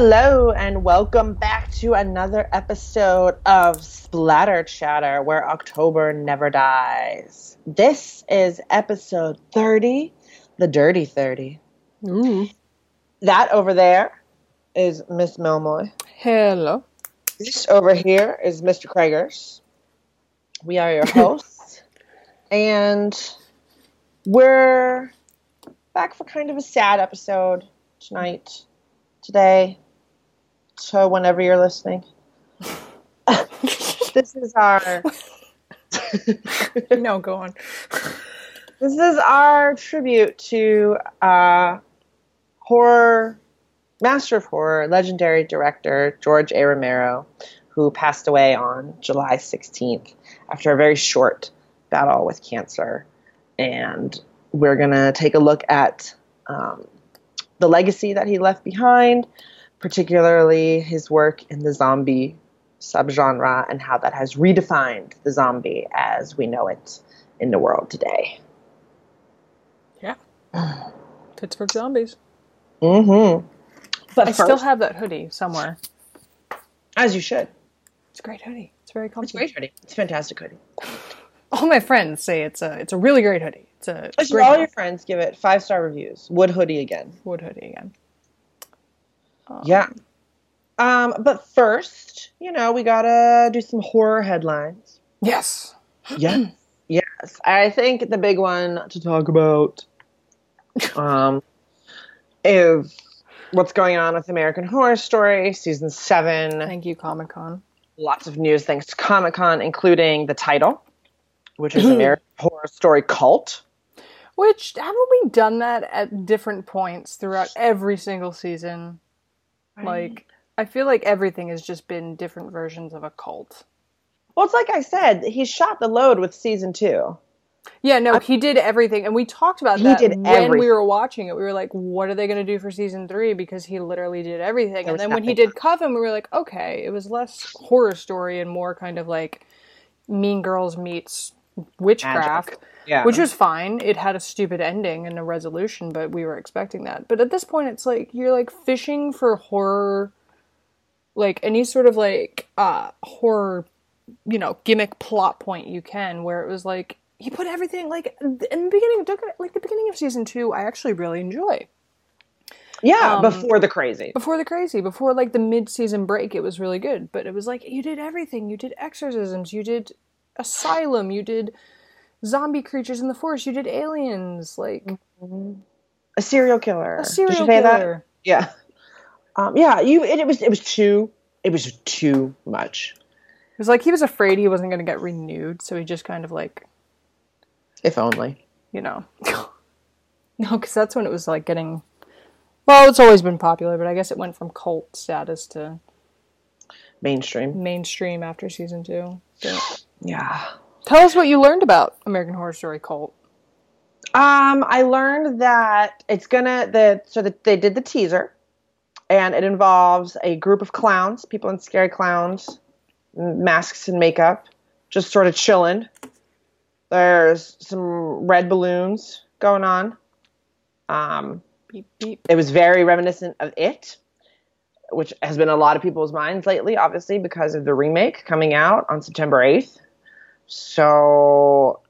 Hello, 0.00 0.52
and 0.52 0.84
welcome 0.84 1.34
back 1.34 1.72
to 1.72 1.94
another 1.94 2.48
episode 2.52 3.34
of 3.44 3.82
Splatter 3.82 4.62
Chatter, 4.62 5.24
where 5.24 5.44
October 5.44 6.12
never 6.12 6.50
dies. 6.50 7.56
This 7.66 8.22
is 8.28 8.60
episode 8.70 9.40
30, 9.52 10.12
the 10.56 10.68
Dirty 10.68 11.04
30. 11.04 11.58
Ooh. 12.06 12.48
That 13.22 13.50
over 13.50 13.74
there 13.74 14.22
is 14.72 15.02
Miss 15.10 15.36
Melmoy. 15.36 15.90
Hello. 16.14 16.84
This 17.40 17.66
over 17.68 17.92
here 17.92 18.38
is 18.40 18.62
Mr. 18.62 18.86
Kragers. 18.86 19.62
We 20.62 20.78
are 20.78 20.92
your 20.92 21.06
hosts, 21.12 21.82
and 22.52 23.20
we're 24.24 25.10
back 25.92 26.14
for 26.14 26.22
kind 26.22 26.50
of 26.50 26.56
a 26.56 26.62
sad 26.62 27.00
episode 27.00 27.64
tonight, 27.98 28.62
today, 29.22 29.76
so 30.78 31.08
whenever 31.08 31.40
you're 31.40 31.58
listening. 31.58 32.04
this 34.14 34.34
is 34.34 34.54
our 34.54 35.02
no, 36.90 37.18
go 37.18 37.36
on. 37.36 37.54
this 38.80 38.92
is 38.92 39.18
our 39.18 39.74
tribute 39.74 40.38
to 40.38 40.96
uh, 41.22 41.78
horror 42.58 43.38
master 44.00 44.36
of 44.36 44.44
horror, 44.44 44.88
legendary 44.88 45.44
director 45.44 46.18
George 46.20 46.52
A. 46.52 46.64
Romero, 46.64 47.26
who 47.68 47.90
passed 47.90 48.28
away 48.28 48.54
on 48.54 48.94
July 49.00 49.36
16th 49.36 50.14
after 50.50 50.72
a 50.72 50.76
very 50.76 50.96
short 50.96 51.50
battle 51.90 52.24
with 52.24 52.42
cancer. 52.42 53.06
And 53.58 54.18
we're 54.52 54.76
going 54.76 54.92
to 54.92 55.12
take 55.12 55.34
a 55.34 55.38
look 55.38 55.64
at 55.68 56.14
um, 56.46 56.86
the 57.58 57.68
legacy 57.68 58.14
that 58.14 58.26
he 58.26 58.38
left 58.38 58.64
behind, 58.64 59.26
particularly 59.80 60.80
his 60.80 61.10
work 61.10 61.42
in 61.50 61.60
the 61.60 61.72
zombie 61.72 62.36
subgenre 62.80 63.64
and 63.68 63.80
how 63.82 63.98
that 63.98 64.14
has 64.14 64.34
redefined 64.34 65.12
the 65.24 65.32
zombie 65.32 65.86
as 65.94 66.36
we 66.36 66.46
know 66.46 66.68
it 66.68 67.00
in 67.40 67.50
the 67.50 67.58
world 67.58 67.90
today. 67.90 68.40
Yeah. 70.02 70.14
Pittsburgh 71.36 71.70
Zombies. 71.72 72.16
Mm-hmm. 72.82 73.46
But 74.14 74.28
I 74.28 74.32
first, 74.32 74.42
still 74.44 74.56
have 74.58 74.78
that 74.80 74.96
hoodie 74.96 75.28
somewhere. 75.30 75.76
as 76.96 77.14
you 77.14 77.20
should. 77.20 77.48
It's 78.10 78.20
a 78.20 78.22
great 78.22 78.42
hoodie. 78.42 78.72
It's 78.82 78.92
very 78.92 79.06
It's 79.06 79.14
comfy. 79.14 79.36
a 79.36 79.40
great 79.40 79.54
hoodie. 79.54 79.72
It's 79.82 79.92
a 79.92 79.96
fantastic 79.96 80.38
hoodie. 80.40 80.56
All 81.52 81.66
my 81.66 81.80
friends 81.80 82.22
say 82.22 82.42
it's 82.42 82.60
a 82.62 82.72
it's 82.78 82.92
a 82.92 82.96
really 82.96 83.22
great 83.22 83.40
hoodie. 83.40 83.66
It's 83.78 83.88
a 83.88 84.10
Listen, 84.18 84.34
great 84.36 84.44
all 84.46 84.58
your 84.58 84.66
friends 84.68 85.04
give 85.06 85.18
it 85.18 85.34
five 85.34 85.62
star 85.62 85.82
reviews. 85.82 86.26
Wood 86.30 86.50
hoodie 86.50 86.80
again. 86.80 87.12
wood 87.24 87.40
hoodie 87.40 87.70
again. 87.70 87.94
Um, 89.48 89.62
Yeah. 89.64 89.88
Um, 90.78 91.14
but 91.18 91.46
first, 91.48 92.30
you 92.40 92.52
know, 92.52 92.72
we 92.72 92.82
gotta 92.82 93.50
do 93.52 93.60
some 93.60 93.80
horror 93.80 94.22
headlines. 94.22 95.00
Yes. 95.22 95.74
Yes. 96.16 96.50
yes. 96.88 97.38
I 97.44 97.68
think 97.68 98.08
the 98.08 98.16
big 98.16 98.38
one 98.38 98.88
to 98.88 98.98
talk 98.98 99.28
about 99.28 99.84
um 100.96 101.42
is 102.42 102.96
what's 103.52 103.72
going 103.72 103.96
on 103.98 104.14
with 104.14 104.30
American 104.30 104.64
Horror 104.64 104.96
Story 104.96 105.52
season 105.52 105.90
seven. 105.90 106.52
Thank 106.52 106.86
you, 106.86 106.96
Comic 106.96 107.28
Con. 107.28 107.62
Lots 107.98 108.26
of 108.26 108.38
news 108.38 108.64
thanks 108.64 108.86
to 108.86 108.96
Comic 108.96 109.34
Con, 109.34 109.60
including 109.60 110.26
the 110.26 110.34
title, 110.34 110.82
which 111.56 111.74
is 111.76 111.84
American 111.90 112.24
Horror 112.38 112.66
Story 112.66 113.02
Cult. 113.02 113.62
Which 114.36 114.74
haven't 114.76 115.08
we 115.10 115.28
done 115.30 115.58
that 115.58 115.88
at 115.92 116.24
different 116.24 116.64
points 116.64 117.16
throughout 117.16 117.48
every 117.56 117.96
single 117.96 118.32
season? 118.32 119.00
Like 119.84 120.26
I 120.56 120.64
feel 120.64 120.86
like 120.86 121.02
everything 121.04 121.48
has 121.48 121.62
just 121.62 121.88
been 121.88 122.16
different 122.16 122.52
versions 122.52 122.94
of 122.94 123.04
a 123.04 123.10
cult. 123.10 123.64
Well, 124.34 124.44
it's 124.46 124.54
like 124.54 124.70
I 124.70 124.82
said, 124.82 125.24
he 125.24 125.44
shot 125.44 125.80
the 125.80 125.88
load 125.88 126.18
with 126.18 126.34
season 126.34 126.72
two. 126.72 127.18
Yeah, 127.82 127.98
no, 127.98 128.18
he 128.18 128.38
did 128.38 128.56
everything, 128.56 129.04
and 129.04 129.14
we 129.14 129.24
talked 129.24 129.60
about 129.60 129.78
He 129.78 129.84
that 129.84 129.98
did 129.98 130.16
when 130.16 130.26
everything. 130.26 130.58
we 130.58 130.68
were 130.68 130.82
watching 130.84 131.28
it. 131.28 131.36
We 131.36 131.42
were 131.42 131.52
like, 131.52 131.70
"What 131.72 132.08
are 132.08 132.14
they 132.14 132.26
going 132.26 132.44
to 132.44 132.50
do 132.52 132.58
for 132.58 132.70
season 132.70 133.06
three? 133.08 133.34
Because 133.34 133.64
he 133.64 133.78
literally 133.78 134.22
did 134.22 134.40
everything. 134.40 134.86
There 134.86 134.86
and 134.86 134.92
was 134.92 135.00
then 135.00 135.12
when 135.12 135.22
he 135.22 135.30
nothing. 135.30 135.46
did 135.46 135.54
Coven, 135.54 135.94
we 135.94 136.00
were 136.00 136.10
like, 136.10 136.32
"Okay, 136.32 136.82
it 136.84 136.90
was 136.90 137.10
less 137.10 137.52
horror 137.54 137.94
story 137.94 138.40
and 138.40 138.48
more 138.50 138.74
kind 138.74 138.98
of 138.98 139.06
like 139.06 139.44
Mean 140.08 140.40
Girls 140.42 140.76
meets 140.76 141.32
witchcraft." 141.78 142.50
Magic. 142.50 142.64
Yeah. 142.86 143.04
Which 143.04 143.18
was 143.18 143.34
fine. 143.34 143.80
It 143.82 143.98
had 143.98 144.16
a 144.16 144.20
stupid 144.20 144.62
ending 144.62 145.06
and 145.06 145.18
a 145.18 145.22
resolution, 145.22 145.90
but 145.90 146.10
we 146.10 146.24
were 146.24 146.38
expecting 146.38 146.84
that. 146.84 147.06
But 147.06 147.20
at 147.20 147.30
this 147.30 147.44
point, 147.44 147.68
it's 147.68 147.84
like 147.84 148.14
you're 148.14 148.32
like 148.32 148.50
fishing 148.50 149.12
for 149.12 149.36
horror, 149.36 150.12
like 151.14 151.38
any 151.42 151.64
sort 151.64 151.86
of 151.86 151.96
like 151.96 152.48
uh 152.56 152.90
horror, 153.02 153.66
you 154.24 154.38
know, 154.38 154.56
gimmick 154.64 154.98
plot 154.98 155.38
point 155.38 155.66
you 155.66 155.82
can. 155.82 156.24
Where 156.24 156.42
it 156.42 156.50
was 156.50 156.64
like 156.64 156.96
he 157.18 157.28
put 157.28 157.46
everything 157.46 157.88
like 157.90 158.16
in 158.22 158.38
the 158.38 158.70
beginning, 158.70 159.04
like 159.38 159.52
the 159.52 159.60
beginning 159.60 159.88
of 159.90 159.96
season 159.96 160.24
two. 160.24 160.52
I 160.52 160.62
actually 160.62 160.94
really 160.94 161.20
enjoy 161.20 161.68
yeah, 162.82 163.16
um, 163.16 163.22
before 163.22 163.58
the 163.58 163.68
crazy. 163.68 164.12
before 164.14 164.38
the 164.38 164.44
crazy, 164.44 164.80
before 164.80 165.14
like 165.14 165.32
the 165.32 165.38
mid 165.38 165.68
season 165.68 166.06
break. 166.06 166.34
It 166.34 166.42
was 166.42 166.60
really 166.60 166.78
good, 166.78 167.10
but 167.12 167.26
it 167.26 167.34
was 167.34 167.46
like 167.46 167.68
you 167.68 167.82
did 167.82 167.98
everything. 167.98 168.48
You 168.48 168.56
did 168.56 168.74
exorcisms. 168.78 169.52
You 169.52 169.64
did 169.64 169.92
asylum. 170.38 171.10
You 171.10 171.22
did 171.22 171.52
zombie 172.24 172.62
creatures 172.62 173.00
in 173.00 173.08
the 173.08 173.14
forest. 173.14 173.46
You 173.46 173.52
did 173.52 173.66
aliens. 173.66 174.56
Like 174.58 174.84
A 176.16 176.22
serial 176.22 176.58
killer. 176.58 176.96
a 176.96 177.04
serial 177.04 177.46
say 177.46 177.60
that? 177.60 177.78
killer. 177.80 178.04
Yeah. 178.24 178.50
Um, 179.36 179.56
yeah, 179.56 179.80
you 179.80 180.02
it, 180.04 180.18
it 180.18 180.26
was 180.26 180.42
it 180.42 180.50
was 180.50 180.60
too 180.60 181.10
it 181.44 181.52
was 181.52 181.72
too 181.84 182.34
much. 182.44 182.94
It 183.52 183.58
was 183.58 183.68
like 183.68 183.82
he 183.82 183.90
was 183.90 184.02
afraid 184.02 184.38
he 184.38 184.48
wasn't 184.48 184.70
going 184.70 184.78
to 184.84 184.84
get 184.90 185.00
renewed, 185.00 185.62
so 185.62 185.76
he 185.76 185.84
just 185.84 186.04
kind 186.04 186.24
of 186.24 186.30
like, 186.32 186.66
If 187.82 187.98
only. 187.98 188.46
you 188.72 188.80
know, 188.80 189.04
no, 190.38 190.50
because 190.58 190.74
that's 190.74 190.94
when 190.96 191.06
it 191.06 191.10
was 191.12 191.26
like 191.28 191.44
getting. 191.44 191.82
Well, 192.66 192.88
it's 192.88 193.00
always 193.00 193.22
been 193.22 193.38
popular, 193.38 193.78
but 193.78 193.86
I 193.86 193.94
guess 193.94 194.10
it 194.10 194.18
went 194.18 194.36
from 194.36 194.50
cult 194.50 194.94
status 194.94 195.46
to 195.48 195.78
Mainstream. 197.00 197.62
mainstream 197.62 198.22
after 198.22 198.48
season 198.50 198.84
two. 198.84 199.20
But 199.42 199.77
Yeah. 200.00 200.46
tell 200.86 201.04
us 201.04 201.14
what 201.14 201.28
you 201.28 201.40
learned 201.40 201.62
about 201.62 201.96
American 202.06 202.34
Horror 202.34 202.52
Story 202.52 202.80
cult. 202.80 203.14
Um, 204.14 204.64
I 204.66 204.82
learned 204.82 205.40
that 205.40 206.02
it's 206.08 206.26
gonna 206.26 206.66
the 206.70 207.02
so 207.04 207.20
that 207.22 207.44
they 207.44 207.56
did 207.56 207.74
the 207.74 207.80
teaser, 207.80 208.32
and 209.10 209.34
it 209.34 209.44
involves 209.44 210.16
a 210.22 210.36
group 210.36 210.62
of 210.62 210.72
clowns, 210.72 211.24
people 211.24 211.50
in 211.50 211.58
scary 211.58 211.88
clowns, 211.88 212.58
masks 213.14 213.88
and 213.88 213.98
makeup, 213.98 214.46
just 214.88 215.10
sort 215.12 215.26
of 215.26 215.34
chilling. 215.34 215.86
There's 216.90 217.56
some 217.60 218.26
red 218.26 218.48
balloons 218.48 219.24
going 219.40 219.62
on. 219.64 219.96
Um, 220.88 221.42
Beep 221.68 221.86
beep. 221.98 222.20
it 222.30 222.34
was 222.34 222.50
very 222.50 222.82
reminiscent 222.84 223.36
of 223.40 223.52
it 223.58 223.98
which 224.90 225.12
has 225.22 225.36
been 225.36 225.50
a 225.50 225.56
lot 225.56 225.76
of 225.76 225.82
people's 225.82 226.14
minds 226.14 226.46
lately 226.46 226.78
obviously 226.78 227.18
because 227.18 227.54
of 227.54 227.66
the 227.66 227.74
remake 227.74 228.24
coming 228.24 228.54
out 228.54 228.86
on 228.88 229.02
september 229.02 229.36
8th 229.36 229.76
so 230.48 231.80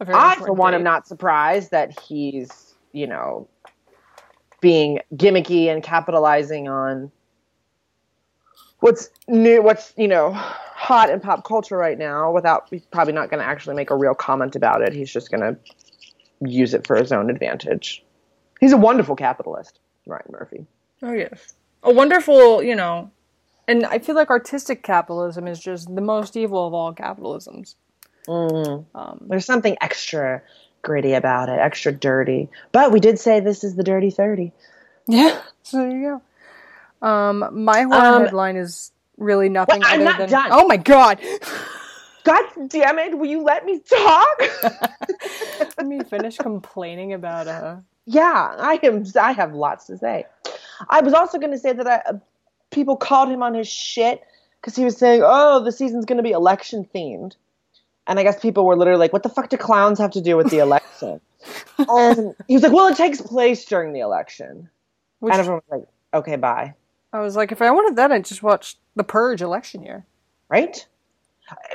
i 0.00 0.36
for 0.36 0.52
one 0.52 0.74
am 0.74 0.82
not 0.82 1.06
surprised 1.06 1.70
that 1.72 1.98
he's 2.00 2.74
you 2.92 3.06
know 3.06 3.48
being 4.60 5.00
gimmicky 5.14 5.66
and 5.66 5.82
capitalizing 5.82 6.68
on 6.68 7.10
what's 8.80 9.10
new 9.28 9.62
what's 9.62 9.92
you 9.96 10.08
know 10.08 10.32
hot 10.80 11.10
in 11.10 11.20
pop 11.20 11.44
culture 11.44 11.76
right 11.76 11.98
now 11.98 12.32
without 12.32 12.66
he's 12.70 12.84
probably 12.86 13.12
not 13.12 13.30
going 13.30 13.38
to 13.38 13.46
actually 13.46 13.76
make 13.76 13.90
a 13.90 13.96
real 13.96 14.14
comment 14.14 14.56
about 14.56 14.80
it. 14.80 14.94
He's 14.94 15.12
just 15.12 15.30
going 15.30 15.42
to 15.42 15.56
use 16.48 16.72
it 16.72 16.86
for 16.86 16.96
his 16.96 17.12
own 17.12 17.28
advantage. 17.28 18.02
He's 18.60 18.72
a 18.72 18.78
wonderful 18.78 19.14
capitalist 19.14 19.78
ryan 20.06 20.24
murphy. 20.30 20.66
Oh 21.02 21.12
yes, 21.12 21.54
a 21.82 21.92
wonderful, 21.92 22.62
you 22.62 22.74
know, 22.74 23.10
and 23.70 23.86
I 23.86 23.98
feel 24.00 24.14
like 24.14 24.30
artistic 24.30 24.82
capitalism 24.82 25.46
is 25.46 25.60
just 25.60 25.94
the 25.94 26.00
most 26.00 26.36
evil 26.36 26.66
of 26.66 26.74
all 26.74 26.94
capitalisms. 26.94 27.74
Um, 28.94 29.26
There's 29.28 29.46
something 29.46 29.76
extra 29.80 30.42
gritty 30.82 31.14
about 31.14 31.48
it, 31.48 31.58
extra 31.58 31.92
dirty. 31.92 32.48
But 32.72 32.92
we 32.92 33.00
did 33.00 33.18
say 33.18 33.40
this 33.40 33.64
is 33.64 33.76
the 33.76 33.82
dirty 33.84 34.10
30. 34.10 34.52
Yeah. 35.08 35.40
So 35.62 35.76
there 35.76 35.90
you 35.90 36.20
go. 37.00 37.06
Um, 37.06 37.64
my 37.64 37.82
horror 37.82 38.02
Um, 38.02 38.22
headline 38.24 38.56
is 38.56 38.90
really 39.18 39.48
nothing 39.48 39.82
Well, 39.82 39.92
I'm 39.92 40.00
other 40.00 40.04
not 40.04 40.18
than. 40.18 40.30
done. 40.30 40.48
Oh 40.50 40.66
my 40.66 40.78
god! 40.78 41.20
God 42.24 42.44
damn 42.68 42.98
it, 42.98 43.16
will 43.16 43.26
you 43.26 43.42
let 43.42 43.64
me 43.64 43.78
talk? 43.78 44.40
Let 45.60 45.86
me 45.86 46.00
finish 46.02 46.36
complaining 46.38 47.12
about 47.12 47.46
uh 47.46 47.76
yeah, 48.06 48.56
I 48.58 48.80
am 48.82 49.04
I 49.20 49.32
have 49.32 49.54
lots 49.54 49.86
to 49.86 49.98
say. 49.98 50.26
I 50.88 51.02
was 51.02 51.14
also 51.14 51.38
going 51.38 51.52
to 51.52 51.58
say 51.58 51.72
that 51.72 51.86
I, 51.86 52.02
people 52.70 52.96
called 52.96 53.28
him 53.28 53.42
on 53.42 53.54
his 53.54 53.68
shit 53.68 54.22
cuz 54.62 54.76
he 54.76 54.84
was 54.84 54.96
saying, 54.96 55.22
"Oh, 55.24 55.62
the 55.62 55.72
season's 55.72 56.04
going 56.04 56.16
to 56.18 56.22
be 56.22 56.30
election 56.32 56.88
themed." 56.94 57.34
And 58.06 58.18
I 58.18 58.22
guess 58.22 58.40
people 58.40 58.64
were 58.66 58.76
literally 58.76 58.98
like, 58.98 59.12
"What 59.12 59.22
the 59.22 59.28
fuck 59.28 59.48
do 59.48 59.56
clowns 59.56 59.98
have 59.98 60.10
to 60.12 60.20
do 60.20 60.36
with 60.36 60.50
the 60.50 60.58
election?" 60.66 61.20
and 61.78 62.34
he 62.48 62.54
was 62.54 62.62
like, 62.62 62.72
"Well, 62.72 62.88
it 62.88 62.96
takes 62.96 63.20
place 63.20 63.64
during 63.64 63.92
the 63.92 64.00
election." 64.00 64.68
which 65.20 65.32
and 65.32 65.40
everyone 65.40 65.60
was 65.68 65.80
like, 65.80 65.88
"Okay, 66.22 66.36
bye." 66.36 66.74
I 67.12 67.20
was 67.20 67.34
like, 67.36 67.50
if 67.52 67.60
I 67.60 67.70
wanted 67.72 67.96
that, 67.96 68.12
I'd 68.12 68.24
just 68.24 68.42
watch 68.42 68.78
The 68.94 69.02
Purge 69.04 69.42
election 69.42 69.82
year. 69.82 70.04
right? 70.48 70.86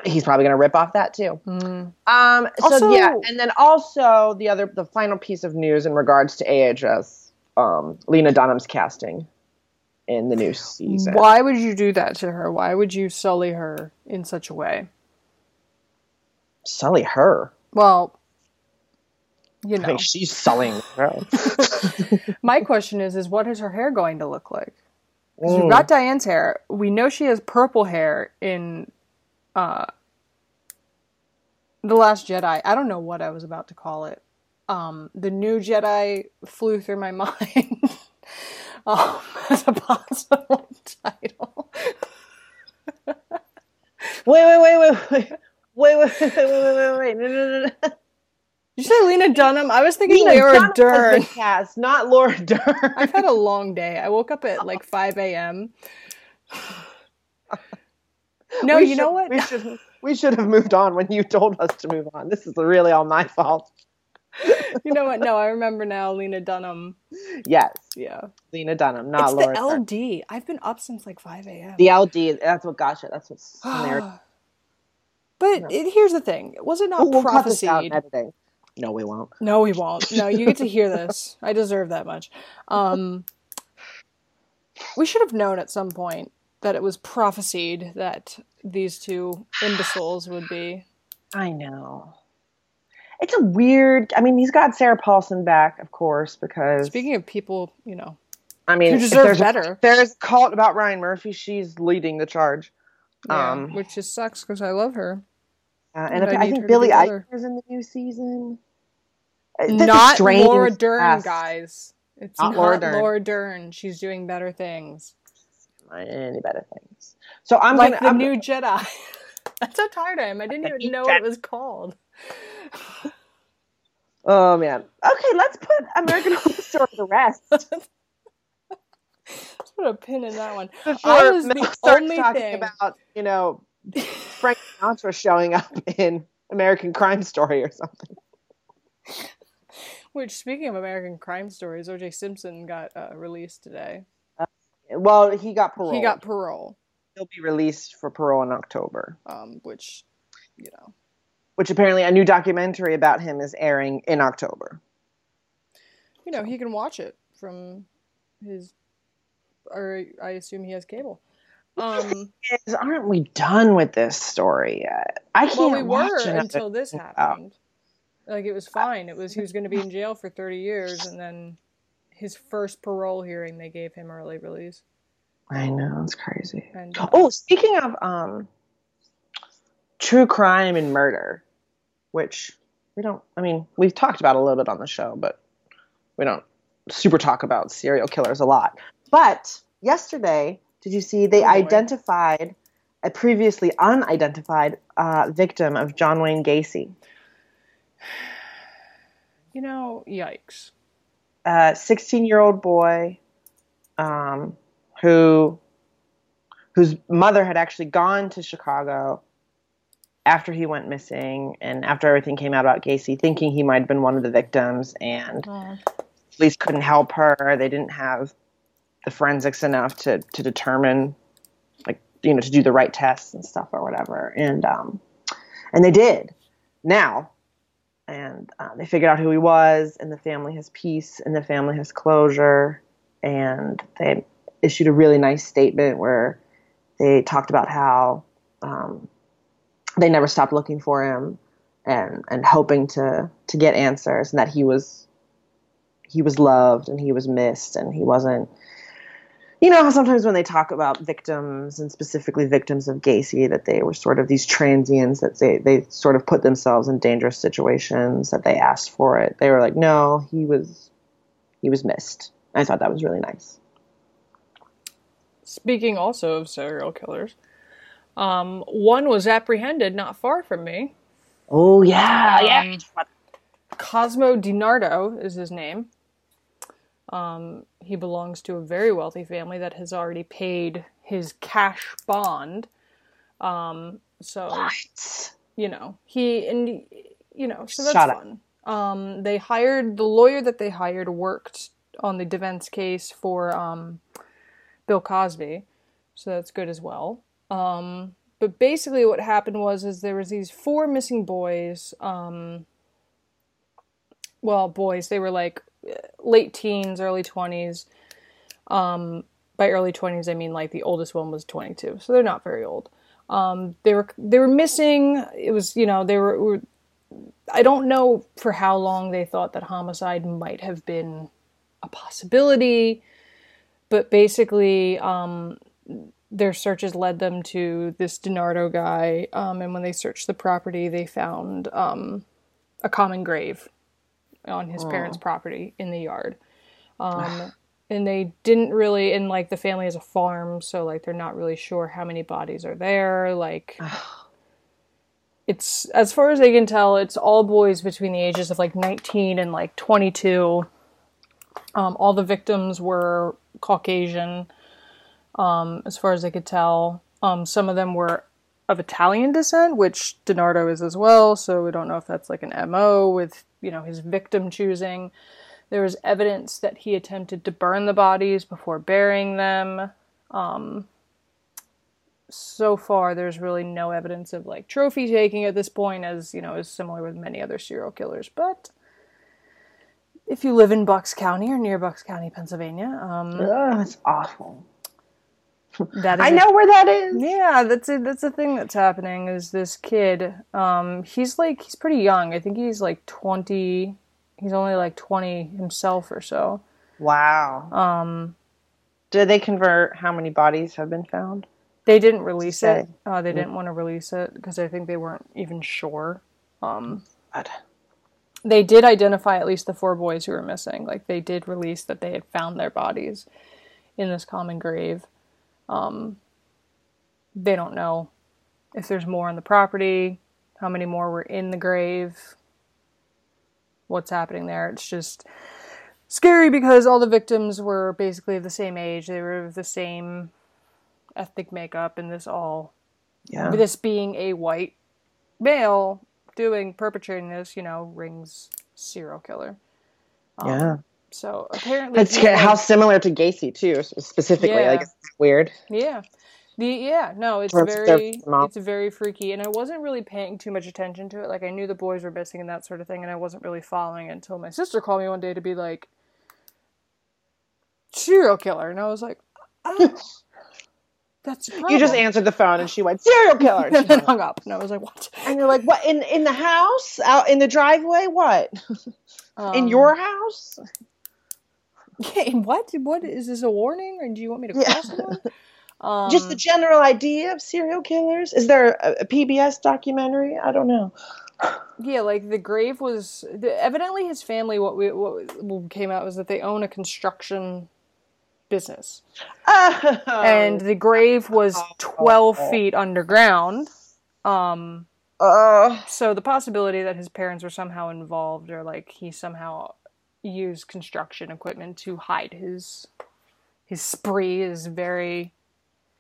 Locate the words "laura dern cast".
50.42-51.78, 110.19-111.25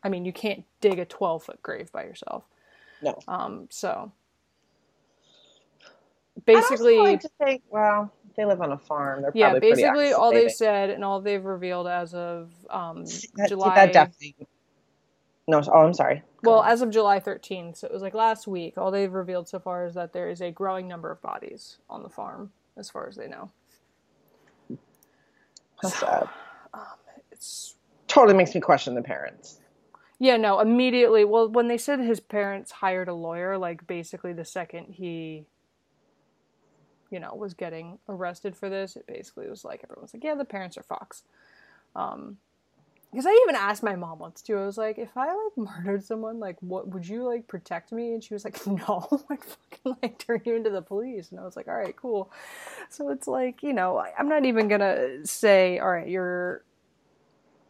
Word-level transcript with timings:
I 0.03 0.09
mean, 0.09 0.25
you 0.25 0.33
can't 0.33 0.63
dig 0.81 0.99
a 0.99 1.05
twelve 1.05 1.43
foot 1.43 1.61
grave 1.63 1.91
by 1.91 2.03
yourself. 2.03 2.43
no. 3.01 3.19
Um, 3.27 3.67
so 3.71 4.11
basically, 6.45 6.97
like 6.97 7.21
to 7.21 7.29
think, 7.43 7.63
well, 7.69 8.11
they 8.35 8.45
live 8.45 8.61
on 8.61 8.71
a 8.71 8.77
farm. 8.77 9.21
They're 9.21 9.31
yeah, 9.33 9.51
probably 9.51 9.71
basically 9.71 10.13
all 10.13 10.31
they've 10.31 10.51
said 10.51 10.89
and 10.89 11.03
all 11.03 11.21
they've 11.21 11.43
revealed 11.43 11.87
as 11.87 12.13
of 12.13 12.51
um, 12.69 13.05
that, 13.35 13.49
July. 13.49 13.75
that 13.75 13.93
definitely. 13.93 14.35
No, 15.47 15.61
oh, 15.67 15.85
I'm 15.85 15.93
sorry. 15.93 16.23
Go 16.43 16.51
well, 16.51 16.59
on. 16.61 16.71
as 16.71 16.81
of 16.81 16.89
July 16.89 17.19
13th, 17.19 17.77
so 17.77 17.87
it 17.87 17.93
was 17.93 18.01
like 18.01 18.15
last 18.15 18.47
week. 18.47 18.77
All 18.77 18.89
they've 18.89 19.13
revealed 19.13 19.47
so 19.47 19.59
far 19.59 19.85
is 19.85 19.93
that 19.93 20.11
there 20.11 20.29
is 20.29 20.41
a 20.41 20.51
growing 20.51 20.87
number 20.87 21.11
of 21.11 21.21
bodies 21.21 21.77
on 21.87 22.01
the 22.01 22.09
farm, 22.09 22.51
as 22.77 22.89
far 22.89 23.07
as 23.07 23.15
they 23.15 23.27
know. 23.27 23.51
That's 25.89 25.99
sad. 25.99 26.29
It's 27.31 27.75
Totally 28.07 28.35
makes 28.37 28.53
me 28.55 28.61
question 28.61 28.95
the 28.95 29.01
parents. 29.01 29.59
yeah, 30.19 30.37
no, 30.37 30.59
immediately. 30.59 31.25
Well, 31.25 31.49
when 31.49 31.67
they 31.67 31.77
said 31.77 31.99
his 31.99 32.19
parents 32.19 32.71
hired 32.71 33.07
a 33.07 33.13
lawyer, 33.13 33.57
like 33.57 33.85
basically 33.87 34.31
the 34.33 34.45
second 34.45 34.93
he, 34.93 35.45
you 37.09 37.19
know, 37.19 37.33
was 37.35 37.53
getting 37.53 37.99
arrested 38.07 38.55
for 38.55 38.69
this, 38.69 38.95
it 38.95 39.05
basically 39.07 39.49
was 39.49 39.65
like 39.65 39.81
everyone's 39.83 40.13
like, 40.13 40.23
yeah, 40.23 40.35
the 40.35 40.45
parents 40.45 40.77
are 40.77 40.83
Fox. 40.83 41.23
Um, 41.95 42.37
because 43.15 43.25
I 43.25 43.39
even 43.43 43.55
asked 43.55 43.81
my 43.81 43.95
mom 43.95 44.19
once 44.19 44.41
too. 44.41 44.57
I 44.57 44.65
was 44.65 44.77
like, 44.77 44.97
if 44.97 45.15
I 45.15 45.27
like 45.27 45.57
murdered 45.57 46.03
someone, 46.03 46.37
like, 46.37 46.57
what 46.59 46.89
would 46.89 47.07
you 47.07 47.23
like 47.23 47.47
protect 47.47 47.93
me? 47.93 48.13
And 48.13 48.21
she 48.21 48.33
was 48.33 48.43
like, 48.43 48.67
no, 48.67 49.07
I'd 49.29 49.43
fucking 49.43 49.95
like 50.01 50.19
turn 50.19 50.41
you 50.45 50.55
into 50.55 50.69
the 50.69 50.81
police. 50.81 51.31
And 51.31 51.39
I 51.39 51.45
was 51.45 51.55
like, 51.55 51.69
all 51.69 51.75
right, 51.77 51.95
cool. 51.95 52.29
So 52.89 53.09
it's 53.09 53.25
like, 53.25 53.63
you 53.63 53.71
know, 53.71 54.03
I'm 54.19 54.27
not 54.27 54.43
even 54.43 54.67
gonna 54.67 55.25
say, 55.25 55.79
all 55.79 55.89
right, 55.89 56.09
you're 56.09 56.63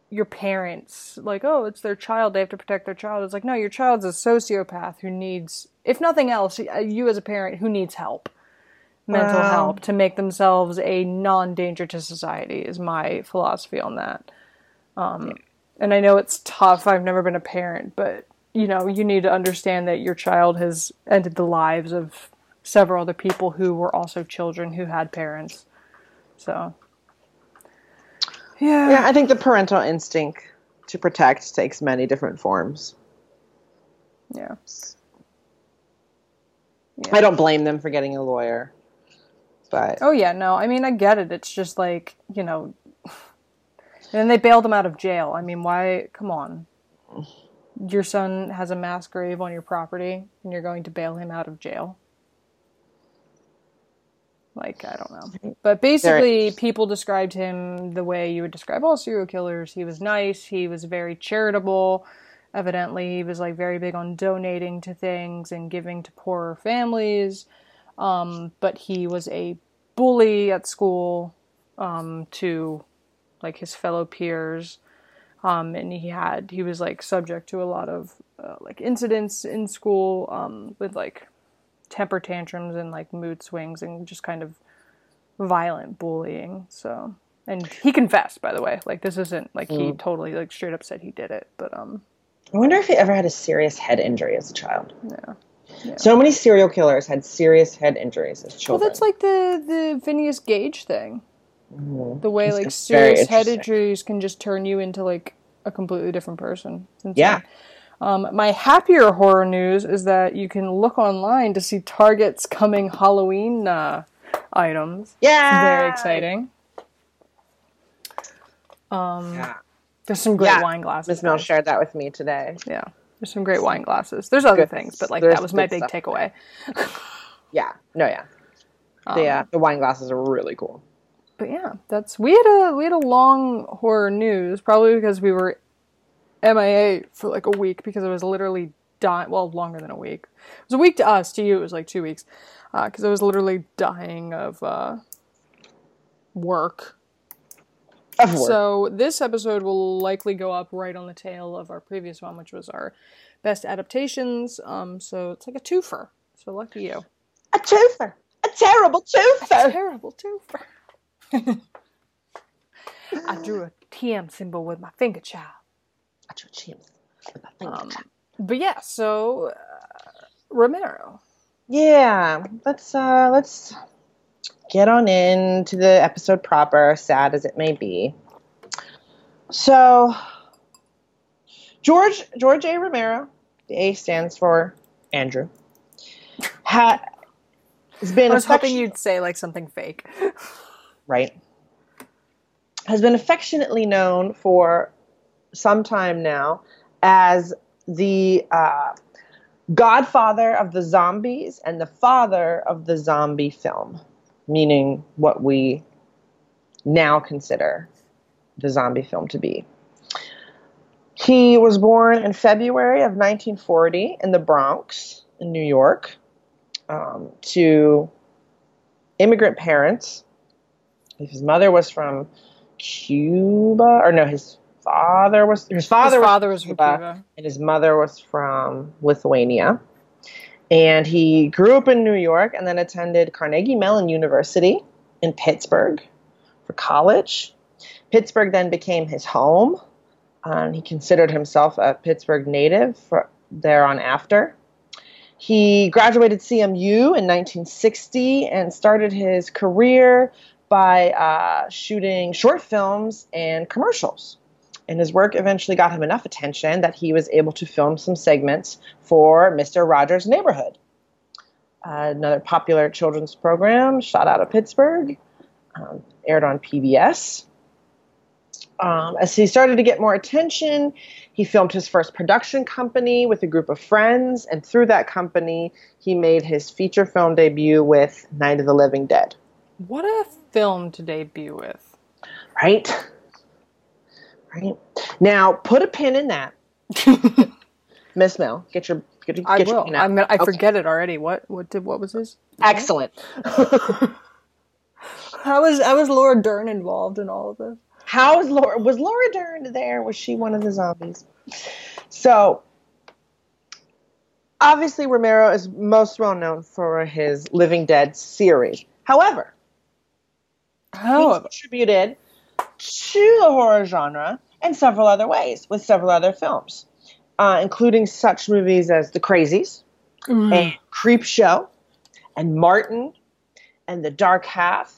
your 0.08 0.24
parents 0.24 1.18
like 1.20 1.42
oh 1.44 1.64
it's 1.64 1.80
their 1.80 1.96
child 1.96 2.32
they 2.32 2.38
have 2.38 2.48
to 2.48 2.56
protect 2.56 2.86
their 2.86 2.94
child 2.94 3.24
it's 3.24 3.32
like 3.32 3.42
no 3.42 3.54
your 3.54 3.68
child's 3.68 4.04
a 4.04 4.10
sociopath 4.10 5.00
who 5.00 5.10
needs 5.10 5.66
if 5.84 6.00
nothing 6.00 6.30
else 6.30 6.60
you 6.60 7.08
as 7.08 7.16
a 7.16 7.22
parent 7.22 7.58
who 7.58 7.68
needs 7.68 7.94
help 7.94 8.28
mental 9.08 9.40
Wow. 9.40 9.50
help 9.50 9.80
to 9.80 9.92
make 9.92 10.14
themselves 10.14 10.78
a 10.78 11.04
non-danger 11.04 11.86
to 11.86 12.00
society 12.00 12.60
is 12.60 12.78
my 12.78 13.20
philosophy 13.22 13.80
on 13.80 13.96
that 13.96 14.30
um, 14.96 15.34
and 15.78 15.94
i 15.94 16.00
know 16.00 16.16
it's 16.16 16.40
tough 16.44 16.86
i've 16.86 17.04
never 17.04 17.22
been 17.22 17.36
a 17.36 17.40
parent 17.40 17.94
but 17.96 18.26
you 18.54 18.66
know 18.66 18.86
you 18.86 19.04
need 19.04 19.22
to 19.22 19.32
understand 19.32 19.88
that 19.88 20.00
your 20.00 20.14
child 20.14 20.58
has 20.58 20.92
ended 21.06 21.34
the 21.34 21.44
lives 21.46 21.92
of 21.92 22.30
several 22.62 23.02
other 23.02 23.14
people 23.14 23.52
who 23.52 23.74
were 23.74 23.94
also 23.94 24.24
children 24.24 24.72
who 24.74 24.86
had 24.86 25.12
parents 25.12 25.66
so 26.36 26.74
Yeah, 28.58 28.90
Yeah, 28.90 29.06
I 29.06 29.12
think 29.12 29.28
the 29.28 29.36
parental 29.36 29.80
instinct 29.80 30.42
to 30.88 30.98
protect 30.98 31.54
takes 31.54 31.82
many 31.82 32.06
different 32.06 32.40
forms. 32.40 32.94
Yeah. 34.34 34.54
I 37.12 37.20
don't 37.20 37.36
blame 37.36 37.64
them 37.64 37.78
for 37.78 37.90
getting 37.90 38.16
a 38.16 38.22
lawyer, 38.22 38.72
but 39.70 39.98
Oh 40.00 40.12
yeah, 40.12 40.32
no. 40.32 40.54
I 40.54 40.66
mean, 40.66 40.84
I 40.84 40.90
get 40.92 41.18
it. 41.18 41.32
It's 41.32 41.52
just 41.52 41.78
like 41.78 42.16
you 42.32 42.42
know. 42.42 42.74
And 44.16 44.22
then 44.22 44.28
they 44.28 44.38
bailed 44.38 44.64
him 44.64 44.72
out 44.72 44.86
of 44.86 44.96
jail. 44.96 45.34
I 45.36 45.42
mean, 45.42 45.62
why? 45.62 46.08
Come 46.14 46.30
on. 46.30 46.66
Your 47.86 48.02
son 48.02 48.48
has 48.48 48.70
a 48.70 48.74
mass 48.74 49.06
grave 49.06 49.42
on 49.42 49.52
your 49.52 49.60
property, 49.60 50.24
and 50.42 50.52
you're 50.54 50.62
going 50.62 50.84
to 50.84 50.90
bail 50.90 51.16
him 51.16 51.30
out 51.30 51.48
of 51.48 51.60
jail. 51.60 51.98
Like 54.54 54.86
I 54.86 54.96
don't 54.96 55.10
know, 55.42 55.54
but 55.62 55.82
basically, 55.82 56.50
people 56.52 56.86
described 56.86 57.34
him 57.34 57.92
the 57.92 58.02
way 58.02 58.32
you 58.32 58.40
would 58.40 58.52
describe 58.52 58.84
all 58.84 58.96
serial 58.96 59.26
killers. 59.26 59.74
He 59.74 59.84
was 59.84 60.00
nice. 60.00 60.44
He 60.44 60.66
was 60.66 60.84
very 60.84 61.14
charitable. 61.14 62.06
Evidently, 62.54 63.16
he 63.16 63.22
was 63.22 63.38
like 63.38 63.54
very 63.54 63.78
big 63.78 63.94
on 63.94 64.16
donating 64.16 64.80
to 64.80 64.94
things 64.94 65.52
and 65.52 65.70
giving 65.70 66.02
to 66.02 66.12
poorer 66.12 66.54
families. 66.54 67.44
Um, 67.98 68.52
but 68.60 68.78
he 68.78 69.06
was 69.06 69.28
a 69.28 69.58
bully 69.94 70.52
at 70.52 70.66
school 70.66 71.34
um, 71.76 72.28
to 72.30 72.82
like 73.42 73.58
his 73.58 73.74
fellow 73.74 74.04
peers. 74.04 74.78
Um, 75.44 75.74
and 75.74 75.92
he 75.92 76.08
had 76.08 76.50
he 76.50 76.62
was 76.62 76.80
like 76.80 77.02
subject 77.02 77.48
to 77.50 77.62
a 77.62 77.64
lot 77.64 77.88
of 77.88 78.14
uh, 78.42 78.56
like 78.60 78.80
incidents 78.80 79.44
in 79.44 79.68
school 79.68 80.28
um, 80.32 80.74
with 80.78 80.96
like 80.96 81.28
temper 81.88 82.18
tantrums 82.20 82.74
and 82.74 82.90
like 82.90 83.12
mood 83.12 83.42
swings 83.42 83.82
and 83.82 84.06
just 84.06 84.22
kind 84.22 84.42
of 84.42 84.54
violent 85.38 85.98
bullying. 85.98 86.66
So 86.68 87.14
and 87.46 87.66
he 87.66 87.92
confessed 87.92 88.40
by 88.42 88.52
the 88.52 88.62
way 88.62 88.80
like 88.86 89.02
this 89.02 89.16
isn't 89.16 89.50
like 89.54 89.70
he 89.70 89.92
totally 89.92 90.32
like 90.34 90.50
straight 90.52 90.72
up 90.72 90.82
said 90.82 91.00
he 91.00 91.12
did 91.12 91.30
it 91.30 91.46
but 91.56 91.76
um 91.78 92.02
I 92.52 92.58
wonder 92.58 92.76
if 92.76 92.86
he 92.86 92.94
ever 92.94 93.14
had 93.14 93.24
a 93.24 93.30
serious 93.30 93.78
head 93.78 93.98
injury 93.98 94.36
as 94.36 94.50
a 94.50 94.54
child. 94.54 94.92
yeah 95.08 95.34
So 95.96 96.16
many 96.16 96.30
serial 96.30 96.68
killers 96.68 97.06
had 97.06 97.24
serious 97.24 97.74
head 97.74 97.96
injuries 97.96 98.44
as 98.44 98.56
children. 98.56 98.80
well 98.80 98.88
that's 98.88 99.00
like 99.00 99.20
the 99.20 99.62
the 99.66 100.00
Phineas 100.04 100.38
Gage 100.40 100.84
thing 100.86 101.22
Mhm. 101.74 102.20
the 102.22 102.30
way 102.30 102.46
It's- 102.46 102.62
like 102.64 102.70
serious 102.70 103.28
head 103.28 103.48
injuries 103.48 104.02
can 104.02 104.20
just 104.20 104.40
turn 104.40 104.64
you 104.64 104.78
into 104.78 105.02
like 105.02 105.34
a 105.64 105.70
completely 105.70 106.12
different 106.12 106.38
person. 106.38 106.86
Yeah. 107.14 107.40
Um, 108.00 108.28
my 108.32 108.52
happier 108.52 109.10
horror 109.12 109.44
news 109.46 109.84
is 109.84 110.04
that 110.04 110.36
you 110.36 110.48
can 110.48 110.70
look 110.70 110.98
online 110.98 111.54
to 111.54 111.60
see 111.60 111.80
Target's 111.80 112.46
coming 112.46 112.90
Halloween 112.90 113.66
uh, 113.66 114.04
items. 114.52 115.16
Yeah. 115.20 115.78
Very 115.78 115.90
exciting. 115.90 116.50
Um, 118.90 119.34
Yeah. 119.34 119.54
There's 120.06 120.20
some 120.20 120.36
great 120.36 120.48
Yeah. 120.48 120.62
wine 120.62 120.82
glasses. 120.82 121.08
Miss 121.08 121.22
Mel 121.24 121.36
shared 121.36 121.64
that 121.64 121.80
with 121.80 121.94
me 121.96 122.10
today. 122.10 122.56
Yeah. 122.64 122.84
There's 123.18 123.32
some 123.32 123.42
great 123.42 123.62
wine 123.62 123.82
glasses. 123.82 124.28
There's 124.28 124.44
other 124.44 124.58
Good. 124.58 124.70
things, 124.70 124.96
but 124.98 125.10
like 125.10 125.20
There's 125.22 125.34
that 125.34 125.42
was 125.42 125.52
my 125.52 125.66
big 125.66 125.82
takeaway. 125.84 126.30
Yeah. 127.52 127.72
No, 127.94 128.06
yeah. 128.06 128.24
Um, 129.06 129.16
the, 129.18 129.28
uh, 129.28 129.44
the 129.52 129.58
wine 129.58 129.78
glasses 129.78 130.10
are 130.10 130.20
really 130.20 130.54
cool. 130.56 130.82
But 131.38 131.50
yeah, 131.50 131.74
that's 131.88 132.18
we 132.18 132.32
had 132.32 132.46
a 132.46 132.76
we 132.76 132.84
had 132.84 132.92
a 132.92 132.98
long 132.98 133.66
horror 133.68 134.10
news 134.10 134.60
probably 134.60 134.94
because 134.94 135.20
we 135.20 135.32
were 135.32 135.58
MIA 136.42 137.02
for 137.12 137.30
like 137.30 137.46
a 137.46 137.50
week 137.50 137.82
because 137.82 138.04
I 138.04 138.08
was 138.08 138.22
literally 138.22 138.72
dying. 139.00 139.30
Well, 139.30 139.50
longer 139.50 139.80
than 139.80 139.90
a 139.90 139.96
week. 139.96 140.26
It 140.34 140.70
was 140.70 140.74
a 140.74 140.78
week 140.78 140.96
to 140.96 141.06
us. 141.06 141.32
To 141.32 141.44
you, 141.44 141.56
it 141.56 141.60
was 141.60 141.72
like 141.72 141.86
two 141.86 142.02
weeks 142.02 142.24
because 142.72 143.04
I 143.04 143.08
was 143.08 143.22
literally 143.22 143.64
dying 143.76 144.32
of 144.34 144.62
uh, 144.62 144.96
work. 146.34 146.96
Of 148.18 148.30
course. 148.30 148.46
So 148.46 148.88
this 148.90 149.20
episode 149.20 149.62
will 149.62 149.98
likely 149.98 150.34
go 150.34 150.50
up 150.50 150.68
right 150.72 150.96
on 150.96 151.06
the 151.06 151.14
tail 151.14 151.56
of 151.56 151.70
our 151.70 151.80
previous 151.80 152.22
one, 152.22 152.36
which 152.36 152.52
was 152.52 152.68
our 152.70 152.94
best 153.42 153.64
adaptations. 153.64 154.58
Um, 154.64 155.00
so 155.00 155.32
it's 155.32 155.46
like 155.46 155.56
a 155.56 155.60
twofer. 155.60 156.08
So 156.34 156.52
lucky 156.52 156.84
you. 156.84 157.04
a 157.54 157.58
twofer. 157.58 158.14
A 158.44 158.48
terrible 158.56 159.02
twofer. 159.02 159.68
A 159.68 159.72
terrible 159.72 160.12
twofer. 160.12 160.62
I 163.26 163.36
drew 163.42 163.62
a 163.62 163.70
TM 163.90 164.30
symbol 164.30 164.64
with 164.64 164.80
my 164.80 164.90
finger 164.96 165.20
child. 165.20 165.46
I 166.30 166.34
drew 166.34 166.50
chimps 166.50 166.86
with 167.32 167.42
my 167.42 167.50
finger. 167.58 167.74
Um, 167.74 167.90
but 168.38 168.58
yeah, 168.58 168.80
so 168.80 169.50
uh, 169.50 170.24
Romero. 170.50 171.20
Yeah, 171.68 172.44
let's 172.64 172.94
uh 172.94 173.30
let's 173.32 173.74
get 174.70 174.88
on 174.88 175.08
into 175.08 175.76
the 175.76 176.02
episode 176.02 176.42
proper, 176.42 176.94
sad 176.96 177.34
as 177.34 177.44
it 177.44 177.56
may 177.56 177.72
be. 177.72 178.14
So 179.50 180.14
George 181.82 182.24
George 182.38 182.64
A. 182.64 182.78
Romero, 182.78 183.28
the 183.68 183.76
A 183.76 183.94
stands 183.94 184.36
for 184.36 184.74
Andrew. 185.12 185.48
Ha, 186.64 187.00
has 188.00 188.12
been 188.12 188.30
I 188.30 188.34
was 188.34 188.44
hoping 188.44 188.76
you'd 188.76 188.98
say 188.98 189.20
like 189.20 189.36
something 189.36 189.66
fake. 189.66 190.04
right, 191.06 191.36
has 192.86 193.00
been 193.00 193.14
affectionately 193.14 193.86
known 193.86 194.32
for 194.34 194.92
some 195.52 195.82
time 195.82 196.22
now 196.22 196.60
as 197.02 197.54
the 197.88 198.44
uh, 198.50 198.92
godfather 199.74 200.54
of 200.56 200.72
the 200.72 200.82
zombies 200.82 201.60
and 201.64 201.80
the 201.80 201.86
father 201.86 202.60
of 202.60 202.86
the 202.86 202.96
zombie 202.96 203.50
film, 203.50 204.00
meaning 204.48 205.04
what 205.16 205.42
we 205.42 205.82
now 206.84 207.18
consider 207.18 207.88
the 208.58 208.70
zombie 208.70 209.02
film 209.02 209.28
to 209.28 209.38
be. 209.38 209.64
He 211.14 211.56
was 211.56 211.78
born 211.78 212.22
in 212.22 212.32
February 212.32 213.00
of 213.00 213.12
1940 213.12 214.18
in 214.22 214.32
the 214.32 214.38
Bronx, 214.38 215.22
in 215.40 215.50
New 215.50 215.64
York, 215.64 216.14
um, 216.88 217.30
to 217.40 218.10
immigrant 219.18 219.56
parents. 219.56 220.24
His 221.18 221.42
mother 221.42 221.70
was 221.70 221.88
from 221.90 222.28
Cuba, 222.78 223.84
or 224.04 224.12
no, 224.12 224.26
his 224.26 224.58
father 224.82 225.46
was 225.46 225.66
his 225.68 225.86
father, 225.86 226.16
His 226.16 226.20
was 226.20 226.26
father 226.26 226.48
was 226.48 226.62
from 226.62 226.68
Cuba, 226.70 226.96
Cuba. 226.96 227.24
and 227.36 227.44
his 227.44 227.58
mother 227.58 227.96
was 227.96 228.18
from 228.18 228.92
Lithuania. 229.02 229.80
And 230.70 231.06
he 231.06 231.48
grew 231.48 231.76
up 231.76 231.88
in 231.88 232.02
New 232.04 232.14
York 232.14 232.54
and 232.54 232.66
then 232.66 232.78
attended 232.78 233.32
Carnegie 233.32 233.76
Mellon 233.76 234.08
University 234.08 234.80
in 235.22 235.32
Pittsburgh 235.32 236.02
for 236.64 236.72
college. 236.72 237.54
Pittsburgh 238.10 238.52
then 238.52 238.68
became 238.70 239.06
his 239.06 239.24
home. 239.24 239.80
Um, 240.44 240.72
he 240.72 240.82
considered 240.82 241.30
himself 241.30 241.78
a 241.78 241.94
Pittsburgh 241.94 242.46
native 242.46 242.96
for 242.96 243.28
there 243.50 243.84
on 243.84 243.98
after. 244.00 244.54
He 245.38 245.90
graduated 245.90 246.40
CMU 246.40 247.16
in 247.16 247.26
1960 247.26 248.48
and 248.48 248.72
started 248.72 249.12
his 249.12 249.50
career 249.50 250.32
by 250.68 251.10
uh, 251.10 251.68
shooting 251.68 252.32
short 252.32 252.62
films 252.62 253.26
and 253.32 253.68
commercials. 253.68 254.38
And 254.88 255.00
his 255.00 255.12
work 255.12 255.34
eventually 255.34 255.76
got 255.76 255.92
him 255.92 256.02
enough 256.02 256.26
attention 256.26 256.82
that 256.82 256.94
he 256.94 257.12
was 257.12 257.28
able 257.30 257.52
to 257.52 257.66
film 257.66 257.98
some 257.98 258.16
segments 258.16 258.78
for 259.00 259.50
Mr. 259.56 259.88
Rogers' 259.88 260.26
Neighborhood, 260.26 260.78
uh, 261.84 262.12
another 262.14 262.40
popular 262.40 262.88
children's 262.88 263.34
program 263.34 264.00
shot 264.00 264.28
out 264.28 264.40
of 264.40 264.50
Pittsburgh, 264.50 265.18
um, 265.74 266.02
aired 266.26 266.44
on 266.44 266.58
PBS. 266.58 267.44
Um, 268.78 269.16
as 269.20 269.34
he 269.34 269.46
started 269.46 269.76
to 269.76 269.82
get 269.82 270.00
more 270.00 270.14
attention, 270.14 270.92
he 271.32 271.44
filmed 271.44 271.72
his 271.72 271.88
first 271.88 272.14
production 272.14 272.64
company 272.64 273.26
with 273.26 273.42
a 273.42 273.46
group 273.46 273.68
of 273.68 273.80
friends, 273.80 274.44
and 274.44 274.64
through 274.64 274.86
that 274.86 275.06
company, 275.06 275.72
he 275.98 276.14
made 276.14 276.42
his 276.42 276.70
feature 276.70 277.06
film 277.06 277.34
debut 277.34 277.82
with 277.82 278.26
Night 278.32 278.60
of 278.60 278.66
the 278.66 278.74
Living 278.74 279.06
Dead. 279.06 279.34
What 279.78 280.04
a 280.04 280.24
film 280.56 280.90
to 280.92 281.02
debut 281.02 281.54
with. 281.54 281.96
Right? 282.62 282.88
Right. 284.54 284.74
Now, 285.20 285.52
put 285.52 285.82
a 285.82 285.86
pin 285.86 286.16
in 286.16 286.28
that. 286.28 286.54
Miss 288.14 288.38
Mel, 288.38 288.64
get 288.72 288.88
your 288.88 289.02
get, 289.26 289.36
your- 289.36 289.44
I 289.46 289.58
get 289.58 289.66
will. 289.66 289.82
I'm 289.94 290.14
gonna, 290.14 290.26
I 290.30 290.36
Okay. 290.36 290.44
forget 290.46 290.74
it 290.76 290.86
already. 290.86 291.18
What 291.18 291.44
what 291.50 291.68
did 291.68 291.84
what 291.84 292.00
was 292.00 292.12
his? 292.12 292.38
Excellent. 292.62 293.12
How 295.44 295.60
was 295.60 295.80
I 295.80 295.92
was 295.92 296.08
Laura 296.08 296.40
Dern 296.40 296.68
involved 296.68 297.18
in 297.18 297.28
all 297.28 297.50
of 297.50 297.58
this? 297.58 297.76
How 298.06 298.40
is 298.40 298.48
Laura? 298.48 298.78
Was 298.78 298.98
Laura 298.98 299.30
Dern 299.32 299.72
there? 299.74 300.02
Was 300.02 300.16
she 300.16 300.36
one 300.36 300.54
of 300.54 300.62
the 300.62 300.72
zombies? 300.72 301.26
So, 302.08 302.62
obviously, 304.60 305.06
Romero 305.06 305.50
is 305.52 305.68
most 305.68 306.18
well 306.18 306.34
known 306.34 306.62
for 306.62 307.04
his 307.04 307.52
Living 307.52 307.84
Dead 307.84 308.16
series. 308.16 308.84
However, 309.04 309.52
he 310.96 311.06
However, 311.06 311.48
contributed 311.48 312.16
to 312.78 313.38
the 313.40 313.46
horror 313.46 313.84
genre 313.84 314.40
in 314.62 314.74
several 314.74 315.06
other 315.06 315.26
ways 315.26 315.66
with 315.68 315.82
several 315.82 316.10
other 316.10 316.32
films, 316.32 316.86
uh, 317.38 317.60
including 317.62 318.06
such 318.06 318.48
movies 318.48 318.90
as 318.90 319.10
The 319.12 319.20
Crazies 319.20 319.82
and 320.52 320.74
Creep 320.90 321.22
Show 321.22 321.68
and 322.36 322.56
Martin 322.56 323.12
and 323.86 324.04
The 324.04 324.10
Dark 324.10 324.44
Half 324.44 324.94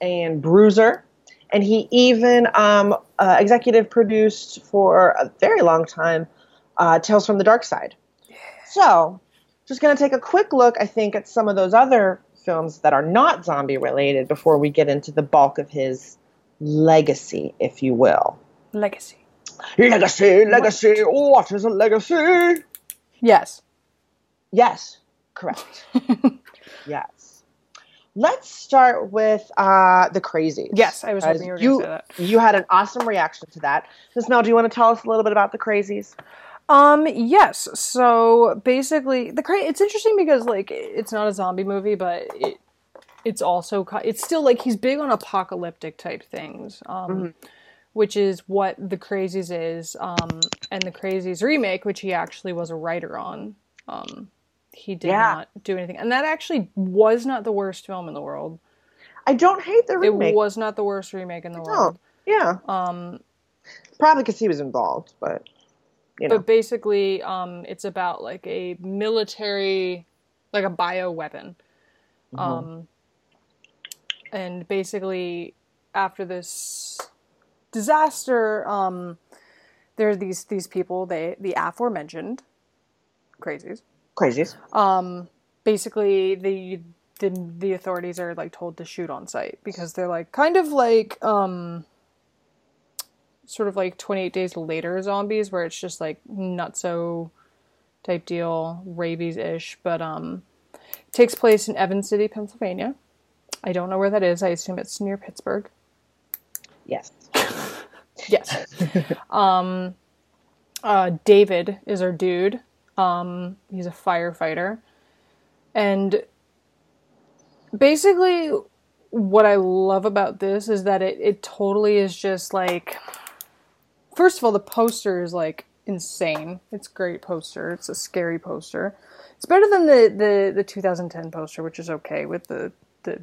and 0.00 0.40
Bruiser. 0.40 1.04
And 1.50 1.62
he 1.62 1.88
even 1.90 2.48
um, 2.54 2.96
uh, 3.18 3.36
executive 3.38 3.88
produced 3.88 4.64
for 4.64 5.10
a 5.10 5.30
very 5.40 5.60
long 5.60 5.84
time 5.84 6.26
uh, 6.76 6.98
Tales 6.98 7.26
from 7.26 7.38
the 7.38 7.44
Dark 7.44 7.62
Side. 7.62 7.94
So, 8.66 9.20
just 9.66 9.80
going 9.80 9.96
to 9.96 10.02
take 10.02 10.12
a 10.12 10.18
quick 10.18 10.52
look, 10.52 10.76
I 10.80 10.86
think, 10.86 11.14
at 11.14 11.28
some 11.28 11.48
of 11.48 11.54
those 11.54 11.74
other 11.74 12.20
films 12.44 12.78
that 12.80 12.92
are 12.92 13.02
not 13.02 13.44
zombie 13.44 13.78
related 13.78 14.28
before 14.28 14.58
we 14.58 14.70
get 14.70 14.88
into 14.88 15.12
the 15.12 15.22
bulk 15.22 15.58
of 15.58 15.70
his 15.70 16.16
legacy, 16.60 17.54
if 17.58 17.82
you 17.82 17.94
will. 17.94 18.38
Legacy. 18.72 19.18
Legacy, 19.78 20.44
legacy, 20.44 21.00
what 21.02 21.50
is 21.52 21.64
a 21.64 21.70
legacy? 21.70 22.62
Yes. 23.20 23.62
Yes, 24.52 24.98
correct. 25.34 25.86
yes. 26.86 27.42
Let's 28.16 28.48
start 28.48 29.10
with 29.10 29.50
uh, 29.56 30.08
the 30.10 30.20
crazies. 30.20 30.70
Yes, 30.74 31.02
I 31.02 31.14
was 31.14 31.24
As 31.24 31.40
hoping 31.40 31.46
you 31.48 31.52
were 31.52 31.58
you, 31.58 31.68
going 31.70 31.80
to 31.80 31.86
say 31.86 32.22
that. 32.22 32.28
you 32.28 32.38
had 32.38 32.54
an 32.54 32.64
awesome 32.70 33.08
reaction 33.08 33.48
to 33.50 33.60
that. 33.60 33.88
Ms. 34.14 34.28
Mel, 34.28 34.42
do 34.42 34.48
you 34.48 34.54
want 34.54 34.70
to 34.70 34.74
tell 34.74 34.90
us 34.90 35.02
a 35.02 35.08
little 35.08 35.24
bit 35.24 35.32
about 35.32 35.50
the 35.50 35.58
crazies? 35.58 36.14
Um, 36.68 37.06
yes. 37.06 37.68
So 37.74 38.60
basically, 38.64 39.30
the 39.30 39.42
cra- 39.42 39.58
it's 39.58 39.80
interesting 39.80 40.16
because 40.16 40.44
like 40.44 40.70
it's 40.70 41.12
not 41.12 41.26
a 41.26 41.32
zombie 41.32 41.64
movie, 41.64 41.94
but 41.94 42.26
it 42.34 42.58
it's 43.24 43.42
also 43.42 43.86
it's 44.04 44.22
still 44.22 44.42
like 44.42 44.62
he's 44.62 44.76
big 44.76 44.98
on 44.98 45.10
apocalyptic 45.10 45.96
type 45.98 46.22
things. 46.22 46.82
Um, 46.86 47.34
which 47.92 48.16
is 48.16 48.40
what 48.48 48.74
the 48.76 48.96
Crazies 48.96 49.50
is. 49.56 49.96
Um, 50.00 50.40
and 50.72 50.82
the 50.82 50.90
Crazies 50.90 51.42
remake, 51.44 51.84
which 51.84 52.00
he 52.00 52.12
actually 52.12 52.52
was 52.52 52.70
a 52.70 52.74
writer 52.74 53.16
on. 53.16 53.54
Um, 53.86 54.30
he 54.72 54.96
did 54.96 55.08
Yeah. 55.08 55.34
not 55.34 55.48
do 55.62 55.76
anything, 55.76 55.96
and 55.98 56.10
that 56.10 56.24
actually 56.24 56.70
was 56.74 57.24
not 57.24 57.44
the 57.44 57.52
worst 57.52 57.86
film 57.86 58.08
in 58.08 58.14
the 58.14 58.20
world. 58.20 58.58
I 59.28 59.34
don't 59.34 59.62
hate 59.62 59.86
the 59.86 59.96
remake. 59.96 60.30
It 60.32 60.34
was 60.34 60.56
not 60.56 60.74
the 60.74 60.82
worst 60.82 61.12
remake 61.12 61.44
in 61.44 61.52
the 61.52 61.62
world. 61.62 61.98
Yeah, 62.26 62.56
Um, 62.68 63.20
probably 64.00 64.24
because 64.24 64.40
he 64.40 64.48
was 64.48 64.58
involved, 64.58 65.14
but 65.20 65.46
you 66.20 66.28
know. 66.28 66.36
but 66.36 66.46
basically 66.46 67.22
um, 67.22 67.64
it's 67.66 67.84
about 67.84 68.22
like 68.22 68.46
a 68.46 68.76
military 68.80 70.06
like 70.52 70.64
a 70.64 70.70
bio 70.70 71.10
weapon 71.10 71.56
um, 72.38 72.88
and 74.32 74.66
basically 74.68 75.54
after 75.94 76.24
this 76.24 76.98
disaster 77.72 78.66
um, 78.68 79.18
there 79.96 80.08
are 80.08 80.16
these 80.16 80.44
these 80.44 80.66
people 80.66 81.06
they 81.06 81.36
the 81.40 81.54
aforementioned 81.56 82.42
crazies 83.40 83.82
Crazies. 84.16 84.54
um, 84.72 85.28
basically 85.64 86.34
the, 86.36 86.80
the 87.18 87.30
the 87.58 87.72
authorities 87.72 88.20
are 88.20 88.34
like 88.34 88.52
told 88.52 88.76
to 88.76 88.84
shoot 88.84 89.10
on 89.10 89.26
site 89.26 89.58
because 89.64 89.92
they're 89.92 90.08
like 90.08 90.30
kind 90.32 90.56
of 90.56 90.68
like 90.68 91.18
um 91.22 91.84
sort 93.46 93.68
of 93.68 93.76
like 93.76 93.98
28 93.98 94.32
days 94.32 94.56
later 94.56 95.00
zombies 95.02 95.52
where 95.52 95.64
it's 95.64 95.78
just 95.80 96.00
like 96.00 96.18
nutso 96.30 97.30
type 98.04 98.26
deal 98.26 98.82
rabies 98.86 99.36
ish 99.36 99.78
but 99.82 100.02
um 100.02 100.42
it 100.74 101.12
takes 101.12 101.34
place 101.34 101.68
in 101.68 101.76
Evans 101.76 102.08
City 102.08 102.28
Pennsylvania 102.28 102.94
I 103.62 103.72
don't 103.72 103.90
know 103.90 103.98
where 103.98 104.10
that 104.10 104.22
is 104.22 104.42
I 104.42 104.48
assume 104.48 104.78
it's 104.78 105.00
near 105.00 105.16
Pittsburgh 105.16 105.68
Yes. 106.86 107.12
Yes. 108.28 108.66
um, 109.30 109.94
uh, 110.82 111.12
David 111.24 111.78
is 111.86 112.02
our 112.02 112.12
dude. 112.12 112.60
Um, 112.96 113.56
he's 113.70 113.86
a 113.86 113.90
firefighter. 113.90 114.78
And 115.74 116.22
basically, 117.76 118.52
what 119.10 119.46
I 119.46 119.56
love 119.56 120.04
about 120.04 120.40
this 120.40 120.68
is 120.68 120.84
that 120.84 121.02
it, 121.02 121.18
it 121.20 121.42
totally 121.42 121.96
is 121.96 122.16
just 122.16 122.54
like. 122.54 122.96
First 124.14 124.38
of 124.38 124.44
all, 124.44 124.52
the 124.52 124.60
poster 124.60 125.22
is 125.22 125.34
like 125.34 125.66
insane. 125.86 126.60
It's 126.72 126.88
a 126.88 126.92
great 126.92 127.22
poster. 127.22 127.72
It's 127.72 127.88
a 127.88 127.94
scary 127.94 128.38
poster. 128.38 128.96
It's 129.36 129.46
better 129.46 129.68
than 129.70 129.86
the, 129.86 130.14
the, 130.16 130.52
the 130.56 130.64
2010 130.64 131.30
poster, 131.30 131.62
which 131.62 131.78
is 131.78 131.90
okay 131.90 132.26
with 132.26 132.46
the, 132.48 132.72
the 133.04 133.22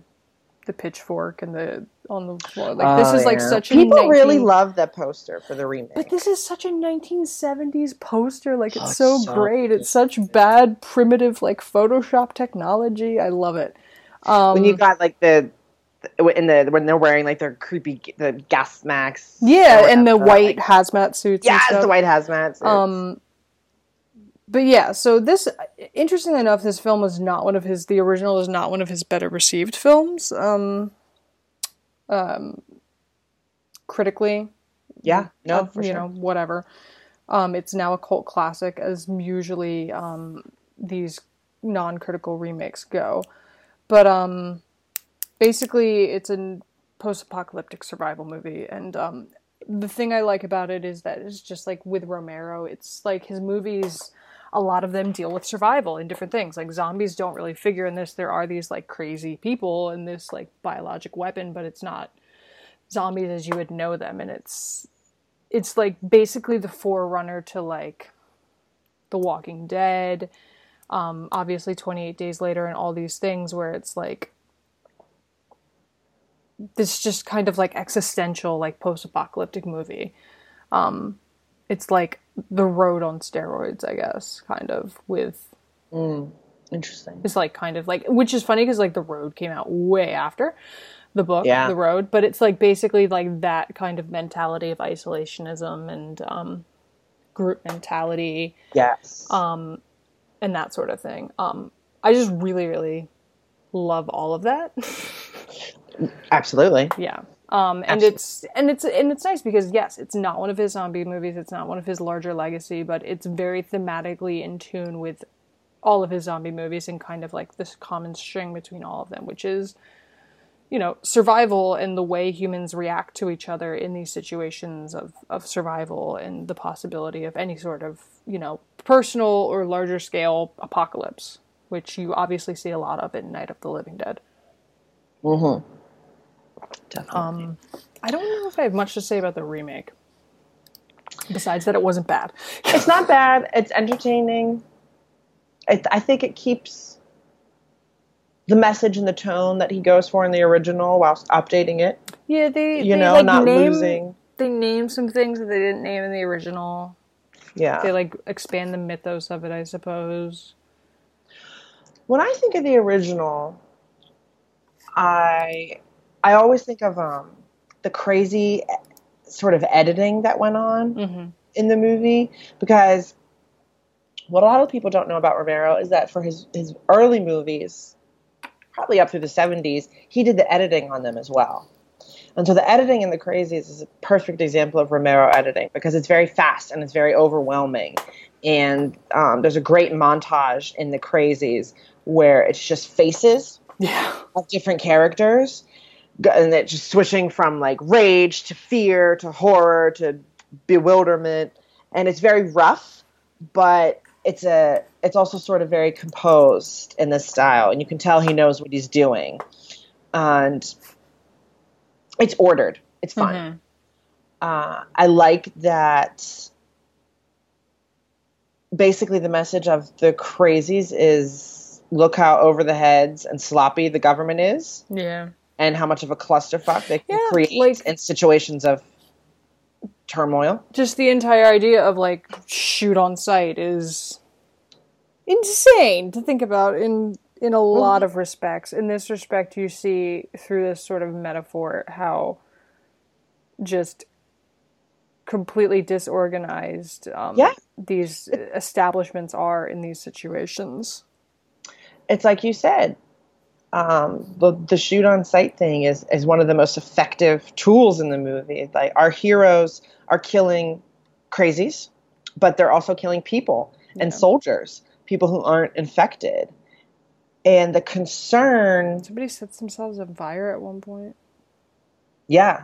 the 0.67 0.73
pitchfork 0.73 1.41
and 1.41 1.55
the 1.55 1.85
on 2.09 2.27
the 2.27 2.37
floor. 2.39 2.73
Like 2.75 2.95
this 2.95 3.07
Oh, 3.09 3.15
is 3.15 3.25
like 3.25 3.39
yeah. 3.39 3.49
such 3.49 3.71
a 3.71 3.75
people 3.75 3.97
19 3.97 4.09
really 4.09 4.39
love 4.39 4.75
the 4.75 4.87
poster 4.87 5.41
for 5.41 5.55
the 5.55 5.67
remake. 5.67 5.93
but 5.95 6.09
this 6.09 6.27
is 6.27 6.43
such 6.43 6.65
a 6.65 6.69
1970s 6.69 7.99
poster. 7.99 8.57
Like 8.57 8.75
it's 8.75 8.91
Oh, 8.91 8.91
so, 8.91 9.19
so 9.19 9.33
great. 9.33 9.71
It's 9.71 9.89
such 9.89 10.19
bad 10.31 10.81
primitive 10.81 11.41
like 11.41 11.61
Photoshop 11.61 12.33
technology. 12.33 13.19
I 13.19 13.29
love 13.29 13.55
it. 13.57 13.75
Um, 14.23 14.55
when 14.55 14.65
you 14.65 14.77
got 14.77 14.99
like 14.99 15.19
the 15.19 15.51
in 16.35 16.47
the 16.47 16.67
when 16.69 16.85
they're 16.85 16.97
wearing 16.97 17.25
like 17.25 17.39
their 17.39 17.53
creepy 17.55 18.01
the 18.17 18.33
gas 18.49 18.83
masks. 18.83 19.37
yeah, 19.41 19.87
and 19.89 20.07
the 20.07 20.17
white 20.17 20.57
like- 20.57 20.65
hazmat 20.65 21.15
suits. 21.15 21.45
stuff. 21.45 21.81
the 21.81 21.87
white 21.87 22.03
hazmats. 22.03 22.61
Um, 22.63 23.19
but 24.47 24.65
yeah, 24.65 24.91
so 24.91 25.21
this, 25.21 25.47
interestingly 25.93 26.41
enough, 26.41 26.61
this 26.61 26.77
film 26.77 26.99
was 26.99 27.21
not 27.21 27.45
one 27.45 27.55
of 27.55 27.63
his. 27.63 27.85
The 27.85 27.99
original 27.99 28.39
is 28.39 28.49
not 28.49 28.69
one 28.69 28.81
of 28.81 28.89
his 28.89 29.01
better 29.03 29.29
received 29.29 29.77
films. 29.77 30.33
Um, 30.33 30.91
um, 32.09 32.61
critically, 33.87 34.49
yeah, 35.01 35.29
no, 35.45 35.59
of, 35.59 35.73
for 35.73 35.81
you 35.81 35.93
sure. 35.93 36.01
know 36.01 36.07
whatever. 36.09 36.65
Um, 37.29 37.55
it's 37.55 37.73
now 37.73 37.93
a 37.93 37.97
cult 37.97 38.25
classic, 38.25 38.77
as 38.77 39.07
usually 39.07 39.89
um, 39.93 40.43
these 40.77 41.21
non-critical 41.63 42.37
remakes 42.37 42.83
go. 42.83 43.23
But 43.87 44.05
um, 44.05 44.61
basically, 45.41 46.03
it's 46.03 46.29
a 46.29 46.59
post-apocalyptic 46.99 47.83
survival 47.83 48.23
movie, 48.23 48.67
and 48.69 48.95
um, 48.95 49.27
the 49.67 49.87
thing 49.87 50.13
I 50.13 50.21
like 50.21 50.43
about 50.43 50.69
it 50.69 50.85
is 50.85 51.01
that 51.01 51.17
it's 51.17 51.41
just 51.41 51.65
like 51.65 51.83
with 51.83 52.03
Romero, 52.03 52.65
it's 52.65 53.03
like 53.03 53.25
his 53.25 53.41
movies. 53.41 54.11
A 54.53 54.61
lot 54.61 54.83
of 54.83 54.91
them 54.91 55.13
deal 55.13 55.31
with 55.31 55.45
survival 55.45 55.97
and 55.97 56.09
different 56.09 56.31
things. 56.31 56.57
Like 56.57 56.71
zombies 56.73 57.15
don't 57.15 57.33
really 57.33 57.53
figure 57.53 57.85
in 57.85 57.95
this. 57.95 58.13
There 58.13 58.31
are 58.31 58.45
these 58.45 58.69
like 58.69 58.85
crazy 58.85 59.37
people 59.37 59.89
and 59.89 60.05
this 60.07 60.33
like 60.33 60.49
biologic 60.61 61.15
weapon, 61.15 61.53
but 61.53 61.63
it's 61.63 61.81
not 61.81 62.11
zombies 62.91 63.29
as 63.29 63.47
you 63.47 63.55
would 63.55 63.71
know 63.71 63.97
them, 63.97 64.19
and 64.21 64.29
it's 64.29 64.87
it's 65.49 65.75
like 65.75 65.95
basically 66.07 66.59
the 66.59 66.67
forerunner 66.67 67.41
to 67.41 67.61
like 67.61 68.11
The 69.09 69.17
Walking 69.17 69.65
Dead, 69.65 70.29
um, 70.91 71.29
obviously 71.31 71.73
28 71.73 72.15
Days 72.15 72.41
Later, 72.41 72.67
and 72.67 72.75
all 72.75 72.93
these 72.93 73.17
things 73.17 73.55
where 73.55 73.71
it's 73.71 73.97
like 73.97 74.33
this 76.75 76.99
just 77.01 77.25
kind 77.25 77.47
of 77.47 77.57
like 77.57 77.75
existential, 77.75 78.57
like 78.57 78.79
post 78.79 79.05
apocalyptic 79.05 79.65
movie. 79.65 80.13
Um, 80.71 81.19
it's 81.69 81.89
like 81.91 82.19
The 82.49 82.65
Road 82.65 83.03
on 83.03 83.19
steroids, 83.19 83.87
I 83.87 83.95
guess, 83.95 84.41
kind 84.47 84.69
of 84.71 84.99
with 85.07 85.47
Interesting. 86.71 87.19
it's 87.25 87.35
like 87.35 87.53
kind 87.53 87.75
of 87.75 87.85
like 87.87 88.05
which 88.07 88.33
is 88.33 88.43
funny 88.43 88.63
because 88.63 88.79
like 88.79 88.93
the 88.93 89.01
road 89.01 89.35
came 89.35 89.51
out 89.51 89.69
way 89.69 90.11
after 90.13 90.55
the 91.13 91.23
book 91.23 91.45
Yeah. 91.45 91.67
the 91.67 91.75
road 91.75 92.09
but 92.09 92.23
it's 92.23 92.39
like 92.39 92.59
basically 92.59 93.07
like 93.07 93.41
that 93.41 93.75
kind 93.75 93.99
of 93.99 94.09
mentality 94.09 94.69
of 94.71 94.77
isolationism 94.77 95.91
and 95.91 96.21
um 96.29 96.63
group 97.33 97.59
mentality 97.65 98.55
Yes. 98.73 99.27
um 99.31 99.81
and 100.39 100.55
that 100.55 100.73
sort 100.73 100.89
of 100.89 101.01
thing 101.01 101.29
um 101.37 101.71
i 102.05 102.13
just 102.13 102.31
really 102.35 102.67
really 102.67 103.09
love 103.73 104.07
all 104.07 104.33
of 104.33 104.43
that 104.43 104.71
Absolutely. 106.31 106.89
yeah 106.97 107.21
um 107.49 107.83
and 107.87 108.03
Absolutely. 108.03 108.07
it's 108.15 108.45
and 108.55 108.69
it's 108.71 108.85
and 108.85 109.11
it's 109.11 109.25
nice 109.25 109.41
because 109.41 109.71
yes 109.71 109.97
it's 109.99 110.15
not 110.15 110.39
one 110.39 110.49
of 110.49 110.57
his 110.57 110.73
zombie 110.73 111.05
movies 111.05 111.37
it's 111.37 111.51
not 111.51 111.67
one 111.67 111.77
of 111.77 111.85
his 111.85 112.01
larger 112.01 112.33
legacy 112.33 112.83
but 112.83 113.05
it's 113.05 113.25
very 113.25 113.63
thematically 113.63 114.43
in 114.43 114.59
tune 114.59 114.99
with 114.99 115.23
all 115.83 116.03
of 116.03 116.11
his 116.11 116.25
zombie 116.25 116.51
movies 116.51 116.87
and 116.87 117.01
kind 117.01 117.23
of 117.23 117.33
like 117.33 117.57
this 117.57 117.75
common 117.75 118.15
string 118.15 118.53
between 118.53 118.83
all 118.83 119.01
of 119.01 119.09
them 119.09 119.25
which 119.25 119.45
is 119.45 119.75
you 120.69 120.79
know 120.79 120.97
survival 121.03 121.75
and 121.75 121.97
the 121.97 122.03
way 122.03 122.31
humans 122.31 122.73
react 122.73 123.15
to 123.15 123.29
each 123.29 123.49
other 123.49 123.75
in 123.75 123.93
these 123.93 124.11
situations 124.11 124.95
of 124.95 125.13
of 125.29 125.47
survival 125.47 126.15
and 126.17 126.47
the 126.47 126.55
possibility 126.55 127.25
of 127.25 127.37
any 127.37 127.57
sort 127.57 127.83
of 127.83 128.01
you 128.27 128.39
know 128.39 128.59
personal 128.85 129.27
or 129.27 129.65
larger 129.65 129.99
scale 129.99 130.53
apocalypse 130.59 131.39
which 131.69 131.97
you 131.97 132.13
obviously 132.15 132.55
see 132.55 132.69
a 132.71 132.79
lot 132.79 132.99
of 132.99 133.15
in 133.15 133.31
Night 133.31 133.49
of 133.49 133.59
the 133.61 133.69
Living 133.69 133.97
Dead 133.97 134.19
Mm-hmm. 135.23 135.80
Definitely. 136.89 137.49
Um, 137.49 137.57
I 138.03 138.11
don't 138.11 138.23
know 138.23 138.49
if 138.49 138.59
I 138.59 138.63
have 138.63 138.73
much 138.73 138.93
to 138.95 139.01
say 139.01 139.17
about 139.19 139.35
the 139.35 139.43
remake, 139.43 139.91
besides 141.31 141.65
that 141.65 141.75
it 141.75 141.83
wasn't 141.83 142.07
bad. 142.07 142.33
it's 142.65 142.87
not 142.87 143.07
bad. 143.07 143.49
It's 143.53 143.71
entertaining. 143.71 144.63
It, 145.67 145.87
I 145.91 145.99
think 145.99 146.23
it 146.23 146.35
keeps 146.35 146.99
the 148.47 148.55
message 148.57 148.97
and 148.97 149.07
the 149.07 149.13
tone 149.13 149.59
that 149.59 149.71
he 149.71 149.79
goes 149.81 150.09
for 150.09 150.25
in 150.25 150.31
the 150.31 150.41
original 150.43 150.99
whilst 150.99 151.27
updating 151.29 151.81
it. 151.81 151.99
Yeah, 152.27 152.49
they 152.49 152.81
You 152.81 152.95
they, 152.95 152.97
know, 152.97 153.13
like, 153.13 153.25
not 153.25 153.45
name, 153.45 153.57
losing. 153.65 154.15
They 154.37 154.49
name 154.49 154.89
some 154.89 155.09
things 155.09 155.39
that 155.39 155.47
they 155.47 155.59
didn't 155.59 155.83
name 155.83 156.03
in 156.03 156.11
the 156.11 156.23
original. 156.23 156.97
Yeah. 157.55 157.81
They 157.81 157.91
like 157.91 158.15
expand 158.27 158.73
the 158.73 158.79
mythos 158.79 159.31
of 159.31 159.45
it, 159.45 159.51
I 159.51 159.63
suppose. 159.63 160.55
when 162.07 162.21
I 162.21 162.33
think 162.37 162.55
of 162.55 162.63
the 162.63 162.77
original, 162.77 163.59
I 164.95 165.79
I 166.23 166.33
always 166.33 166.63
think 166.63 166.81
of 166.81 166.97
um, 166.97 167.31
the 167.83 167.89
crazy 167.89 168.63
sort 169.23 169.53
of 169.53 169.63
editing 169.69 170.23
that 170.23 170.39
went 170.39 170.57
on 170.57 170.93
Mm-hmm. 170.95 171.25
in 171.55 171.67
the 171.67 171.77
movie 171.77 172.31
because 172.59 173.13
what 174.27 174.43
a 174.43 174.45
lot 174.45 174.61
of 174.61 174.69
people 174.69 174.89
don't 174.89 175.07
know 175.07 175.17
about 175.17 175.37
Romero 175.37 175.75
is 175.77 175.89
that 175.89 176.09
for 176.09 176.21
his 176.21 176.47
his 176.53 176.73
early 176.89 177.19
movies, 177.19 177.95
probably 178.71 178.99
up 178.99 179.09
through 179.09 179.19
the 179.21 179.27
70s, 179.27 179.87
he 180.09 180.23
did 180.23 180.37
the 180.37 180.51
editing 180.51 180.91
on 180.91 181.03
them 181.03 181.17
as 181.17 181.29
well. 181.29 181.67
And 182.37 182.47
so 182.47 182.53
the 182.53 182.67
editing 182.69 183.01
in 183.01 183.09
The 183.09 183.17
Crazies 183.17 183.69
is 183.69 183.81
a 183.81 183.87
perfect 184.01 184.39
example 184.39 184.79
of 184.79 184.91
Romero 184.91 185.27
editing 185.29 185.69
because 185.73 185.95
it's 185.95 186.07
very 186.07 186.25
fast 186.27 186.71
and 186.71 186.81
it's 186.81 186.93
very 186.93 187.13
overwhelming. 187.13 187.95
And 188.43 188.97
um, 189.13 189.41
there's 189.41 189.57
a 189.57 189.61
great 189.61 189.91
montage 189.91 190.73
in 190.75 190.91
The 190.91 190.99
Crazies 190.99 191.73
where 192.05 192.41
it's 192.41 192.65
just 192.65 192.87
faces 192.87 193.59
Yeah. 193.79 194.13
of 194.35 194.47
different 194.47 194.79
characters 194.79 195.65
and 196.25 196.53
it 196.53 196.67
just 196.67 196.89
switching 196.89 197.29
from 197.29 197.59
like 197.59 197.77
rage 197.81 198.43
to 198.43 198.55
fear 198.55 199.15
to 199.17 199.31
horror 199.31 199.91
to 199.91 200.19
bewilderment 200.67 201.51
and 201.93 202.07
it's 202.07 202.19
very 202.19 202.43
rough 202.51 203.03
but 203.53 204.01
it's 204.23 204.43
a 204.43 204.83
it's 205.03 205.15
also 205.15 205.37
sort 205.37 205.61
of 205.61 205.69
very 205.69 205.91
composed 205.91 206.93
in 206.99 207.09
this 207.09 207.25
style 207.25 207.71
and 207.71 207.81
you 207.81 207.87
can 207.87 207.97
tell 207.97 208.19
he 208.19 208.33
knows 208.33 208.61
what 208.61 208.71
he's 208.71 208.87
doing 208.87 209.39
and 210.13 210.75
it's 212.19 212.35
ordered 212.37 212.79
it's 213.01 213.13
fun 213.13 213.35
Mhm. 213.35 213.59
uh, 214.41 214.83
I 214.95 215.05
like 215.07 215.53
that. 215.57 216.49
Basically, 218.75 219.19
the 219.19 219.29
message 219.29 219.67
of 219.67 219.95
the 219.97 220.13
crazies 220.13 220.93
is 220.97 221.81
look 221.91 222.15
how 222.15 222.39
over 222.39 222.63
the 222.63 222.73
heads 222.73 223.25
and 223.25 223.41
sloppy 223.41 223.89
the 223.89 223.99
government 223.99 224.39
is, 224.39 224.85
Yeah. 224.89 225.29
And 225.61 225.77
how 225.77 225.85
much 225.85 226.01
of 226.01 226.09
a 226.09 226.15
clusterfuck 226.15 226.87
they 226.87 226.97
can 226.97 227.19
Yeah, 227.19 227.29
create 227.29 227.51
like- 227.53 227.85
in 227.85 227.95
situations 227.97 228.65
of 228.65 228.81
turmoil. 230.07 230.63
Just 230.73 230.97
the 230.97 231.09
entire 231.09 231.45
idea 231.45 231.83
of 231.83 231.97
like 231.97 232.27
shoot 232.47 232.97
on 232.97 233.15
sight 233.15 233.59
is 233.59 234.19
insane 235.27 236.11
to 236.11 236.21
think 236.21 236.41
about 236.41 236.75
in 236.81 237.15
in 237.41 237.53
a 237.53 237.61
lot 237.61 238.03
of 238.03 238.15
respects. 238.15 238.73
In 238.73 238.87
this 238.87 239.09
respect, 239.09 239.55
you 239.57 239.69
see 239.69 240.29
through 240.37 240.63
this 240.67 240.83
sort 240.85 241.01
of 241.03 241.13
metaphor 241.13 241.85
how 241.87 242.37
just 243.63 244.05
completely 245.25 245.81
disorganized 245.81 247.07
um, 247.09 247.35
Yeah. 247.37 247.53
these 247.77 248.27
establishments 248.53 249.33
are 249.33 249.65
in 249.67 249.81
these 249.81 249.99
situations. 249.99 251.03
It's 252.09 252.25
like 252.25 252.43
you 252.43 252.53
said. 252.53 252.95
Um, 253.73 254.25
the, 254.37 254.51
the 254.51 254.77
shoot 254.77 255.05
on 255.05 255.23
sight 255.23 255.57
thing 255.57 255.83
is, 255.83 256.05
is 256.11 256.25
one 256.25 256.41
of 256.41 256.47
the 256.47 256.53
most 256.53 256.77
effective 256.77 257.55
tools 257.55 257.99
in 258.01 258.09
the 258.09 258.17
movie. 258.17 258.69
Like 258.73 258.91
our 258.95 259.09
heroes 259.09 259.81
are 260.09 260.19
killing 260.19 260.81
crazies, 261.31 261.89
but 262.37 262.57
they're 262.57 262.71
also 262.71 262.95
killing 262.95 263.21
people 263.21 263.73
and 263.99 264.13
soldiers, 264.13 264.81
people 265.05 265.27
who 265.29 265.41
aren't 265.41 265.75
infected. 265.75 266.49
And 267.45 267.73
the 267.73 267.81
concern, 267.81 269.03
Somebody 269.03 269.27
sets 269.29 269.57
themselves 269.57 269.99
on 269.99 270.13
fire 270.15 270.51
at 270.51 270.61
one 270.61 270.81
point. 270.81 271.15
yeah. 272.27 272.63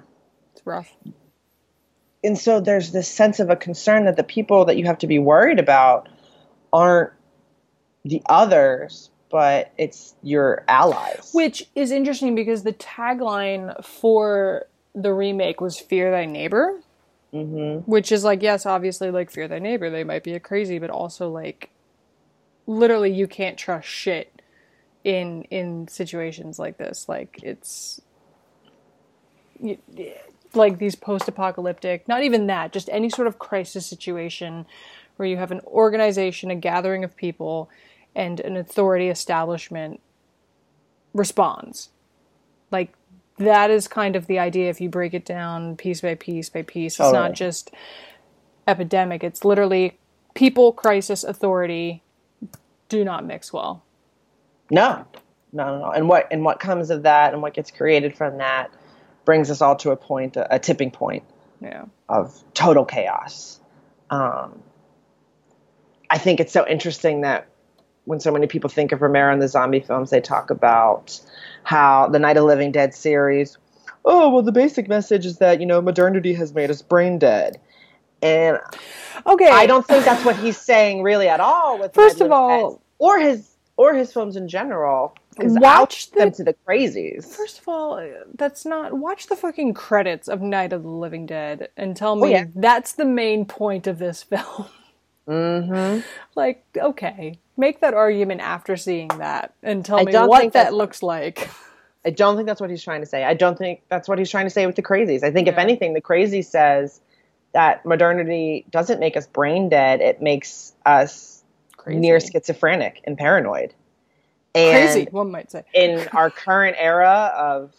It's 0.54 0.66
rough. 0.66 0.94
And 2.24 2.38
so 2.38 2.60
there's 2.60 2.92
this 2.92 3.08
sense 3.08 3.40
of 3.40 3.50
a 3.50 3.56
concern 3.56 4.06
that 4.06 4.18
the 4.18 4.24
people 4.24 4.66
that 4.66 4.78
you 4.78 4.86
have 4.86 4.98
to 5.00 5.08
be 5.08 5.20
worried 5.20 5.60
about 5.60 6.10
aren't 6.74 7.14
the 8.04 8.22
others, 8.28 9.10
but 9.32 9.74
it's 9.78 10.16
your 10.24 10.64
allies. 10.68 11.32
Which 11.34 11.70
is 11.76 11.92
interesting 11.92 12.36
because 12.36 12.64
the 12.64 12.74
tagline 12.74 13.84
for 13.86 14.68
the 14.96 15.14
remake 15.14 15.62
was 15.62 15.80
"Fear 15.80 16.12
Thy 16.12 16.26
Neighbor," 16.26 16.82
hmm 17.32 17.80
which 17.86 18.12
is 18.12 18.24
like, 18.24 18.44
yes, 18.44 18.66
obviously, 18.66 19.12
like 19.12 19.32
fear 19.32 19.48
thy 19.48 19.60
neighbor. 19.60 19.90
They 19.90 20.04
might 20.04 20.24
be 20.24 20.34
a 20.34 20.40
crazy, 20.40 20.80
but 20.80 20.90
also 20.90 21.30
like, 21.30 21.70
literally, 22.68 23.12
you 23.14 23.28
can't 23.28 23.58
trust 23.58 23.88
shit 23.88 24.42
in 25.04 25.44
in 25.46 25.88
situations 25.88 26.60
like 26.60 26.78
this. 26.78 27.10
Like 27.10 27.40
it's 27.44 28.02
y- 29.60 29.80
like 30.54 30.80
these 30.80 30.96
post-apocalyptic, 30.96 32.08
not 32.08 32.24
even 32.24 32.48
that, 32.48 32.74
just 32.74 32.90
any 32.92 33.10
sort 33.10 33.28
of 33.28 33.40
crisis 33.40 33.86
situation 33.88 34.66
where 35.18 35.28
you 35.28 35.38
have 35.38 35.52
an 35.52 35.62
organization, 35.68 36.52
a 36.52 36.56
gathering 36.56 37.04
of 37.04 37.16
people, 37.18 37.70
and 38.18 38.42
an 38.42 38.58
authority 38.58 39.10
establishment 39.10 40.02
responds. 41.14 41.90
Like 42.72 42.94
that 43.38 43.72
is 43.72 43.88
kind 43.88 44.16
of 44.18 44.28
the 44.28 44.40
idea 44.40 44.70
if 44.70 44.82
you 44.82 44.90
break 44.90 45.14
it 45.14 45.26
down 45.26 45.78
piece 45.78 46.02
by 46.02 46.16
piece 46.16 46.50
by 46.50 46.64
piece. 46.64 47.00
It's 47.00 47.00
Totally. 47.00 47.14
not 47.14 47.34
just 47.34 47.72
epidemic, 48.68 49.24
it's 49.24 49.46
literally 49.46 50.00
people, 50.36 50.74
crisis, 50.74 51.24
authority 51.24 52.04
do 52.90 53.06
not 53.06 53.26
mix 53.26 53.54
well. 53.54 53.86
No, 54.72 55.06
no, 55.54 55.66
no, 55.66 55.80
no. 55.80 55.92
And 55.92 56.10
what 56.10 56.28
and 56.32 56.44
what 56.44 56.60
comes 56.60 56.90
of 56.90 57.04
that, 57.04 57.34
and 57.34 57.42
what 57.42 57.54
gets 57.54 57.72
created 57.72 58.18
from 58.18 58.40
that, 58.40 58.72
brings 59.26 59.52
us 59.52 59.62
all 59.62 59.76
to 59.78 59.92
a 59.92 59.98
point, 59.98 60.38
a, 60.38 60.56
a 60.56 60.60
tipping 60.60 60.92
point 60.92 61.24
Yeah. 61.62 61.86
of 62.10 62.44
total 62.54 62.86
chaos. 62.86 63.60
Um, 64.10 64.62
I 66.10 66.18
think 66.18 66.40
it's 66.40 66.54
so 66.54 66.68
interesting 66.68 67.22
that 67.22 67.48
when 68.08 68.20
so 68.20 68.32
many 68.32 68.48
people 68.48 68.70
think 68.70 68.92
of 68.92 69.02
Romero 69.02 69.32
and 69.34 69.42
the 69.42 69.48
zombie 69.48 69.82
films, 69.82 70.10
they 70.10 70.22
talk 70.22 70.50
about 70.50 71.20
how 71.64 72.08
the 72.08 72.20
Night 72.20 72.38
of 72.38 72.42
the 72.42 72.48
Living 72.48 72.72
Dead 72.72 72.94
series. 72.96 73.58
Oh 74.06 74.30
well, 74.30 74.42
the 74.42 74.52
basic 74.54 74.88
message 74.88 75.26
is 75.26 75.38
that 75.40 75.60
you 75.60 75.66
know 75.66 75.82
modernity 75.82 76.34
has 76.34 76.54
made 76.54 76.70
us 76.72 76.82
brain 76.82 77.20
dead, 77.20 77.60
and 78.22 78.58
Okay. 79.26 79.50
I 79.50 79.66
don't 79.66 79.86
think 79.86 80.06
that's 80.06 80.24
what 80.24 80.38
he's 80.38 80.58
saying 80.58 81.04
really 81.04 81.28
at 81.28 81.40
all. 81.42 81.80
With 81.80 81.94
First 81.94 82.22
of 82.22 82.32
all- 82.32 82.72
Dead, 82.72 82.80
or 83.00 83.20
his 83.20 83.56
or 83.76 83.94
his 83.94 84.12
films 84.14 84.36
in 84.38 84.48
general, 84.48 85.14
Watch 85.40 86.10
the- 86.12 86.20
them 86.20 86.32
to 86.32 86.44
the 86.44 86.56
crazies. 86.66 87.26
First 87.36 87.60
of 87.60 87.68
all, 87.68 88.02
that's 88.36 88.66
not. 88.66 88.94
Watch 88.94 89.28
the 89.28 89.36
fucking 89.36 89.74
credits 89.76 90.28
of 90.30 90.42
Night 90.42 90.72
of 90.74 90.82
the 90.84 90.90
Living 90.90 91.26
Dead 91.28 91.70
and 91.78 91.96
tell 91.96 92.16
me 92.16 92.30
Oh, 92.30 92.32
yeah. 92.32 92.46
that's 92.56 92.94
the 92.94 93.06
main 93.06 93.46
point 93.46 93.86
of 93.86 94.00
this 94.00 94.24
film. 94.32 94.66
hmm 95.28 96.00
like, 96.36 96.64
okay, 96.78 97.38
make 97.58 97.82
that 97.82 97.94
argument 97.94 98.42
after 98.42 98.78
seeing 98.78 99.08
that 99.18 99.54
and 99.64 99.84
tell 99.84 100.00
I 100.00 100.04
me 100.04 100.12
don't 100.12 100.30
what 100.30 100.42
think 100.42 100.54
that 100.54 100.74
looks 100.74 101.02
like. 101.04 101.50
I 102.06 102.10
don't 102.10 102.36
think 102.38 102.48
that's 102.48 102.62
what 102.62 102.70
he's 102.70 102.84
trying 102.84 103.02
to 103.02 103.08
say. 103.08 103.24
I 103.24 103.34
don't 103.34 103.58
think 103.58 103.82
that's 103.90 104.08
what 104.08 104.18
he's 104.18 104.32
trying 104.32 104.46
to 104.46 104.50
say 104.50 104.66
with 104.66 104.76
the 104.76 104.84
crazies. 104.84 105.24
I 105.24 105.32
think 105.32 105.48
if 105.48 105.58
anything, 105.58 105.94
the 105.94 106.02
crazy 106.02 106.42
says 106.42 107.02
that 107.54 107.86
modernity 107.86 108.66
doesn't 108.70 109.00
make 109.00 109.18
us 109.18 109.28
brain 109.28 109.68
dead; 109.70 110.00
it 110.00 110.22
makes 110.22 110.74
us 110.86 111.44
Crazy. 111.76 112.00
near 112.00 112.20
schizophrenic 112.20 113.02
and 113.06 113.18
paranoid. 113.18 113.74
And 114.56 114.88
Crazy, 114.90 115.08
one 115.12 115.32
might 115.32 115.52
say. 115.52 115.64
in 115.74 116.08
our 116.14 116.30
current 116.30 116.78
era 116.80 117.34
of 117.36 117.74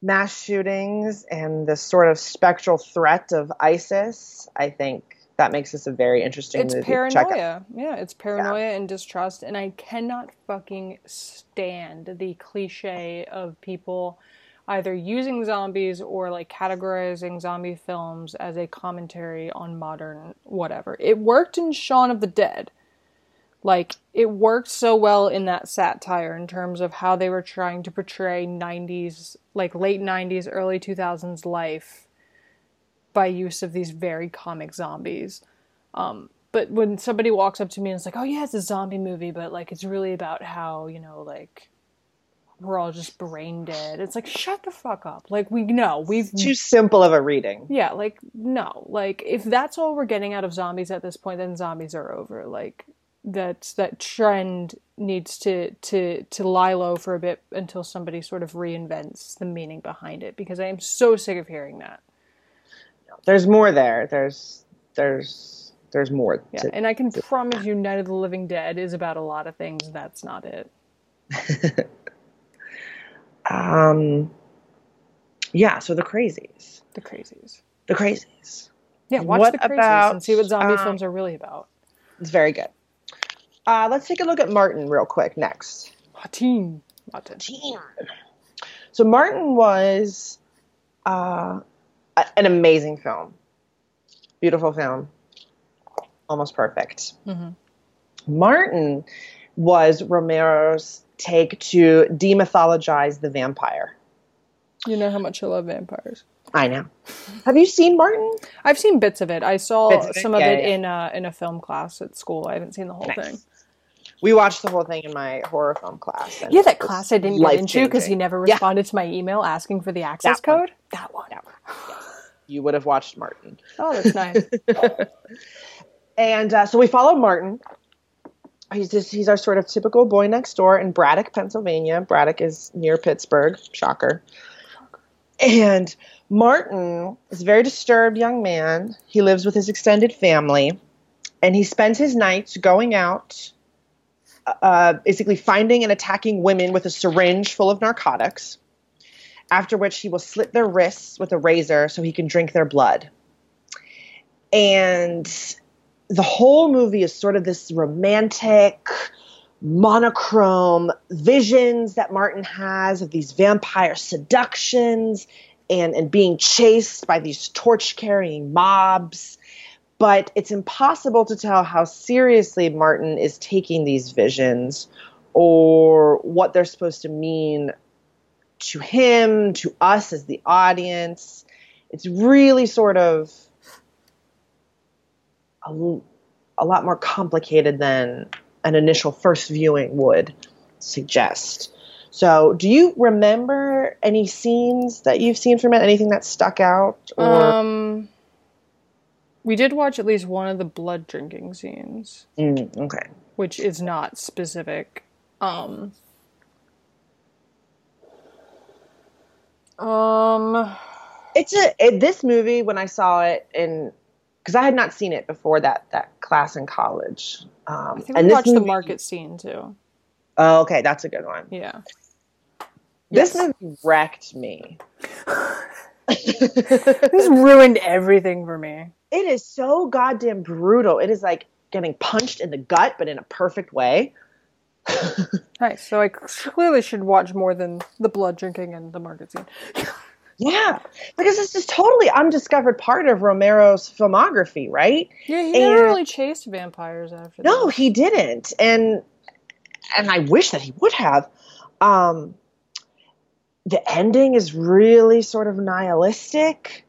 mass 0.00 0.42
shootings 0.42 1.24
and 1.24 1.66
the 1.66 1.76
sort 1.76 2.08
of 2.10 2.18
spectral 2.18 2.78
threat 2.78 3.32
of 3.32 3.52
ISIS, 3.60 4.48
I 4.56 4.70
think 4.70 5.16
that 5.36 5.52
makes 5.52 5.72
this 5.72 5.86
a 5.86 5.92
very 5.92 6.22
interesting 6.22 6.62
It's 6.62 6.74
movie 6.74 6.96
to 6.96 7.04
check 7.08 7.30
out. 7.32 7.38
paranoia. 7.38 7.64
Yeah, 7.74 7.96
it's 7.96 8.14
paranoia 8.14 8.72
and 8.76 8.88
distrust, 8.88 9.42
and 9.42 9.56
I 9.56 9.70
cannot 9.76 10.30
fucking 10.46 10.98
stand 11.06 12.16
the 12.18 12.34
cliche 12.34 13.24
of 13.30 13.60
people 13.60 14.18
either 14.68 14.94
using 14.94 15.44
zombies 15.44 16.00
or 16.00 16.30
like 16.30 16.48
categorizing 16.50 17.40
zombie 17.40 17.74
films 17.74 18.34
as 18.36 18.56
a 18.56 18.66
commentary 18.66 19.50
on 19.52 19.78
modern 19.78 20.34
whatever. 20.44 20.96
It 21.00 21.18
worked 21.18 21.58
in 21.58 21.72
Shaun 21.72 22.10
of 22.10 22.20
the 22.20 22.26
Dead. 22.26 22.70
Like 23.64 23.96
it 24.12 24.30
worked 24.30 24.68
so 24.68 24.96
well 24.96 25.28
in 25.28 25.44
that 25.46 25.68
satire 25.68 26.36
in 26.36 26.46
terms 26.46 26.80
of 26.80 26.94
how 26.94 27.16
they 27.16 27.28
were 27.28 27.42
trying 27.42 27.82
to 27.84 27.90
portray 27.90 28.46
90s 28.46 29.36
like 29.54 29.74
late 29.74 30.00
90s 30.00 30.48
early 30.50 30.80
2000s 30.80 31.46
life 31.46 32.06
by 33.12 33.26
use 33.26 33.62
of 33.62 33.72
these 33.72 33.90
very 33.90 34.28
comic 34.28 34.74
zombies. 34.74 35.42
Um, 35.94 36.30
but 36.52 36.70
when 36.70 36.98
somebody 36.98 37.30
walks 37.30 37.60
up 37.60 37.70
to 37.70 37.80
me 37.80 37.90
and 37.90 37.96
it's 37.96 38.06
like, 38.06 38.16
"Oh 38.16 38.24
yeah, 38.24 38.44
it's 38.44 38.54
a 38.54 38.60
zombie 38.60 38.98
movie, 38.98 39.30
but 39.30 39.52
like 39.52 39.72
it's 39.72 39.84
really 39.84 40.12
about 40.12 40.42
how 40.42 40.86
you 40.86 41.00
know 41.00 41.22
like 41.22 41.68
we're 42.60 42.78
all 42.78 42.92
just 42.92 43.18
brain 43.18 43.64
dead," 43.64 44.00
it's 44.00 44.14
like, 44.14 44.26
shut 44.26 44.62
the 44.62 44.70
fuck 44.70 45.06
up. 45.06 45.30
Like 45.30 45.50
we 45.50 45.64
know 45.64 46.04
we've 46.06 46.30
Too 46.32 46.54
simple 46.54 47.02
of 47.02 47.12
a 47.12 47.20
reading. 47.20 47.66
yeah, 47.70 47.92
like 47.92 48.18
no, 48.34 48.86
like 48.88 49.22
if 49.26 49.44
that's 49.44 49.78
all 49.78 49.94
we're 49.96 50.04
getting 50.04 50.34
out 50.34 50.44
of 50.44 50.52
zombies 50.52 50.90
at 50.90 51.02
this 51.02 51.16
point, 51.16 51.38
then 51.38 51.56
zombies 51.56 51.94
are 51.94 52.12
over. 52.12 52.46
Like 52.46 52.84
that's 53.24 53.72
that 53.74 53.98
trend 53.98 54.74
needs 54.98 55.38
to 55.38 55.70
to 55.74 56.24
to 56.24 56.46
lie 56.46 56.74
low 56.74 56.96
for 56.96 57.14
a 57.14 57.20
bit 57.20 57.42
until 57.52 57.82
somebody 57.84 58.20
sort 58.20 58.42
of 58.42 58.52
reinvents 58.52 59.38
the 59.38 59.44
meaning 59.44 59.80
behind 59.80 60.22
it 60.22 60.36
because 60.36 60.60
I 60.60 60.66
am 60.66 60.80
so 60.80 61.16
sick 61.16 61.38
of 61.38 61.48
hearing 61.48 61.78
that. 61.78 62.00
There's 63.24 63.46
more 63.46 63.72
there. 63.72 64.06
There's 64.10 64.64
there's 64.94 65.72
there's 65.92 66.10
more. 66.10 66.42
Yeah, 66.52 66.60
to- 66.62 66.74
and 66.74 66.86
I 66.86 66.94
can 66.94 67.10
promise 67.12 67.64
you, 67.64 67.74
Night 67.74 67.98
of 67.98 68.06
the 68.06 68.14
Living 68.14 68.46
Dead 68.46 68.78
is 68.78 68.92
about 68.92 69.16
a 69.16 69.20
lot 69.20 69.46
of 69.46 69.56
things. 69.56 69.90
That's 69.92 70.24
not 70.24 70.44
it. 70.44 70.70
Um, 73.50 74.30
Yeah, 75.52 75.78
so 75.80 75.94
the 75.94 76.02
crazies. 76.02 76.82
The 76.94 77.00
crazies. 77.00 77.60
The 77.88 77.94
crazies. 77.94 78.70
Yeah, 79.08 79.20
watch 79.20 79.40
What 79.40 79.52
the 79.52 79.58
crazies 79.58 79.72
about, 79.74 80.12
and 80.12 80.22
see 80.22 80.34
what 80.36 80.46
zombie 80.46 80.74
um, 80.74 80.78
films 80.78 81.02
are 81.02 81.10
really 81.10 81.34
about. 81.34 81.68
It's 82.20 82.30
very 82.30 82.52
good. 82.52 82.68
Uh, 83.66 83.88
let's 83.90 84.06
take 84.08 84.20
a 84.20 84.24
look 84.24 84.40
at 84.40 84.48
Martin 84.48 84.88
real 84.88 85.04
quick 85.04 85.36
next. 85.36 85.94
Martin. 86.14 86.82
Martin. 87.12 87.38
Martin. 87.72 88.06
So 88.92 89.04
Martin 89.04 89.54
was 89.54 90.38
uh, 91.04 91.60
an 92.16 92.46
amazing 92.46 92.98
film, 92.98 93.34
beautiful 94.40 94.72
film, 94.72 95.08
almost 96.28 96.54
perfect. 96.54 97.14
Mhm. 97.26 97.54
Martin 98.26 99.04
was 99.56 100.02
Romero's 100.02 101.02
take 101.18 101.58
to 101.60 102.06
demythologize 102.10 103.20
the 103.20 103.30
vampire. 103.30 103.96
You 104.86 104.96
know 104.96 105.10
how 105.10 105.18
much 105.18 105.42
I 105.42 105.46
love 105.46 105.66
vampires. 105.66 106.24
I 106.54 106.68
know. 106.68 106.86
Have 107.44 107.56
you 107.56 107.66
seen 107.66 107.96
Martin? 107.96 108.30
I've 108.64 108.78
seen 108.78 108.98
bits 108.98 109.20
of 109.20 109.30
it. 109.30 109.42
I 109.42 109.56
saw 109.56 109.90
of 110.00 110.10
it? 110.10 110.16
some 110.16 110.34
of 110.34 110.40
Yeah, 110.40 110.48
it 110.50 110.62
yeah. 110.64 110.74
in 110.74 110.84
a 110.84 111.10
in 111.14 111.24
a 111.24 111.32
film 111.32 111.60
class 111.60 112.00
at 112.02 112.16
school. 112.16 112.46
I 112.48 112.54
haven't 112.54 112.74
seen 112.74 112.88
the 112.88 112.94
whole 112.94 113.06
Nice. 113.06 113.16
thing. 113.16 113.38
We 114.22 114.32
watched 114.32 114.62
the 114.62 114.70
whole 114.70 114.84
thing 114.84 115.02
in 115.02 115.12
my 115.12 115.42
horror 115.44 115.74
film 115.74 115.98
class. 115.98 116.42
Yeah, 116.48 116.62
that 116.62 116.78
class 116.78 117.12
I 117.12 117.18
didn't 117.18 117.40
get 117.40 117.54
into 117.54 117.84
because 117.84 118.06
he 118.06 118.14
never 118.14 118.44
Yeah. 118.46 118.54
responded 118.54 118.86
to 118.86 118.94
my 118.94 119.04
email 119.06 119.42
asking 119.42 119.82
for 119.82 119.92
the 119.92 120.02
access 120.04 120.40
That 120.40 120.48
one. 120.50 120.58
code. 120.68 120.72
That 120.92 121.12
one. 121.12 121.28
You 122.48 122.62
would 122.64 122.74
have 122.74 122.84
watched 122.86 123.16
Martin. 123.16 123.58
Oh, 123.78 123.94
that's 123.94 124.14
nice. 124.14 124.44
And 126.18 126.52
uh, 126.52 126.66
so 126.66 126.78
we 126.78 126.86
follow 126.86 127.14
Martin. 127.14 127.58
He's 128.74 128.90
just, 128.90 129.10
he's 129.10 129.28
our 129.28 129.36
sort 129.38 129.56
of 129.58 129.66
typical 129.66 130.04
boy 130.04 130.26
next 130.26 130.54
door 130.54 130.78
in 130.78 130.92
Braddock, 130.92 131.32
Pennsylvania. 131.32 132.00
Braddock 132.02 132.40
is 132.42 132.70
near 132.74 132.98
Pittsburgh. 132.98 133.58
Shocker. 133.72 134.22
And 135.40 135.94
Martin 136.28 137.16
is 137.30 137.42
a 137.42 137.44
very 137.46 137.62
disturbed 137.62 138.18
young 138.18 138.42
man. 138.42 138.94
He 139.06 139.22
lives 139.22 139.44
with 139.46 139.54
his 139.54 139.68
extended 139.70 140.12
family, 140.12 140.78
and 141.42 141.56
he 141.56 141.64
spends 141.64 141.98
his 141.98 142.14
nights 142.14 142.56
going 142.58 142.94
out, 142.94 143.50
uh, 144.46 144.94
basically 145.04 145.36
finding 145.36 145.82
and 145.82 145.92
attacking 145.92 146.42
women 146.42 146.72
with 146.72 146.86
a 146.86 146.90
syringe 146.90 147.54
full 147.54 147.70
of 147.70 147.80
narcotics. 147.80 148.58
After 149.50 149.76
which 149.76 149.98
he 149.98 150.08
will 150.08 150.18
slit 150.18 150.52
their 150.52 150.66
wrists 150.66 151.18
with 151.18 151.32
a 151.32 151.38
razor 151.38 151.88
so 151.88 152.02
he 152.02 152.12
can 152.12 152.26
drink 152.26 152.52
their 152.52 152.64
blood. 152.64 153.10
And 154.52 155.26
the 156.08 156.22
whole 156.22 156.72
movie 156.72 157.02
is 157.02 157.14
sort 157.14 157.36
of 157.36 157.44
this 157.44 157.70
romantic, 157.70 158.88
monochrome 159.60 160.90
visions 161.10 161.94
that 161.94 162.12
Martin 162.12 162.44
has 162.44 163.00
of 163.02 163.10
these 163.10 163.32
vampire 163.32 163.94
seductions 163.94 165.26
and, 165.70 165.94
and 165.94 166.10
being 166.10 166.36
chased 166.36 167.06
by 167.06 167.20
these 167.20 167.48
torch 167.48 167.96
carrying 167.96 168.52
mobs. 168.52 169.38
But 170.02 170.32
it's 170.34 170.50
impossible 170.50 171.26
to 171.26 171.36
tell 171.36 171.62
how 171.62 171.84
seriously 171.84 172.68
Martin 172.68 173.18
is 173.18 173.38
taking 173.38 173.84
these 173.84 174.10
visions 174.10 174.88
or 175.32 176.16
what 176.22 176.52
they're 176.52 176.64
supposed 176.64 177.02
to 177.02 177.08
mean 177.08 177.70
to 178.58 178.80
him, 178.80 179.52
to 179.52 179.72
us 179.80 180.12
as 180.12 180.24
the 180.24 180.40
audience. 180.44 181.44
It's 181.88 182.04
really 182.04 182.66
sort 182.66 182.96
of 182.96 183.30
a 185.64 186.64
lot 186.64 186.84
more 186.84 186.96
complicated 186.96 187.78
than 187.78 188.28
an 188.64 188.74
initial 188.74 189.12
first 189.12 189.50
viewing 189.50 189.96
would 189.98 190.34
suggest. 190.80 191.72
So, 192.10 192.54
do 192.54 192.68
you 192.68 192.92
remember 192.96 193.96
any 194.02 194.26
scenes 194.26 195.02
that 195.02 195.20
you've 195.20 195.38
seen 195.38 195.60
from 195.60 195.74
it? 195.74 195.80
Anything 195.80 196.08
that 196.08 196.24
stuck 196.24 196.58
out? 196.58 197.12
Or 197.16 197.24
um, 197.24 198.08
we 199.44 199.56
did 199.56 199.72
watch 199.72 199.98
at 199.98 200.06
least 200.06 200.26
one 200.26 200.48
of 200.48 200.58
the 200.58 200.64
blood 200.64 201.06
drinking 201.06 201.54
scenes, 201.54 202.26
Mm, 202.38 202.76
okay, 202.76 203.08
which 203.36 203.58
is 203.60 203.80
not 203.82 204.18
specific. 204.18 205.04
Um, 205.40 205.92
um, 209.78 210.74
it's 211.34 211.54
a 211.56 211.74
it, 211.78 212.00
this 212.00 212.22
movie 212.22 212.62
when 212.62 212.78
I 212.78 212.86
saw 212.86 213.22
it 213.22 213.48
in 213.54 213.92
because 214.38 214.54
I 214.54 214.62
had 214.62 214.74
not 214.74 214.92
seen 214.92 215.12
it 215.12 215.26
before 215.26 215.60
that 215.60 215.86
that 215.92 216.20
class 216.20 216.56
in 216.56 216.66
college. 216.66 217.44
Um, 217.66 217.98
I 217.98 218.00
think 218.00 218.18
and 218.18 218.26
we 218.26 218.30
this 218.30 218.34
watched 218.34 218.54
the 218.54 218.60
market 218.60 219.00
scene 219.00 219.38
too. 219.38 219.76
Oh, 220.38 220.60
okay, 220.62 220.82
that's 220.82 221.04
a 221.04 221.08
good 221.08 221.24
one. 221.26 221.46
Yeah. 221.50 221.80
This 223.10 223.34
Yes. 223.34 223.52
movie 223.60 223.76
wrecked 223.84 224.34
me. 224.34 224.78
This 226.08 227.28
ruined 227.28 227.78
everything 227.78 228.44
for 228.44 228.56
me. 228.58 228.90
It 229.12 229.26
is 229.26 229.44
so 229.46 229.86
goddamn 229.86 230.42
brutal. 230.42 230.98
It 230.98 231.10
is 231.10 231.22
like 231.22 231.46
getting 231.70 231.94
punched 231.94 232.40
in 232.40 232.50
the 232.50 232.56
gut, 232.58 232.96
but 232.98 233.08
in 233.08 233.18
a 233.18 233.22
perfect 233.22 233.72
way. 233.72 234.14
Nice. 235.60 235.86
So 235.86 236.00
I 236.00 236.08
clearly 236.08 236.82
should 236.82 237.04
watch 237.04 237.34
more 237.34 237.54
than 237.54 237.82
the 238.00 238.08
blood 238.08 238.36
drinking 238.36 238.74
and 238.74 238.92
the 238.92 238.98
market 238.98 239.30
scene. 239.30 239.46
Yeah, 240.38 240.80
because 241.16 241.36
this 241.36 241.54
is 241.54 241.66
totally 241.66 242.10
undiscovered 242.10 242.76
part 242.78 243.06
of 243.06 243.22
Romero's 243.22 243.88
filmography, 243.88 244.68
right? 244.68 245.08
Yeah, 245.28 245.40
he 245.42 245.52
never 245.52 245.76
And- 245.76 245.84
really 245.84 246.04
chased 246.04 246.46
vampires 246.46 247.12
after 247.12 247.42
No, 247.44 247.66
that. 247.66 247.74
he 247.76 247.90
didn't, 247.90 248.52
and 248.58 249.02
and 249.96 250.10
I 250.10 250.20
wish 250.20 250.50
that 250.50 250.60
he 250.62 250.72
would 250.80 250.94
have. 250.94 251.28
Um, 251.80 252.34
the 253.66 253.88
ending 253.88 254.34
is 254.34 254.52
really 254.52 255.22
sort 255.22 255.46
of 255.46 255.58
nihilistic, 255.58 256.84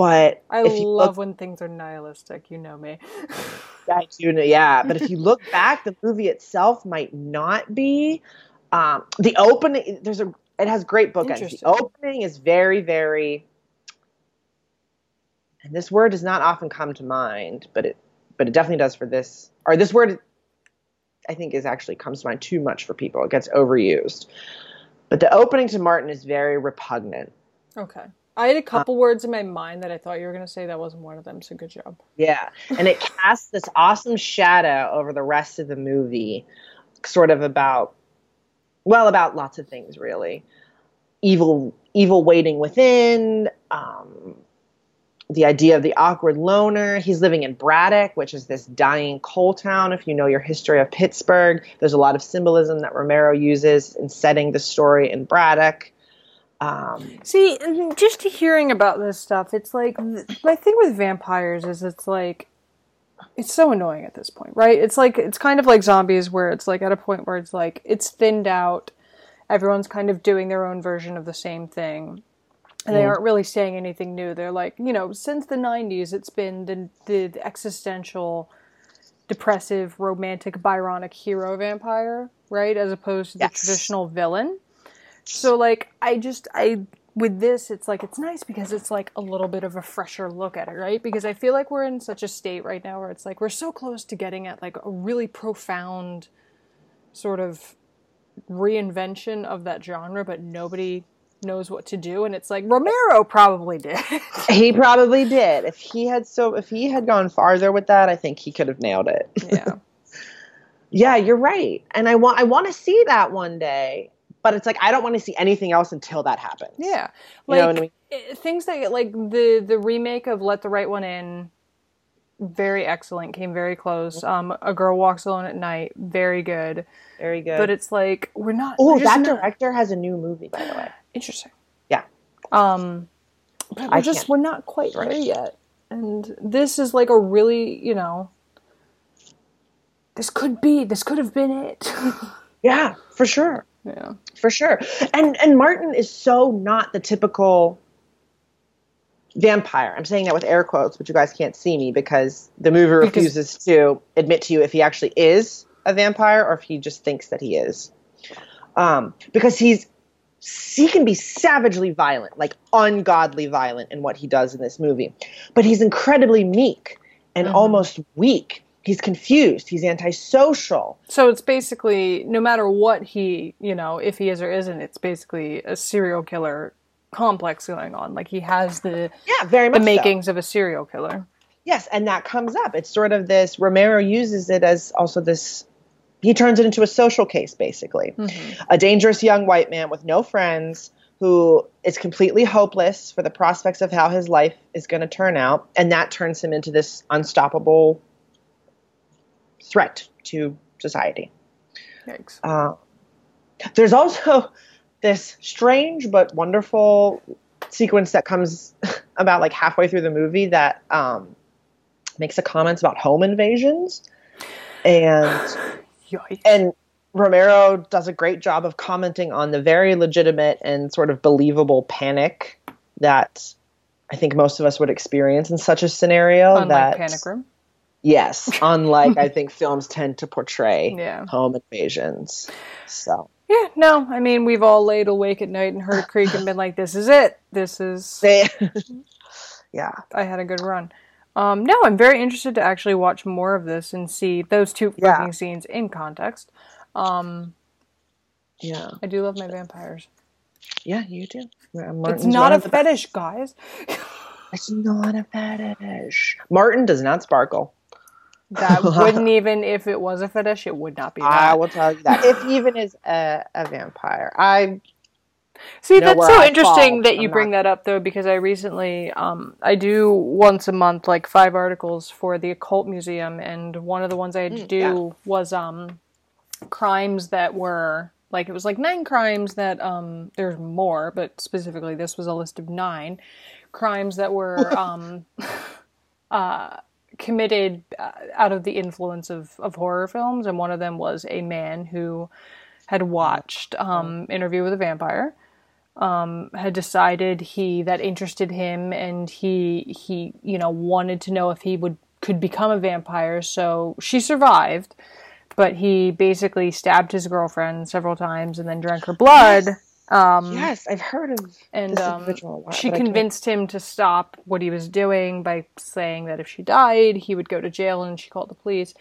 but 0.00 0.42
I 0.48 0.62
love 0.62 0.78
look 0.78 1.16
when 1.18 1.34
things 1.34 1.60
are 1.60 1.68
nihilistic. 1.68 2.50
You 2.50 2.56
know 2.56 2.78
me. 2.78 2.98
I 3.92 4.06
do 4.18 4.32
know, 4.32 4.40
yeah. 4.40 4.82
But 4.82 4.96
if 4.96 5.10
you 5.10 5.18
look 5.18 5.42
back, 5.52 5.84
the 5.84 5.94
movie 6.02 6.28
itself 6.28 6.86
might 6.86 7.12
not 7.12 7.74
be. 7.74 8.22
Um, 8.72 9.04
the 9.18 9.36
opening, 9.36 9.98
there's 10.02 10.20
a, 10.20 10.32
it 10.58 10.68
has 10.68 10.84
great 10.84 11.12
bookends. 11.12 11.60
The 11.60 11.66
opening 11.66 12.22
is 12.22 12.38
very, 12.38 12.80
very, 12.80 13.44
and 15.64 15.74
this 15.74 15.92
word 15.92 16.12
does 16.12 16.22
not 16.22 16.40
often 16.40 16.70
come 16.70 16.94
to 16.94 17.04
mind, 17.04 17.68
but 17.74 17.84
it, 17.84 17.96
but 18.38 18.48
it 18.48 18.54
definitely 18.54 18.78
does 18.78 18.94
for 18.94 19.04
this. 19.06 19.50
Or 19.66 19.76
this 19.76 19.92
word, 19.92 20.18
I 21.28 21.34
think, 21.34 21.52
is 21.52 21.66
actually 21.66 21.96
comes 21.96 22.22
to 22.22 22.28
mind 22.28 22.40
too 22.40 22.60
much 22.60 22.86
for 22.86 22.94
people. 22.94 23.22
It 23.24 23.30
gets 23.30 23.48
overused. 23.48 24.28
But 25.10 25.20
the 25.20 25.30
opening 25.34 25.68
to 25.68 25.78
Martin 25.78 26.08
is 26.08 26.24
very 26.24 26.56
repugnant. 26.56 27.32
Okay. 27.76 28.06
I 28.36 28.46
had 28.48 28.56
a 28.56 28.62
couple 28.62 28.96
words 28.96 29.24
in 29.24 29.30
my 29.30 29.42
mind 29.42 29.82
that 29.82 29.90
I 29.90 29.98
thought 29.98 30.20
you 30.20 30.26
were 30.26 30.32
going 30.32 30.44
to 30.44 30.50
say. 30.50 30.66
That 30.66 30.78
wasn't 30.78 31.02
one 31.02 31.18
of 31.18 31.24
them, 31.24 31.42
so 31.42 31.56
good 31.56 31.70
job. 31.70 31.96
Yeah, 32.16 32.48
and 32.78 32.88
it 32.88 33.00
casts 33.22 33.50
this 33.50 33.64
awesome 33.76 34.16
shadow 34.16 34.90
over 34.92 35.12
the 35.12 35.22
rest 35.22 35.58
of 35.58 35.68
the 35.68 35.76
movie, 35.76 36.46
sort 37.04 37.30
of 37.30 37.42
about, 37.42 37.94
well, 38.84 39.08
about 39.08 39.36
lots 39.36 39.58
of 39.58 39.68
things 39.68 39.98
really, 39.98 40.44
evil, 41.22 41.74
evil 41.92 42.24
waiting 42.24 42.58
within, 42.58 43.50
um, 43.70 44.36
the 45.30 45.44
idea 45.44 45.76
of 45.76 45.82
the 45.82 45.94
awkward 45.94 46.36
loner. 46.36 46.98
He's 46.98 47.20
living 47.20 47.44
in 47.44 47.54
Braddock, 47.54 48.16
which 48.16 48.34
is 48.34 48.46
this 48.46 48.66
dying 48.66 49.20
coal 49.20 49.54
town. 49.54 49.92
If 49.92 50.08
you 50.08 50.14
know 50.14 50.26
your 50.26 50.40
history 50.40 50.80
of 50.80 50.90
Pittsburgh, 50.90 51.64
there's 51.78 51.92
a 51.92 51.98
lot 51.98 52.16
of 52.16 52.22
symbolism 52.22 52.80
that 52.80 52.94
Romero 52.94 53.32
uses 53.32 53.94
in 53.94 54.08
setting 54.08 54.52
the 54.52 54.58
story 54.58 55.10
in 55.10 55.24
Braddock. 55.24 55.92
Um, 56.60 57.18
See, 57.22 57.58
just 57.96 58.22
hearing 58.22 58.70
about 58.70 58.98
this 58.98 59.18
stuff, 59.18 59.54
it's 59.54 59.72
like 59.72 59.98
my 60.44 60.54
thing 60.54 60.74
with 60.76 60.94
vampires 60.96 61.64
is 61.64 61.82
it's 61.82 62.06
like 62.06 62.48
it's 63.36 63.52
so 63.52 63.72
annoying 63.72 64.04
at 64.04 64.14
this 64.14 64.28
point, 64.30 64.52
right? 64.54 64.78
It's 64.78 64.98
like 64.98 65.16
it's 65.18 65.38
kind 65.38 65.58
of 65.58 65.66
like 65.66 65.82
zombies 65.82 66.30
where 66.30 66.50
it's 66.50 66.66
like 66.68 66.82
at 66.82 66.92
a 66.92 66.96
point 66.96 67.26
where 67.26 67.36
it's 67.38 67.54
like 67.54 67.80
it's 67.84 68.10
thinned 68.10 68.46
out. 68.46 68.90
Everyone's 69.48 69.88
kind 69.88 70.10
of 70.10 70.22
doing 70.22 70.48
their 70.48 70.66
own 70.66 70.82
version 70.82 71.16
of 71.16 71.24
the 71.24 71.34
same 71.34 71.66
thing. 71.66 72.22
And 72.86 72.94
they 72.96 73.02
Mm. 73.02 73.08
aren't 73.08 73.22
really 73.22 73.42
saying 73.42 73.76
anything 73.76 74.14
new. 74.14 74.34
They're 74.34 74.52
like, 74.52 74.74
you 74.78 74.92
know, 74.92 75.12
since 75.12 75.46
the 75.46 75.56
90s 75.56 76.12
it's 76.12 76.30
been 76.30 76.66
the 76.66 76.88
the 77.06 77.46
existential 77.46 78.50
depressive 79.28 79.98
romantic 79.98 80.58
Byronic 80.58 81.12
hero 81.14 81.56
vampire, 81.56 82.28
right? 82.50 82.76
As 82.76 82.90
opposed 82.92 83.32
to 83.32 83.38
the 83.38 83.44
Yes. 83.44 83.52
traditional 83.52 84.08
villain. 84.08 84.58
So 85.24 85.56
like 85.56 85.92
I 86.00 86.18
just 86.18 86.48
I 86.54 86.86
with 87.14 87.40
this 87.40 87.70
it's 87.70 87.88
like 87.88 88.02
it's 88.02 88.18
nice 88.18 88.42
because 88.42 88.72
it's 88.72 88.90
like 88.90 89.10
a 89.16 89.20
little 89.20 89.48
bit 89.48 89.64
of 89.64 89.76
a 89.76 89.82
fresher 89.82 90.30
look 90.30 90.56
at 90.56 90.68
it, 90.68 90.72
right? 90.72 91.02
Because 91.02 91.24
I 91.24 91.32
feel 91.32 91.52
like 91.52 91.70
we're 91.70 91.84
in 91.84 92.00
such 92.00 92.22
a 92.22 92.28
state 92.28 92.64
right 92.64 92.82
now 92.82 93.00
where 93.00 93.10
it's 93.10 93.26
like 93.26 93.40
we're 93.40 93.48
so 93.48 93.72
close 93.72 94.04
to 94.04 94.16
getting 94.16 94.46
at 94.46 94.62
like 94.62 94.76
a 94.84 94.90
really 94.90 95.26
profound 95.26 96.28
sort 97.12 97.40
of 97.40 97.74
reinvention 98.48 99.44
of 99.44 99.64
that 99.64 99.84
genre 99.84 100.24
but 100.24 100.40
nobody 100.40 101.04
knows 101.42 101.70
what 101.70 101.86
to 101.86 101.96
do 101.96 102.24
and 102.24 102.34
it's 102.34 102.50
like 102.50 102.64
Romero 102.66 103.24
probably 103.24 103.78
did. 103.78 103.98
he 104.48 104.72
probably 104.72 105.28
did. 105.28 105.64
If 105.64 105.76
he 105.76 106.06
had 106.06 106.26
so, 106.26 106.54
if 106.54 106.68
he 106.68 106.90
had 106.90 107.06
gone 107.06 107.28
farther 107.28 107.72
with 107.72 107.86
that, 107.88 108.08
I 108.08 108.16
think 108.16 108.38
he 108.38 108.52
could 108.52 108.68
have 108.68 108.80
nailed 108.80 109.08
it. 109.08 109.30
yeah. 109.50 109.74
Yeah, 110.92 111.14
you're 111.14 111.36
right. 111.36 111.84
And 111.92 112.08
I 112.08 112.16
want 112.16 112.40
I 112.40 112.42
want 112.42 112.66
to 112.66 112.72
see 112.72 113.04
that 113.06 113.30
one 113.30 113.60
day. 113.60 114.10
But 114.42 114.54
it's 114.54 114.66
like 114.66 114.76
I 114.80 114.90
don't 114.90 115.02
want 115.02 115.14
to 115.14 115.20
see 115.20 115.34
anything 115.36 115.72
else 115.72 115.92
until 115.92 116.22
that 116.24 116.38
happens. 116.38 116.72
Yeah, 116.78 117.08
You 117.48 117.56
know 117.56 117.66
what 117.68 117.76
I 117.76 117.80
mean? 117.80 117.90
i- 118.12 118.34
things 118.34 118.64
that 118.66 118.90
like 118.92 119.12
the 119.12 119.64
the 119.66 119.78
remake 119.78 120.26
of 120.26 120.40
Let 120.42 120.62
the 120.62 120.68
Right 120.68 120.88
One 120.88 121.04
In, 121.04 121.50
very 122.40 122.86
excellent, 122.86 123.34
came 123.34 123.52
very 123.52 123.76
close. 123.76 124.24
Um, 124.24 124.56
A 124.62 124.72
Girl 124.72 124.96
Walks 124.96 125.26
Alone 125.26 125.44
at 125.44 125.56
Night, 125.56 125.92
very 125.96 126.42
good. 126.42 126.86
Very 127.18 127.42
good. 127.42 127.58
But 127.58 127.68
it's 127.70 127.92
like 127.92 128.30
we're 128.34 128.52
not. 128.52 128.76
oh, 128.78 128.94
we're 128.94 129.00
that 129.04 129.20
not- 129.20 129.26
director 129.26 129.72
has 129.72 129.90
a 129.90 129.96
new 129.96 130.16
movie, 130.16 130.48
by 130.48 130.64
the 130.64 130.74
way. 130.74 130.88
interesting. 131.14 131.52
Yeah. 131.90 132.04
Um, 132.52 133.08
but 133.74 133.90
we're 133.90 133.96
I 133.96 134.00
just 134.00 134.20
can't- 134.20 134.28
we're 134.30 134.36
not 134.38 134.64
quite 134.66 134.92
there 134.94 135.12
yet, 135.12 135.56
and 135.90 136.34
this 136.40 136.78
is 136.78 136.94
like 136.94 137.10
a 137.10 137.18
really 137.18 137.84
you 137.84 137.94
know. 137.94 138.30
This 140.16 140.28
could 140.30 140.60
be. 140.60 140.84
This 140.84 141.02
could 141.02 141.18
have 141.18 141.32
been 141.34 141.50
it. 141.50 141.92
Yeah, 142.62 142.96
for 143.16 143.24
sure. 143.24 143.64
Yeah. 143.84 144.12
for 144.36 144.50
sure. 144.50 144.80
And 145.12 145.40
and 145.40 145.56
Martin 145.56 145.94
is 145.94 146.10
so 146.10 146.50
not 146.50 146.92
the 146.92 147.00
typical 147.00 147.78
vampire. 149.36 149.94
I'm 149.96 150.04
saying 150.04 150.24
that 150.26 150.34
with 150.34 150.44
air 150.44 150.64
quotes, 150.64 150.96
but 150.96 151.08
you 151.08 151.14
guys 151.14 151.32
can't 151.32 151.54
see 151.54 151.76
me 151.76 151.92
because 151.92 152.50
the 152.58 152.70
movie 152.70 153.06
Because- 153.06 153.24
refuses 153.24 153.58
to 153.64 154.00
admit 154.16 154.42
to 154.42 154.52
you 154.52 154.62
if 154.62 154.72
he 154.72 154.82
actually 154.82 155.12
is 155.16 155.66
a 155.86 155.94
vampire 155.94 156.44
or 156.44 156.54
if 156.54 156.62
he 156.62 156.78
just 156.78 157.04
thinks 157.04 157.28
that 157.28 157.40
he 157.40 157.56
is. 157.56 157.92
Um, 158.76 159.14
because 159.32 159.58
he's 159.58 159.86
he 160.40 160.88
can 160.88 161.04
be 161.04 161.14
savagely 161.14 161.90
violent, 161.90 162.38
like 162.38 162.54
ungodly 162.72 163.46
violent 163.46 163.92
in 163.92 164.00
what 164.02 164.16
he 164.16 164.26
does 164.26 164.54
in 164.54 164.60
this 164.60 164.78
movie. 164.78 165.14
But 165.54 165.64
he's 165.64 165.82
incredibly 165.82 166.44
meek 166.44 166.98
and 167.34 167.46
almost 167.46 168.00
weak. 168.14 168.64
He's 168.82 169.00
confused. 169.00 169.68
He's 169.68 169.84
antisocial. 169.84 170.98
So 171.08 171.28
it's 171.28 171.42
basically 171.42 172.24
no 172.24 172.40
matter 172.40 172.68
what 172.68 173.02
he, 173.02 173.54
you 173.60 173.74
know, 173.74 173.98
if 173.98 174.18
he 174.18 174.30
is 174.30 174.40
or 174.40 174.50
isn't, 174.50 174.80
it's 174.80 174.98
basically 174.98 175.62
a 175.62 175.76
serial 175.76 176.22
killer 176.22 176.72
complex 177.10 177.66
going 177.66 177.94
on. 177.94 178.14
Like 178.14 178.28
he 178.28 178.40
has 178.40 178.80
the 178.80 179.10
Yeah, 179.26 179.44
very 179.46 179.68
the 179.68 179.72
much 179.72 179.82
so. 179.82 179.84
makings 179.84 180.28
of 180.28 180.36
a 180.36 180.42
serial 180.42 180.84
killer. 180.86 181.26
Yes, 181.64 181.88
and 181.92 182.06
that 182.08 182.24
comes 182.24 182.56
up. 182.56 182.74
It's 182.74 182.88
sort 182.88 183.12
of 183.12 183.28
this 183.28 183.58
Romero 183.58 183.98
uses 183.98 184.48
it 184.48 184.62
as 184.62 184.92
also 184.92 185.20
this 185.20 185.66
he 186.22 186.34
turns 186.34 186.58
it 186.60 186.66
into 186.66 186.82
a 186.82 186.86
social 186.86 187.26
case 187.26 187.54
basically. 187.54 188.14
Mm-hmm. 188.16 188.62
A 188.70 188.78
dangerous 188.78 189.22
young 189.22 189.46
white 189.46 189.70
man 189.70 189.90
with 189.90 190.04
no 190.04 190.22
friends 190.22 190.90
who 191.18 191.66
is 191.84 191.98
completely 191.98 192.44
hopeless 192.44 193.12
for 193.12 193.22
the 193.22 193.30
prospects 193.30 193.82
of 193.82 193.92
how 193.92 194.08
his 194.08 194.26
life 194.28 194.54
is 194.72 194.86
going 194.86 195.02
to 195.02 195.06
turn 195.06 195.36
out 195.36 195.68
and 195.76 195.92
that 195.92 196.10
turns 196.10 196.42
him 196.42 196.54
into 196.54 196.70
this 196.70 197.02
unstoppable 197.10 198.00
threat 199.62 200.08
to 200.24 200.56
society. 200.78 201.30
Thanks. 202.06 202.40
Uh, 202.42 202.74
there's 203.74 203.92
also 203.92 204.50
this 205.02 205.36
strange 205.40 206.10
but 206.10 206.34
wonderful 206.34 207.22
sequence 207.68 208.12
that 208.12 208.24
comes 208.24 208.74
about 209.16 209.40
like 209.40 209.52
halfway 209.52 209.88
through 209.88 210.02
the 210.02 210.10
movie 210.10 210.46
that 210.46 210.82
um, 210.90 211.34
makes 212.18 212.38
a 212.38 212.42
comments 212.42 212.82
about 212.82 212.98
home 212.98 213.22
invasions, 213.22 214.02
and 214.84 215.56
and 216.44 216.72
Romero 217.12 217.76
does 217.90 218.08
a 218.08 218.12
great 218.12 218.40
job 218.40 218.64
of 218.64 218.76
commenting 218.76 219.32
on 219.32 219.50
the 219.50 219.60
very 219.60 219.94
legitimate 219.96 220.58
and 220.62 220.92
sort 220.92 221.10
of 221.10 221.22
believable 221.22 221.82
panic 221.82 222.60
that 223.00 223.54
I 224.12 224.16
think 224.16 224.34
most 224.34 224.60
of 224.60 224.66
us 224.66 224.78
would 224.78 224.90
experience 224.90 225.50
in 225.50 225.58
such 225.58 225.82
a 225.82 225.88
scenario. 225.88 226.56
Unlike 226.56 226.68
that 226.68 226.96
Panic 226.96 227.26
Room. 227.26 227.44
Yes, 228.02 228.50
unlike 228.62 229.16
I 229.18 229.28
think 229.28 229.50
films 229.50 229.86
tend 229.86 230.18
to 230.18 230.26
portray 230.26 230.94
Yeah. 230.96 231.26
home 231.26 231.54
invasions. 231.56 232.50
So. 232.86 233.28
Yeah, 233.48 233.66
no, 233.74 234.06
I 234.10 234.20
mean 234.20 234.44
we've 234.44 234.62
all 234.62 234.84
laid 234.84 235.08
awake 235.08 235.42
at 235.42 235.48
night 235.48 235.72
and 235.72 235.82
heard 235.82 236.04
a 236.04 236.06
creak 236.06 236.32
and 236.34 236.44
been 236.46 236.56
like, 236.56 236.76
"This 236.76 236.94
is 236.94 237.08
it. 237.08 237.38
This 237.52 237.80
is." 237.80 238.22
Yeah, 239.72 239.92
I 240.12 240.24
had 240.24 240.40
a 240.40 240.44
good 240.44 240.60
run. 240.60 240.90
Um, 241.36 241.64
no, 241.64 241.76
I'm 241.84 241.96
very 241.96 242.20
interested 242.20 242.56
to 242.56 242.60
actually 242.60 242.96
watch 242.96 243.24
more 243.24 243.54
of 243.54 243.64
this 243.66 243.92
and 243.92 244.10
see 244.10 244.42
those 244.42 244.72
two 244.72 244.92
Yeah. 244.96 245.16
fucking 245.16 245.32
scenes 245.32 245.64
in 245.64 245.88
context. 245.88 246.50
Um, 246.96 247.54
yeah, 248.60 248.90
I 249.00 249.06
do 249.06 249.22
love 249.22 249.38
my 249.38 249.46
vampires. 249.46 250.08
yeah. 250.84 251.04
You 251.06 251.26
do. 251.28 251.42
It's 251.72 252.24
not 252.24 252.52
a 252.52 252.60
fetish, 252.60 253.06
guys. 253.12 253.54
It's 254.52 254.68
not 254.68 255.14
a 255.14 255.22
fetish. 255.22 256.36
Martin 256.50 256.84
does 256.84 257.00
not 257.02 257.22
sparkle. 257.22 257.72
That 258.52 258.82
wouldn't 258.96 259.28
even 259.28 259.62
if 259.64 259.86
it 259.86 260.00
was 260.00 260.22
a 260.22 260.28
fetish, 260.28 260.66
it 260.66 260.76
would 260.76 260.96
not 260.96 261.14
be 261.14 261.22
that. 261.22 261.30
I 261.30 261.54
will 261.54 261.68
tell 261.68 261.92
you 261.92 262.02
that. 262.02 262.24
If 262.24 262.44
even 262.46 262.76
is 262.76 262.96
a, 263.04 263.44
a 263.54 263.68
vampire, 263.68 264.32
I 264.36 264.80
See, 265.82 266.00
that's 266.00 266.26
so 266.26 266.40
I 266.40 266.46
interesting 266.48 266.94
fall. 266.94 267.02
that 267.02 267.18
you 267.18 267.28
I'm 267.28 267.32
bring 267.32 267.50
not- 267.50 267.58
that 267.64 267.66
up 267.66 267.84
though, 267.84 268.00
because 268.00 268.26
I 268.26 268.34
recently, 268.34 269.12
um, 269.12 269.54
I 269.60 269.74
do 269.74 270.10
once 270.10 270.68
a 270.68 270.72
month 270.72 271.06
like 271.06 271.26
five 271.26 271.54
articles 271.54 272.08
for 272.10 272.38
the 272.38 272.50
occult 272.50 272.86
museum, 272.86 273.40
and 273.40 273.76
one 273.76 274.02
of 274.02 274.08
the 274.10 274.16
ones 274.16 274.36
I 274.36 274.42
had 274.42 274.56
to 274.56 274.66
do 274.66 274.82
Mm, 274.82 275.10
yeah. 275.10 275.14
was 275.26 275.52
um, 275.52 276.00
crimes 276.70 277.28
that 277.28 277.54
were 277.54 278.10
like 278.30 278.48
it 278.48 278.52
was 278.52 278.64
like 278.64 278.78
nine 278.78 279.04
crimes 279.04 279.54
that 279.54 279.80
um, 279.82 280.30
there's 280.36 280.56
more, 280.58 281.10
but 281.14 281.38
specifically 281.40 281.94
this 281.94 282.16
was 282.16 282.26
a 282.26 282.34
list 282.34 282.58
of 282.58 282.68
nine 282.70 283.20
crimes 283.72 284.16
that 284.16 284.32
were 284.32 284.76
um, 284.78 285.26
uh, 286.30 286.76
committed 287.20 287.84
uh, 287.98 288.10
out 288.34 288.50
of 288.50 288.64
the 288.64 288.72
influence 288.72 289.30
of, 289.30 289.52
of 289.60 289.76
horror 289.76 290.08
films, 290.08 290.46
and 290.46 290.58
one 290.58 290.72
of 290.72 290.80
them 290.80 290.98
was 290.98 291.24
a 291.28 291.42
man 291.42 291.84
who 291.84 292.28
had 292.86 293.02
watched 293.02 293.76
um, 293.78 294.26
Interview 294.28 294.64
with 294.64 294.72
a 294.72 294.76
Vampire, 294.76 295.34
um, 295.96 296.50
had 296.54 296.72
decided 296.72 297.40
he 297.40 297.82
that 297.84 298.00
interested 298.00 298.50
him, 298.50 298.92
and 298.92 299.30
he 299.30 299.94
he 299.96 300.32
you 300.42 300.58
know 300.58 300.70
wanted 300.70 301.20
to 301.20 301.32
know 301.32 301.50
if 301.50 301.62
he 301.62 301.76
would 301.76 301.96
could 302.20 302.40
become 302.40 302.70
a 302.70 302.78
vampire. 302.78 303.42
So 303.42 303.96
she 304.00 304.18
survived, 304.20 304.94
but 305.56 305.74
he 305.76 306.10
basically 306.10 306.70
stabbed 306.70 307.12
his 307.12 307.26
girlfriend 307.26 307.88
several 307.88 308.16
times 308.16 308.58
and 308.58 308.68
then 308.68 308.80
drank 308.80 309.04
her 309.04 309.14
blood. 309.14 309.64
Um, 310.10 310.52
yes, 310.52 310.86
I've 310.88 311.00
heard 311.00 311.30
of 311.30 311.56
and 311.72 311.98
um, 312.00 312.26
lot, 312.26 312.74
she 312.74 312.90
but 312.90 312.96
I 312.96 312.98
can't- 312.98 313.04
convinced 313.04 313.44
him 313.44 313.66
to 313.68 313.80
stop 313.80 314.36
what 314.44 314.60
he 314.62 314.70
was 314.70 314.88
doing 314.88 315.42
by 315.42 315.66
saying 315.78 316.24
that 316.26 316.40
if 316.40 316.48
she 316.48 316.62
died, 316.62 317.16
he 317.16 317.34
would 317.34 317.48
go 317.48 317.60
to 317.60 317.70
jail, 317.70 318.02
and 318.02 318.18
she 318.18 318.28
called 318.30 318.50
the 318.50 318.54
police. 318.54 318.94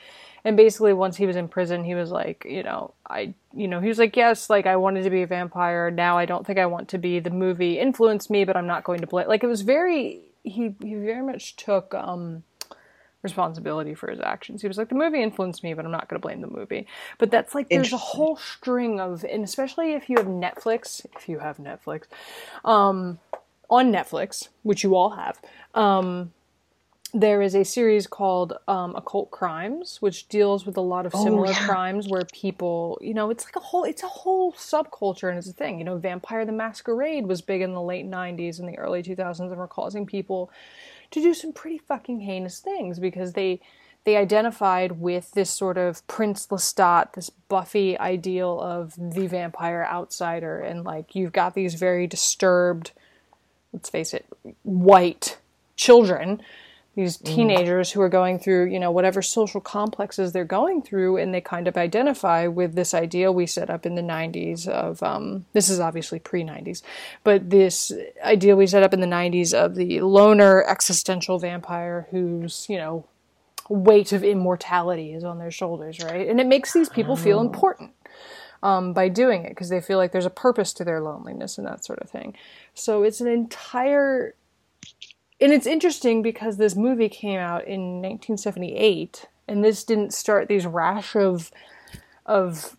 And 0.45 0.55
basically, 0.55 0.93
once 0.93 1.17
he 1.17 1.25
was 1.25 1.35
in 1.35 1.47
prison, 1.49 1.83
he 1.83 1.95
was 1.95 2.11
like, 2.11 2.45
you 2.47 2.63
know, 2.63 2.93
I, 3.09 3.33
you 3.53 3.67
know, 3.67 3.81
he 3.81 3.89
was 3.89 3.99
like, 3.99 4.15
yes, 4.15 4.49
like 4.49 4.67
I 4.67 4.75
wanted 4.77 5.03
to 5.03 5.09
be 5.09 5.23
a 5.23 5.27
vampire. 5.27 5.91
Now 5.91 6.17
I 6.17 6.25
don't 6.25 6.45
think 6.47 6.59
I 6.59 6.65
want 6.67 6.89
to 6.89 6.97
be. 6.97 7.19
The 7.19 7.29
movie 7.29 7.79
influenced 7.79 8.29
me, 8.29 8.45
but 8.45 8.55
I'm 8.55 8.67
not 8.67 8.83
going 8.85 9.01
to 9.01 9.07
blame. 9.07 9.27
Like 9.27 9.43
it 9.43 9.47
was 9.47 9.61
very, 9.61 10.21
he 10.43 10.75
he 10.81 10.95
very 10.95 11.23
much 11.23 11.55
took 11.57 11.93
um 11.93 12.43
responsibility 13.21 13.93
for 13.93 14.09
his 14.09 14.19
actions. 14.19 14.61
He 14.61 14.67
was 14.67 14.77
like, 14.77 14.89
the 14.89 14.95
movie 14.95 15.21
influenced 15.21 15.63
me, 15.63 15.73
but 15.73 15.85
I'm 15.85 15.91
not 15.91 16.07
going 16.07 16.21
to 16.21 16.25
blame 16.25 16.41
the 16.41 16.47
movie. 16.47 16.87
But 17.17 17.31
that's 17.31 17.53
like, 17.53 17.69
there's 17.69 17.93
a 17.93 17.97
whole 17.97 18.37
string 18.37 18.99
of, 18.99 19.23
and 19.25 19.43
especially 19.43 19.93
if 19.93 20.09
you 20.09 20.17
have 20.17 20.27
Netflix, 20.27 21.05
if 21.15 21.27
you 21.27 21.39
have 21.39 21.57
Netflix, 21.57 22.03
um, 22.63 23.19
on 23.69 23.91
Netflix, 23.91 24.47
which 24.63 24.83
you 24.83 24.95
all 24.95 25.11
have, 25.11 25.39
um, 25.75 26.31
there 27.13 27.41
is 27.41 27.55
a 27.55 27.65
series 27.65 28.05
called 28.05 28.53
um, 28.67 28.95
Occult 28.95 29.31
Crimes, 29.31 29.97
which 29.99 30.27
deals 30.27 30.65
with 30.65 30.77
a 30.77 30.81
lot 30.81 31.07
of 31.07 31.13
similar 31.13 31.47
yeah. 31.47 31.65
crimes 31.65 32.07
where 32.07 32.23
people, 32.31 32.99
you 33.01 33.15
know, 33.15 33.31
it's 33.31 33.45
like 33.45 33.55
a 33.55 33.59
whole, 33.59 33.83
it's 33.83 34.03
a 34.03 34.07
whole 34.07 34.53
subculture 34.53 35.27
and 35.27 35.37
it's 35.37 35.49
a 35.49 35.53
thing. 35.53 35.79
You 35.79 35.85
know, 35.85 35.97
Vampire 35.97 36.45
the 36.45 36.51
Masquerade 36.51 37.25
was 37.25 37.41
big 37.41 37.61
in 37.61 37.73
the 37.73 37.81
late 37.81 38.05
'90s 38.05 38.59
and 38.59 38.69
the 38.69 38.77
early 38.77 39.01
2000s, 39.01 39.39
and 39.39 39.55
were 39.55 39.67
causing 39.67 40.05
people 40.05 40.51
to 41.11 41.21
do 41.21 41.33
some 41.33 41.53
pretty 41.53 41.77
fucking 41.77 42.21
heinous 42.21 42.59
things 42.59 42.99
because 42.99 43.33
they 43.33 43.61
they 44.05 44.15
identified 44.15 44.93
with 44.93 45.31
this 45.31 45.49
sort 45.49 45.77
of 45.77 46.05
Prince 46.07 46.47
Lestat, 46.47 47.13
this 47.13 47.29
Buffy 47.29 47.99
ideal 47.99 48.59
of 48.59 48.93
the 48.97 49.27
vampire 49.27 49.85
outsider, 49.89 50.59
and 50.61 50.83
like 50.83 51.15
you've 51.15 51.33
got 51.33 51.53
these 51.53 51.75
very 51.75 52.07
disturbed, 52.07 52.91
let's 53.73 53.89
face 53.89 54.13
it, 54.13 54.25
white 54.63 55.37
children, 55.75 56.41
these 56.99 57.17
teenagers 57.17 57.91
who 57.91 58.01
are 58.01 58.09
going 58.09 58.39
through, 58.39 58.65
you 58.65 58.79
know, 58.79 58.91
whatever 58.91 59.21
social 59.21 59.61
complexes 59.61 60.33
they're 60.33 60.43
going 60.43 60.81
through, 60.81 61.17
and 61.17 61.33
they 61.33 61.39
kind 61.39 61.67
of 61.67 61.77
identify 61.77 62.45
with 62.47 62.75
this 62.75 62.93
ideal 62.93 63.33
we 63.33 63.45
set 63.45 63.69
up 63.69 63.85
in 63.85 63.95
the 63.95 64.01
90s 64.01 64.67
of, 64.67 65.01
um, 65.01 65.45
this 65.53 65.69
is 65.69 65.79
obviously 65.79 66.19
pre 66.19 66.43
90s, 66.43 66.81
but 67.23 67.49
this 67.49 67.93
ideal 68.23 68.57
we 68.57 68.67
set 68.67 68.83
up 68.83 68.93
in 68.93 68.99
the 68.99 69.07
90s 69.07 69.53
of 69.53 69.75
the 69.75 70.01
loner 70.01 70.63
existential 70.63 71.39
vampire 71.39 72.07
who's, 72.11 72.65
you 72.67 72.77
know, 72.77 73.05
weight 73.69 74.11
of 74.11 74.23
immortality 74.23 75.13
is 75.13 75.23
on 75.23 75.39
their 75.39 75.51
shoulders, 75.51 75.99
right? 76.03 76.27
And 76.27 76.39
it 76.39 76.47
makes 76.47 76.73
these 76.73 76.89
people 76.89 77.15
feel 77.15 77.39
important 77.39 77.91
um, 78.61 78.93
by 78.93 79.07
doing 79.07 79.45
it 79.45 79.49
because 79.49 79.69
they 79.69 79.79
feel 79.79 79.97
like 79.97 80.11
there's 80.11 80.25
a 80.25 80.31
purpose 80.31 80.73
to 80.73 80.83
their 80.83 80.99
loneliness 80.99 81.57
and 81.57 81.65
that 81.65 81.85
sort 81.85 81.99
of 81.99 82.09
thing. 82.09 82.35
So 82.73 83.03
it's 83.03 83.21
an 83.21 83.27
entire. 83.27 84.35
And 85.41 85.53
it's 85.53 85.67
interesting 85.67 86.21
because 86.21 86.57
this 86.57 86.75
movie 86.75 87.09
came 87.09 87.39
out 87.39 87.65
in 87.65 88.01
1978, 88.01 89.27
and 89.47 89.63
this 89.63 89.83
didn't 89.83 90.13
start 90.13 90.47
these 90.47 90.65
rash 90.65 91.15
of 91.15 91.51
of 92.25 92.75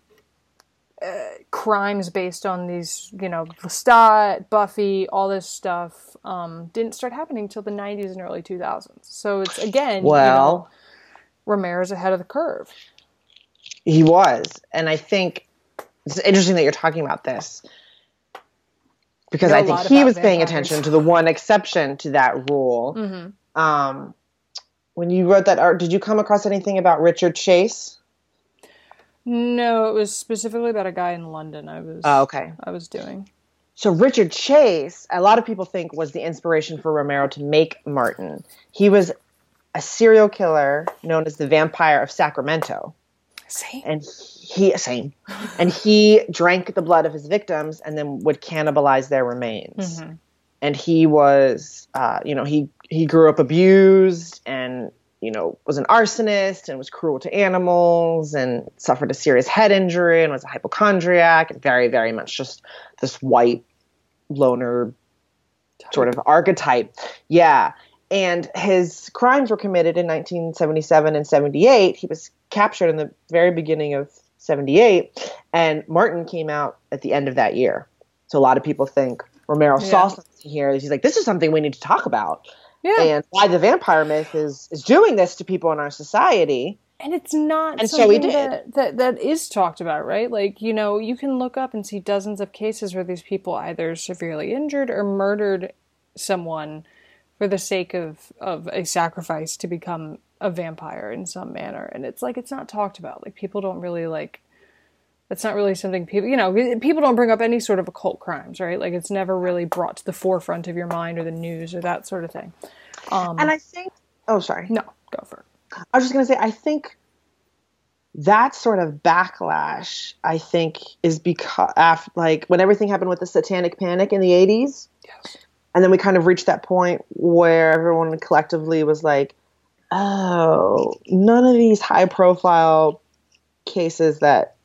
crimes 1.51 2.11
based 2.11 2.45
on 2.45 2.67
these, 2.67 3.11
you 3.21 3.29
know, 3.29 3.47
Lestat, 3.63 4.51
Buffy, 4.51 5.09
all 5.09 5.29
this 5.29 5.47
stuff 5.47 6.17
um, 6.25 6.67
didn't 6.75 6.95
start 6.95 7.13
happening 7.13 7.45
until 7.45 7.63
the 7.63 7.71
90s 7.71 8.13
and 8.13 8.21
early 8.21 8.43
2000s. 8.43 8.91
So 9.03 9.41
it's 9.41 9.59
again, 9.59 9.97
you 9.97 10.03
know, 10.03 10.09
Well, 10.11 10.71
Romero's 11.47 11.91
ahead 11.91 12.13
of 12.13 12.19
the 12.19 12.25
curve. 12.25 12.71
he 13.85 14.03
was, 14.03 14.45
and 14.73 14.89
I 14.89 14.97
think 14.97 15.47
it's 16.05 16.19
interesting 16.19 16.55
that 16.57 16.63
you're 16.63 16.73
talking 16.73 17.05
about 17.05 17.25
this 17.25 17.63
because 19.31 19.53
I 19.53 19.63
think 19.63 19.81
he 19.81 20.05
was 20.05 20.15
paying 20.15 20.41
vampires. 20.41 20.67
attention 20.67 20.83
to 20.85 20.91
the 20.91 20.99
one 20.99 21.29
exception 21.29 21.97
to 21.99 22.11
that 22.11 22.51
rule. 22.51 22.95
Mm-hmm. 22.97 23.61
Um, 23.61 24.15
when 24.95 25.11
you 25.11 25.31
wrote 25.31 25.47
that 25.47 25.59
art, 25.59 25.79
did 25.79 25.93
you 25.93 25.99
come 25.99 26.19
across 26.19 26.47
anything 26.47 26.77
about 26.79 27.01
Richard 27.01 27.35
Chase? 27.35 27.99
No, 29.25 29.89
it 29.89 29.93
was 29.93 30.15
specifically 30.15 30.71
about 30.71 30.87
a 30.87 30.93
guy 30.93 31.13
in 31.13 31.31
London. 31.31 31.69
I 31.69 31.81
was 31.81 32.03
Oh, 32.05 32.23
okay. 32.23 32.53
I 32.65 32.71
was 32.71 32.89
doing. 32.89 33.29
So 33.75 33.91
Richard 33.91 34.31
Chase, 34.33 35.07
a 35.11 35.21
lot 35.21 35.39
of 35.39 35.47
people 35.47 35.65
think 35.65 35.93
was 35.93 36.13
the 36.13 36.21
inspiration 36.21 36.79
for 36.79 36.93
Romero 36.93 37.29
to 37.29 37.43
make 37.43 37.77
Martin. 37.87 38.45
He 38.73 38.91
was 38.91 39.13
a 39.75 39.81
serial 39.81 40.29
killer 40.29 40.87
known 41.03 41.27
as 41.27 41.37
the 41.37 41.47
Vampire 41.47 42.03
of 42.03 42.11
Sacramento, 42.11 42.95
See, 43.47 43.83
and 43.87 44.05
he 44.53 44.77
same, 44.77 45.13
and 45.59 45.71
he 45.71 46.23
drank 46.31 46.75
the 46.75 46.83
blood 46.83 47.07
of 47.07 47.13
his 47.13 47.27
victims 47.27 47.81
and 47.81 47.97
then 47.97 48.19
would 48.21 48.41
cannibalize 48.41 49.09
their 49.09 49.25
remains. 49.25 50.01
Mm-hmm. 50.01 50.13
And 50.61 50.77
he 50.77 51.07
was, 51.07 51.87
uh, 51.95 52.19
you 52.25 52.35
know, 52.35 52.45
he 52.45 52.69
he 52.89 53.07
grew 53.07 53.31
up 53.31 53.39
abused 53.39 54.41
and 54.47 54.91
you 55.21 55.31
know 55.31 55.57
was 55.67 55.79
an 55.79 55.85
arsonist 55.85 56.69
and 56.69 56.79
was 56.79 56.91
cruel 56.91 57.21
to 57.21 57.33
animals 57.33 58.35
and 58.35 58.69
suffered 58.77 59.11
a 59.11 59.15
serious 59.15 59.47
head 59.47 59.71
injury 59.71 60.25
and 60.25 60.33
was 60.33 60.43
a 60.43 60.49
hypochondriac 60.49 61.53
and 61.53 61.63
very 61.63 61.89
very 61.89 62.11
much 62.11 62.37
just 62.37 62.63
this 63.01 63.23
white 63.23 63.65
loner 64.29 64.93
sort 65.93 66.09
of 66.09 66.21
archetype. 66.27 66.95
Yeah. 67.29 67.73
And 68.11 68.51
his 68.57 69.09
crimes 69.11 69.51
were 69.51 69.57
committed 69.57 69.97
in 69.97 70.07
1977 70.07 71.15
and 71.15 71.25
78. 71.25 71.97
He 71.97 72.09
was 72.09 72.33
captured 72.51 72.89
in 72.89 72.97
the 72.97 73.13
very 73.31 73.53
beginning 73.53 73.95
of 73.95 74.11
78, 74.41 75.33
and 75.53 75.85
Martin 75.87 76.25
came 76.25 76.51
out 76.51 76.79
at 76.91 77.03
the 77.03 77.13
end 77.13 77.29
of 77.29 77.37
that 77.37 77.55
year. 77.57 77.87
So 78.27 78.39
a 78.39 78.41
lot 78.41 78.57
of 78.57 78.65
people 78.65 78.87
think 78.87 79.23
Romero 79.49 79.79
saw 79.79 80.09
something 80.09 80.25
here. 80.51 80.73
He's 80.73 80.91
like, 80.91 81.03
this 81.03 81.17
is 81.17 81.25
something 81.25 81.53
we 81.53 81.61
need 81.61 81.75
to 81.75 81.81
talk 81.81 82.07
about. 82.07 82.47
yeah, 82.83 83.03
And 83.03 83.25
why 83.31 83.49
the 83.49 83.59
vampire 83.59 84.05
myth 84.05 84.35
is, 84.35 84.69
is 84.71 84.83
doing 84.83 85.17
this 85.17 85.37
to 85.37 85.45
people 85.45 85.71
in 85.73 85.79
our 85.79 85.91
society. 85.91 86.79
and 87.01 87.13
it's 87.13 87.35
not 87.35 87.81
And 87.81 87.89
something 87.91 88.21
did. 88.21 88.33
That, 88.33 88.75
that 88.75 88.97
that 88.99 89.19
is 89.21 89.49
talked 89.49 89.81
about, 89.81 90.07
right? 90.07 90.31
Like 90.31 90.61
you 90.63 90.73
know, 90.73 90.99
you 90.99 91.17
can 91.17 91.39
look 91.39 91.57
up 91.57 91.75
and 91.75 91.87
see 91.87 91.99
dozens 92.01 92.41
of 92.41 92.53
cases 92.53 92.95
where 92.95 93.05
these 93.05 93.23
people 93.23 93.55
either 93.55 93.95
severely 93.97 94.53
injured 94.55 94.91
or 94.91 95.03
murdered 95.05 95.73
someone 96.17 96.85
for 97.39 97.49
the 97.49 97.59
sake 97.59 97.95
of 97.95 98.33
of 98.41 98.69
a 98.73 98.85
sacrifice 98.85 99.57
to 99.59 99.67
become 99.67 100.19
a 100.41 100.51
vampire 100.51 101.13
in 101.13 101.27
some 101.27 101.53
manner, 101.53 101.85
and 101.93 102.05
it's 102.05 102.23
like 102.23 102.37
it's 102.39 102.51
not 102.51 102.69
talked 102.69 102.99
about. 102.99 103.25
Like 103.25 103.35
people 103.35 103.61
don't 103.61 103.81
really 103.81 104.07
like. 104.07 104.41
It's 105.31 105.45
not 105.45 105.55
really 105.55 105.77
something 105.77 106.07
people, 106.07 106.29
you 106.29 106.37
know, 106.37 106.53
people 106.81 107.03
don't 107.03 107.15
bring 107.15 107.31
up 107.31 107.41
any 107.41 107.61
sort 107.61 107.79
of 107.79 107.87
occult 107.87 108.19
crimes, 108.19 108.59
right? 108.59 108.81
Like 108.81 108.95
it's 108.95 109.13
never 109.13 109.39
really 109.39 109.65
brought 109.65 109.99
to 109.99 110.05
the 110.05 110.13
forefront 110.13 110.67
of 110.67 110.77
your 110.77 110.89
mind 110.89 111.19
or 111.21 111.23
the 111.25 111.31
news 111.31 111.73
or 111.73 111.81
that 111.83 112.09
sort 112.09 112.25
of 112.25 112.33
thing. 112.33 112.53
Um, 113.13 113.39
And 113.39 113.49
I 113.49 113.59
think, 113.59 113.93
oh, 114.27 114.41
sorry. 114.41 114.67
no, 114.69 114.83
go 115.17 115.25
for 115.25 115.39
it. 115.73 115.85
I 115.95 115.99
was 115.99 116.03
just 116.05 116.13
going 116.15 116.27
to 116.27 116.33
say, 116.33 116.37
I 116.41 116.51
think 116.51 116.97
that 118.17 118.57
sort 118.57 118.81
of 118.81 118.95
backlash, 118.95 120.15
I 120.25 120.39
think, 120.39 120.79
is 121.03 121.21
because, 121.21 121.73
after, 121.77 122.11
like, 122.17 122.47
when 122.49 122.61
everything 122.61 122.89
happened 122.89 123.09
with 123.11 123.21
the 123.21 123.27
satanic 123.27 123.79
panic 123.79 124.13
in 124.13 124.21
the 124.21 124.31
80s, 124.31 124.89
Yes. 125.07 125.37
and 125.77 125.85
then 125.85 125.93
we 125.93 125.99
kind 125.99 126.17
of 126.17 126.27
reached 126.27 126.47
that 126.47 126.65
point 126.65 127.05
where 127.11 127.73
everyone 127.73 128.19
collectively 128.19 128.83
was 128.83 129.05
like, 129.05 129.37
oh, 129.91 130.95
none 131.09 131.45
of 131.45 131.55
these 131.55 131.81
high 131.81 132.07
profile 132.07 133.03
cases 133.65 134.21
that 134.21 134.57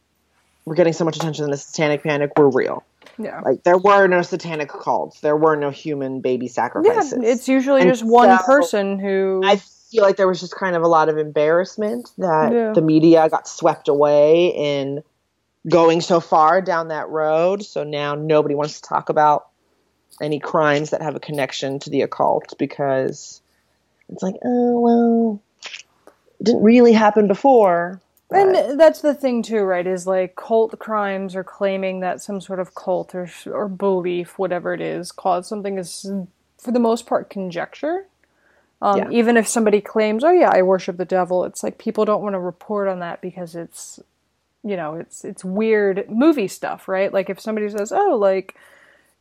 were 0.65 0.76
getting 0.76 0.93
so 0.93 1.05
much 1.05 1.17
attention 1.17 1.45
in 1.45 1.51
the 1.51 1.57
satanic 1.57 2.03
panic 2.03 2.32
were 2.38 2.49
real. 2.49 2.84
Yeah. 3.17 3.39
Like, 3.41 3.63
there 3.63 3.78
were 3.78 4.07
no 4.07 4.21
satanic 4.21 4.69
cults, 4.69 5.21
there 5.21 5.38
were 5.38 5.55
no 5.55 5.69
human 5.69 6.21
baby 6.21 6.47
sacrifices. 6.47 7.19
Yeah, 7.21 7.30
it's 7.30 7.47
usually 7.47 7.82
And 7.82 7.89
just 7.89 8.03
one 8.03 8.38
so 8.38 8.45
person 8.45 8.99
who. 8.99 9.41
I 9.43 9.57
feel 9.91 10.03
like 10.03 10.17
there 10.17 10.28
was 10.28 10.39
just 10.39 10.55
kind 10.55 10.76
of 10.76 10.82
a 10.82 10.88
lot 10.88 11.09
of 11.09 11.17
embarrassment 11.17 12.11
that 12.17 12.51
Yeah. 12.51 12.71
the 12.73 12.82
media 12.82 13.30
got 13.30 13.47
swept 13.47 13.88
away 13.88 14.47
in 14.47 15.03
going 15.69 16.01
so 16.01 16.19
far 16.19 16.61
down 16.61 16.89
that 16.89 17.09
road. 17.09 17.63
So 17.63 17.84
now 17.84 18.15
nobody 18.15 18.55
wants 18.55 18.82
to 18.82 18.88
talk 18.88 19.09
about 19.09 19.47
any 20.21 20.39
crimes 20.39 20.89
that 20.91 21.01
have 21.01 21.15
a 21.15 21.19
connection 21.19 21.80
to 21.80 21.89
the 21.89 22.01
occult 22.01 22.53
because 22.57 23.41
it's 24.10 24.24
like, 24.24 24.36
oh, 24.43 24.80
well, 24.80 25.41
it 26.39 26.43
didn't 26.43 26.64
really 26.64 26.93
happen 26.93 27.28
before. 27.28 28.01
but- 28.30 28.56
and 28.56 28.80
that's 28.80 29.01
the 29.01 29.14
thing 29.14 29.43
too, 29.43 29.64
right? 29.64 29.86
Is 29.86 30.08
like 30.08 30.36
cult 30.36 30.78
crimes 30.80 31.36
or 31.36 31.43
claiming 31.43 31.99
that 32.01 32.22
some 32.22 32.41
sort 32.41 32.60
of 32.60 32.74
cult 32.76 33.14
or 33.16 33.30
or 33.51 33.68
belief, 33.68 34.38
whatever 34.39 34.74
it 34.74 34.82
is, 34.82 35.12
caused 35.12 35.47
something 35.47 35.78
is 35.78 36.06
for 36.58 36.72
the 36.72 36.80
most 36.80 37.06
part 37.06 37.30
conjecture. 37.30 38.08
Um, 38.82 38.97
Yeah. 38.97 39.10
Even 39.12 39.38
if 39.38 39.47
somebody 39.47 39.80
claims, 39.82 40.24
"Oh 40.24 40.32
yeah, 40.32 40.49
I 40.51 40.62
worship 40.64 40.97
the 40.97 41.06
devil," 41.06 41.45
it's 41.45 41.64
like 41.64 41.78
people 41.78 42.03
don't 42.06 42.22
want 42.22 42.34
to 42.34 42.39
report 42.39 42.88
on 42.88 42.99
that 42.99 43.22
because 43.22 43.56
it's, 43.56 43.99
you 44.64 44.76
know, 44.76 44.95
it's 44.95 45.24
it's 45.24 45.45
weird 45.45 46.10
movie 46.10 46.47
stuff, 46.49 46.88
right? 46.88 47.14
Like 47.14 47.30
if 47.30 47.39
somebody 47.39 47.70
says, 47.70 47.91
"Oh, 47.91 48.16
like 48.20 48.56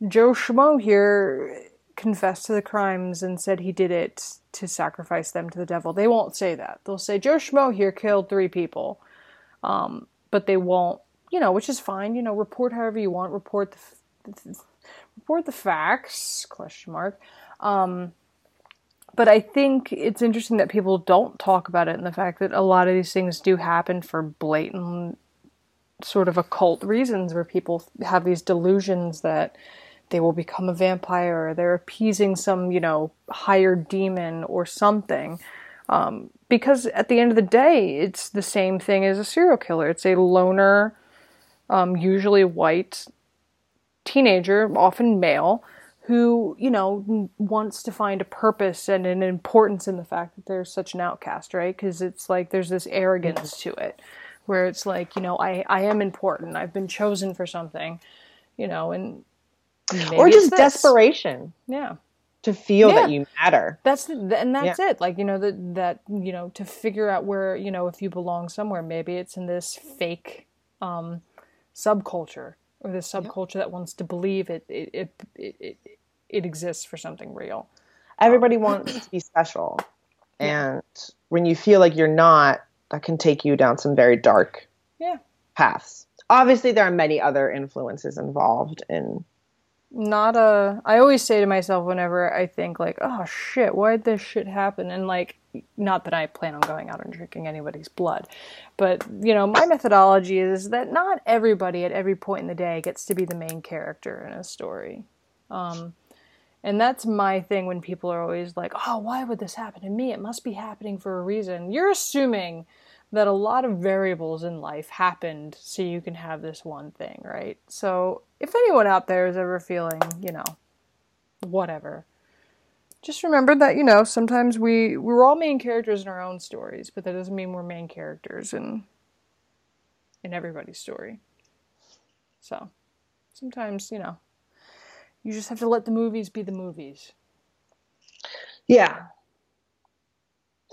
Joe 0.07 0.31
Schmo 0.33 0.79
here 0.81 1.57
confessed 1.95 2.45
to 2.45 2.53
the 2.53 2.61
crimes 2.61 3.23
and 3.23 3.39
said 3.39 3.59
he 3.59 3.71
did 3.71 3.91
it 3.91 4.37
to 4.53 4.67
sacrifice 4.67 5.31
them 5.31 5.49
to 5.49 5.57
the 5.57 5.65
devil. 5.65 5.93
They 5.93 6.07
won't 6.07 6.35
say 6.35 6.55
that. 6.55 6.81
They'll 6.83 6.97
say 6.97 7.19
Joe 7.19 7.35
Schmo 7.35 7.73
here 7.73 7.91
killed 7.91 8.29
three 8.29 8.47
people, 8.47 8.99
um, 9.63 10.07
but 10.31 10.47
they 10.47 10.57
won't. 10.57 11.01
You 11.31 11.39
know, 11.39 11.51
which 11.51 11.69
is 11.69 11.79
fine. 11.79 12.15
You 12.15 12.21
know, 12.21 12.35
report 12.35 12.71
however 12.71 12.99
you 12.99 13.11
want. 13.11 13.33
Report 13.33 13.75
the 14.23 14.55
report 15.17 15.45
the 15.45 15.51
facts? 15.51 16.45
Question 16.45 16.93
mark. 16.93 17.19
Um, 17.59 18.13
but 19.15 19.27
I 19.27 19.39
think 19.39 19.93
it's 19.93 20.21
interesting 20.21 20.57
that 20.57 20.69
people 20.69 20.97
don't 20.97 21.39
talk 21.39 21.67
about 21.67 21.87
it, 21.87 21.95
and 21.95 22.05
the 22.05 22.11
fact 22.11 22.39
that 22.39 22.51
a 22.51 22.61
lot 22.61 22.87
of 22.87 22.93
these 22.93 23.13
things 23.13 23.39
do 23.39 23.55
happen 23.55 24.01
for 24.01 24.21
blatant 24.21 25.17
sort 26.03 26.27
of 26.27 26.37
occult 26.37 26.83
reasons, 26.83 27.33
where 27.33 27.45
people 27.45 27.83
have 28.03 28.25
these 28.25 28.41
delusions 28.41 29.21
that 29.21 29.55
they 30.09 30.19
will 30.19 30.33
become 30.33 30.69
a 30.69 30.73
vampire 30.73 31.49
or 31.49 31.53
they're 31.53 31.73
appeasing 31.73 32.35
some, 32.35 32.71
you 32.71 32.79
know, 32.79 33.11
higher 33.29 33.75
demon 33.75 34.43
or 34.45 34.65
something. 34.65 35.39
Um, 35.89 36.29
because 36.49 36.85
at 36.87 37.09
the 37.09 37.19
end 37.19 37.31
of 37.31 37.35
the 37.35 37.41
day, 37.41 37.99
it's 37.99 38.29
the 38.29 38.41
same 38.41 38.79
thing 38.79 39.05
as 39.05 39.19
a 39.19 39.23
serial 39.23 39.57
killer. 39.57 39.89
It's 39.89 40.05
a 40.05 40.15
loner, 40.15 40.95
um, 41.69 41.95
usually 41.95 42.43
white 42.43 43.05
teenager, 44.03 44.71
often 44.77 45.19
male, 45.19 45.63
who, 46.03 46.55
you 46.59 46.69
know, 46.69 47.29
wants 47.39 47.81
to 47.83 47.91
find 47.91 48.21
a 48.21 48.25
purpose 48.25 48.87
and 48.87 49.07
an 49.07 49.23
importance 49.23 49.87
in 49.87 49.97
the 49.97 50.03
fact 50.03 50.35
that 50.35 50.45
they're 50.45 50.65
such 50.65 50.93
an 50.93 51.01
outcast, 51.01 51.53
right? 51.53 51.75
Because 51.75 52.01
it's 52.01 52.29
like 52.29 52.51
there's 52.51 52.69
this 52.69 52.87
arrogance 52.87 53.57
to 53.61 53.73
it 53.73 53.99
where 54.45 54.67
it's 54.67 54.85
like, 54.85 55.15
you 55.15 55.21
know, 55.21 55.37
I, 55.39 55.63
I 55.67 55.81
am 55.81 56.01
important. 56.01 56.55
I've 56.55 56.73
been 56.73 56.87
chosen 56.87 57.33
for 57.33 57.47
something, 57.47 57.99
you 58.57 58.67
know, 58.67 58.91
and 58.91 59.23
maybe 59.93 60.15
or 60.17 60.29
just 60.29 60.51
desperation 60.51 61.53
Yeah. 61.67 61.95
to 62.43 62.53
feel 62.53 62.89
Yeah. 62.89 62.95
that 63.01 63.09
you 63.09 63.25
matter. 63.41 63.79
That's 63.83 64.05
the, 64.05 64.37
and 64.39 64.53
that's 64.55 64.79
it. 64.79 65.01
Like 65.01 65.17
you 65.17 65.23
know 65.25 65.37
that 65.37 65.75
that 65.75 65.99
you 66.09 66.31
know 66.31 66.49
to 66.55 66.65
figure 66.65 67.09
out 67.09 67.25
where 67.25 67.55
you 67.55 67.71
know 67.71 67.87
if 67.87 68.01
you 68.01 68.09
belong 68.09 68.49
somewhere. 68.49 68.81
Maybe 68.81 69.15
it's 69.17 69.37
in 69.37 69.45
this 69.47 69.75
fake 69.75 70.47
um, 70.81 71.21
subculture 71.73 72.55
or 72.81 72.91
this 72.91 73.11
subculture 73.11 73.53
that 73.53 73.71
wants 73.71 73.93
to 73.93 74.03
believe 74.03 74.49
it 74.49 74.63
it, 74.69 74.89
it 74.93 75.23
it 75.35 75.55
it 75.59 75.77
it 76.29 76.45
exists 76.45 76.83
for 76.85 76.97
something 76.97 77.33
real. 77.33 77.67
Everybody 78.19 78.57
wants 78.57 79.05
to 79.05 79.09
be 79.11 79.19
special. 79.31 79.79
And 80.39 80.81
when 81.29 81.45
you 81.45 81.55
feel 81.55 81.79
like 81.79 81.95
you're 81.95 82.07
not, 82.09 82.61
that 82.91 83.03
can 83.03 83.17
take 83.17 83.45
you 83.45 83.55
down 83.55 83.77
some 83.77 83.95
very 83.95 84.17
dark 84.17 84.67
Yeah. 84.99 85.17
paths. 85.55 86.05
Obviously, 86.29 86.71
there 86.73 86.83
are 86.85 86.91
many 86.91 87.21
other 87.21 87.49
influences 87.51 88.17
involved 88.17 88.83
in. 88.89 89.23
Not 89.97 90.35
a. 90.35 90.81
I 90.83 90.97
always 90.97 91.21
say 91.21 91.39
to 91.39 91.45
myself 91.45 91.85
whenever 91.85 92.33
I 92.33 92.47
think 92.47 92.81
like, 92.81 92.97
oh 92.99 93.23
shit, 93.23 93.73
why'd 93.73 94.03
this 94.03 94.19
shit 94.19 94.45
happen? 94.45 94.91
And 94.91 95.07
like, 95.07 95.37
not 95.77 96.03
that 96.03 96.13
I 96.13 96.27
plan 96.27 96.53
on 96.53 96.59
going 96.59 96.89
out 96.89 97.01
and 97.01 97.13
drinking 97.13 97.47
anybody's 97.47 97.87
blood, 97.87 98.27
but 98.75 99.05
you 99.21 99.33
know, 99.33 99.47
my 99.47 99.65
methodology 99.65 100.37
is 100.37 100.69
that 100.71 100.91
not 100.91 101.21
everybody 101.25 101.85
at 101.85 101.93
every 101.93 102.17
point 102.17 102.41
in 102.41 102.47
the 102.47 102.55
day 102.55 102.81
gets 102.81 103.05
to 103.05 103.15
be 103.15 103.23
the 103.23 103.35
main 103.35 103.61
character 103.61 104.27
in 104.29 104.33
a 104.33 104.43
story. 104.43 105.05
Um, 105.49 105.93
and 106.61 106.81
that's 106.81 107.05
my 107.05 107.39
thing 107.39 107.65
when 107.65 107.79
people 107.79 108.09
are 108.09 108.21
always 108.21 108.57
like, 108.57 108.73
oh, 108.85 108.97
why 108.97 109.23
would 109.23 109.39
this 109.39 109.55
happen 109.55 109.81
to 109.83 109.89
me? 109.89 110.11
It 110.11 110.19
must 110.19 110.43
be 110.43 110.53
happening 110.53 110.97
for 110.97 111.19
a 111.19 111.23
reason. 111.23 111.71
You're 111.71 111.91
assuming 111.91 112.65
that 113.13 113.27
a 113.27 113.31
lot 113.31 113.63
of 113.63 113.77
variables 113.77 114.43
in 114.43 114.59
life 114.59 114.89
happened 114.89 115.55
so 115.57 115.81
you 115.81 116.01
can 116.01 116.15
have 116.15 116.41
this 116.41 116.65
one 116.65 116.91
thing, 116.91 117.21
right? 117.23 117.57
So 117.69 118.23
if 118.39 118.53
anyone 118.55 118.87
out 118.87 119.07
there 119.07 119.27
is 119.27 119.37
ever 119.37 119.59
feeling, 119.59 120.01
you 120.21 120.31
know, 120.31 120.43
whatever, 121.41 122.05
just 123.01 123.23
remember 123.23 123.55
that, 123.55 123.75
you 123.75 123.83
know, 123.83 124.03
sometimes 124.03 124.57
we 124.57 124.97
we're 124.97 125.23
all 125.23 125.35
main 125.35 125.59
characters 125.59 126.01
in 126.01 126.07
our 126.07 126.21
own 126.21 126.39
stories, 126.39 126.89
but 126.89 127.03
that 127.03 127.13
doesn't 127.13 127.35
mean 127.35 127.53
we're 127.53 127.63
main 127.63 127.87
characters 127.87 128.53
in 128.53 128.83
in 130.23 130.33
everybody's 130.33 130.79
story. 130.79 131.19
So 132.39 132.69
sometimes, 133.33 133.91
you 133.91 133.99
know, 133.99 134.17
you 135.23 135.33
just 135.33 135.49
have 135.49 135.59
to 135.59 135.69
let 135.69 135.85
the 135.85 135.91
movies 135.91 136.29
be 136.29 136.41
the 136.41 136.51
movies. 136.51 137.11
Yeah. 138.67 139.03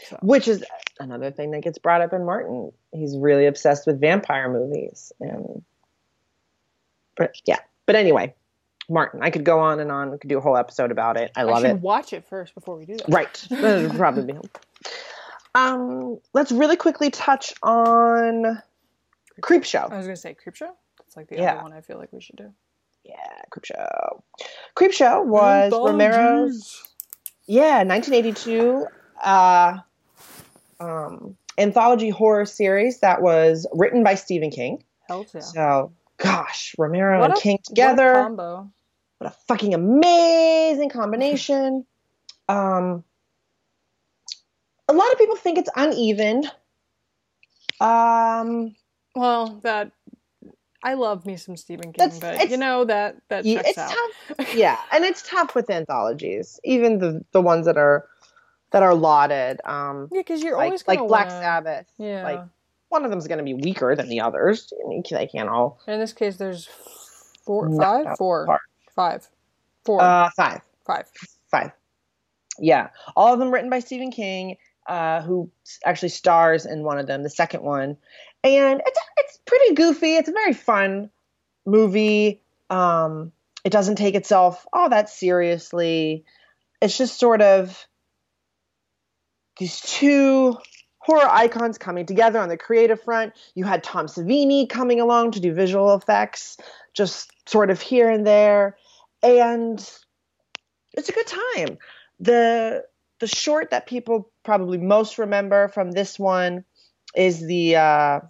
So. 0.09 0.19
Which 0.23 0.49
is 0.49 0.65
another 0.99 1.31
thing 1.31 1.51
that 1.53 1.63
gets 1.63 1.79
brought 1.79 2.01
up 2.01 2.13
in 2.13 2.25
Martin. 2.25 2.73
He's 2.93 3.17
really 3.17 3.47
obsessed 3.47 3.87
with 3.87 4.01
vampire 4.01 4.51
movies. 4.51 5.13
And 5.21 5.63
but 7.17 7.35
yeah. 7.47 7.59
But 7.87 7.97
anyway, 7.97 8.35
Martin. 8.89 9.21
I 9.23 9.31
could 9.31 9.45
go 9.45 9.59
on 9.61 9.81
and 9.81 9.91
on. 9.91 10.11
We 10.11 10.19
could 10.19 10.29
do 10.31 10.39
a 10.39 10.41
whole 10.41 10.57
episode 10.57 10.91
about 10.91 11.17
it. 11.17 11.33
I 11.37 11.43
love 11.45 11.59
I 11.65 11.69
should 11.69 11.77
it. 11.77 11.81
watch 11.81 12.13
it 12.13 12.25
first 12.29 12.55
before 12.55 12.77
we 12.77 12.85
do 12.87 12.97
that. 12.97 13.09
Right. 13.09 13.47
That 13.51 13.83
would 13.89 13.97
probably 13.97 14.25
be 14.25 14.33
helpful. 14.33 14.61
Um, 15.55 16.19
let's 16.33 16.51
really 16.53 16.77
quickly 16.77 17.11
touch 17.11 17.53
on 17.63 18.63
Creepshow. 19.41 19.91
I 19.93 19.97
was 19.97 20.07
gonna 20.07 20.17
say 20.17 20.35
Creepshow. 20.35 20.71
It's 21.07 21.17
like 21.17 21.29
the 21.29 21.37
Yeah. 21.37 21.55
other 21.55 21.63
one 21.65 21.73
I 21.73 21.81
feel 21.83 21.99
like 21.99 22.13
we 22.13 22.21
should 22.21 22.37
do. 22.37 22.53
Yeah, 23.05 23.17
Creepshow. 23.51 24.23
Creep 24.75 24.93
Show 24.93 25.23
was 25.23 25.73
Romero's 25.73 26.83
yeah 27.47 27.83
1982 27.83 28.87
uh, 29.23 29.79
um, 30.81 31.37
anthology 31.59 32.11
horror 32.11 32.47
series 32.47 33.01
that 33.01 33.21
was 33.21 33.67
written 33.75 34.03
by 34.05 34.15
Stephen 34.15 34.51
King. 34.51 34.85
Hell 35.09 35.27
yeah. 35.35 35.41
So 35.41 35.93
gosh, 36.23 36.75
Romero 36.79 37.21
What 37.21 37.31
and 37.31 37.39
a- 37.39 37.41
King 37.41 37.53
What 37.57 37.61
a 37.61 37.71
together. 37.71 38.13
combo. 38.15 38.71
what 39.19 39.31
a 39.33 39.35
fucking 39.49 39.75
amazing 39.75 40.89
combination. 40.91 41.85
um, 42.49 43.05
a 44.89 44.93
lot 44.93 45.11
of 45.13 45.19
people 45.19 45.37
think 45.37 45.59
it's 45.59 45.71
uneven. 45.77 46.45
Um, 47.81 48.75
Well, 49.15 49.61
that 49.63 49.93
I 50.85 50.95
love 50.95 51.25
me 51.27 51.37
some 51.37 51.57
Stephen 51.57 51.93
King, 51.93 52.11
but 52.21 52.51
you 52.51 52.57
know 52.57 52.85
that 52.85 53.17
that 53.29 53.45
yeah, 53.45 53.63
it's 53.65 53.79
out. 53.79 53.95
tough. 54.37 54.55
Yeah, 54.55 54.79
and 54.93 55.05
it's 55.05 55.23
tough 55.29 55.55
with 55.55 55.71
anthologies, 55.71 56.59
even 56.65 56.99
the 56.99 57.25
the 57.33 57.41
ones 57.41 57.67
that 57.67 57.77
are 57.77 58.07
that 58.73 58.83
are 58.83 58.95
lauded. 58.95 59.61
Um, 59.65 60.09
Yeah, 60.11 60.21
because 60.21 60.43
you're 60.43 60.57
like 60.57 60.65
always 60.67 60.87
like 60.89 60.99
Black 60.99 61.29
wanna- 61.29 61.41
Sabbath. 61.41 61.87
Yeah. 61.99 62.25
Like 62.25 62.41
one 62.93 63.05
of 63.05 63.11
them 63.11 63.19
is 63.19 63.27
going 63.27 63.39
to 63.39 63.45
be 63.45 63.55
weaker 63.55 63.97
than 63.97 64.09
the 64.09 64.21
others. 64.21 64.73
They 65.11 65.27
can't 65.27 65.49
all. 65.49 65.81
in 65.89 65.99
this 65.99 66.13
case, 66.13 66.37
there's 66.37 66.67
four, 67.45 67.69
five, 67.77 68.17
four, 68.19 68.47
four. 68.47 68.61
five, 68.95 69.29
four, 69.85 70.01
Uh, 70.01 70.31
five. 70.37 70.61
five. 70.87 71.07
five. 71.51 71.73
Yeah, 72.59 72.91
all 73.17 73.33
of 73.33 73.39
them 73.39 73.51
written 73.51 73.71
by 73.71 73.81
Stephen 73.81 74.11
King, 74.11 74.59
uh, 74.87 75.23
who 75.23 75.51
actually 75.85 76.11
stars 76.11 76.67
in 76.67 76.85
one 76.85 76.99
of 76.99 77.07
them, 77.07 77.23
the 77.23 77.31
second 77.31 77.63
one, 77.63 77.97
and 78.45 78.83
it's 78.85 79.01
it's 79.17 79.39
pretty 79.47 79.75
goofy. 79.75 80.17
It's 80.17 80.29
a 80.29 80.33
very 80.33 80.53
fun 80.53 81.11
movie. 81.65 82.43
Um, 82.69 83.33
it 83.65 83.71
doesn't 83.71 83.97
take 83.97 84.15
itself 84.15 84.67
all 84.73 84.91
that 84.91 85.09
seriously. 85.09 86.25
It's 86.83 86.99
just 86.99 87.19
sort 87.19 87.41
of 87.41 87.87
these 89.59 89.81
two 89.81 90.59
horror 91.03 91.29
icons 91.29 91.79
coming 91.79 92.07
together 92.07 92.39
on 92.39 92.49
the 92.49 92.57
creative 92.57 93.01
front. 93.03 93.35
You 93.55 93.65
had 93.65 93.83
Tom 93.83 94.07
Savini 94.07 94.69
coming 94.69 95.01
along 95.01 95.33
to 95.33 95.41
do 95.41 95.53
visual 95.53 95.95
effects, 95.95 96.57
just 96.95 97.31
sort 97.49 97.71
of 97.71 97.81
here 97.81 98.09
and 98.09 98.27
there, 98.27 98.77
and 99.23 99.79
it's 100.95 101.09
a 101.09 101.13
good 101.13 101.27
time. 101.27 101.79
The 102.21 102.85
the 103.19 103.27
short 103.27 103.71
that 103.71 103.87
people 103.87 104.31
probably 104.45 104.79
most 104.79 105.19
remember 105.19 105.69
from 105.69 105.93
this 105.93 106.19
one 106.19 106.65
is 107.17 107.45
the 107.47 107.77
uh, 107.77 108.21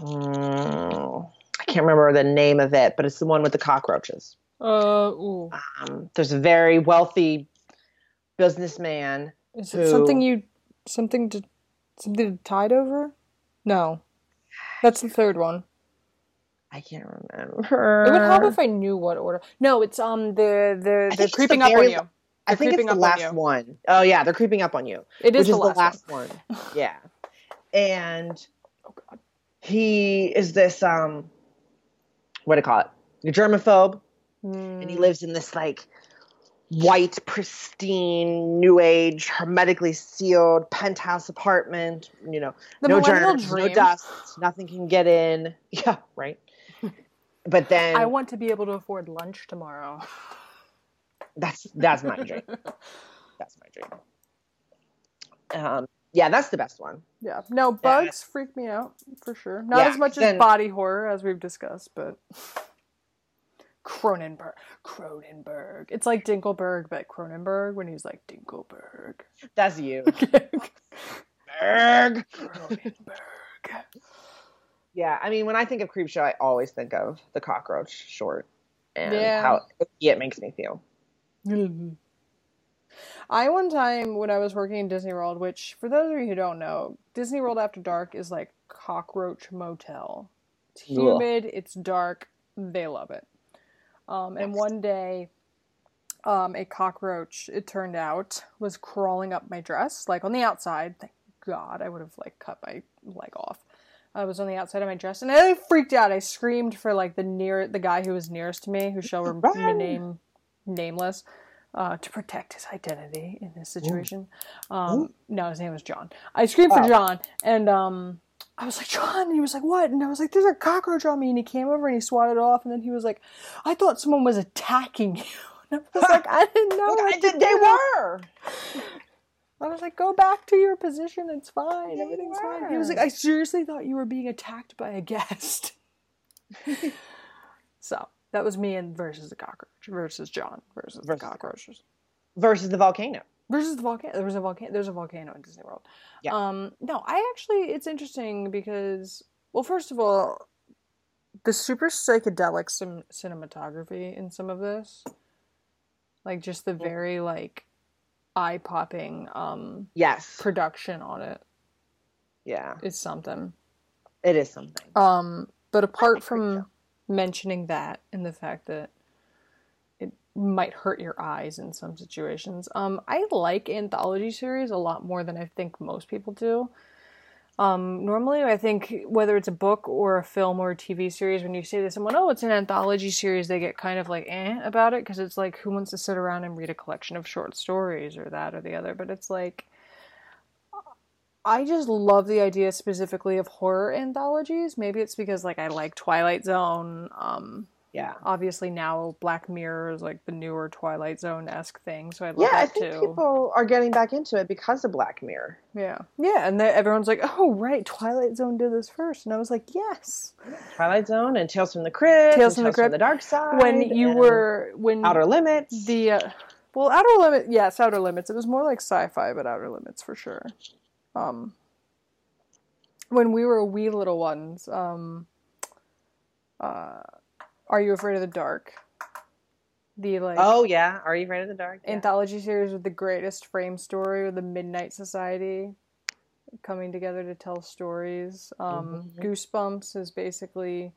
mm, 0.00 1.30
I 1.60 1.64
can't 1.64 1.84
remember 1.84 2.12
the 2.12 2.24
name 2.24 2.60
of 2.60 2.74
it, 2.74 2.96
but 2.96 3.04
it's 3.04 3.18
the 3.18 3.26
one 3.26 3.42
with 3.42 3.52
the 3.52 3.58
cockroaches. 3.58 4.36
Uh, 4.60 5.12
ooh. 5.14 5.50
Um, 5.80 6.10
there's 6.14 6.32
a 6.32 6.38
very 6.38 6.78
wealthy 6.78 7.48
businessman. 8.36 9.32
Is 9.54 9.72
who- 9.72 9.80
it 9.80 9.90
something 9.90 10.20
you 10.20 10.42
something 10.86 11.28
to 11.30 11.42
something 11.98 12.38
to 12.38 12.44
tide 12.44 12.72
over? 12.72 13.12
No, 13.64 14.00
that's 14.82 15.00
the 15.00 15.08
third 15.08 15.36
one. 15.36 15.64
I 16.72 16.80
can't 16.80 17.04
remember. 17.04 18.04
It 18.06 18.12
would 18.12 18.22
help 18.22 18.44
if 18.44 18.58
I 18.58 18.66
knew 18.66 18.96
what 18.96 19.18
order. 19.18 19.40
No, 19.58 19.82
it's 19.82 19.98
um 19.98 20.34
the 20.34 20.78
the 20.80 21.14
they're 21.16 21.28
creeping 21.28 21.60
the 21.60 21.66
up 21.66 21.76
on 21.76 21.90
you. 21.90 22.08
I 22.46 22.54
think 22.54 22.72
it's 22.72 22.84
the 22.84 22.92
on 22.92 22.98
last 23.00 23.22
you. 23.32 23.38
one. 23.38 23.78
Oh 23.88 24.02
yeah, 24.02 24.24
they're 24.24 24.32
creeping 24.34 24.62
up 24.62 24.74
on 24.74 24.86
you. 24.86 25.04
It 25.20 25.36
is 25.36 25.46
the 25.48 25.56
is 25.56 25.58
last, 25.58 26.06
the 26.06 26.08
one. 26.08 26.28
last 26.28 26.40
one. 26.50 26.58
Yeah. 26.74 26.96
And 27.72 28.46
Oh 28.86 28.94
god. 29.08 29.18
he 29.60 30.26
is 30.26 30.52
this 30.52 30.82
um 30.82 31.30
what 32.44 32.54
do 32.56 32.58
you 32.60 32.62
call 32.62 32.80
it? 32.80 32.86
A 33.28 33.32
germaphobe. 33.32 34.00
and 34.42 34.88
he 34.90 34.96
Hmm. 34.96 35.02
lives 35.02 35.22
in 35.22 35.32
this 35.32 35.54
like 35.54 35.86
white, 36.70 37.18
pristine, 37.26 38.60
new 38.60 38.78
age, 38.78 39.26
hermetically 39.26 39.92
sealed 39.92 40.70
penthouse 40.70 41.28
apartment. 41.28 42.10
You 42.28 42.40
know, 42.40 42.54
The 42.80 42.88
no 42.88 43.00
germs, 43.00 43.52
no 43.52 43.68
dust, 43.68 44.06
nothing 44.38 44.66
can 44.66 44.86
get 44.88 45.06
in. 45.06 45.54
Yeah, 45.70 45.96
right. 46.16 46.38
but 47.44 47.68
then 47.68 47.96
I 47.96 48.06
want 48.06 48.28
to 48.30 48.36
be 48.36 48.50
able 48.50 48.66
to 48.66 48.72
afford 48.72 49.08
lunch 49.08 49.46
tomorrow. 49.48 50.00
that's 51.36 51.66
that's 51.74 52.02
my 52.02 52.16
dream. 52.16 52.42
That's 53.38 53.56
my 53.60 53.66
dream. 53.72 54.00
Um, 55.52 55.86
yeah, 56.12 56.28
that's 56.28 56.48
the 56.48 56.56
best 56.56 56.78
one. 56.80 57.02
Yeah. 57.20 57.42
No, 57.50 57.70
Yeah. 57.72 57.78
bugs 57.82 58.22
freak 58.22 58.56
me 58.56 58.66
out 58.66 58.94
for 59.24 59.34
sure. 59.34 59.62
Not 59.62 59.78
Yeah, 59.78 59.88
as 59.88 59.98
much 59.98 60.12
as 60.12 60.16
then- 60.18 60.38
body 60.38 60.68
horror 60.68 61.08
as 61.08 61.22
we've 61.22 61.40
discussed, 61.40 61.90
but 61.94 62.16
Cronenberg. 63.84 64.52
Cronenberg. 64.84 65.86
It's 65.90 66.06
like 66.06 66.24
Dinkelberg, 66.24 66.88
but 66.88 67.08
Cronenberg 67.08 67.74
when 67.74 67.88
he's 67.88 68.04
like 68.04 68.20
Dinkelberg. 68.28 69.14
That's 69.54 69.78
you. 69.80 70.02
Cronenberg. 71.62 72.24
Berg. 73.04 73.84
Yeah, 74.92 75.18
I 75.22 75.30
mean, 75.30 75.46
when 75.46 75.56
I 75.56 75.64
think 75.64 75.82
of 75.82 75.88
Creepshow, 75.88 76.22
I 76.22 76.34
always 76.40 76.72
think 76.72 76.92
of 76.92 77.20
the 77.32 77.40
cockroach 77.40 77.90
short 78.08 78.46
and 78.96 79.14
Yeah. 79.14 79.40
how 79.42 79.66
it 80.00 80.18
makes 80.18 80.40
me 80.40 80.50
feel. 80.56 80.82
I 83.30 83.48
one 83.50 83.70
time 83.70 84.16
when 84.16 84.30
I 84.30 84.38
was 84.38 84.54
working 84.54 84.78
in 84.78 84.88
Disney 84.88 85.12
World, 85.12 85.38
which 85.38 85.76
for 85.80 85.88
those 85.88 86.10
of 86.12 86.18
you 86.18 86.26
who 86.26 86.34
don't 86.34 86.58
know, 86.58 86.98
Disney 87.14 87.40
World 87.40 87.58
After 87.58 87.80
Dark 87.80 88.14
is 88.16 88.30
like 88.32 88.52
cockroach 88.68 89.52
motel. 89.52 90.28
It's 90.74 90.82
Ugh. 90.90 90.96
humid, 90.98 91.48
it's 91.52 91.74
dark, 91.74 92.28
they 92.56 92.86
love 92.88 93.10
it. 93.10 93.26
Um, 94.10 94.36
and 94.36 94.52
one 94.52 94.80
day, 94.80 95.28
um, 96.24 96.54
a 96.56 96.64
cockroach, 96.64 97.48
it 97.52 97.66
turned 97.66 97.96
out, 97.96 98.44
was 98.58 98.76
crawling 98.76 99.32
up 99.32 99.48
my 99.48 99.60
dress, 99.60 100.08
like 100.08 100.24
on 100.24 100.32
the 100.32 100.42
outside. 100.42 100.98
Thank 100.98 101.12
God, 101.46 101.80
I 101.80 101.88
would 101.88 102.00
have 102.02 102.12
like 102.18 102.38
cut 102.38 102.58
my 102.66 102.82
leg 103.04 103.32
off. 103.36 103.60
I 104.14 104.24
was 104.24 104.40
on 104.40 104.48
the 104.48 104.56
outside 104.56 104.82
of 104.82 104.88
my 104.88 104.96
dress, 104.96 105.22
and 105.22 105.30
I 105.30 105.54
freaked 105.54 105.92
out. 105.92 106.10
I 106.10 106.18
screamed 106.18 106.76
for 106.76 106.92
like 106.92 107.14
the 107.14 107.22
near 107.22 107.68
the 107.68 107.78
guy 107.78 108.02
who 108.04 108.12
was 108.12 108.28
nearest 108.28 108.64
to 108.64 108.70
me, 108.70 108.90
who 108.90 109.00
shall 109.00 109.22
remain 109.22 110.18
nameless, 110.66 111.22
uh, 111.74 111.96
to 111.98 112.10
protect 112.10 112.54
his 112.54 112.66
identity 112.74 113.38
in 113.40 113.52
this 113.56 113.70
situation. 113.70 114.26
Um, 114.70 115.14
no, 115.28 115.48
his 115.50 115.60
name 115.60 115.72
was 115.72 115.82
John. 115.82 116.10
I 116.34 116.46
screamed 116.46 116.72
for 116.72 116.82
Oh. 116.82 116.88
John, 116.88 117.20
and 117.44 117.68
um, 117.68 118.20
I 118.60 118.66
was 118.66 118.76
like, 118.76 118.88
John, 118.88 119.22
and 119.22 119.32
he 119.34 119.40
was 119.40 119.54
like, 119.54 119.64
what? 119.64 119.90
And 119.90 120.02
I 120.02 120.06
was 120.06 120.20
like, 120.20 120.32
there's 120.32 120.44
a 120.44 120.54
cockroach 120.54 121.06
on 121.06 121.18
me, 121.18 121.30
and 121.30 121.38
he 121.38 121.42
came 121.42 121.68
over 121.68 121.86
and 121.86 121.94
he 121.94 122.00
swatted 122.00 122.32
it 122.32 122.38
off, 122.38 122.64
and 122.64 122.70
then 122.72 122.82
he 122.82 122.90
was 122.90 123.04
like, 123.04 123.20
I 123.64 123.74
thought 123.74 123.98
someone 124.00 124.22
was 124.22 124.36
attacking 124.36 125.16
you. 125.16 125.24
And 125.72 125.82
I 125.94 125.98
was 126.00 126.10
like, 126.10 126.26
I 126.28 126.46
didn't 126.46 126.76
know. 126.76 126.96
I 127.00 127.18
did, 127.20 127.38
they 127.38 127.54
were. 127.54 128.20
I 129.60 129.68
was 129.68 129.80
like, 129.80 129.94
go 129.94 130.12
back 130.12 130.44
to 130.46 130.56
your 130.56 130.74
position. 130.74 131.28
It's 131.30 131.48
fine. 131.50 131.96
They 131.96 132.02
Everything's 132.02 132.40
fine. 132.40 132.72
He 132.72 132.76
was 132.76 132.88
like, 132.88 132.98
I 132.98 133.06
seriously 133.06 133.64
thought 133.64 133.84
you 133.86 133.94
were 133.94 134.04
being 134.04 134.26
attacked 134.26 134.76
by 134.76 134.88
a 134.90 135.00
guest. 135.00 135.74
so 137.80 138.08
that 138.32 138.44
was 138.44 138.58
me 138.58 138.74
and 138.74 138.96
versus 138.96 139.30
the 139.30 139.36
cockroach 139.36 139.70
versus 139.88 140.28
John 140.28 140.60
versus, 140.74 141.00
Versus- 141.04 141.20
the 141.20 141.26
cockroaches 141.26 141.82
Versus 142.36 142.68
the 142.68 142.76
volcano. 142.76 143.22
Versus 143.50 143.76
the 143.76 143.82
volcano. 143.82 144.14
There 144.14 144.24
was 144.24 144.34
a 144.36 144.40
volcano. 144.40 144.72
There's 144.72 144.88
a 144.88 144.92
volcano 144.92 145.34
in 145.34 145.42
Disney 145.42 145.64
World. 145.64 145.82
Yeah. 146.22 146.34
Um. 146.34 146.72
No, 146.80 147.02
I 147.06 147.32
actually 147.34 147.72
it's 147.72 147.86
interesting 147.86 148.50
because 148.50 149.22
well, 149.52 149.64
first 149.64 149.90
of 149.90 149.98
all, 149.98 150.48
the 151.44 151.52
super 151.52 151.88
psychedelic 151.88 152.70
sim- 152.70 153.04
cinematography 153.12 154.16
in 154.16 154.30
some 154.30 154.48
of 154.50 154.60
this, 154.60 155.04
like 156.24 156.40
just 156.40 156.64
the 156.64 156.74
very 156.74 157.20
like 157.20 157.66
eye 158.36 158.58
popping 158.58 159.28
um 159.34 159.88
Yes. 159.94 160.38
production 160.40 161.02
on 161.02 161.20
it 161.20 161.42
Yeah, 162.44 162.74
is 162.82 162.98
something. 162.98 163.52
it 164.22 164.36
is 164.36 164.48
something. 164.50 164.86
Um, 164.94 165.48
but 165.72 165.82
apart 165.84 166.22
from 166.22 166.66
mentioning 167.08 167.66
that 167.66 168.00
and 168.12 168.24
the 168.24 168.32
fact 168.32 168.66
that 168.66 168.90
might 170.36 170.72
hurt 170.72 171.00
your 171.00 171.20
eyes 171.20 171.58
in 171.58 171.72
some 171.72 171.96
situations, 171.96 172.68
um, 172.74 173.00
I 173.08 173.26
like 173.30 173.68
anthology 173.68 174.30
series 174.30 174.70
a 174.70 174.76
lot 174.76 175.04
more 175.04 175.24
than 175.24 175.36
I 175.36 175.46
think 175.56 175.80
most 175.80 176.08
people 176.08 176.32
do. 176.32 176.70
Um, 177.58 178.06
normally, 178.06 178.42
I 178.42 178.56
think 178.56 179.02
whether 179.06 179.36
it's 179.36 179.48
a 179.48 179.52
book 179.52 179.86
or 179.88 180.16
a 180.18 180.24
film 180.24 180.60
or 180.60 180.70
a 180.70 180.76
TV 180.76 181.12
series, 181.12 181.42
when 181.42 181.52
you 181.54 181.62
say 181.62 181.82
to 181.82 181.90
someone, 181.90 182.16
"Oh, 182.16 182.30
it's 182.30 182.42
an 182.42 182.50
anthology 182.50 183.10
series," 183.10 183.48
they 183.48 183.60
get 183.60 183.76
kind 183.76 183.98
of 183.98 184.08
like 184.08 184.24
eh 184.28 184.58
about 184.64 184.94
it 184.94 185.02
because 185.04 185.18
it's 185.18 185.36
like, 185.36 185.58
who 185.58 185.70
wants 185.70 185.90
to 185.90 185.98
sit 185.98 186.16
around 186.16 186.44
and 186.44 186.56
read 186.56 186.70
a 186.70 186.74
collection 186.74 187.16
of 187.18 187.28
short 187.28 187.54
stories 187.56 188.16
or 188.16 188.30
that 188.30 188.54
or 188.54 188.62
the 188.62 188.74
other? 188.76 188.94
But 188.94 189.10
it's 189.10 189.28
like, 189.28 189.66
I 191.44 191.64
just 191.64 191.88
love 191.88 192.26
the 192.26 192.40
idea 192.40 192.70
specifically 192.72 193.38
of 193.38 193.46
horror 193.46 193.92
anthologies. 193.94 194.76
Maybe 194.78 195.00
it's 195.00 195.14
because 195.14 195.44
like 195.44 195.58
I 195.58 195.68
like 195.68 195.94
Twilight 195.94 196.44
Zone. 196.44 197.08
Um, 197.18 197.66
Yeah, 197.92 198.14
obviously 198.22 198.70
now 198.70 199.16
Black 199.18 199.48
Mirror 199.48 199.90
is 199.90 200.00
like 200.00 200.24
the 200.24 200.30
newer 200.30 200.68
Twilight 200.68 201.18
Zone 201.18 201.48
esque 201.48 201.82
thing, 201.82 202.12
so 202.12 202.24
I 202.24 202.30
love 202.30 202.48
yeah. 202.52 202.58
I 202.58 202.66
think 202.66 202.92
too. 202.92 203.00
people 203.00 203.52
are 203.56 203.64
getting 203.64 203.90
back 203.90 204.12
into 204.12 204.36
it 204.36 204.46
because 204.46 204.84
of 204.84 204.92
Black 204.92 205.24
Mirror. 205.24 205.58
Yeah, 205.74 205.98
yeah, 206.16 206.46
and 206.46 206.60
then 206.60 206.72
everyone's 206.72 207.08
like, 207.08 207.20
"Oh, 207.22 207.52
right, 207.52 207.84
Twilight 207.84 208.36
Zone 208.36 208.56
did 208.56 208.72
this 208.72 208.88
first. 208.88 209.26
and 209.26 209.34
I 209.34 209.38
was 209.38 209.50
like, 209.50 209.74
"Yes." 209.74 210.34
Twilight 210.76 211.08
Zone 211.08 211.36
and 211.36 211.50
Tales 211.50 211.72
from 211.72 211.82
the 211.82 211.90
Crypt, 211.90 212.36
Tales 212.36 212.54
from 212.54 212.64
the 212.64 212.72
Crypt. 212.72 212.92
the 212.92 212.98
Dark 212.98 213.22
Side. 213.22 213.60
When 213.60 213.82
you 213.82 214.12
were 214.12 214.70
when 214.76 215.04
Outer 215.04 215.26
Limits. 215.26 215.84
the 215.84 216.12
uh, 216.12 216.30
well, 216.74 216.90
Outer 216.90 217.08
Limits, 217.18 217.48
yes, 217.50 217.80
Outer 217.80 217.98
Limits. 217.98 218.30
It 218.30 218.36
was 218.36 218.46
more 218.46 218.62
like 218.62 218.80
sci-fi, 218.80 219.32
but 219.32 219.46
Outer 219.46 219.68
Limits 219.68 220.00
for 220.00 220.14
sure. 220.14 220.46
Um, 221.16 221.54
when 223.08 223.32
we 223.32 223.44
were 223.44 223.64
wee 223.64 223.90
little 223.90 224.18
ones, 224.18 224.68
um, 224.68 225.26
uh, 226.60 227.00
Are 227.70 227.80
You 227.80 227.92
Afraid 227.92 228.16
of 228.16 228.20
the 228.20 228.26
Dark? 228.26 228.72
The 229.96 230.18
like 230.18 230.38
oh 230.40 230.64
yeah, 230.64 230.98
Are 231.04 231.14
You 231.14 231.24
Afraid 231.24 231.42
of 231.42 231.48
the 231.48 231.54
Dark? 231.54 231.80
Yeah. 231.84 231.92
anthology 231.92 232.40
series 232.40 232.72
with 232.72 232.82
the 232.82 232.90
greatest 232.90 233.46
frame 233.46 233.78
story 233.78 234.24
with 234.24 234.34
the 234.34 234.42
Midnight 234.42 234.92
Society 234.92 235.72
coming 236.62 236.90
together 236.90 237.22
to 237.22 237.34
tell 237.34 237.62
stories. 237.62 238.52
Um, 238.58 239.08
Mhm. 239.16 239.24
Goosebumps 239.24 239.94
is 239.94 240.10
basically 240.10 240.92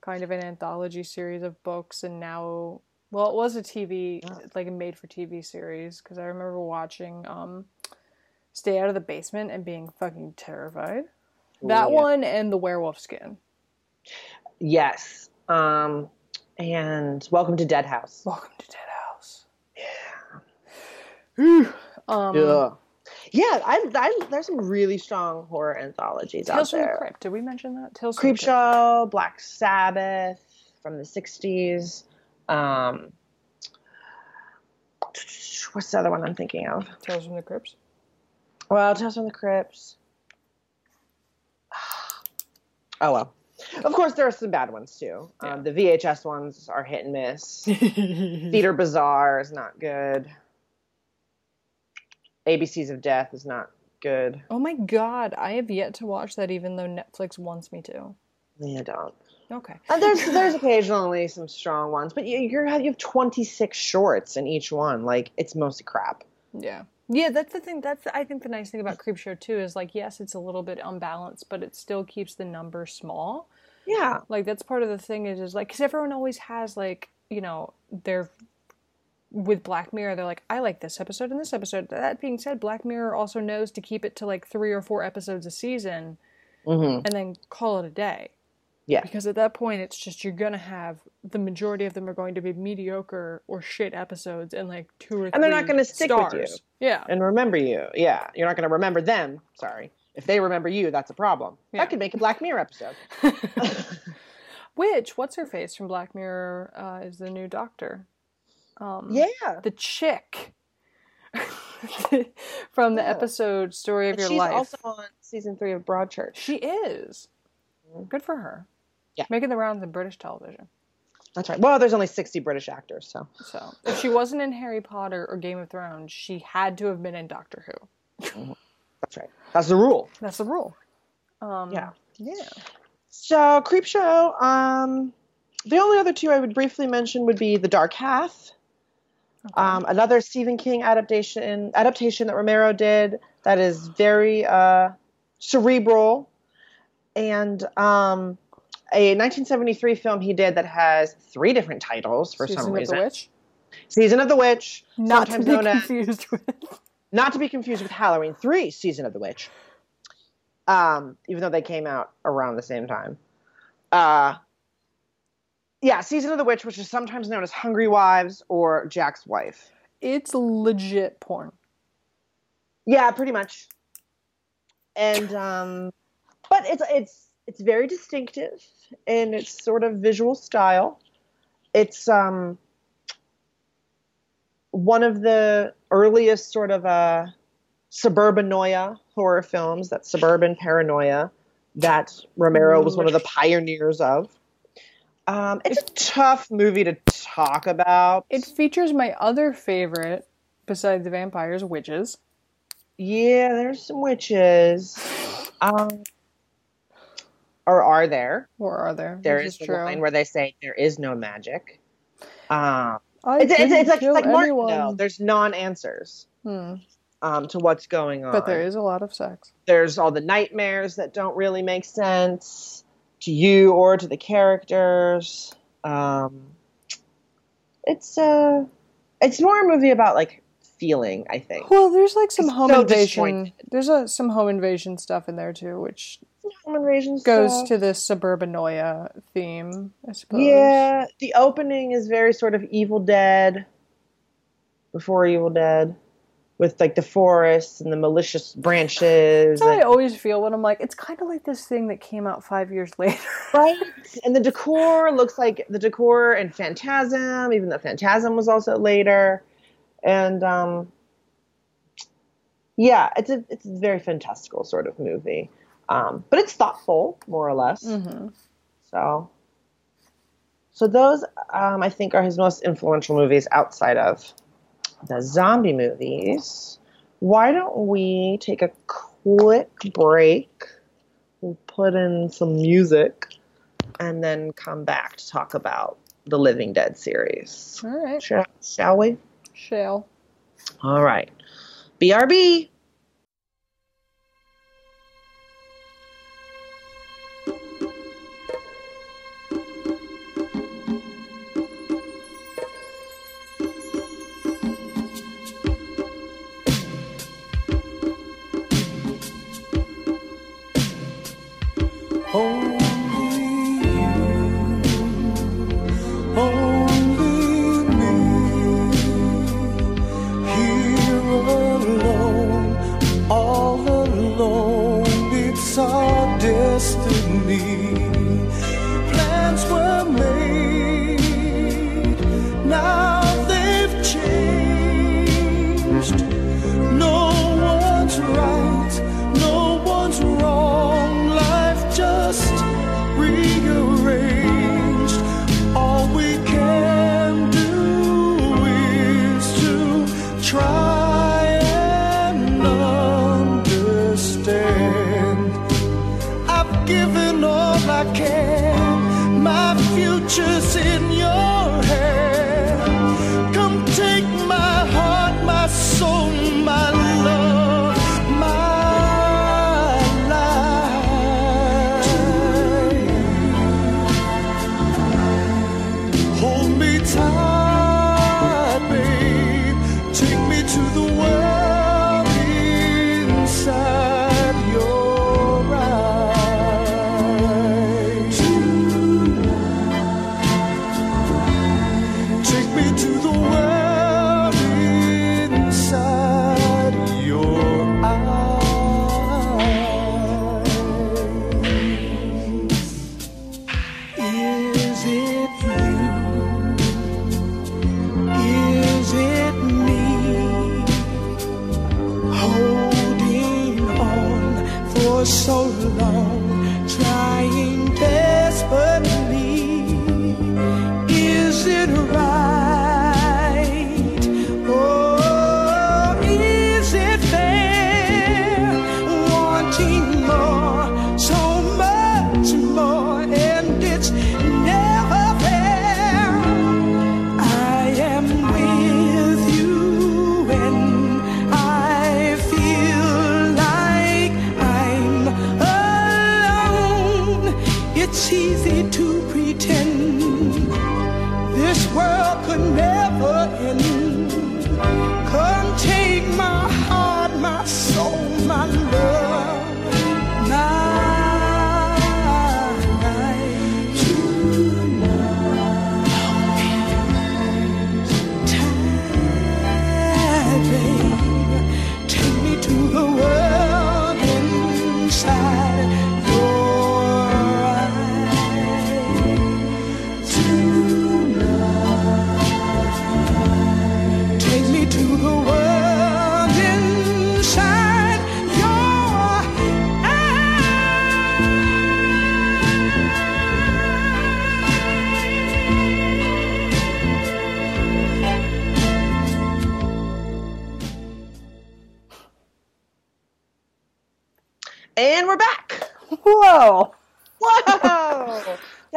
kind 0.00 0.22
of 0.22 0.30
an 0.30 0.42
anthology 0.42 1.02
series 1.02 1.42
of 1.42 1.62
books, 1.62 2.02
and 2.02 2.18
now, 2.18 2.80
well, 3.10 3.28
it 3.28 3.34
was 3.34 3.56
a 3.56 3.62
TV, 3.62 4.22
like 4.54 4.68
a 4.68 4.70
made 4.70 4.96
for 4.96 5.06
TV 5.06 5.42
series, 5.42 6.00
because 6.00 6.16
I 6.16 6.24
remember 6.24 6.58
watching 6.60 7.26
um, 7.26 7.66
Stay 8.54 8.78
Out 8.78 8.88
of 8.88 8.94
the 8.94 9.00
Basement 9.00 9.50
and 9.50 9.66
being 9.66 9.90
fucking 9.90 10.32
terrified. 10.38 11.04
That 11.60 11.90
yeah. 11.90 11.94
one 11.94 12.24
and 12.24 12.50
The 12.50 12.56
Werewolf 12.56 12.98
Skin. 12.98 13.36
Yes. 14.58 15.28
Um, 15.48 16.08
and 16.58 17.26
Welcome 17.30 17.56
to 17.58 17.64
Dead 17.64 17.86
House. 17.86 18.22
Welcome 18.24 18.50
to 18.58 18.66
Dead 18.66 18.76
House. 19.08 19.46
Yeah. 21.38 21.70
um, 22.08 22.34
Yeah. 22.34 22.70
Yeah, 23.32 23.60
I, 23.64 23.84
I, 23.94 24.18
there's 24.30 24.46
some 24.46 24.58
really 24.58 24.98
strong 24.98 25.46
horror 25.46 25.78
anthologies 25.78 26.46
Tales 26.46 26.58
out 26.58 26.70
from 26.70 26.80
the 26.80 26.86
there. 26.86 26.96
Crypt. 26.98 27.20
Did 27.20 27.32
we 27.32 27.40
mention 27.40 27.80
that? 27.82 27.94
Tales 27.94 28.18
from 28.18 28.30
the 28.30 28.34
Crypt. 28.34 28.44
Creepshow, 28.44 29.10
Black 29.10 29.40
Sabbath 29.40 30.40
from 30.82 30.96
the 30.98 31.04
60s. 31.04 32.04
Um, 32.48 33.12
what's 35.72 35.90
the 35.90 35.98
other 35.98 36.10
one 36.10 36.24
I'm 36.24 36.34
thinking 36.34 36.66
of? 36.68 36.86
Tales 37.02 37.26
from 37.26 37.36
the 37.36 37.42
Crypts. 37.42 37.76
Well, 38.70 38.94
Tales 38.94 39.14
from 39.14 39.24
the 39.26 39.30
Crypts. 39.32 39.96
Oh 42.98 43.12
well. 43.12 43.34
Of 43.84 43.92
course, 43.92 44.12
there 44.14 44.26
are 44.26 44.32
some 44.32 44.50
bad 44.50 44.70
ones 44.70 44.98
too. 44.98 45.30
Um, 45.40 45.62
the 45.62 45.72
VHS 45.72 46.24
ones 46.24 46.68
are 46.68 46.84
hit 46.84 47.04
and 47.04 47.12
miss. 47.12 47.64
Theater 47.64 48.72
Bizarre 48.72 49.40
is 49.40 49.52
not 49.52 49.78
good. 49.78 50.28
ABCs 52.46 52.90
of 52.90 53.00
Death 53.00 53.32
is 53.32 53.44
not 53.44 53.70
good. 54.00 54.40
Oh 54.50 54.58
my 54.58 54.74
god, 54.74 55.34
I 55.34 55.52
have 55.52 55.70
yet 55.70 55.94
to 55.94 56.06
watch 56.06 56.36
that 56.36 56.50
even 56.50 56.76
though 56.76 56.86
Netflix 56.86 57.38
wants 57.38 57.72
me 57.72 57.82
to. 57.82 58.14
Yeah, 58.60 58.82
don't. 58.82 59.14
Okay. 59.50 59.74
And 59.88 60.02
there's 60.02 60.24
there's 60.32 60.54
occasionally 60.54 61.28
some 61.28 61.48
strong 61.48 61.90
ones, 61.92 62.12
but 62.12 62.26
you 62.26 62.38
you're, 62.38 62.66
you 62.66 62.90
have 62.90 62.98
26 62.98 63.76
shorts 63.76 64.36
in 64.36 64.46
each 64.46 64.70
one. 64.70 65.04
Like 65.04 65.30
it's 65.36 65.54
mostly 65.54 65.84
crap. 65.84 66.24
Yeah. 66.52 66.84
Yeah, 67.08 67.30
that's 67.30 67.52
the 67.52 67.60
thing. 67.60 67.80
That's 67.80 68.06
I 68.14 68.24
think 68.24 68.42
the 68.42 68.48
nice 68.48 68.70
thing 68.70 68.80
about 68.80 68.98
Creepshow 68.98 69.38
too 69.38 69.58
is 69.58 69.76
like 69.76 69.94
yes, 69.94 70.20
it's 70.20 70.34
a 70.34 70.40
little 70.40 70.62
bit 70.62 70.80
unbalanced, 70.82 71.48
but 71.48 71.62
it 71.62 71.76
still 71.76 72.04
keeps 72.04 72.34
the 72.34 72.44
number 72.44 72.86
small. 72.86 73.48
Yeah. 73.86 74.20
Like 74.28 74.44
that's 74.44 74.62
part 74.62 74.82
of 74.82 74.88
the 74.88 74.98
thing 74.98 75.26
is 75.26 75.38
is 75.40 75.54
like 75.54 75.68
cuz 75.70 75.80
everyone 75.80 76.12
always 76.12 76.38
has 76.38 76.76
like, 76.76 77.10
you 77.30 77.40
know, 77.40 77.74
their 77.90 78.30
with 79.30 79.62
Black 79.62 79.92
Mirror, 79.92 80.16
they're 80.16 80.24
like, 80.24 80.42
I 80.48 80.60
like 80.60 80.80
this 80.80 81.00
episode 81.00 81.30
and 81.30 81.40
this 81.40 81.52
episode. 81.52 81.88
That 81.90 82.20
being 82.20 82.38
said, 82.38 82.60
Black 82.60 82.84
Mirror 82.84 83.14
also 83.14 83.40
knows 83.40 83.70
to 83.72 83.80
keep 83.80 84.04
it 84.04 84.16
to 84.16 84.26
like 84.26 84.46
three 84.46 84.72
or 84.72 84.82
four 84.82 85.02
episodes 85.02 85.46
a 85.46 85.50
season 85.50 86.18
hmm 86.66 87.00
and 87.04 87.14
then 87.14 87.36
call 87.50 87.80
it 87.80 87.86
a 87.86 87.90
day. 87.90 88.30
Yeah. 88.86 89.00
Because 89.00 89.26
at 89.26 89.34
that 89.34 89.52
point, 89.52 89.80
it's 89.80 89.98
just 89.98 90.22
you're 90.22 90.32
gonna 90.32 90.56
have 90.58 91.00
the 91.24 91.38
majority 91.40 91.86
of 91.86 91.94
them 91.94 92.08
are 92.08 92.14
going 92.14 92.36
to 92.36 92.40
be 92.40 92.52
mediocre 92.52 93.42
or 93.48 93.60
shit 93.60 93.94
episodes 93.94 94.54
and 94.54 94.68
like 94.68 94.88
two 95.00 95.22
or 95.22 95.30
And 95.32 95.42
they're 95.42 95.50
not 95.50 95.66
gonna 95.66 95.84
stick 95.84 96.10
with 96.16 96.32
you. 96.34 96.46
Yeah. 96.78 97.02
And 97.08 97.20
remember 97.22 97.56
you. 97.56 97.86
Yeah. 97.94 98.28
You're 98.34 98.46
not 98.46 98.54
going 98.56 98.68
to 98.68 98.72
remember 98.72 99.00
them. 99.00 99.40
Sorry. 99.54 99.90
If 100.14 100.26
they 100.26 100.38
remember 100.40 100.68
you, 100.68 100.90
that's 100.90 101.10
a 101.10 101.14
problem. 101.14 101.56
Yeah. 101.72 101.80
That 101.80 101.90
could 101.90 101.98
make 101.98 102.14
a 102.14 102.18
Black 102.18 102.40
Mirror 102.40 102.60
episode. 102.60 102.94
Which 104.74 105.16
what's 105.16 105.36
her 105.36 105.46
face 105.46 105.74
from 105.74 105.88
Black 105.88 106.14
Mirror 106.14 106.72
uh, 106.76 107.06
is 107.06 107.18
the 107.18 107.30
new 107.30 107.48
Doctor. 107.48 108.06
Um, 108.78 109.08
yeah. 109.10 109.60
the 109.62 109.70
chick 109.70 110.52
from 112.72 112.94
the 112.94 113.02
Yeah. 113.02 113.10
episode 113.10 113.74
"Story 113.74 114.08
of 114.10 114.12
And 114.14 114.20
Your 114.20 114.28
she's 114.28 114.38
Life." 114.38 114.52
also 114.52 114.76
on 114.84 115.04
season 115.20 115.56
three 115.56 115.72
of 115.72 115.84
Broadchurch. 115.84 116.36
She 116.36 116.56
is. 116.56 117.28
Good 118.08 118.22
for 118.22 118.36
her. 118.36 118.66
Yeah. 119.16 119.24
Making 119.30 119.48
the 119.48 119.56
rounds 119.56 119.82
in 119.82 119.90
British 119.90 120.18
television. 120.18 120.68
That's 121.34 121.48
right. 121.48 121.58
Well, 121.58 121.78
there's 121.78 121.92
only 121.92 122.06
60 122.06 122.40
British 122.40 122.68
actors, 122.68 123.08
so. 123.10 123.26
So 123.44 123.72
if 123.84 123.98
she 123.98 124.08
wasn't 124.08 124.42
in 124.42 124.52
Harry 124.52 124.80
Potter 124.80 125.26
or 125.28 125.36
Game 125.36 125.58
of 125.58 125.68
Thrones, 125.68 126.10
she 126.10 126.38
had 126.38 126.78
to 126.78 126.86
have 126.86 127.02
been 127.02 127.14
in 127.14 127.26
Doctor 127.26 127.64
Who. 127.66 128.56
That's 129.02 129.16
right. 129.16 129.30
That's 129.52 129.68
the 129.68 129.76
rule. 129.76 130.08
That's 130.20 130.38
the 130.38 130.44
rule. 130.44 130.74
Um, 131.42 131.72
Yeah. 131.72 131.90
Yeah. 132.18 132.34
So, 133.10 133.62
Creepshow. 133.64 134.42
Um, 134.42 135.12
the 135.66 135.78
only 135.78 135.98
other 135.98 136.12
two 136.12 136.30
I 136.30 136.38
would 136.38 136.54
briefly 136.54 136.86
mention 136.86 137.26
would 137.26 137.38
be 137.38 137.56
The 137.56 137.68
Dark 137.68 137.92
Half, 137.92 138.52
um, 139.54 139.84
another 139.88 140.20
Stephen 140.20 140.56
King 140.56 140.82
adaptation 140.82 141.70
adaptation 141.74 142.26
that 142.26 142.36
Romero 142.36 142.72
did 142.72 143.20
that 143.44 143.58
is 143.58 143.88
very 143.88 144.44
uh, 144.44 144.90
cerebral, 145.38 146.28
and 147.14 147.62
um, 147.76 148.38
a 148.92 149.14
1973 149.16 149.94
film 149.96 150.20
he 150.20 150.32
did 150.32 150.54
that 150.54 150.66
has 150.66 151.14
three 151.14 151.52
different 151.52 151.82
titles 151.82 152.34
for 152.34 152.46
Season 152.46 152.62
some 152.62 152.72
of 152.72 152.78
reason. 152.78 152.96
the 152.96 153.04
Witch. 153.04 153.28
Season 153.88 154.20
of 154.20 154.28
the 154.28 154.36
Witch, 154.36 154.84
Not 154.96 155.28
to 155.30 155.38
be 155.38 155.44
known 155.44 155.66
as 155.66 155.86
confused 155.86 156.26
with. 156.30 156.42
not 157.12 157.32
to 157.32 157.38
be 157.38 157.48
confused 157.48 157.82
with 157.82 157.90
Halloween 157.90 158.34
3 158.34 158.70
Season 158.70 159.04
of 159.04 159.12
the 159.12 159.18
Witch. 159.18 159.50
Um, 160.66 161.16
even 161.28 161.40
though 161.40 161.50
they 161.50 161.62
came 161.62 161.86
out 161.86 162.10
around 162.24 162.56
the 162.56 162.62
same 162.62 162.86
time. 162.86 163.18
Uh, 163.92 164.34
yeah, 165.82 166.00
Season 166.00 166.32
of 166.32 166.38
the 166.38 166.44
Witch, 166.44 166.64
which 166.64 166.78
is 166.78 166.88
sometimes 166.88 167.28
known 167.28 167.42
as 167.42 167.52
Hungry 167.52 167.86
Wives 167.86 168.42
or 168.48 168.86
Jack's 168.86 169.26
Wife. 169.26 169.70
It's 170.00 170.34
legit 170.34 171.20
porn. 171.20 171.52
Yeah, 172.86 173.10
pretty 173.10 173.32
much. 173.32 173.68
And 174.94 175.32
um, 175.34 175.90
but 176.48 176.64
it's 176.66 176.82
it's 176.90 177.25
it's 177.46 177.60
very 177.60 177.86
distinctive 177.86 178.64
in 179.06 179.34
its 179.34 179.62
sort 179.62 179.84
of 179.84 179.96
visual 179.96 180.34
style. 180.34 181.00
It's 181.74 182.08
um 182.08 182.58
one 184.70 185.02
of 185.02 185.20
the 185.22 185.72
earliest 185.90 186.52
sort 186.52 186.70
of 186.70 186.84
uh 186.84 187.26
suburbanoia 187.90 188.96
horror 189.14 189.42
films, 189.42 189.88
that 189.88 190.04
suburban 190.04 190.56
paranoia 190.56 191.30
that 191.76 192.12
Romero 192.36 192.82
was 192.82 192.96
one 192.96 193.06
of 193.06 193.12
the 193.12 193.20
pioneers 193.20 194.00
of. 194.00 194.30
Um, 195.26 195.60
it's 195.64 195.78
a 195.78 195.94
tough 195.94 196.50
movie 196.50 196.84
to 196.84 196.96
talk 197.06 197.66
about. 197.66 198.26
It 198.30 198.44
features 198.44 198.92
my 198.92 199.12
other 199.18 199.52
favorite, 199.52 200.26
besides 200.66 201.04
the 201.04 201.10
vampires, 201.10 201.64
witches. 201.64 202.18
Yeah, 202.96 203.48
there's 203.54 203.86
some 203.86 204.00
witches. 204.00 204.96
Um, 205.58 206.02
or 207.66 207.82
are 207.82 208.06
there? 208.06 208.48
Or 208.58 208.78
are 208.78 208.94
there? 208.94 209.18
There 209.22 209.40
is 209.40 209.58
the 209.58 209.66
true. 209.66 209.76
line 209.76 210.00
where 210.00 210.10
they 210.10 210.24
say 210.24 210.54
there 210.62 210.74
is 210.74 210.98
no 210.98 211.14
magic. 211.14 211.80
Um, 212.48 212.98
I 213.24 213.40
it's, 213.40 213.52
it's, 213.52 213.72
it's 213.72 213.88
like, 213.90 214.02
it's 214.02 214.14
like 214.14 214.26
Martin, 214.26 214.56
though. 214.56 214.94
There's 214.96 215.18
non-answers. 215.18 216.28
Hmm. 216.44 216.74
um, 217.22 217.48
to 217.48 217.58
what's 217.58 217.86
going 217.86 218.24
on. 218.24 218.32
But 218.32 218.46
there 218.46 218.62
is 218.62 218.74
a 218.74 218.80
lot 218.80 219.02
of 219.02 219.14
sex. 219.14 219.52
There's 219.66 219.98
all 219.98 220.12
the 220.12 220.20
nightmares 220.20 220.96
that 220.96 221.12
don't 221.12 221.36
really 221.36 221.62
make 221.62 221.84
sense 221.84 222.84
to 223.20 223.32
you 223.32 223.72
or 223.72 223.96
to 223.96 224.06
the 224.06 224.16
characters. 224.16 225.54
Um, 225.82 226.48
it's 227.84 228.18
uh, 228.18 228.64
it's 229.20 229.40
more 229.40 229.60
a 229.60 229.66
movie 229.66 229.90
about 229.90 230.14
like 230.14 230.42
feeling. 230.78 231.26
I 231.30 231.38
think 231.38 231.70
Well, 231.70 231.90
there's 231.90 232.14
like 232.14 232.30
some 232.30 232.46
It's 232.46 232.54
home 232.54 232.70
so 232.70 232.80
invasion. 232.82 233.52
There's 233.70 233.88
a, 233.88 234.06
some 234.06 234.28
home 234.28 234.48
invasion 234.48 234.98
stuff 234.98 235.28
in 235.28 235.36
there 235.36 235.52
too, 235.52 235.80
which 235.80 236.20
Goes 237.22 237.52
stuff. 237.52 237.68
to 237.68 237.78
this 237.78 238.02
suburbanoia 238.02 239.10
theme, 239.34 239.92
I 240.08 240.12
suppose. 240.12 240.40
Yeah, 240.40 241.06
the 241.18 241.34
opening 241.34 241.92
is 241.92 242.08
very 242.08 242.32
sort 242.32 242.54
of 242.54 242.64
Evil 242.64 243.00
Dead, 243.00 243.66
before 244.92 245.26
Evil 245.26 245.50
Dead, 245.50 245.94
with 246.58 246.80
like 246.80 246.94
the 246.94 247.02
forests 247.02 247.80
and 247.80 247.92
the 247.92 247.96
malicious 247.96 248.54
branches, 248.54 249.60
That's 249.60 249.70
how 249.70 249.78
I 249.78 249.82
always 249.82 250.16
feel 250.16 250.40
when 250.40 250.54
I'm 250.54 250.62
like, 250.62 250.80
it's 250.80 250.94
kind 250.94 251.20
of 251.20 251.28
like 251.28 251.44
this 251.44 251.66
thing 251.66 251.88
that 251.88 252.00
came 252.00 252.26
out 252.26 252.42
five 252.42 252.72
years 252.72 252.90
later. 252.98 253.18
right? 253.52 253.78
And 254.24 254.34
the 254.34 254.40
decor 254.40 255.12
looks 255.12 255.38
like 255.38 255.66
the 255.68 255.78
decor 255.78 256.32
and 256.32 256.54
Phantasm, 256.54 257.52
even 257.52 257.68
though 257.68 257.78
Phantasm 257.78 258.36
was 258.36 258.48
also 258.48 258.78
later, 258.78 259.42
and 260.02 260.42
um, 260.42 260.92
yeah, 262.76 263.10
it's 263.16 263.30
a 263.30 263.44
it's 263.50 263.66
a 263.66 263.78
very 263.78 263.98
fantastical 263.98 264.64
sort 264.64 264.86
of 264.86 264.98
movie, 264.98 265.50
um, 265.88 266.24
but 266.30 266.38
it's 266.38 266.52
thoughtful 266.52 267.18
more 267.26 267.48
or 267.48 267.54
less. 267.54 267.82
hmm 267.84 268.28
So, 268.90 269.30
so 270.72 270.86
those 270.86 271.24
um, 271.52 271.82
I 271.82 271.88
think 271.88 272.14
are 272.14 272.22
his 272.22 272.36
most 272.38 272.62
influential 272.62 273.16
movies 273.16 273.48
outside 273.52 273.96
of 273.96 274.32
the 275.08 275.20
zombie 275.22 275.72
movies. 275.72 276.78
Why 277.20 277.52
don't 277.52 277.86
we 277.86 278.38
take 278.40 278.62
a 278.62 278.70
quick 278.86 279.70
break? 279.94 280.50
We'll 281.40 281.56
put 281.66 281.94
in 281.94 282.30
some 282.30 282.56
music 282.56 283.34
and 284.00 284.22
then 284.22 284.52
come 284.52 284.84
back 284.84 285.16
to 285.16 285.28
talk 285.28 285.54
about 285.54 285.98
the 286.26 286.38
Living 286.38 286.72
Dead 286.72 286.98
series. 286.98 287.80
All 287.84 288.04
right. 288.04 288.22
Shall, 288.22 288.44
shall 288.62 288.96
we? 288.98 289.16
Shall. 289.54 290.06
All 290.82 291.02
right. 291.02 291.30
BRB. 292.00 292.68
Only 312.36 312.65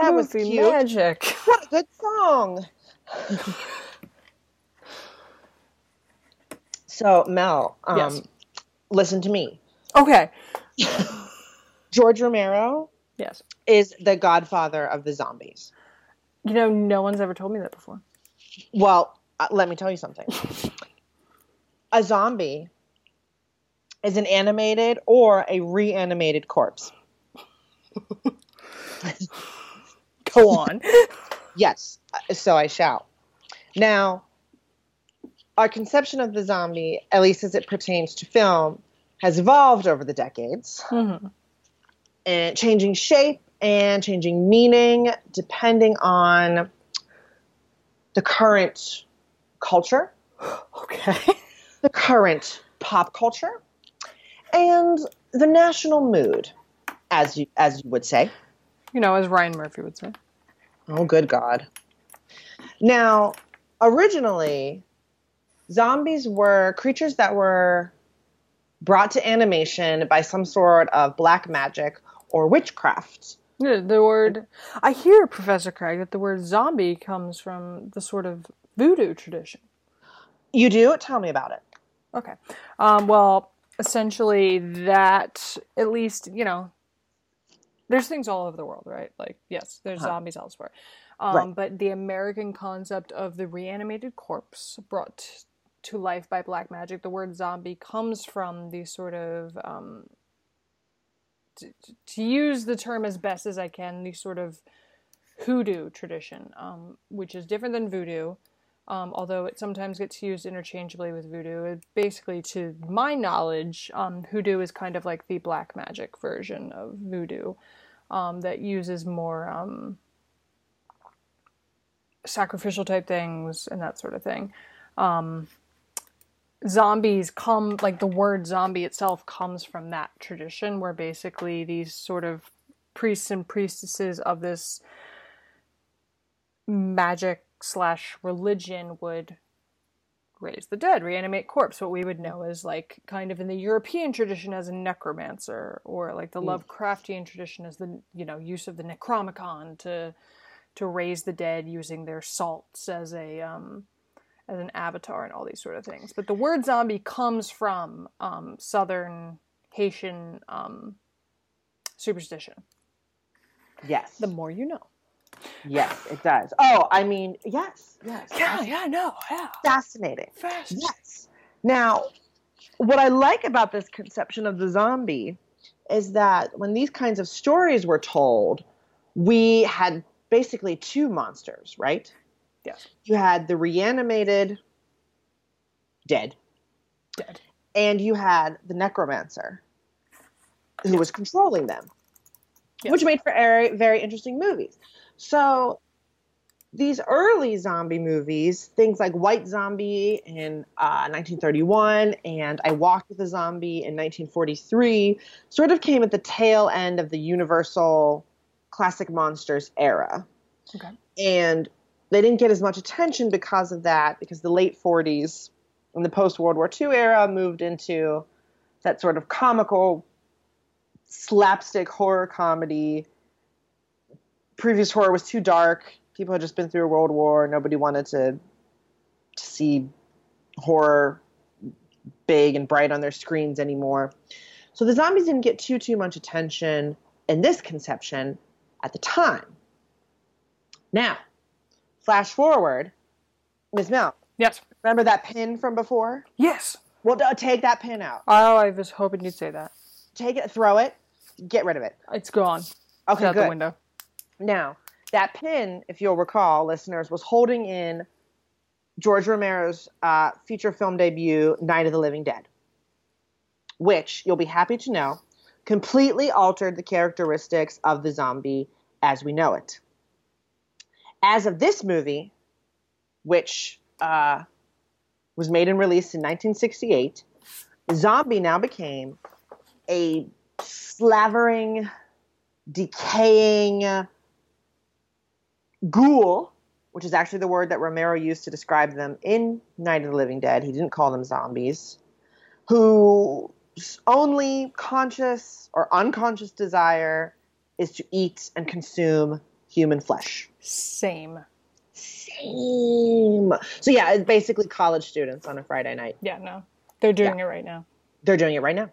That 0.10 0.16
was 0.16 0.32
cute. 0.32 0.72
magic. 0.72 1.36
What 1.46 1.64
a 1.66 1.68
good 1.70 1.86
song. 2.00 2.66
So 6.88 7.26
Mel, 7.28 7.78
um, 7.86 7.98
Yes. 7.98 8.22
listen 8.92 9.22
to 9.22 9.30
me. 9.30 9.60
Okay. 9.96 10.30
George 11.92 12.22
Romero 12.22 12.90
Yes. 13.18 13.42
is 13.68 13.94
the 14.00 14.16
godfather 14.16 14.86
of 14.86 15.04
the 15.04 15.14
zombies. 15.14 15.72
You 16.44 16.54
know, 16.54 16.70
no 16.70 17.02
one's 17.02 17.20
ever 17.22 17.34
told 17.34 17.52
me 17.52 17.60
that 17.60 17.72
before. 17.72 18.02
Well, 18.74 19.20
uh, 19.40 19.48
let 19.52 19.70
me 19.70 19.76
tell 19.76 19.92
you 19.92 19.98
something. 19.98 20.28
a 21.92 22.04
zombie 22.04 22.70
is 24.04 24.18
an 24.18 24.26
animated 24.28 25.00
or 25.06 25.46
a 25.50 25.60
reanimated 25.62 26.48
corpse. 26.48 26.92
Go 30.34 30.50
on. 30.52 30.82
Yes, 31.56 32.00
so 32.32 32.56
I 32.56 32.68
shall. 32.68 33.06
Now, 33.76 34.24
our 35.58 35.68
conception 35.68 36.22
of 36.22 36.32
the 36.34 36.44
zombie, 36.44 37.02
at 37.12 37.22
least 37.22 37.44
as 37.44 37.54
it 37.54 37.68
pertains 37.68 38.16
to 38.16 38.26
film, 38.26 38.82
has 39.22 39.40
evolved 39.40 39.86
over 39.86 40.06
the 40.06 40.14
decades, 40.14 40.82
Mhm. 40.90 41.32
and 42.26 42.56
changing 42.56 42.94
shape 42.94 43.42
and 43.60 44.02
changing 44.02 44.48
meaning 44.48 45.12
depending 45.34 45.98
on 45.98 46.70
the 48.14 48.22
current 48.22 49.04
culture, 49.60 50.14
Okay. 50.84 51.18
the 51.82 51.90
current 51.90 52.62
pop 52.80 53.12
culture, 53.14 53.62
and 54.54 54.98
the 55.34 55.48
national 55.48 56.00
mood, 56.10 56.50
as 57.12 57.36
you 57.36 57.48
as 57.58 57.84
you 57.84 57.90
would 57.90 58.06
say. 58.06 58.32
You 58.94 59.00
know, 59.00 59.16
as 59.16 59.28
Ryan 59.28 59.54
Murphy 59.54 59.82
would 59.82 59.98
say. 59.98 60.12
Oh, 60.88 61.06
good 61.06 61.28
God. 61.28 61.68
Now, 62.82 63.34
originally, 63.82 64.84
zombies 65.72 66.28
were 66.28 66.74
creatures 66.78 67.16
that 67.16 67.36
were 67.36 67.94
brought 68.82 69.12
to 69.12 69.28
animation 69.28 70.08
by 70.08 70.22
some 70.22 70.46
sort 70.46 70.90
of 70.90 71.18
black 71.18 71.50
magic 71.50 72.00
or 72.30 72.48
witchcraft. 72.48 73.38
Yeah, 73.60 73.82
the 73.82 74.02
word 74.02 74.48
I 74.82 74.94
hear, 74.94 75.28
Professor 75.28 75.72
Craig, 75.72 76.00
that 76.00 76.12
the 76.12 76.20
word 76.20 76.46
zombie 76.46 76.96
comes 76.96 77.40
from 77.40 77.90
the 77.90 78.00
sort 78.00 78.26
of 78.26 78.46
voodoo 78.78 79.14
tradition. 79.14 79.60
You 80.54 80.70
do? 80.70 80.96
Tell 80.98 81.20
me 81.20 81.30
about 81.30 81.52
it. 81.52 81.62
Okay. 82.14 82.34
Um, 82.80 83.08
well, 83.08 83.52
essentially, 83.78 84.60
that 84.60 85.58
at 85.76 85.90
least 85.90 86.30
you 86.34 86.46
know, 86.46 86.72
there's 87.90 88.08
things 88.08 88.28
all 88.28 88.48
over 88.48 88.58
the 88.58 88.66
world, 88.66 88.84
right? 88.86 89.12
Like, 89.20 89.40
yes, 89.50 89.82
there's 89.84 90.02
Huh. 90.02 90.04
zombies 90.04 90.38
elsewhere, 90.38 90.72
um, 91.20 91.54
Right. 91.54 91.54
but 91.54 91.80
the 91.80 91.90
American 91.90 92.54
concept 92.54 93.12
of 93.14 93.38
the 93.38 93.48
reanimated 93.48 94.16
corpse 94.16 94.80
brought 94.90 95.28
to 95.84 95.98
life 95.98 96.30
by 96.30 96.42
black 96.42 96.72
magic, 96.72 97.02
the 97.04 97.10
word 97.10 97.36
zombie 97.36 97.76
comes 97.76 98.26
from 98.26 98.72
the 98.72 98.86
sort 98.86 99.14
of 99.14 99.58
um, 99.64 100.06
to, 101.58 101.74
to 102.08 102.24
use 102.24 102.66
the 102.66 102.76
term 102.76 103.06
as 103.06 103.18
best 103.18 103.46
as 103.46 103.58
I 103.58 103.68
can, 103.70 104.04
the 104.04 104.14
sort 104.14 104.38
of 104.40 104.60
hoodoo 105.46 105.90
tradition, 105.90 106.52
um, 106.58 106.98
which 107.10 107.36
is 107.36 107.46
different 107.46 107.74
than 107.74 107.90
voodoo 107.90 108.36
um, 108.90 109.14
although 109.14 109.46
it 109.46 109.60
sometimes 109.60 110.00
gets 110.00 110.22
used 110.24 110.46
interchangeably 110.46 111.14
with 111.14 111.32
voodoo. 111.32 111.78
Basically, 111.94 112.42
to 112.44 112.76
my 112.88 113.14
knowledge, 113.14 113.92
um, 113.94 114.24
hoodoo 114.32 114.60
is 114.60 114.72
kind 114.72 114.96
of 114.96 115.06
like 115.06 115.28
the 115.28 115.38
black 115.38 115.76
magic 115.76 116.18
version 116.20 116.72
of 116.72 116.96
voodoo 116.98 117.54
um, 118.10 118.42
that 118.42 118.60
uses 118.60 119.06
more 119.06 119.48
um, 119.48 119.98
sacrificial 122.26 122.84
type 122.84 123.08
things 123.08 123.68
and 123.68 123.82
that 123.82 124.00
sort 124.00 124.16
of 124.16 124.24
thing. 124.24 124.52
Um, 124.98 125.48
zombies 126.68 127.30
come, 127.30 127.78
like 127.82 128.00
the 128.00 128.08
word 128.08 128.48
zombie 128.48 128.86
itself 128.86 129.26
comes 129.28 129.64
from 129.64 129.92
that 129.92 130.10
tradition 130.20 130.80
where 130.80 130.94
basically 130.94 131.64
these 131.64 131.94
sort 131.94 132.24
of 132.24 132.50
priests 132.96 133.30
and 133.30 133.48
priestesses 133.48 134.20
of 134.20 134.42
this 134.42 134.82
magic 136.68 137.46
slash 137.62 138.18
religion 138.22 138.98
would 139.02 139.38
raise 140.40 140.68
the 140.70 140.78
dead, 140.78 141.04
reanimate 141.04 141.48
corpse, 141.48 141.82
what 141.82 141.92
we 141.92 142.06
would 142.06 142.20
know 142.20 142.44
as 142.44 142.64
like 142.64 143.02
kind 143.08 143.32
of 143.32 143.40
in 143.40 143.48
the 143.48 143.56
European 143.56 144.14
tradition 144.14 144.54
as 144.54 144.68
a 144.68 144.74
necromancer, 144.74 145.82
or 145.84 146.14
like 146.14 146.32
the 146.32 146.42
Lovecraftian 146.42 147.26
tradition 147.26 147.66
as 147.66 147.78
the 147.78 148.02
you 148.14 148.26
know 148.26 148.38
use 148.38 148.68
of 148.68 148.78
the 148.78 148.84
Necromicon 148.84 149.78
to 149.80 150.14
to 150.76 150.86
raise 150.86 151.24
the 151.24 151.34
dead 151.34 151.68
using 151.68 152.06
their 152.06 152.22
salts 152.22 152.88
as 152.88 153.14
a 153.14 153.42
um, 153.42 153.84
as 154.48 154.60
an 154.60 154.72
avatar 154.74 155.26
and 155.26 155.34
all 155.34 155.46
these 155.46 155.62
sort 155.62 155.76
of 155.76 155.86
things. 155.86 156.14
But 156.14 156.28
the 156.28 156.34
word 156.34 156.66
zombie 156.66 157.00
comes 157.00 157.50
from 157.50 158.08
um, 158.20 158.56
southern 158.60 159.40
Haitian 159.74 160.40
um, 160.48 160.96
superstition. 161.98 162.56
Yes. 163.88 164.18
The 164.18 164.28
more 164.28 164.52
you 164.52 164.66
know. 164.66 164.89
Yes, 165.66 166.06
it 166.12 166.22
does. 166.24 166.54
Oh, 166.60 166.88
I 166.92 167.04
mean, 167.04 167.36
yes, 167.46 167.98
yes. 168.06 168.30
yeah, 168.38 168.62
yeah, 168.62 168.86
no, 168.88 169.14
yeah. 169.30 169.48
Fascinating. 169.64 170.30
Yes. 170.42 171.28
Now, 171.64 172.06
what 172.78 173.00
I 173.00 173.08
like 173.10 173.44
about 173.44 173.72
this 173.72 173.88
conception 173.90 174.46
of 174.48 174.58
the 174.58 174.68
zombie 174.70 175.38
is 175.90 176.14
that 176.14 176.58
when 176.58 176.74
these 176.74 176.90
kinds 176.90 177.20
of 177.20 177.28
stories 177.28 177.86
were 177.86 178.00
told, 178.00 178.64
we 179.16 179.64
had 179.64 180.04
basically 180.30 180.76
two 180.76 181.10
monsters, 181.10 181.76
right? 181.78 182.12
Yes. 182.66 182.88
You 183.06 183.16
had 183.16 183.48
the 183.48 183.58
reanimated 183.58 184.60
dead, 186.08 186.36
Dead. 187.18 187.40
and 187.76 188.00
you 188.00 188.14
had 188.14 188.58
the 188.68 188.74
necromancer 188.74 189.62
who 190.84 190.98
was 190.98 191.12
controlling 191.12 191.68
them, 191.68 191.86
Yes. 192.84 192.92
which 192.92 193.04
made 193.04 193.22
for 193.24 193.32
very, 193.34 193.76
very 193.76 194.00
interesting 194.02 194.40
movies. 194.40 194.78
So 195.20 195.82
these 196.72 197.02
early 197.08 197.58
zombie 197.58 198.00
movies, 198.00 198.66
things 198.66 199.00
like 199.00 199.12
White 199.12 199.48
Zombie 199.48 200.22
in 200.26 200.66
uh, 200.78 201.10
1931 201.12 202.16
and 202.24 202.62
I 202.64 202.72
Walked 202.72 203.10
with 203.10 203.20
a 203.20 203.28
Zombie 203.28 203.80
in 203.80 203.96
1943, 203.96 205.20
sort 205.50 205.72
of 205.72 205.82
came 205.82 206.04
at 206.04 206.12
the 206.12 206.20
tail 206.20 206.70
end 206.70 207.02
of 207.02 207.10
the 207.10 207.20
Universal 207.20 208.26
classic 208.72 209.10
monsters 209.10 209.72
era. 209.78 210.26
Okay. 210.74 210.90
And 211.18 211.68
they 212.12 212.22
didn't 212.22 212.40
get 212.40 212.50
as 212.50 212.62
much 212.62 212.78
attention 212.78 213.30
because 213.30 213.74
of 213.74 213.84
that, 213.84 214.20
because 214.22 214.40
the 214.40 214.52
late 214.52 214.82
40s 214.82 215.50
and 215.96 216.06
the 216.06 216.10
post 216.10 216.40
World 216.40 216.56
War 216.56 216.70
II 216.80 216.88
era 216.88 217.28
moved 217.28 217.62
into 217.62 218.24
that 218.84 219.02
sort 219.02 219.18
of 219.18 219.28
comical 219.28 220.06
slapstick 221.08 221.90
horror 221.90 222.28
comedy. 222.28 223.06
Previous 224.60 224.92
horror 224.92 225.12
was 225.12 225.24
too 225.24 225.40
dark. 225.40 225.92
People 226.14 226.34
had 226.34 226.42
just 226.42 226.56
been 226.56 226.70
through 226.70 226.84
a 226.84 226.88
world 226.88 227.12
war. 227.12 227.48
Nobody 227.48 227.78
wanted 227.78 228.06
to, 228.08 228.34
to 229.38 229.44
see 229.44 229.88
horror 230.58 231.22
big 232.28 232.56
and 232.56 232.68
bright 232.68 232.92
on 232.92 233.00
their 233.00 233.12
screens 233.12 233.60
anymore. 233.60 234.12
So 234.74 234.84
the 234.86 234.94
zombies 234.94 235.26
didn't 235.26 235.42
get 235.42 235.60
too 235.60 235.80
too 235.80 235.96
much 235.96 236.16
attention 236.18 236.98
in 237.30 237.42
this 237.42 237.62
conception 237.62 238.38
at 238.84 238.92
the 238.92 239.00
time. 239.00 239.46
Now, 240.92 241.18
flash 242.02 242.32
forward, 242.34 242.92
Ms. 243.74 243.90
Mel, 243.90 244.16
Yes. 244.38 244.60
remember 244.84 245.04
that 245.06 245.24
pin 245.24 245.58
from 245.58 245.76
before? 245.76 246.26
Yes. 246.38 246.76
Well, 247.04 247.18
take 247.38 247.62
that 247.62 247.80
pin 247.80 248.02
out. 248.02 248.24
Oh, 248.28 248.58
I 248.58 248.72
was 248.72 248.90
hoping 248.92 249.24
you'd 249.24 249.34
say 249.34 249.52
that. 249.52 249.72
Take 250.16 250.36
it, 250.36 250.52
throw 250.52 250.80
it, 250.80 250.96
get 251.48 251.64
rid 251.64 251.78
of 251.78 251.84
it. 251.84 251.96
It's 252.12 252.30
gone. 252.30 252.60
It's 252.60 252.76
Okay, 253.08 253.26
out 253.26 253.36
the 253.36 253.48
window. 253.48 253.74
Now, 254.40 254.78
that 255.12 255.34
pin, 255.34 255.84
if 255.88 256.02
you'll 256.02 256.18
recall, 256.18 256.66
listeners, 256.66 257.12
was 257.12 257.22
holding 257.22 257.66
in 257.66 258.06
George 259.00 259.28
Romero's 259.28 259.90
uh, 260.02 260.32
feature 260.46 260.72
film 260.72 260.98
debut, 260.98 261.58
Night 261.62 261.86
of 261.86 261.92
the 261.92 262.00
Living 262.00 262.24
Dead, 262.24 262.48
which 263.78 264.24
you'll 264.26 264.36
be 264.36 264.46
happy 264.46 264.78
to 264.78 264.92
know 264.92 265.20
completely 265.66 266.32
altered 266.32 266.76
the 266.76 266.82
characteristics 266.82 267.80
of 267.84 268.02
the 268.02 268.12
zombie 268.12 268.68
as 269.04 269.24
we 269.24 269.32
know 269.32 269.54
it. 269.54 269.80
As 271.24 271.46
of 271.46 271.60
this 271.60 271.84
movie, 271.84 272.32
which 273.24 273.80
uh, 274.02 274.44
was 275.36 275.50
made 275.50 275.68
and 275.68 275.78
released 275.78 276.16
in 276.16 276.22
1968, 276.22 277.24
zombie 277.94 278.40
now 278.40 278.58
became 278.58 279.20
a 279.88 280.26
slavering, 280.60 281.88
decaying, 282.72 283.84
ghoul, 285.90 286.52
which 286.92 287.06
is 287.06 287.14
actually 287.14 287.40
the 287.40 287.48
word 287.48 287.70
that 287.70 287.80
Romero 287.80 288.16
used 288.16 288.44
to 288.46 288.52
describe 288.52 288.96
them 288.96 289.18
in 289.22 289.62
Night 289.78 290.04
of 290.04 290.12
the 290.12 290.18
Living 290.18 290.40
Dead. 290.40 290.64
He 290.64 290.72
didn't 290.72 290.92
call 290.92 291.12
them 291.12 291.24
zombies, 291.24 291.98
whose 292.68 294.00
only 294.08 294.74
conscious 294.76 295.70
or 295.74 295.94
unconscious 295.94 296.52
desire 296.52 297.36
is 297.78 297.92
to 297.92 298.04
eat 298.12 298.52
and 298.56 298.68
consume 298.68 299.42
human 299.70 300.02
flesh. 300.02 300.50
Same. 300.60 301.40
Same. 301.94 303.54
So 303.82 303.92
yeah, 303.92 304.14
it's 304.14 304.26
basically 304.26 304.68
college 304.68 305.08
students 305.08 305.46
on 305.48 305.58
a 305.58 305.64
Friday 305.64 305.96
night. 305.96 306.18
Yeah, 306.22 306.38
no. 306.40 306.64
They're 307.02 307.14
doing 307.14 307.40
it 307.40 307.44
right 307.44 307.64
now. 307.64 307.86
They're 308.24 308.38
doing 308.38 308.56
it 308.56 308.62
right 308.62 308.76
now. 308.76 308.90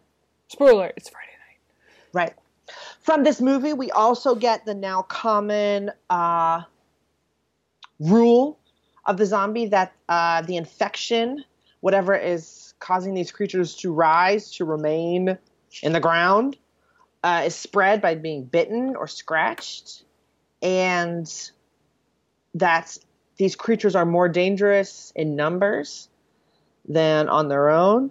Spoiler: 0.48 0.92
It's 0.96 1.08
Friday 1.08 1.32
night. 1.32 2.12
Right. 2.12 2.34
From 3.00 3.24
this 3.24 3.40
movie, 3.40 3.72
we 3.72 3.90
also 3.92 4.34
get 4.34 4.64
the 4.64 4.74
now 4.74 5.02
common 5.02 5.92
uh, 6.10 6.62
rule 8.00 8.58
of 9.04 9.16
the 9.16 9.26
zombie 9.26 9.66
that 9.66 9.92
uh, 10.08 10.42
the 10.42 10.56
infection, 10.56 11.44
whatever 11.80 12.14
is 12.14 12.74
causing 12.80 13.14
these 13.14 13.30
creatures 13.30 13.74
to 13.76 13.92
rise, 13.92 14.50
to 14.52 14.64
remain 14.64 15.38
in 15.82 15.92
the 15.92 16.00
ground, 16.00 16.56
uh, 17.22 17.42
is 17.46 17.54
spread 17.54 18.00
by 18.00 18.14
being 18.14 18.44
bitten 18.44 18.94
or 18.96 19.06
scratched, 19.06 20.04
and 20.62 21.50
that 22.54 22.96
these 23.36 23.56
creatures 23.56 23.94
are 23.94 24.06
more 24.06 24.28
dangerous 24.28 25.12
in 25.14 25.36
numbers 25.36 26.08
than 26.88 27.28
on 27.28 27.48
their 27.48 27.68
own, 27.68 28.10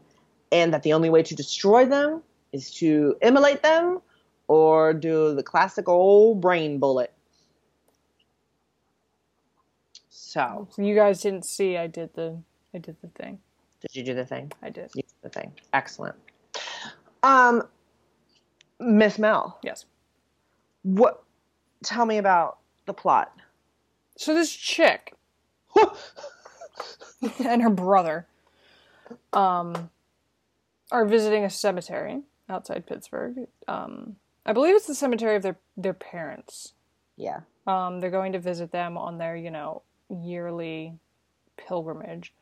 and 0.51 0.73
that 0.73 0.83
the 0.83 0.93
only 0.93 1.09
way 1.09 1.23
to 1.23 1.36
destroy 1.36 1.86
them 1.86 2.21
is 2.51 2.71
to 2.71 3.15
immolate 3.21 3.63
them 3.63 3.99
or 4.47 4.93
do 4.93 5.33
the 5.33 5.43
classic 5.43 5.88
old 5.89 6.41
brain 6.41 6.79
bullet. 6.79 7.11
So, 10.36 10.67
So 10.69 10.81
you 10.81 10.95
guys 10.95 11.21
didn't 11.21 11.45
see. 11.45 11.77
I 11.77 11.88
did 11.88 12.13
the. 12.13 12.38
I 12.73 12.79
did 12.79 12.97
the 13.01 13.07
thing. 13.07 13.39
did 13.79 13.95
you 13.95 14.03
do 14.03 14.13
the 14.13 14.25
thing? 14.25 14.51
I 14.61 14.69
did. 14.69 14.91
You 14.93 15.03
did 15.03 15.13
the 15.21 15.29
thing. 15.29 15.53
Excellent. 15.71 16.13
Um, 17.23 17.63
Miss 18.81 19.17
Mel, 19.17 19.57
Yes. 19.63 19.86
what? 20.83 21.23
Tell 21.86 22.05
me 22.05 22.17
about 22.17 22.57
the 22.86 22.91
plot. 22.93 23.31
So 24.17 24.33
this 24.33 24.51
chick 24.51 25.13
and 27.45 27.61
her 27.61 27.69
brother 27.69 28.27
um, 29.31 29.89
are 30.91 31.05
visiting 31.05 31.45
a 31.45 31.49
cemetery 31.49 32.23
outside 32.49 32.86
Pittsburgh. 32.86 33.47
Um, 33.69 34.17
I 34.45 34.51
believe 34.51 34.75
it's 34.75 34.86
the 34.88 34.95
cemetery 34.95 35.38
of 35.38 35.43
their 35.43 35.57
their 35.77 35.93
parents. 35.93 36.73
yeah. 37.15 37.39
Um, 37.67 38.01
they're 38.01 38.11
going 38.11 38.33
to 38.33 38.39
visit 38.39 38.71
them 38.73 38.95
on 38.97 39.17
their, 39.17 39.36
you 39.38 39.49
know, 39.49 39.81
yearly 40.10 40.97
pilgrimage. 41.58 42.34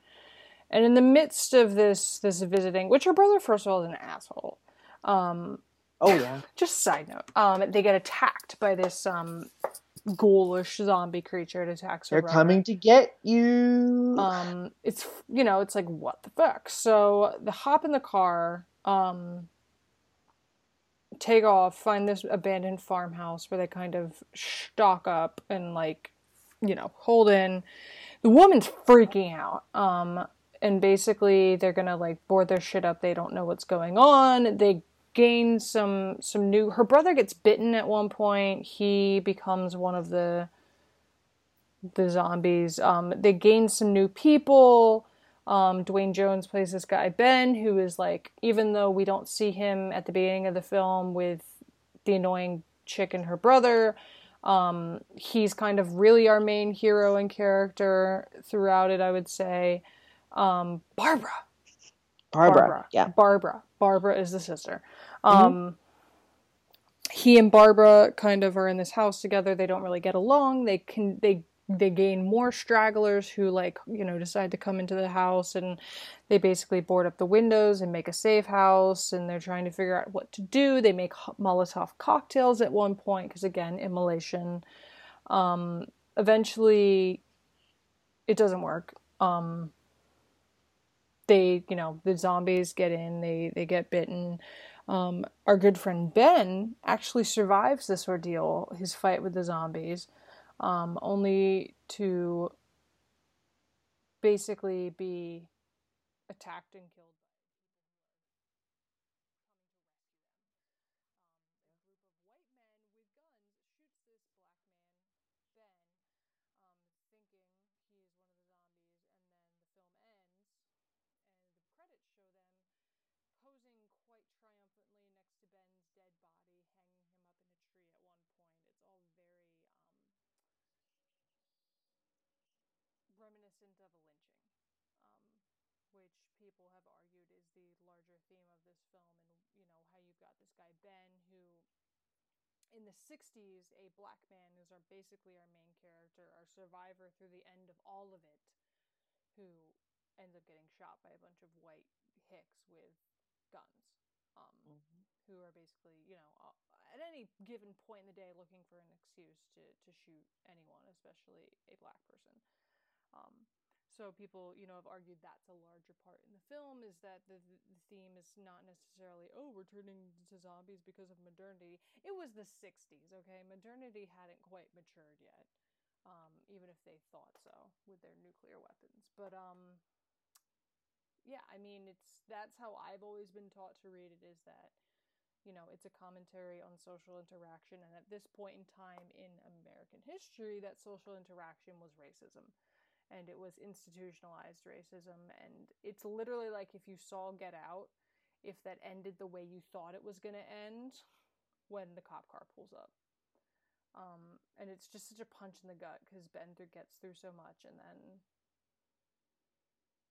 And 0.70 0.86
in 0.86 0.94
the 0.96 1.02
midst 1.02 1.54
of 1.54 1.76
this 1.76 2.20
this 2.20 2.42
visiting, 2.42 2.90
which 2.90 3.04
her 3.06 3.14
brother 3.14 3.40
first 3.40 3.66
of 3.68 3.72
all 3.74 3.84
is 3.84 3.90
an 3.90 3.96
asshole. 3.96 4.60
Um, 5.04 5.60
Oh 6.02 6.16
yeah. 6.16 6.42
Just 6.56 6.84
side 6.84 7.08
note, 7.08 7.26
um, 7.36 7.72
they 7.72 7.82
get 7.82 7.96
attacked 7.96 8.60
by 8.60 8.76
this 8.76 9.06
um, 9.06 9.46
ghoulish 10.18 10.78
zombie 10.78 11.22
creature. 11.22 11.64
It 11.64 11.70
attacks 11.70 12.10
her 12.10 12.16
They're 12.16 12.22
brother. 12.22 12.34
coming 12.34 12.64
to 12.66 12.74
get 12.76 13.16
you. 13.24 14.16
um 14.18 14.72
it's 14.84 15.08
you 15.30 15.44
know 15.44 15.60
it's 15.62 15.76
like 15.76 15.88
what 15.88 16.24
the 16.24 16.30
fuck 16.32 16.70
so 16.70 17.36
the 17.42 17.52
hop 17.52 17.86
in 17.86 17.92
the 17.92 18.00
car 18.00 18.66
um 18.86 19.48
take 21.20 21.44
off 21.44 21.78
find 21.78 22.08
this 22.10 22.26
abandoned 22.30 22.82
farmhouse 22.82 23.50
where 23.52 23.58
they 23.58 23.68
kind 23.68 23.96
of 23.96 24.24
stock 24.36 25.08
up 25.08 25.42
and 25.50 25.74
like 25.74 26.12
you 26.66 26.76
know 26.76 26.92
hold 26.96 27.30
in. 27.30 27.64
The 28.22 28.30
woman's 28.30 28.68
freaking 28.68 29.36
out. 29.36 29.64
Um 29.74 30.28
and 30.62 30.80
basically 30.80 31.56
they're 31.58 31.74
gonna 31.74 31.98
like 31.98 32.26
board 32.28 32.48
their 32.48 32.62
shit 32.62 32.86
up. 32.86 33.02
They 33.02 33.14
don't 33.14 33.34
know 33.34 33.46
what's 33.46 33.66
going 33.66 33.98
on. 33.98 34.58
They 34.58 34.84
gain 35.14 35.60
some 35.60 36.18
some 36.20 36.50
new 36.50 36.72
her 36.72 36.84
brother 36.84 37.14
gets 37.14 37.34
bitten 37.34 37.76
at 37.76 37.88
one 37.88 38.10
point. 38.10 38.66
He 38.66 39.20
becomes 39.20 39.76
one 39.76 39.96
of 39.96 40.10
the 40.10 40.50
the 41.96 42.10
zombies. 42.10 42.80
Um, 42.80 43.14
they 43.18 43.34
gain 43.34 43.68
some 43.70 43.94
new 43.94 44.08
people. 44.08 45.06
Um, 45.46 45.84
Duane 45.84 46.14
Jones 46.14 46.48
plays 46.48 46.72
this 46.72 46.86
guy 46.86 47.10
Ben, 47.10 47.56
who 47.56 47.78
is 47.78 48.00
like, 48.00 48.32
even 48.42 48.72
though 48.74 48.90
we 48.90 49.04
don't 49.04 49.28
see 49.28 49.52
him 49.52 49.92
at 49.92 50.06
the 50.06 50.14
beginning 50.14 50.48
of 50.48 50.54
the 50.54 50.62
film 50.62 51.14
with 51.14 51.44
the 52.06 52.14
annoying 52.14 52.64
chick 52.86 53.14
and 53.14 53.26
her 53.26 53.36
brother, 53.36 53.96
um, 54.44 55.02
he's 55.16 55.54
kind 55.54 55.80
of 55.80 55.96
really 55.96 56.28
our 56.28 56.40
main 56.40 56.74
hero 56.74 57.16
and 57.16 57.30
character 57.30 58.28
throughout 58.44 58.92
it. 58.92 59.02
I 59.02 59.12
would 59.12 59.28
say. 59.28 59.84
Um, 60.32 60.82
Barbara, 60.96 61.30
Barbara. 62.32 62.88
Yeah. 62.92 63.08
Barbara. 63.10 63.64
Barbara 63.80 64.20
is 64.20 64.32
the 64.32 64.40
sister. 64.40 64.82
Um, 65.24 65.78
He 67.12 67.38
and 67.38 67.52
Barbara 67.52 68.12
kind 68.18 68.44
of 68.44 68.58
are 68.58 68.68
in 68.68 68.78
this 68.78 68.92
house 68.92 69.22
together. 69.22 69.54
They 69.54 69.68
don't 69.68 69.84
really 69.84 70.00
get 70.00 70.16
along. 70.16 70.66
They 70.66 70.80
can 70.80 71.20
they 71.22 71.44
they 71.80 71.90
gain 71.90 72.26
more 72.26 72.52
stragglers 72.52 73.30
who 73.30 73.50
like 73.50 73.80
you 73.88 74.04
know 74.04 74.20
decide 74.20 74.52
to 74.52 74.58
come 74.58 74.80
into 74.80 74.96
the 74.96 75.10
house 75.10 75.56
and 75.56 75.80
they 76.30 76.38
basically 76.38 76.82
board 76.82 77.06
up 77.06 77.18
the 77.18 77.26
windows 77.26 77.82
and 77.82 77.92
make 77.92 78.08
a 78.08 78.14
safe 78.14 78.46
house 78.46 79.14
and 79.14 79.30
they're 79.30 79.40
trying 79.40 79.66
to 79.66 79.72
figure 79.72 80.00
out 80.00 80.14
what 80.14 80.32
to 80.32 80.42
do. 80.42 80.82
They 80.82 80.94
make 80.94 81.14
Molotov 81.40 81.92
cocktails 81.98 82.62
at 82.62 82.72
one 82.72 82.96
point 82.96 83.30
because 83.30 83.44
again 83.44 83.80
immolation. 83.80 84.64
Um, 85.28 85.86
eventually, 86.18 87.22
it 88.28 88.38
doesn't 88.38 88.62
work. 88.62 88.94
Um, 89.20 89.72
they 91.28 91.64
you 91.70 91.76
know 91.76 92.02
the 92.04 92.18
zombies 92.18 92.74
get 92.74 92.92
in 92.92 93.22
they 93.22 93.52
they 93.56 93.66
get 93.66 93.90
bitten 93.90 94.40
um, 94.88 95.26
our 95.48 95.58
good 95.58 95.78
friend 95.78 96.14
ben 96.14 96.76
actually 96.84 97.24
survives 97.24 97.88
this 97.88 98.08
ordeal 98.08 98.76
his 98.78 98.94
fight 98.94 99.24
with 99.24 99.34
the 99.34 99.44
zombies 99.44 100.08
um, 100.60 100.98
only 101.02 101.76
to 101.90 102.50
basically 104.22 104.90
be 104.90 105.50
attacked 106.30 106.76
and 106.76 106.88
killed 106.96 107.18
by 107.20 107.36
a 107.76 107.76
group 107.76 108.00
of 112.08 112.16
white 112.30 112.48
men 112.56 112.72
with 112.80 112.96
guns 113.12 113.44
shoots 114.08 114.32
this 114.38 114.54
black 115.52 115.76
man 115.84 116.00
ben 116.00 116.00
um, 116.64 116.88
thinking 117.12 117.44
he 117.44 117.60
is 117.68 117.84
one 118.08 118.16
of 118.24 118.24
the 118.24 118.32
zombies 118.32 119.12
and 119.52 119.60
then 119.68 119.76
the 119.84 119.92
film 120.06 120.24
ends 120.40 120.88
and 121.44 121.52
the 121.60 121.68
credits 121.76 122.08
show 122.16 122.32
them 122.40 122.56
posing 123.44 123.76
quite 124.08 124.24
triumphantly 124.40 125.04
next 125.12 125.36
to 125.44 125.52
Ben's 125.52 125.84
dead 125.92 126.08
body, 126.24 126.48
hanging 126.48 126.80
him 126.80 126.88
up 126.96 127.04
in 127.12 127.12
a 127.12 127.28
tree 127.60 127.92
at 128.00 128.08
one 128.08 128.24
point. 128.40 128.64
It's 128.74 128.88
all 128.88 129.04
very 129.20 129.60
um, 133.20 133.23
reminiscent 133.34 133.74
of 133.82 133.82
a 133.82 134.06
lynching, 134.06 134.62
um, 134.70 135.42
which 135.98 136.14
people 136.38 136.70
have 136.78 136.86
argued 136.86 137.26
is 137.34 137.50
the 137.58 137.66
larger 137.82 138.22
theme 138.30 138.46
of 138.54 138.62
this 138.70 138.86
film, 138.94 139.10
and 139.26 139.58
you 139.58 139.66
know 139.74 139.82
how 139.90 139.98
you've 140.06 140.22
got 140.22 140.38
this 140.38 140.54
guy 140.54 140.70
Ben 140.86 141.10
who 141.34 141.42
in 142.74 142.90
the 142.90 142.98
60s, 143.06 143.70
a 143.78 143.94
black 143.98 144.18
man 144.34 144.50
who's 144.58 144.74
our 144.74 144.82
basically 144.90 145.38
our 145.38 145.50
main 145.54 145.70
character, 145.78 146.26
our 146.42 146.50
survivor 146.50 147.14
through 147.18 147.30
the 147.30 147.46
end 147.46 147.70
of 147.70 147.78
all 147.86 148.10
of 148.18 148.22
it, 148.26 148.42
who 149.38 149.46
ends 150.18 150.34
up 150.34 150.46
getting 150.50 150.66
shot 150.74 150.98
by 151.06 151.14
a 151.14 151.22
bunch 151.22 151.42
of 151.46 151.50
white 151.62 151.90
hicks 152.34 152.66
with 152.74 152.94
guns, 153.54 153.94
um, 154.34 154.82
who 155.30 155.38
are 155.38 155.54
basically, 155.54 156.02
you 156.10 156.18
know, 156.18 156.30
at 156.94 157.02
any 157.02 157.30
given 157.46 157.74
point 157.86 158.06
in 158.06 158.10
the 158.10 158.18
day 158.18 158.30
looking 158.38 158.62
for 158.70 158.78
an 158.78 158.90
excuse 158.94 159.42
to, 159.58 159.62
to 159.86 159.90
shoot 160.06 160.26
anyone, 160.46 160.86
especially 160.90 161.54
a 161.70 161.78
black 161.82 161.98
person. 162.06 162.38
Um, 163.14 163.46
so 163.94 164.10
people, 164.10 164.58
you 164.58 164.66
know, 164.66 164.82
have 164.82 164.90
argued 164.90 165.22
that's 165.22 165.46
a 165.54 165.62
larger 165.70 165.94
part 166.02 166.18
in 166.26 166.34
the 166.34 166.42
film 166.50 166.82
is 166.82 166.98
that 167.06 167.22
the, 167.30 167.38
the 167.70 167.82
theme 167.94 168.18
is 168.18 168.34
not 168.42 168.66
necessarily, 168.66 169.30
oh, 169.38 169.54
we're 169.54 169.70
turning 169.70 170.10
to 170.34 170.42
zombies 170.42 170.82
because 170.82 171.14
of 171.14 171.22
modernity. 171.22 171.78
It 172.02 172.18
was 172.18 172.34
the 172.34 172.50
60s, 172.50 173.14
okay? 173.22 173.46
Modernity 173.46 174.10
hadn't 174.18 174.42
quite 174.42 174.74
matured 174.74 175.22
yet, 175.22 175.46
um, 176.10 176.34
even 176.50 176.74
if 176.74 176.82
they 176.90 176.98
thought 177.14 177.38
so 177.38 177.54
with 177.86 178.02
their 178.02 178.18
nuclear 178.18 178.58
weapons. 178.58 179.14
But 179.14 179.38
um, 179.38 179.78
yeah, 181.24 181.44
I 181.54 181.62
mean, 181.62 181.88
it's 181.88 182.20
that's 182.28 182.58
how 182.60 182.76
I've 182.82 183.04
always 183.04 183.32
been 183.32 183.48
taught 183.54 183.80
to 183.86 183.94
read 183.94 184.12
it 184.12 184.24
is 184.26 184.44
that 184.44 184.76
you 185.48 185.56
know 185.56 185.64
it's 185.72 185.88
a 185.88 185.94
commentary 185.96 186.60
on 186.60 186.76
social 186.76 187.20
interaction, 187.20 187.80
and 187.80 187.96
at 187.96 188.08
this 188.12 188.28
point 188.28 188.60
in 188.60 188.68
time 188.68 189.08
in 189.16 189.32
American 189.64 190.04
history, 190.04 190.60
that 190.60 190.76
social 190.80 191.16
interaction 191.16 191.80
was 191.80 191.96
racism, 191.96 192.44
and 193.14 193.30
it 193.30 193.38
was 193.38 193.54
institutionalized 193.62 194.66
racism, 194.66 195.30
and 195.44 195.70
it's 195.84 196.04
literally 196.04 196.50
like 196.50 196.70
if 196.74 196.88
you 196.88 196.96
saw 196.98 197.32
Get 197.32 197.54
Out, 197.54 197.88
if 198.44 198.62
that 198.64 198.78
ended 198.84 199.16
the 199.20 199.28
way 199.28 199.44
you 199.44 199.62
thought 199.72 199.94
it 199.96 200.04
was 200.04 200.20
going 200.20 200.36
to 200.36 200.48
end 200.66 200.98
when 201.70 201.88
the 201.96 202.02
cop 202.02 202.28
car 202.28 202.44
pulls 202.56 202.74
up. 202.74 202.90
Um, 203.96 204.42
and 204.60 204.70
it's 204.70 204.88
just 204.88 205.10
such 205.10 205.20
a 205.20 205.30
punch 205.30 205.62
in 205.62 205.70
the 205.70 205.76
gut 205.76 206.02
because 206.10 206.28
Ben 206.28 206.58
gets 206.58 206.96
through 207.00 207.14
so 207.14 207.30
much, 207.36 207.62
and 207.64 207.78
then 207.78 207.98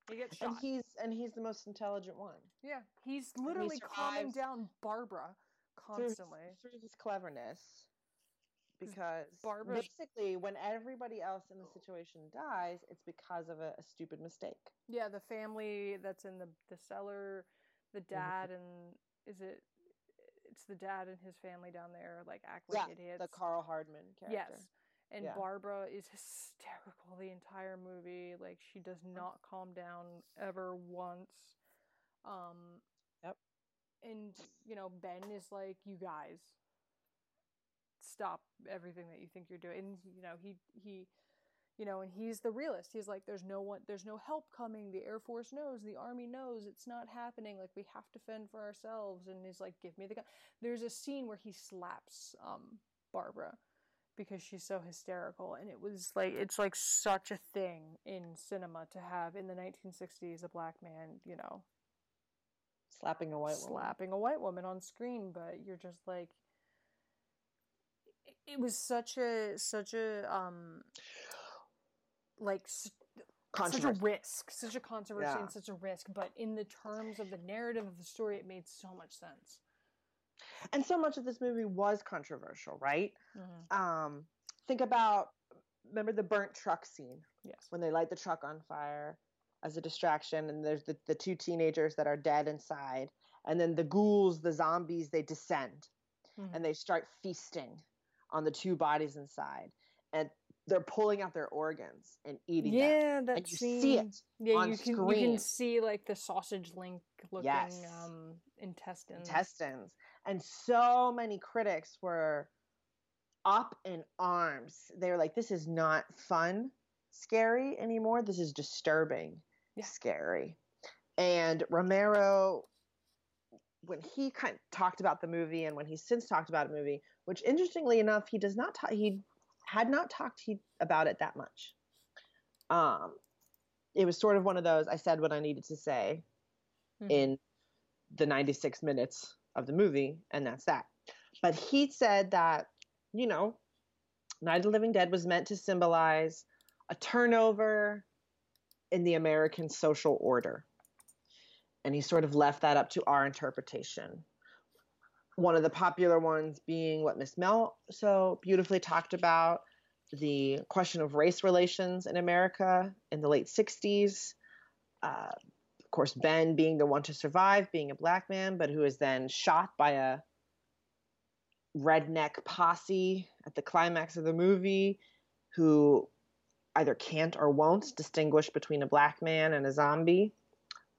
he 0.09 0.17
gets 0.17 0.37
shot. 0.37 0.49
And 0.49 0.57
he's 0.61 0.85
and 1.03 1.13
he's 1.13 1.33
the 1.35 1.41
most 1.41 1.67
intelligent 1.67 2.17
one. 2.17 2.39
Yeah, 2.63 2.81
he's 3.05 3.33
literally 3.37 3.81
calming 3.81 4.31
down 4.31 4.69
Barbara 4.83 5.35
Through 5.75 6.07
constantly. 6.07 6.55
through 6.61 6.79
his 6.81 6.95
cleverness. 6.95 7.87
Because 8.89 9.27
Barbara- 9.43 9.75
basically 9.81 10.37
when 10.37 10.55
everybody 10.57 11.21
else 11.21 11.45
in 11.51 11.59
the 11.59 11.67
situation 11.73 12.23
dies, 12.33 12.81
it's 12.91 13.03
because 13.05 13.49
of 13.49 13.61
a, 13.61 13.73
a 13.79 13.83
stupid 13.83 14.21
mistake. 14.21 14.73
Yeah, 14.89 15.09
the 15.09 15.21
family 15.21 15.97
that's 16.03 16.25
in 16.25 16.39
the 16.39 16.49
the 16.71 16.77
cellar, 16.77 17.45
the 17.95 18.01
dad 18.01 18.51
and 18.51 18.95
is 19.27 19.41
it? 19.41 19.63
It's 20.51 20.65
the 20.65 20.75
dad 20.75 21.09
and 21.09 21.17
his 21.25 21.37
family 21.41 21.71
down 21.71 21.93
there 21.93 22.23
like 22.27 22.43
act 22.47 22.69
like 22.69 22.91
idiots. 22.91 23.21
the 23.21 23.29
Karl 23.29 23.63
Hardman 23.63 24.05
character. 24.19 24.53
Yes. 24.53 24.63
And 25.11 25.25
Yeah. 25.25 25.35
Barbara 25.37 25.87
is 25.87 26.07
hysterical 26.13 27.17
the 27.19 27.31
entire 27.31 27.77
movie. 27.77 28.35
Like 28.41 28.59
she 28.73 28.79
does 28.81 29.03
not 29.05 29.41
calm 29.49 29.73
down 29.75 30.05
ever 30.41 30.75
once. 30.75 31.59
Um 32.25 32.81
Yep. 33.25 33.37
And 34.03 34.35
you 34.65 34.75
know, 34.75 34.91
Ben 35.01 35.31
is 35.31 35.45
like, 35.53 35.77
"You 35.85 35.97
guys 35.97 36.41
stop 38.01 38.41
everything 38.71 39.09
that 39.11 39.21
you 39.21 39.27
think 39.33 39.47
you're 39.49 39.59
doing." 39.59 39.79
And 39.79 39.99
you 40.15 40.23
know, 40.23 40.35
he 40.41 40.57
he 40.75 41.07
you 41.79 41.87
know, 41.87 42.03
and 42.03 42.13
he's 42.13 42.41
the 42.41 42.51
realist. 42.51 42.91
He's 42.93 43.09
like, 43.09 43.23
"There's 43.27 43.45
no 43.45 43.61
one, 43.63 43.81
there's 43.87 44.05
no 44.05 44.19
help 44.19 44.47
coming. 44.57 44.91
The 44.91 45.05
Air 45.05 45.19
Force 45.19 45.53
knows, 45.53 45.83
the 45.83 45.97
Army 45.97 46.27
knows, 46.27 46.67
it's 46.67 46.87
not 46.87 47.09
happening. 47.09 47.59
Like 47.59 47.71
we 47.75 47.87
have 47.95 48.11
to 48.13 48.19
fend 48.19 48.51
for 48.51 48.61
ourselves." 48.61 49.27
And 49.27 49.45
he's 49.45 49.61
like, 49.61 49.75
"Give 49.83 49.97
me 49.97 50.07
the 50.07 50.17
gun." 50.17 50.25
There's 50.61 50.83
a 50.83 50.91
scene 50.91 51.27
where 51.27 51.41
he 51.43 51.53
slaps 51.53 52.35
um, 52.47 52.79
Barbara 53.13 53.57
because 54.17 54.43
she's 54.43 54.65
so 54.65 54.81
hysterical, 54.81 55.55
and 55.55 55.71
it 55.71 55.81
was 55.81 56.13
like 56.15 56.35
it's 56.35 56.59
like 56.59 56.77
such 56.77 57.31
a 57.31 57.39
thing 57.55 57.97
in 58.05 58.37
cinema 58.37 58.87
to 58.93 58.99
have 59.01 59.35
in 59.35 59.47
the 59.47 59.55
1960s 59.55 60.45
a 60.45 60.49
black 60.49 60.77
man, 60.83 61.21
you 61.25 61.37
know, 61.37 61.63
Slapping 63.01 63.33
a 63.33 63.39
white 63.39 63.57
woman. 63.63 63.73
slapping 63.73 64.13
a 64.13 64.19
white 64.19 64.41
woman 64.41 64.65
on 64.65 64.81
screen, 64.81 65.33
but 65.33 65.61
you're 65.65 65.77
just 65.77 66.07
like. 66.07 66.29
It- 68.47 68.59
was 68.61 68.79
such 68.79 69.17
a 69.19 69.59
such 69.59 69.95
a 69.95 70.35
um 70.35 70.83
like 72.39 72.67
such 72.67 73.85
a 73.85 73.93
risk, 74.01 74.51
such 74.51 74.75
a 74.75 74.81
controversy, 74.81 75.27
Yeah. 75.27 75.41
and 75.41 75.51
such 75.51 75.69
a 75.69 75.75
risk. 75.75 76.07
But 76.13 76.31
in 76.37 76.55
the 76.55 76.65
terms 76.65 77.21
of 77.21 77.31
the 77.31 77.39
narrative 77.39 77.87
of 77.87 77.99
the 77.99 78.05
story, 78.05 78.37
it 78.39 78.47
made 78.47 78.67
so 78.67 78.95
much 78.95 79.13
sense. 79.13 79.61
And 80.73 80.85
so 80.85 80.97
much 80.99 81.19
of 81.19 81.25
this 81.25 81.41
movie 81.41 81.67
was 81.67 82.03
controversial, 82.03 82.79
right? 82.79 83.15
Mhm. 83.37 83.73
Um, 83.77 84.29
think 84.67 84.81
about 84.81 85.35
remember 85.85 86.13
the 86.13 86.23
burnt 86.23 86.55
truck 86.55 86.87
scene 86.87 87.27
Yes. 87.43 87.67
when 87.71 87.81
they 87.81 87.91
light 87.91 88.09
the 88.09 88.17
truck 88.17 88.45
on 88.45 88.61
fire 88.63 89.19
as 89.63 89.77
a 89.77 89.81
distraction 89.81 90.49
and 90.49 90.65
there's 90.65 90.85
the, 90.85 90.97
the 91.07 91.15
two 91.15 91.35
teenagers 91.35 91.95
that 91.97 92.07
are 92.07 92.17
dead 92.17 92.47
inside 92.49 93.11
and 93.45 93.61
then 93.61 93.75
the 93.75 93.85
ghouls 93.85 94.41
the 94.41 94.53
zombies 94.53 95.11
they 95.11 95.23
descend 95.23 95.89
Mhm. 96.39 96.55
and 96.55 96.65
they 96.65 96.73
start 96.73 97.09
feasting 97.21 97.83
on 98.33 98.45
the 98.45 98.51
two 98.51 98.75
bodies 98.75 99.17
inside 99.17 99.71
and 100.13 100.29
they're 100.67 100.81
pulling 100.81 101.23
out 101.23 101.35
their 101.35 101.49
organs 101.49 102.19
and 102.25 102.39
eating 102.47 102.73
them 102.73 102.81
Yeah, 102.81 103.21
that 103.27 103.37
and 103.39 103.51
you 103.51 103.57
scene. 103.57 103.81
see 103.81 103.99
it 103.99 104.17
yeah, 104.41 104.65
you 104.65 104.77
can 104.77 105.09
you 105.09 105.15
can 105.17 105.39
see 105.39 105.81
like 105.81 106.05
the 106.07 106.17
sausage 106.17 106.73
link 106.75 107.03
looking 107.31 107.47
Yes. 107.47 107.85
um 108.05 108.35
intestines. 108.59 109.29
intestines 109.29 109.93
and 110.27 110.41
so 110.43 111.13
many 111.13 111.39
critics 111.39 111.99
were 112.01 112.49
up 113.45 113.77
in 113.85 114.05
arms 114.19 114.91
they 114.97 115.11
were 115.11 115.17
like 115.17 115.35
this 115.35 115.51
is 115.51 115.67
not 115.67 116.05
fun 116.17 116.71
scary 117.11 117.79
anymore 117.79 118.23
this 118.23 118.39
is 118.39 118.53
disturbing 118.53 119.37
Yeah. 119.77 119.85
scary 119.85 120.57
and 121.19 121.65
romero 121.71 122.63
when 123.85 124.01
he 124.01 124.31
kind 124.31 124.55
of 124.55 124.61
talked 124.71 125.01
about 125.01 125.21
the 125.21 125.27
movie 125.27 125.65
and 125.65 125.75
when 125.75 125.87
he's 125.87 126.03
since 126.05 126.27
talked 126.27 126.49
about 126.49 126.67
a 126.67 126.73
movie 126.73 127.03
which 127.25 127.43
interestingly 127.45 128.01
enough 128.01 128.29
he 128.29 128.39
does 128.39 128.57
not 128.57 128.75
talk 128.75 128.91
he 128.91 129.21
had 129.67 129.89
not 129.89 130.11
talked 130.11 130.41
he, 130.45 130.59
about 130.81 131.07
it 131.07 131.19
that 131.21 131.37
much 131.37 131.75
um 132.71 133.15
it 133.95 134.05
was 134.07 134.19
sort 134.19 134.37
of 134.37 134.45
one 134.45 134.57
of 134.57 134.65
those 134.65 134.89
i 134.89 134.97
said 134.97 135.21
what 135.21 135.33
i 135.33 135.41
needed 135.41 135.65
to 135.65 135.77
say 135.77 136.23
Mhm. 137.03 137.11
in 137.11 137.39
the 138.15 138.27
96 138.27 138.83
minutes 138.83 139.37
of 139.57 139.67
the 139.67 139.73
movie, 139.73 140.19
and 140.31 140.47
that's 140.47 140.65
that. 140.67 140.87
But 141.41 141.55
he 141.55 141.91
said 141.91 142.31
that, 142.33 142.67
you 143.13 143.27
know, 143.27 143.59
Night 144.41 144.57
of 144.59 144.63
the 144.65 144.71
Living 144.71 144.93
Dead 144.93 145.11
was 145.11 145.27
meant 145.27 145.49
to 145.49 145.57
symbolize 145.57 146.45
a 146.89 146.95
turnover 146.95 148.05
in 148.91 149.05
the 149.05 149.15
American 149.15 149.69
social 149.69 150.19
order. 150.21 150.65
And 151.85 151.95
he 151.95 152.01
sort 152.01 152.25
of 152.25 152.35
left 152.35 152.63
that 152.63 152.77
up 152.77 152.91
to 152.91 153.03
our 153.07 153.27
interpretation. 153.27 154.25
One 155.37 155.57
of 155.57 155.63
the 155.63 155.71
popular 155.71 156.19
ones 156.19 156.61
being 156.67 157.03
what 157.03 157.19
Miss 157.19 157.39
Mel 157.39 157.77
so 157.91 158.39
beautifully 158.43 158.81
talked 158.81 159.15
about 159.15 159.61
the 160.13 160.61
question 160.69 161.01
of 161.01 161.15
race 161.15 161.43
relations 161.43 162.07
in 162.07 162.17
America 162.17 162.95
in 163.11 163.21
the 163.23 163.29
late 163.29 163.47
60s. 163.47 164.35
Uh, 165.03 165.31
of 165.81 165.91
course, 165.91 166.13
Ben 166.13 166.55
being 166.55 166.79
the 166.79 166.87
one 166.87 167.03
to 167.05 167.15
survive, 167.15 167.73
being 167.73 167.91
a 167.91 167.95
black 167.97 168.29
man, 168.29 168.59
but 168.59 168.71
who 168.71 168.85
is 168.85 168.99
then 168.99 169.29
shot 169.29 169.71
by 169.79 169.91
a 169.93 170.19
redneck 171.77 172.45
posse 172.45 173.29
at 173.47 173.55
the 173.55 173.63
climax 173.63 174.17
of 174.17 174.25
the 174.25 174.33
movie, 174.33 174.99
who 175.57 176.09
either 176.77 176.95
can't 176.95 177.37
or 177.37 177.51
won't 177.51 177.97
distinguish 177.97 178.51
between 178.51 178.83
a 178.83 178.87
black 178.87 179.21
man 179.23 179.53
and 179.53 179.67
a 179.67 179.73
zombie. 179.73 180.35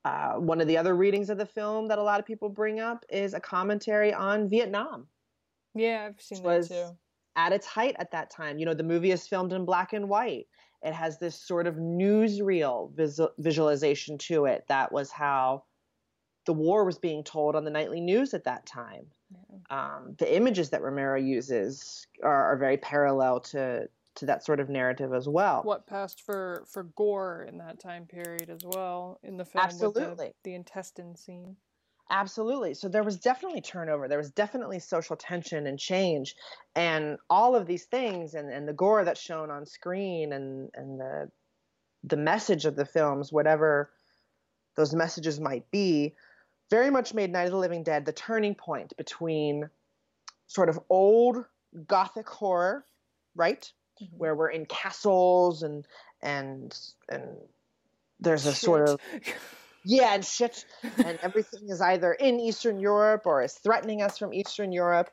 Uh, 0.05 0.33
one 0.33 0.59
of 0.59 0.67
the 0.67 0.77
other 0.77 0.95
readings 0.95 1.29
of 1.29 1.37
the 1.37 1.45
film 1.45 1.87
that 1.87 1.97
a 1.97 2.03
lot 2.03 2.19
of 2.19 2.25
people 2.25 2.49
bring 2.49 2.79
up 2.79 3.05
is 3.09 3.33
a 3.33 3.39
commentary 3.39 4.13
on 4.13 4.49
Vietnam 4.49 5.07
Yeah, 5.75 6.09
I've 6.09 6.21
seen 6.21 6.43
that 6.43 6.47
was 6.49 6.67
too. 6.67 6.97
at 7.37 7.53
its 7.53 7.65
height 7.65 7.95
at 7.99 8.11
that 8.11 8.29
time. 8.29 8.59
You 8.59 8.65
know, 8.65 8.73
the 8.73 8.83
movie 8.83 9.11
is 9.11 9.27
filmed 9.27 9.53
in 9.53 9.63
black 9.65 9.93
and 9.93 10.09
white. 10.09 10.47
It 10.81 10.93
has 10.93 11.17
this 11.19 11.35
sort 11.39 11.67
of 11.67 11.75
newsreel 11.75 12.91
visual, 12.93 13.31
visualization 13.37 14.17
to 14.19 14.45
it. 14.45 14.65
That 14.67 14.91
was 14.91 15.09
how 15.11 15.63
the 16.45 16.53
war 16.53 16.83
was 16.83 16.97
being 16.99 17.23
told 17.23 17.55
on 17.55 17.63
the 17.63 17.71
nightly 17.71 18.01
news 18.01 18.33
at 18.33 18.43
that 18.43 18.65
time. 18.65 19.05
Um, 19.69 20.15
the 20.19 20.35
images 20.35 20.71
that 20.71 20.81
Romero 20.81 21.17
uses 21.17 22.05
are, 22.21 22.51
are 22.51 22.57
very 22.57 22.75
parallel 22.75 23.39
to 23.39 23.87
to 24.15 24.25
that 24.27 24.45
sort 24.45 24.59
of 24.59 24.69
narrative 24.69 25.13
as 25.13 25.27
well. 25.27 25.61
What 25.63 25.87
passed 25.87 26.21
for 26.21 26.63
for 26.67 26.83
gore 26.83 27.45
in 27.47 27.57
that 27.59 27.79
time 27.79 28.05
period 28.05 28.49
as 28.49 28.61
well 28.63 29.19
in 29.23 29.37
the 29.37 29.45
film 29.45 29.65
Absolutely. 29.65 30.27
the, 30.27 30.33
the 30.49 30.55
intestine 30.55 31.15
scene. 31.15 31.55
Absolutely. 32.09 32.73
So 32.73 32.89
there 32.89 33.03
was 33.03 33.17
definitely 33.17 33.61
turnover. 33.61 34.07
There 34.07 34.17
was 34.17 34.29
definitely 34.29 34.79
social 34.79 35.15
tension 35.15 35.65
and 35.65 35.79
change. 35.79 36.35
And 36.75 37.17
all 37.29 37.55
of 37.55 37.65
these 37.65 37.85
things 37.85 38.35
and, 38.35 38.51
and 38.51 38.67
the 38.67 38.73
gore 38.73 39.05
that's 39.05 39.21
shown 39.21 39.49
on 39.49 39.65
screen 39.65 40.33
and, 40.33 40.69
and 40.75 40.99
the 40.99 41.31
the 42.05 42.17
message 42.17 42.65
of 42.65 42.75
the 42.75 42.85
films, 42.85 43.31
whatever 43.31 43.89
those 44.75 44.93
messages 44.93 45.39
might 45.39 45.69
be, 45.71 46.13
very 46.69 46.89
much 46.89 47.13
made 47.13 47.31
Night 47.31 47.45
of 47.45 47.51
the 47.51 47.57
Living 47.57 47.83
Dead 47.83 48.05
the 48.05 48.11
turning 48.11 48.55
point 48.55 48.95
between 48.97 49.69
sort 50.47 50.69
of 50.69 50.79
old 50.89 51.45
gothic 51.87 52.27
horror, 52.27 52.83
right? 53.35 53.71
Where 54.17 54.35
we're 54.35 54.49
in 54.49 54.65
castles 54.65 55.63
and 55.63 55.85
and 56.21 56.77
and 57.09 57.23
there's 58.19 58.45
a 58.45 58.55
sort 58.55 58.89
of 58.89 58.99
yeah, 59.85 60.13
and 60.13 60.25
shit, 60.25 60.65
and 61.03 61.19
everything 61.21 61.69
is 61.69 61.81
either 61.81 62.13
in 62.13 62.39
Eastern 62.39 62.79
Europe 62.79 63.23
or 63.25 63.43
is 63.43 63.53
threatening 63.53 64.01
us 64.01 64.17
from 64.17 64.33
Eastern 64.33 64.71
Europe. 64.71 65.09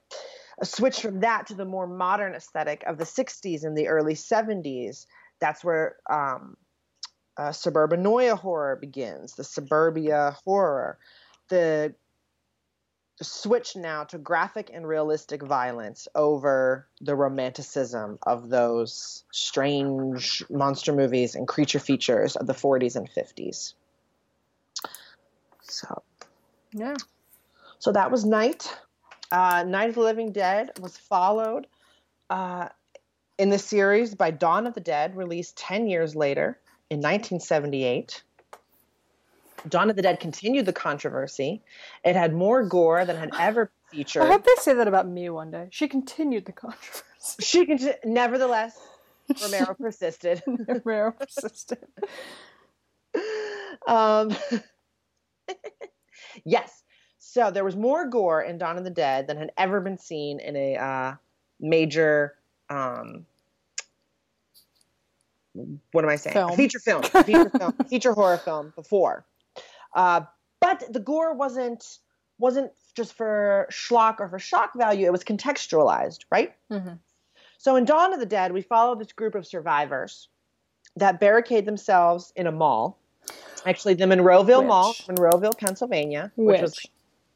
A 0.60 0.66
switch 0.66 1.00
from 1.00 1.20
that 1.20 1.46
to 1.46 1.54
the 1.54 1.64
more 1.64 1.86
modern 1.86 2.34
aesthetic 2.34 2.84
of 2.86 2.98
the 2.98 3.04
60s 3.04 3.64
and 3.64 3.76
the 3.76 3.88
early 3.88 4.14
70s. 4.14 5.06
That's 5.40 5.64
where 5.64 5.96
um, 6.08 6.56
uh, 7.36 7.52
suburbanoia 7.52 8.36
horror 8.36 8.76
begins, 8.76 9.34
the 9.34 9.44
suburbia 9.44 10.36
horror. 10.44 10.98
The 11.48 11.94
switch 13.22 13.76
now 13.76 14.04
to 14.04 14.18
graphic 14.18 14.70
and 14.72 14.86
realistic 14.86 15.42
violence 15.42 16.08
over 16.14 16.86
the 17.00 17.14
romanticism 17.14 18.18
of 18.22 18.48
those 18.48 19.24
strange 19.30 20.42
monster 20.50 20.92
movies 20.92 21.34
and 21.34 21.46
creature 21.46 21.78
features 21.78 22.36
of 22.36 22.46
the 22.46 22.54
40s 22.54 22.96
and 22.96 23.10
50s. 23.10 23.74
So, 25.62 26.02
Yeah. 26.72 26.96
so 27.78 27.92
that 27.92 28.10
was 28.10 28.24
Night. 28.24 28.76
Uh, 29.30 29.64
Night 29.66 29.90
of 29.90 29.94
the 29.94 30.00
Living 30.00 30.32
Dead 30.32 30.72
was 30.80 30.96
followed 30.96 31.66
uh, 32.30 32.68
in 33.38 33.50
the 33.50 33.58
series 33.58 34.14
by 34.14 34.30
Dawn 34.30 34.66
of 34.66 34.74
the 34.74 34.80
Dead, 34.80 35.16
released 35.16 35.56
10 35.56 35.86
years 35.86 36.16
later 36.16 36.58
in 36.90 36.98
1978. 36.98 38.22
Dawn 39.68 39.90
of 39.90 39.96
the 39.96 40.02
Dead 40.02 40.20
continued 40.20 40.66
the 40.66 40.72
controversy. 40.72 41.62
It 42.04 42.16
had 42.16 42.32
more 42.32 42.64
gore 42.64 43.04
than 43.04 43.16
had 43.16 43.30
ever 43.38 43.70
featured. 43.90 44.22
I 44.22 44.26
hope 44.26 44.44
they 44.44 44.54
say 44.58 44.74
that 44.74 44.88
about 44.88 45.08
me 45.08 45.30
one 45.30 45.50
day. 45.50 45.68
She 45.70 45.88
continued 45.88 46.46
the 46.46 46.52
controversy. 46.52 47.02
She 47.40 47.66
can, 47.66 47.78
nevertheless, 48.04 48.78
Romero 49.42 49.74
persisted. 49.74 50.42
Romero 50.68 51.12
persisted. 51.12 51.86
Um, 53.88 54.36
yes. 56.44 56.84
So 57.18 57.50
there 57.50 57.64
was 57.64 57.74
more 57.74 58.06
gore 58.06 58.42
in 58.42 58.56
Dawn 58.58 58.78
of 58.78 58.84
the 58.84 58.90
Dead 58.90 59.26
than 59.26 59.36
had 59.36 59.50
ever 59.56 59.80
been 59.80 59.98
seen 59.98 60.38
in 60.38 60.54
a 60.54 60.76
uh, 60.76 61.14
major 61.58 62.34
um, 62.68 63.26
what 65.92 66.04
am 66.04 66.10
I 66.10 66.16
saying? 66.16 66.34
Film. 66.34 66.56
Feature 66.56 66.78
film, 66.78 67.02
feature 67.02 67.50
film, 67.50 67.72
feature 67.88 68.12
horror 68.12 68.38
film 68.38 68.72
before. 68.76 69.24
Uh, 69.94 70.22
but 70.60 70.84
the 70.92 71.00
gore 71.00 71.34
wasn't 71.34 71.98
wasn't 72.38 72.70
just 72.94 73.12
for 73.14 73.66
schlock 73.70 74.16
or 74.18 74.28
for 74.28 74.38
shock 74.38 74.72
value. 74.74 75.06
It 75.06 75.12
was 75.12 75.24
contextualized, 75.24 76.20
right? 76.30 76.54
Mhm. 76.70 76.98
So 77.58 77.76
in 77.76 77.84
Dawn 77.84 78.12
of 78.14 78.20
the 78.20 78.26
Dead, 78.26 78.52
we 78.52 78.62
follow 78.62 78.94
this 78.94 79.12
group 79.12 79.34
of 79.34 79.46
survivors 79.46 80.28
that 80.96 81.20
barricade 81.20 81.66
themselves 81.66 82.32
in 82.36 82.46
a 82.46 82.52
mall. 82.52 82.98
Actually, 83.66 83.94
the 83.94 84.06
Monroeville 84.06 84.66
Mall, 84.66 84.94
Monroeville, 85.06 85.56
Pennsylvania, 85.58 86.32
which, 86.36 86.62
was 86.62 86.72
Which 86.76 86.86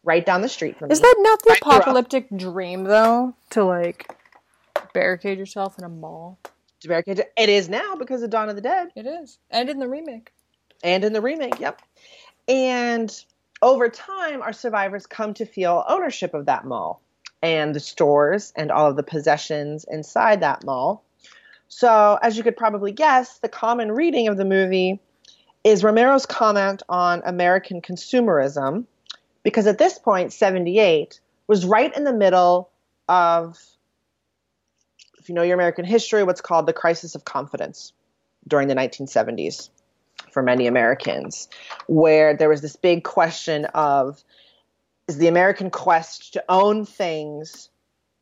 right 0.02 0.24
down 0.24 0.40
the 0.40 0.48
street 0.48 0.78
from 0.78 0.90
is 0.90 1.00
me. 1.00 1.08
that 1.08 1.16
not 1.18 1.42
the 1.42 1.52
I 1.52 1.56
apocalyptic 1.56 2.28
dream 2.34 2.84
though? 2.84 3.34
To 3.50 3.64
like 3.64 4.10
barricade 4.94 5.38
yourself 5.38 5.78
in 5.78 5.84
a 5.84 5.88
mall. 5.88 6.38
to 6.80 6.88
barricade 6.88 7.18
it. 7.18 7.32
It 7.36 7.48
is 7.50 7.68
now 7.68 7.94
because 7.96 8.22
of 8.22 8.30
Dawn 8.30 8.48
of 8.48 8.56
the 8.56 8.62
Dead. 8.62 8.88
It 8.96 9.06
is, 9.06 9.38
and 9.50 9.68
in 9.68 9.78
the 9.78 9.88
remake. 9.88 10.32
and 10.82 11.04
in 11.04 11.12
the 11.12 11.20
remake, 11.20 11.60
yep. 11.60 11.80
And 12.48 13.24
over 13.62 13.88
time, 13.88 14.42
our 14.42 14.52
survivors 14.52 15.06
come 15.06 15.34
to 15.34 15.46
feel 15.46 15.84
ownership 15.88 16.34
of 16.34 16.46
that 16.46 16.64
mall 16.64 17.00
and 17.42 17.74
the 17.74 17.80
stores 17.80 18.52
and 18.56 18.70
all 18.70 18.88
of 18.88 18.96
the 18.96 19.02
possessions 19.02 19.84
inside 19.90 20.40
that 20.40 20.64
mall. 20.64 21.04
So, 21.68 22.18
as 22.22 22.36
you 22.36 22.42
could 22.42 22.56
probably 22.56 22.92
guess, 22.92 23.38
the 23.38 23.48
common 23.48 23.90
reading 23.92 24.28
of 24.28 24.36
the 24.36 24.44
movie 24.44 25.00
is 25.64 25.82
Romero's 25.82 26.26
comment 26.26 26.82
on 26.88 27.22
American 27.24 27.80
consumerism, 27.80 28.84
because 29.42 29.66
at 29.66 29.78
this 29.78 29.98
point, 29.98 30.32
78 30.32 31.20
was 31.46 31.64
right 31.64 31.94
in 31.96 32.04
the 32.04 32.12
middle 32.12 32.70
of, 33.08 33.58
if 35.18 35.28
you 35.28 35.34
know 35.34 35.42
your 35.42 35.54
American 35.54 35.86
history, 35.86 36.22
what's 36.22 36.42
called 36.42 36.66
the 36.66 36.72
crisis 36.74 37.14
of 37.14 37.24
confidence 37.24 37.94
during 38.46 38.68
the 38.68 38.74
1970s 38.74 39.70
for 40.34 40.42
many 40.42 40.66
Americans, 40.66 41.48
where 41.86 42.36
there 42.36 42.48
was 42.50 42.60
this 42.60 42.76
big 42.76 43.04
question 43.04 43.64
of 43.66 44.22
is 45.08 45.16
the 45.18 45.28
American 45.28 45.70
quest 45.70 46.32
to 46.32 46.44
own 46.48 46.84
things 46.84 47.70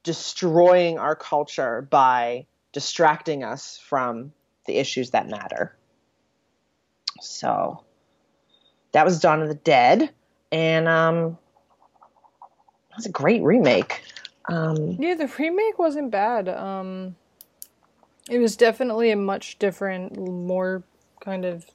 destroying 0.02 0.98
our 0.98 1.16
culture 1.16 1.82
by 1.90 2.46
distracting 2.72 3.42
us 3.42 3.78
from 3.78 4.32
the 4.66 4.76
issues 4.78 5.10
that 5.10 5.28
matter? 5.28 5.74
So 7.20 7.82
that 8.92 9.04
was 9.04 9.20
Dawn 9.20 9.42
of 9.42 9.48
the 9.48 9.54
Dead, 9.54 10.10
and 10.50 10.86
um, 10.88 11.38
that 12.90 12.96
was 12.96 13.06
a 13.06 13.10
great 13.10 13.42
remake. 13.42 14.02
Um, 14.46 14.96
Yeah, 14.98 15.14
the 15.14 15.32
remake 15.38 15.78
wasn't 15.78 16.10
bad. 16.10 16.48
Um, 16.48 17.16
it 18.28 18.38
was 18.38 18.56
definitely 18.56 19.10
a 19.10 19.16
much 19.16 19.58
different, 19.58 20.18
more 20.18 20.82
kind 21.20 21.44
of. 21.44 21.66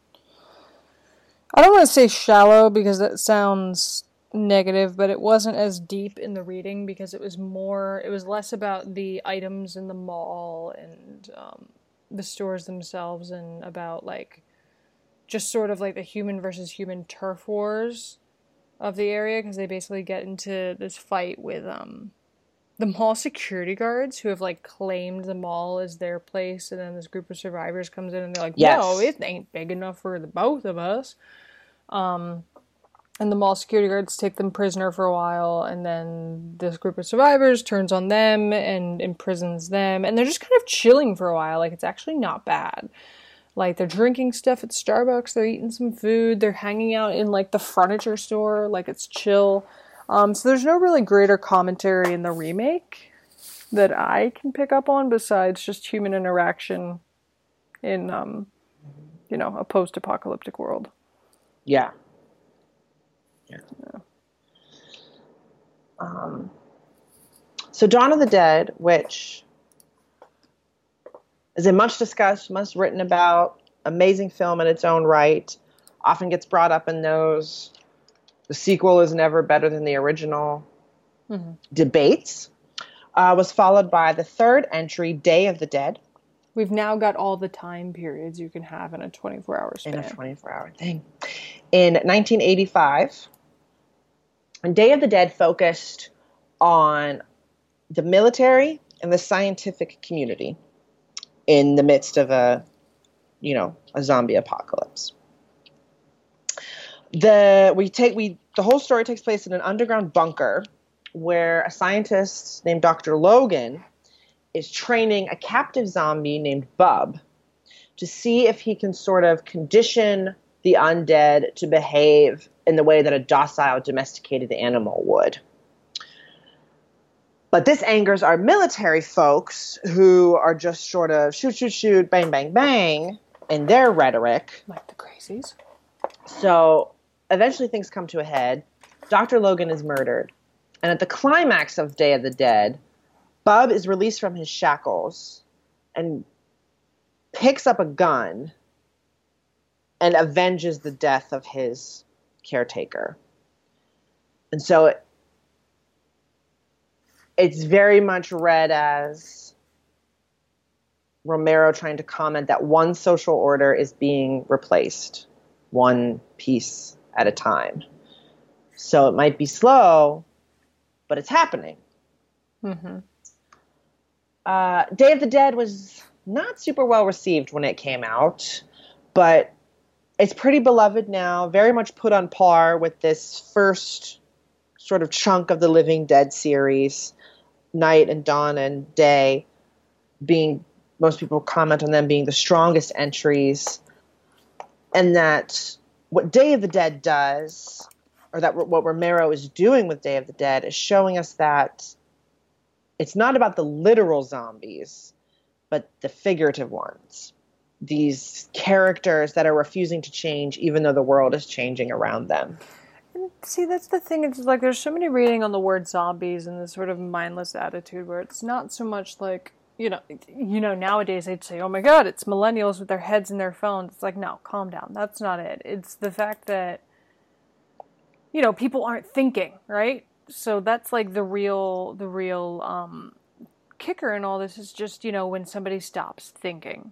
I 1.54 1.62
don't 1.62 1.74
want 1.74 1.88
to 1.88 1.94
say 1.94 2.08
shallow 2.08 2.70
because 2.70 3.00
that 3.00 3.20
sounds 3.20 4.04
negative, 4.34 4.98
but 4.98 5.10
it 5.10 5.20
wasn't 5.20 5.58
as 5.58 5.80
deep 5.80 6.20
in 6.20 6.34
the 6.34 6.44
reading 6.44 6.86
because 6.86 7.14
it 7.14 7.22
was 7.22 7.38
more. 7.38 8.02
It 8.06 8.10
was 8.10 8.26
less 8.26 8.54
about 8.54 8.94
the 8.94 9.22
items 9.26 9.76
in 9.76 9.88
the 9.88 9.94
mall 9.94 10.74
and 10.78 11.30
um, 11.36 11.70
the 12.12 12.24
stores 12.24 12.66
themselves, 12.66 13.32
and 13.32 13.64
about 13.64 14.06
like 14.06 14.44
just 15.28 15.52
sort 15.52 15.70
of 15.70 15.80
like 15.80 15.96
the 15.96 16.02
human 16.02 16.42
versus 16.42 16.72
human 16.72 17.06
turf 17.06 17.48
wars 17.48 18.20
of 18.80 18.96
the 18.96 19.10
area 19.10 19.42
because 19.42 19.58
they 19.58 19.66
basically 19.66 20.04
get 20.04 20.24
into 20.24 20.76
this 20.80 20.96
fight 20.98 21.40
with 21.40 21.66
um 21.66 22.12
the 22.80 22.86
mall 22.86 23.16
security 23.16 23.76
guards 23.76 24.20
who 24.20 24.30
have 24.30 24.42
like 24.42 24.64
claimed 24.64 25.26
the 25.26 25.36
mall 25.36 25.80
as 25.80 25.98
their 25.98 26.20
place 26.20 26.72
and 26.72 26.80
then 26.80 26.96
this 26.96 27.08
group 27.08 27.30
of 27.30 27.38
survivors 27.38 27.90
comes 27.90 28.14
in 28.14 28.24
and 28.24 28.36
they're 28.36 28.44
like 28.44 28.56
Yes. 28.56 28.80
no 28.80 29.00
it 29.00 29.18
ain't 29.22 29.52
big 29.52 29.72
enough 29.72 30.00
for 30.00 30.20
the 30.20 30.28
both 30.28 30.66
of 30.66 30.78
us 30.78 31.16
um 31.90 32.44
and 33.20 33.32
the 33.32 33.36
mall 33.36 33.56
security 33.56 33.88
guards 33.88 34.18
take 34.18 34.36
them 34.36 34.52
prisoner 34.52 34.92
for 34.92 35.06
a 35.06 35.14
while 35.14 35.64
and 35.64 35.86
then 35.86 36.56
this 36.60 36.78
group 36.78 36.98
of 36.98 37.06
survivors 37.06 37.64
turns 37.64 37.92
on 37.92 38.10
them 38.10 38.54
and 38.54 39.02
imprisons 39.02 39.70
them 39.70 40.06
and 40.06 40.18
they're 40.18 40.26
just 40.26 40.42
kind 40.42 40.52
of 40.62 40.68
chilling 40.68 41.16
for 41.16 41.30
a 41.30 41.36
while 41.36 41.60
like 41.60 41.74
it's 41.74 41.84
actually 41.84 42.18
not 42.18 42.46
bad 42.46 42.90
like 43.56 43.78
they're 43.78 43.88
drinking 43.88 44.34
stuff 44.34 44.64
at 44.64 44.70
Starbucks, 44.70 45.34
they're 45.34 45.46
eating 45.46 45.72
some 45.72 45.92
food, 45.92 46.40
they're 46.40 46.52
hanging 46.52 46.94
out 46.94 47.16
in 47.16 47.28
like 47.28 47.52
the 47.52 47.60
furniture 47.60 48.16
store, 48.16 48.68
like 48.68 48.88
it's 48.88 49.08
chill. 49.08 49.66
Um, 50.10 50.34
so 50.34 50.50
there's 50.50 50.64
no 50.64 50.78
really 50.78 51.02
greater 51.02 51.38
commentary 51.38 52.14
in 52.14 52.24
the 52.24 52.32
remake 52.32 53.12
that 53.72 53.92
I 53.92 54.32
can 54.34 54.54
pick 54.54 54.72
up 54.72 54.88
on 54.88 55.10
besides 55.10 55.64
just 55.64 55.88
human 55.88 56.14
interaction 56.14 57.00
in 57.84 58.10
um, 58.10 58.48
you 59.30 59.38
know, 59.38 59.56
a 59.58 59.66
post-apocalyptic 59.66 60.60
world. 60.60 60.90
Yeah. 61.66 61.92
Yeah. 63.50 63.58
Um, 66.00 66.52
so 67.72 67.88
Dawn 67.88 68.14
of 68.14 68.20
the 68.20 68.26
Dead, 68.26 68.72
which 68.78 69.44
is 71.56 71.66
a 71.66 71.74
much 71.74 71.98
discussed, 71.98 72.50
much 72.52 72.76
written 72.76 73.02
about, 73.02 73.62
amazing 73.86 74.30
film 74.30 74.62
in 74.62 74.68
its 74.68 74.86
own 74.86 75.04
right, 75.04 75.56
often 76.04 76.30
gets 76.30 76.46
brought 76.46 76.72
up 76.72 76.88
in 76.88 77.02
those 77.02 77.74
the 78.48 78.54
sequel 78.54 79.02
is 79.02 79.14
never 79.14 79.42
better 79.42 79.70
than 79.70 79.84
the 79.84 79.96
original 79.96 80.68
debates, 81.74 82.50
uh, 83.14 83.34
was 83.38 83.52
followed 83.52 83.92
by 83.92 84.14
the 84.14 84.24
third 84.24 84.68
entry, 84.72 85.14
Day 85.14 85.48
of 85.48 85.60
the 85.60 85.66
Dead, 85.66 86.00
We've 86.58 86.72
now 86.72 86.96
got 86.96 87.16
all 87.16 87.38
the 87.38 87.50
time 87.50 87.94
periods 87.94 88.40
you 88.40 88.50
can 88.50 88.64
have 88.64 88.96
in 88.96 89.04
a 89.04 89.10
24-hour 89.12 89.74
in 89.86 89.94
a 89.94 90.10
24 90.10 90.52
hour 90.52 90.72
thing. 90.76 91.06
In 91.72 91.94
1985, 91.94 93.28
Day 94.74 94.94
of 94.94 95.00
the 95.00 95.06
Dead 95.06 95.32
focused 95.32 96.10
on 96.60 97.22
the 97.92 98.02
military 98.02 98.82
and 99.04 99.14
the 99.14 99.20
scientific 99.20 100.02
community 100.02 100.58
in 101.46 101.76
the 101.76 101.84
midst 101.84 102.18
of 102.18 102.32
a, 102.32 102.66
you 103.40 103.54
know, 103.54 103.78
a 103.94 104.02
zombie 104.02 104.34
apocalypse. 104.34 105.14
The 107.14 107.74
we 107.76 107.90
take 107.90 108.16
we 108.16 108.38
the 108.56 108.64
whole 108.64 108.80
story 108.80 109.04
takes 109.04 109.22
place 109.22 109.48
in 109.48 109.54
an 109.54 109.62
underground 109.62 110.14
bunker 110.14 110.64
where 111.14 111.64
a 111.64 111.72
scientist 111.72 112.66
named 112.66 112.82
Dr. 112.82 113.16
Logan 113.18 113.84
is 114.54 114.72
training 114.72 115.30
a 115.30 115.36
captive 115.36 115.88
zombie 115.88 116.40
named 116.40 116.68
Bub 116.78 117.20
to 117.98 118.08
see 118.08 118.48
if 118.48 118.60
he 118.60 118.76
can 118.76 118.94
sort 118.94 119.24
of 119.24 119.46
condition 119.46 120.36
the 120.64 120.74
undead 120.80 121.56
to 121.56 121.68
behave 121.68 122.50
in 122.66 122.76
the 122.76 122.84
way 122.84 123.02
that 123.02 123.14
a 123.14 123.20
docile 123.20 123.80
domesticated 123.80 124.52
animal 124.52 125.02
would. 125.06 125.40
But 127.50 127.66
this 127.66 127.82
angers 127.84 128.24
our 128.24 128.38
military 128.38 129.02
folks 129.02 129.80
who 129.84 130.36
are 130.36 130.54
just 130.54 130.92
sort 130.92 131.12
of 131.12 131.34
shoot, 131.34 131.56
shoot, 131.56 131.72
shoot, 131.72 132.10
bang, 132.10 132.30
bang, 132.30 132.52
bang 132.52 133.18
in 133.50 133.66
their 133.68 133.90
rhetoric. 133.90 134.64
Like 134.68 134.86
the 134.88 134.96
crazies. 134.96 135.54
So 136.26 136.92
eventually 137.32 137.68
things 137.68 137.90
come 137.90 138.08
to 138.08 138.20
a 138.20 138.24
head. 138.24 138.64
Dr. 139.10 139.40
Logan 139.40 139.70
is 139.70 139.84
murdered. 139.84 140.32
And 140.82 140.92
at 140.92 141.00
the 141.00 141.06
climax 141.06 141.78
of 141.78 141.96
Day 141.96 142.14
of 142.14 142.22
the 142.22 142.30
Dead, 142.30 142.80
Bub 143.44 143.72
is 143.72 143.88
released 143.88 144.20
from 144.20 144.36
his 144.36 144.50
shackles 144.50 145.42
and 145.96 146.24
picks 147.34 147.66
up 147.66 147.80
a 147.80 147.86
gun 147.86 148.52
and 150.00 150.16
avenges 150.16 150.80
the 150.80 150.92
death 150.92 151.34
of 151.34 151.46
his 151.46 152.04
caretaker. 152.44 153.18
And 154.52 154.62
so 154.62 154.88
it, 154.88 155.04
it's 157.38 157.64
very 157.64 158.02
much 158.02 158.32
read 158.32 158.72
as 158.72 159.54
Romero 161.26 161.72
trying 161.72 161.98
to 161.98 162.04
comment 162.04 162.48
that 162.48 162.64
one 162.64 162.94
social 162.94 163.36
order 163.36 163.74
is 163.74 163.94
being 163.94 164.46
replaced 164.48 165.28
one 165.72 166.22
piece 166.38 166.97
at 167.18 167.28
a 167.28 167.32
time. 167.32 167.84
So 168.76 169.08
it 169.08 169.16
might 169.16 169.38
be 169.38 169.48
slow, 169.48 170.24
but 171.08 171.18
it's 171.18 171.30
happening. 171.30 171.78
Mm-hmm. 172.64 173.00
Uh, 174.46 174.86
Day 174.96 175.12
of 175.12 175.20
the 175.20 175.26
Dead 175.26 175.56
was 175.56 176.02
not 176.26 176.62
super 176.62 176.86
well 176.86 177.06
received 177.06 177.52
when 177.52 177.64
it 177.64 177.76
came 177.76 178.04
out, 178.04 178.64
but 179.14 179.52
it's 180.20 180.34
pretty 180.34 180.60
beloved 180.60 181.10
now, 181.10 181.50
very 181.50 181.74
much 181.74 181.96
put 181.96 182.14
on 182.14 182.28
par 182.28 182.78
with 182.78 183.00
this 183.02 183.52
first 183.54 184.20
sort 184.78 185.02
of 185.02 185.10
chunk 185.10 185.50
of 185.50 185.60
the 185.60 185.68
Living 185.68 186.06
Dead 186.06 186.32
series, 186.32 187.14
Night 187.74 188.10
and 188.10 188.24
Dawn 188.24 188.58
and 188.58 188.94
Day 188.96 189.46
being 190.24 190.64
most 191.00 191.20
people 191.20 191.40
comment 191.40 191.84
on 191.84 191.92
them 191.92 192.08
being 192.08 192.26
the 192.26 192.32
strongest 192.32 192.92
entries 192.96 193.80
and 194.96 195.16
that 195.16 195.78
what 196.10 196.32
Day 196.32 196.54
of 196.54 196.62
the 196.62 196.68
Dead 196.68 197.02
does, 197.02 197.88
or 198.34 198.42
that 198.42 198.56
what 198.56 198.84
Romero 198.84 199.32
is 199.32 199.50
doing 199.50 199.88
with 199.88 200.02
Day 200.02 200.18
of 200.18 200.28
the 200.28 200.34
Dead, 200.34 200.64
is 200.64 200.76
showing 200.76 201.18
us 201.18 201.34
that 201.34 201.96
it's 203.00 203.16
not 203.16 203.36
about 203.36 203.56
the 203.56 203.64
literal 203.64 204.24
zombies, 204.24 205.14
but 205.70 205.90
the 206.02 206.10
figurative 206.10 206.72
ones. 206.72 207.34
These 207.80 208.50
characters 208.54 209.34
that 209.34 209.46
are 209.46 209.54
refusing 209.54 210.02
to 210.02 210.12
change 210.12 210.58
even 210.58 210.84
though 210.84 210.94
the 210.94 211.02
world 211.02 211.36
is 211.36 211.46
changing 211.46 211.92
around 211.92 212.28
them. 212.28 212.58
See, 213.44 213.66
that's 213.66 213.88
the 213.88 214.00
thing. 214.00 214.24
It's 214.24 214.40
like 214.40 214.62
there's 214.62 214.80
so 214.80 214.92
many 214.92 215.10
reading 215.10 215.44
on 215.44 215.52
the 215.52 215.60
word 215.60 215.88
zombies 215.88 216.48
and 216.48 216.60
this 216.60 216.74
sort 216.74 216.90
of 216.90 216.98
mindless 216.98 217.54
attitude 217.56 218.08
where 218.08 218.20
it's 218.20 218.42
not 218.42 218.74
so 218.74 218.84
much 218.84 219.22
like 219.22 219.52
you 219.78 219.90
know, 219.92 220.00
you 220.28 220.60
know, 220.60 220.74
nowadays 220.74 221.26
they'd 221.26 221.44
say, 221.44 221.60
"Oh 221.60 221.70
my 221.70 221.82
God, 221.82 222.08
it's 222.08 222.24
millennials 222.24 222.80
with 222.80 222.88
their 222.88 223.00
heads 223.00 223.30
in 223.30 223.38
their 223.38 223.52
phones." 223.52 223.94
It's 223.94 224.04
like, 224.04 224.18
no, 224.18 224.40
calm 224.44 224.70
down. 224.70 224.92
That's 224.94 225.22
not 225.22 225.40
it. 225.40 225.62
It's 225.64 225.94
the 225.94 226.12
fact 226.12 226.48
that 226.48 226.82
you 228.34 228.42
know 228.42 228.54
people 228.54 228.84
aren't 228.84 229.06
thinking, 229.06 229.54
right? 229.68 230.06
So 230.30 230.60
that's 230.60 230.92
like 230.92 231.14
the 231.14 231.24
real, 231.24 231.94
the 231.94 232.08
real 232.08 232.62
um, 232.64 233.16
kicker 233.78 234.14
in 234.14 234.26
all 234.26 234.40
this 234.40 234.58
is 234.58 234.74
just 234.74 235.06
you 235.06 235.12
know 235.12 235.28
when 235.28 235.46
somebody 235.46 235.80
stops 235.80 236.32
thinking. 236.32 236.92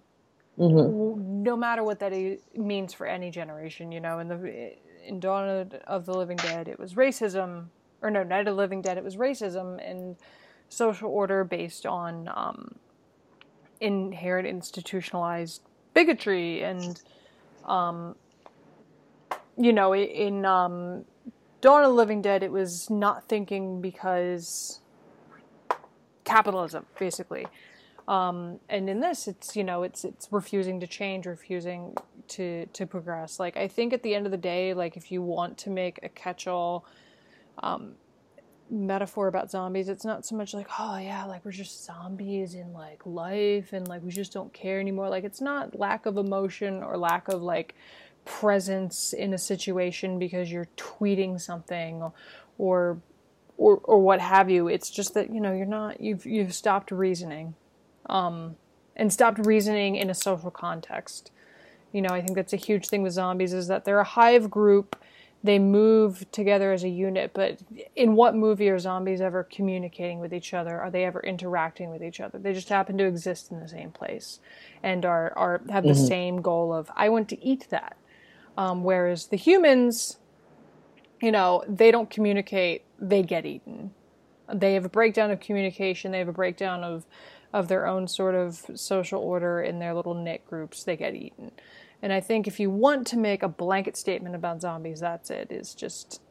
Mm-hmm. 0.60 1.44
No 1.44 1.58
matter 1.58 1.84
what 1.84 2.00
that 2.00 2.14
means 2.56 2.94
for 2.94 3.08
any 3.08 3.30
generation, 3.30 3.92
you 3.92 4.00
know, 4.00 4.20
in 4.20 4.28
the 4.28 4.76
in 5.06 5.20
Dawn 5.20 5.50
of- 5.50 5.74
of 5.86 6.06
the 6.06 6.14
Living 6.14 6.38
Dead, 6.38 6.68
it 6.68 6.80
was 6.80 6.94
racism, 6.94 7.66
or 8.02 8.10
no, 8.10 8.24
Night 8.24 8.42
of 8.42 8.46
the 8.46 8.54
Living 8.54 8.82
Dead, 8.82 8.98
it 8.98 9.04
was 9.04 9.18
racism 9.18 9.80
and 9.88 10.16
social 10.76 11.10
order 11.10 11.44
based 11.44 11.86
on 11.86 12.30
um, 12.36 12.76
inherent 13.80 14.48
institutionalized 14.48 15.62
bigotry 15.94 16.64
and 16.64 17.02
um, 17.66 18.16
you 19.58 19.74
know 19.74 19.96
in 19.96 20.46
um, 20.46 21.06
Dawn 21.62 21.84
of 21.84 21.90
the 21.90 21.96
Living 21.96 22.22
Dead 22.22 22.44
it 22.44 22.52
was 22.52 22.90
not 22.90 23.28
thinking 23.28 23.82
because 23.82 24.82
capitalism 26.24 26.86
basically. 27.00 27.48
Um, 28.08 28.60
and 28.70 28.88
in 28.88 29.00
this 29.00 29.28
it's 29.28 29.56
you 29.56 29.64
know 29.64 29.84
it's 29.84 30.04
it's 30.04 30.28
refusing 30.32 30.80
to 30.82 30.88
change 30.88 31.26
refusing 31.26 31.96
to 32.30 32.66
to 32.68 32.86
progress. 32.86 33.40
Like 33.40 33.58
I 33.58 33.68
think 33.68 33.94
at 33.94 34.04
the 34.04 34.14
end 34.14 34.26
of 34.26 34.32
the 34.32 34.38
day 34.38 34.74
like 34.74 34.96
if 34.98 35.12
you 35.12 35.22
want 35.22 35.58
to 35.60 35.70
make 35.70 36.00
a 36.04 36.10
catch-all 36.10 36.86
metaphor 38.70 39.28
about 39.28 39.52
zombies 39.52 39.90
it's 39.90 40.04
not 40.04 40.26
so 40.26 40.36
much 40.36 40.54
like 40.54 40.68
oh 40.80 40.98
yeah 40.98 41.24
like 41.26 41.46
we're 41.46 41.52
just 41.52 41.86
zombies 41.86 42.56
in 42.56 42.74
like 42.74 43.00
life 43.06 43.74
and 43.74 43.88
like 43.88 44.02
we 44.04 44.12
just 44.12 44.34
don't 44.34 44.54
care 44.54 44.80
anymore. 44.80 45.10
Like 45.10 45.24
it's 45.24 45.42
not 45.42 45.78
lack 45.78 46.06
of 46.06 46.18
emotion 46.18 46.84
or 46.84 46.98
lack 46.98 47.28
of 47.28 47.42
like 47.42 47.76
presence 48.26 49.14
in 49.14 49.34
a 49.34 49.38
situation 49.38 50.18
because 50.18 50.52
you're 50.52 50.68
tweeting 50.78 51.40
something 51.40 52.12
or 52.58 53.00
or 53.58 53.78
or 53.84 54.00
what 54.00 54.20
have 54.20 54.50
you. 54.50 54.68
It's 54.68 54.90
just 54.90 55.14
that 55.14 55.34
you 55.34 55.40
know 55.40 55.54
you're 55.54 55.66
not 55.66 56.02
you've 56.02 56.26
you've 56.26 56.54
stopped 56.54 56.92
reasoning 56.92 57.56
um 58.08 58.56
and 58.96 59.12
stopped 59.12 59.46
reasoning 59.46 59.96
in 59.96 60.10
a 60.10 60.16
social 60.16 60.52
context. 60.52 61.32
You 61.92 62.02
know 62.02 62.10
i 62.10 62.20
think 62.20 62.36
that's 62.36 62.52
a 62.52 62.58
huge 62.58 62.90
thing 62.90 63.04
with 63.04 63.14
zombies 63.14 63.54
is 63.54 63.68
that 63.68 63.86
they're 63.86 64.00
a 64.00 64.04
hive 64.04 64.50
group 64.50 64.98
they 65.46 65.60
move 65.60 66.30
together 66.32 66.72
as 66.72 66.84
a 66.84 66.90
unit 66.90 67.32
but 67.34 67.60
in 67.96 68.16
what 68.16 68.36
movie 68.36 68.70
are 68.70 68.80
zombies 68.80 69.22
ever 69.22 69.44
communicating 69.44 70.20
with 70.20 70.34
each 70.34 70.54
other? 70.54 70.80
Are 70.82 70.90
they 70.92 71.06
ever 71.06 71.20
interacting 71.22 71.90
with 71.90 72.04
each 72.04 72.20
other? 72.20 72.40
They 72.40 72.54
just 72.54 72.70
happen 72.70 72.98
to 72.98 73.06
exist 73.06 73.52
in 73.52 73.60
the 73.60 73.68
same 73.68 73.92
place 73.92 74.40
and 74.84 75.06
are, 75.06 75.32
are 75.38 75.62
have 75.70 75.84
the 75.86 75.96
same 75.96 76.42
goal 76.42 76.74
of 76.74 76.92
i 76.96 77.10
want 77.10 77.30
to 77.30 77.46
eat 77.46 77.68
that. 77.70 77.98
Um, 78.58 78.84
whereas 78.84 79.28
the 79.28 79.38
humans 79.38 80.18
you 81.22 81.32
know 81.32 81.64
they 81.68 81.92
don't 81.92 82.10
communicate 82.10 82.84
they 83.00 83.24
get 83.24 83.46
eaten. 83.46 83.92
They 84.54 84.74
have 84.76 84.86
a 84.86 84.90
breakdown 84.90 85.32
of 85.32 85.40
communication 85.40 86.12
they 86.12 86.20
have 86.20 86.28
a 86.28 86.34
breakdown 86.34 86.84
of 86.84 87.06
of 87.56 87.70
their 87.70 87.88
own 87.88 88.08
sort 88.08 88.36
of 88.36 88.66
social 88.76 89.22
order 89.22 89.62
in 89.62 89.80
their 89.80 89.96
little 89.96 90.16
knit 90.16 90.46
groups 90.48 90.86
they 90.86 90.98
get 90.98 91.16
eaten 91.16 91.52
and 92.04 92.14
i 92.14 92.22
think 92.22 92.48
if 92.48 92.60
you 92.60 92.72
want 92.72 93.08
to 93.08 93.18
make 93.18 93.44
a 93.44 93.50
blanket 93.50 93.98
statement 93.98 94.36
about 94.36 94.62
zombies 94.62 95.02
that's 95.02 95.32
it 95.32 95.50
is 95.52 95.76
just 95.76 96.22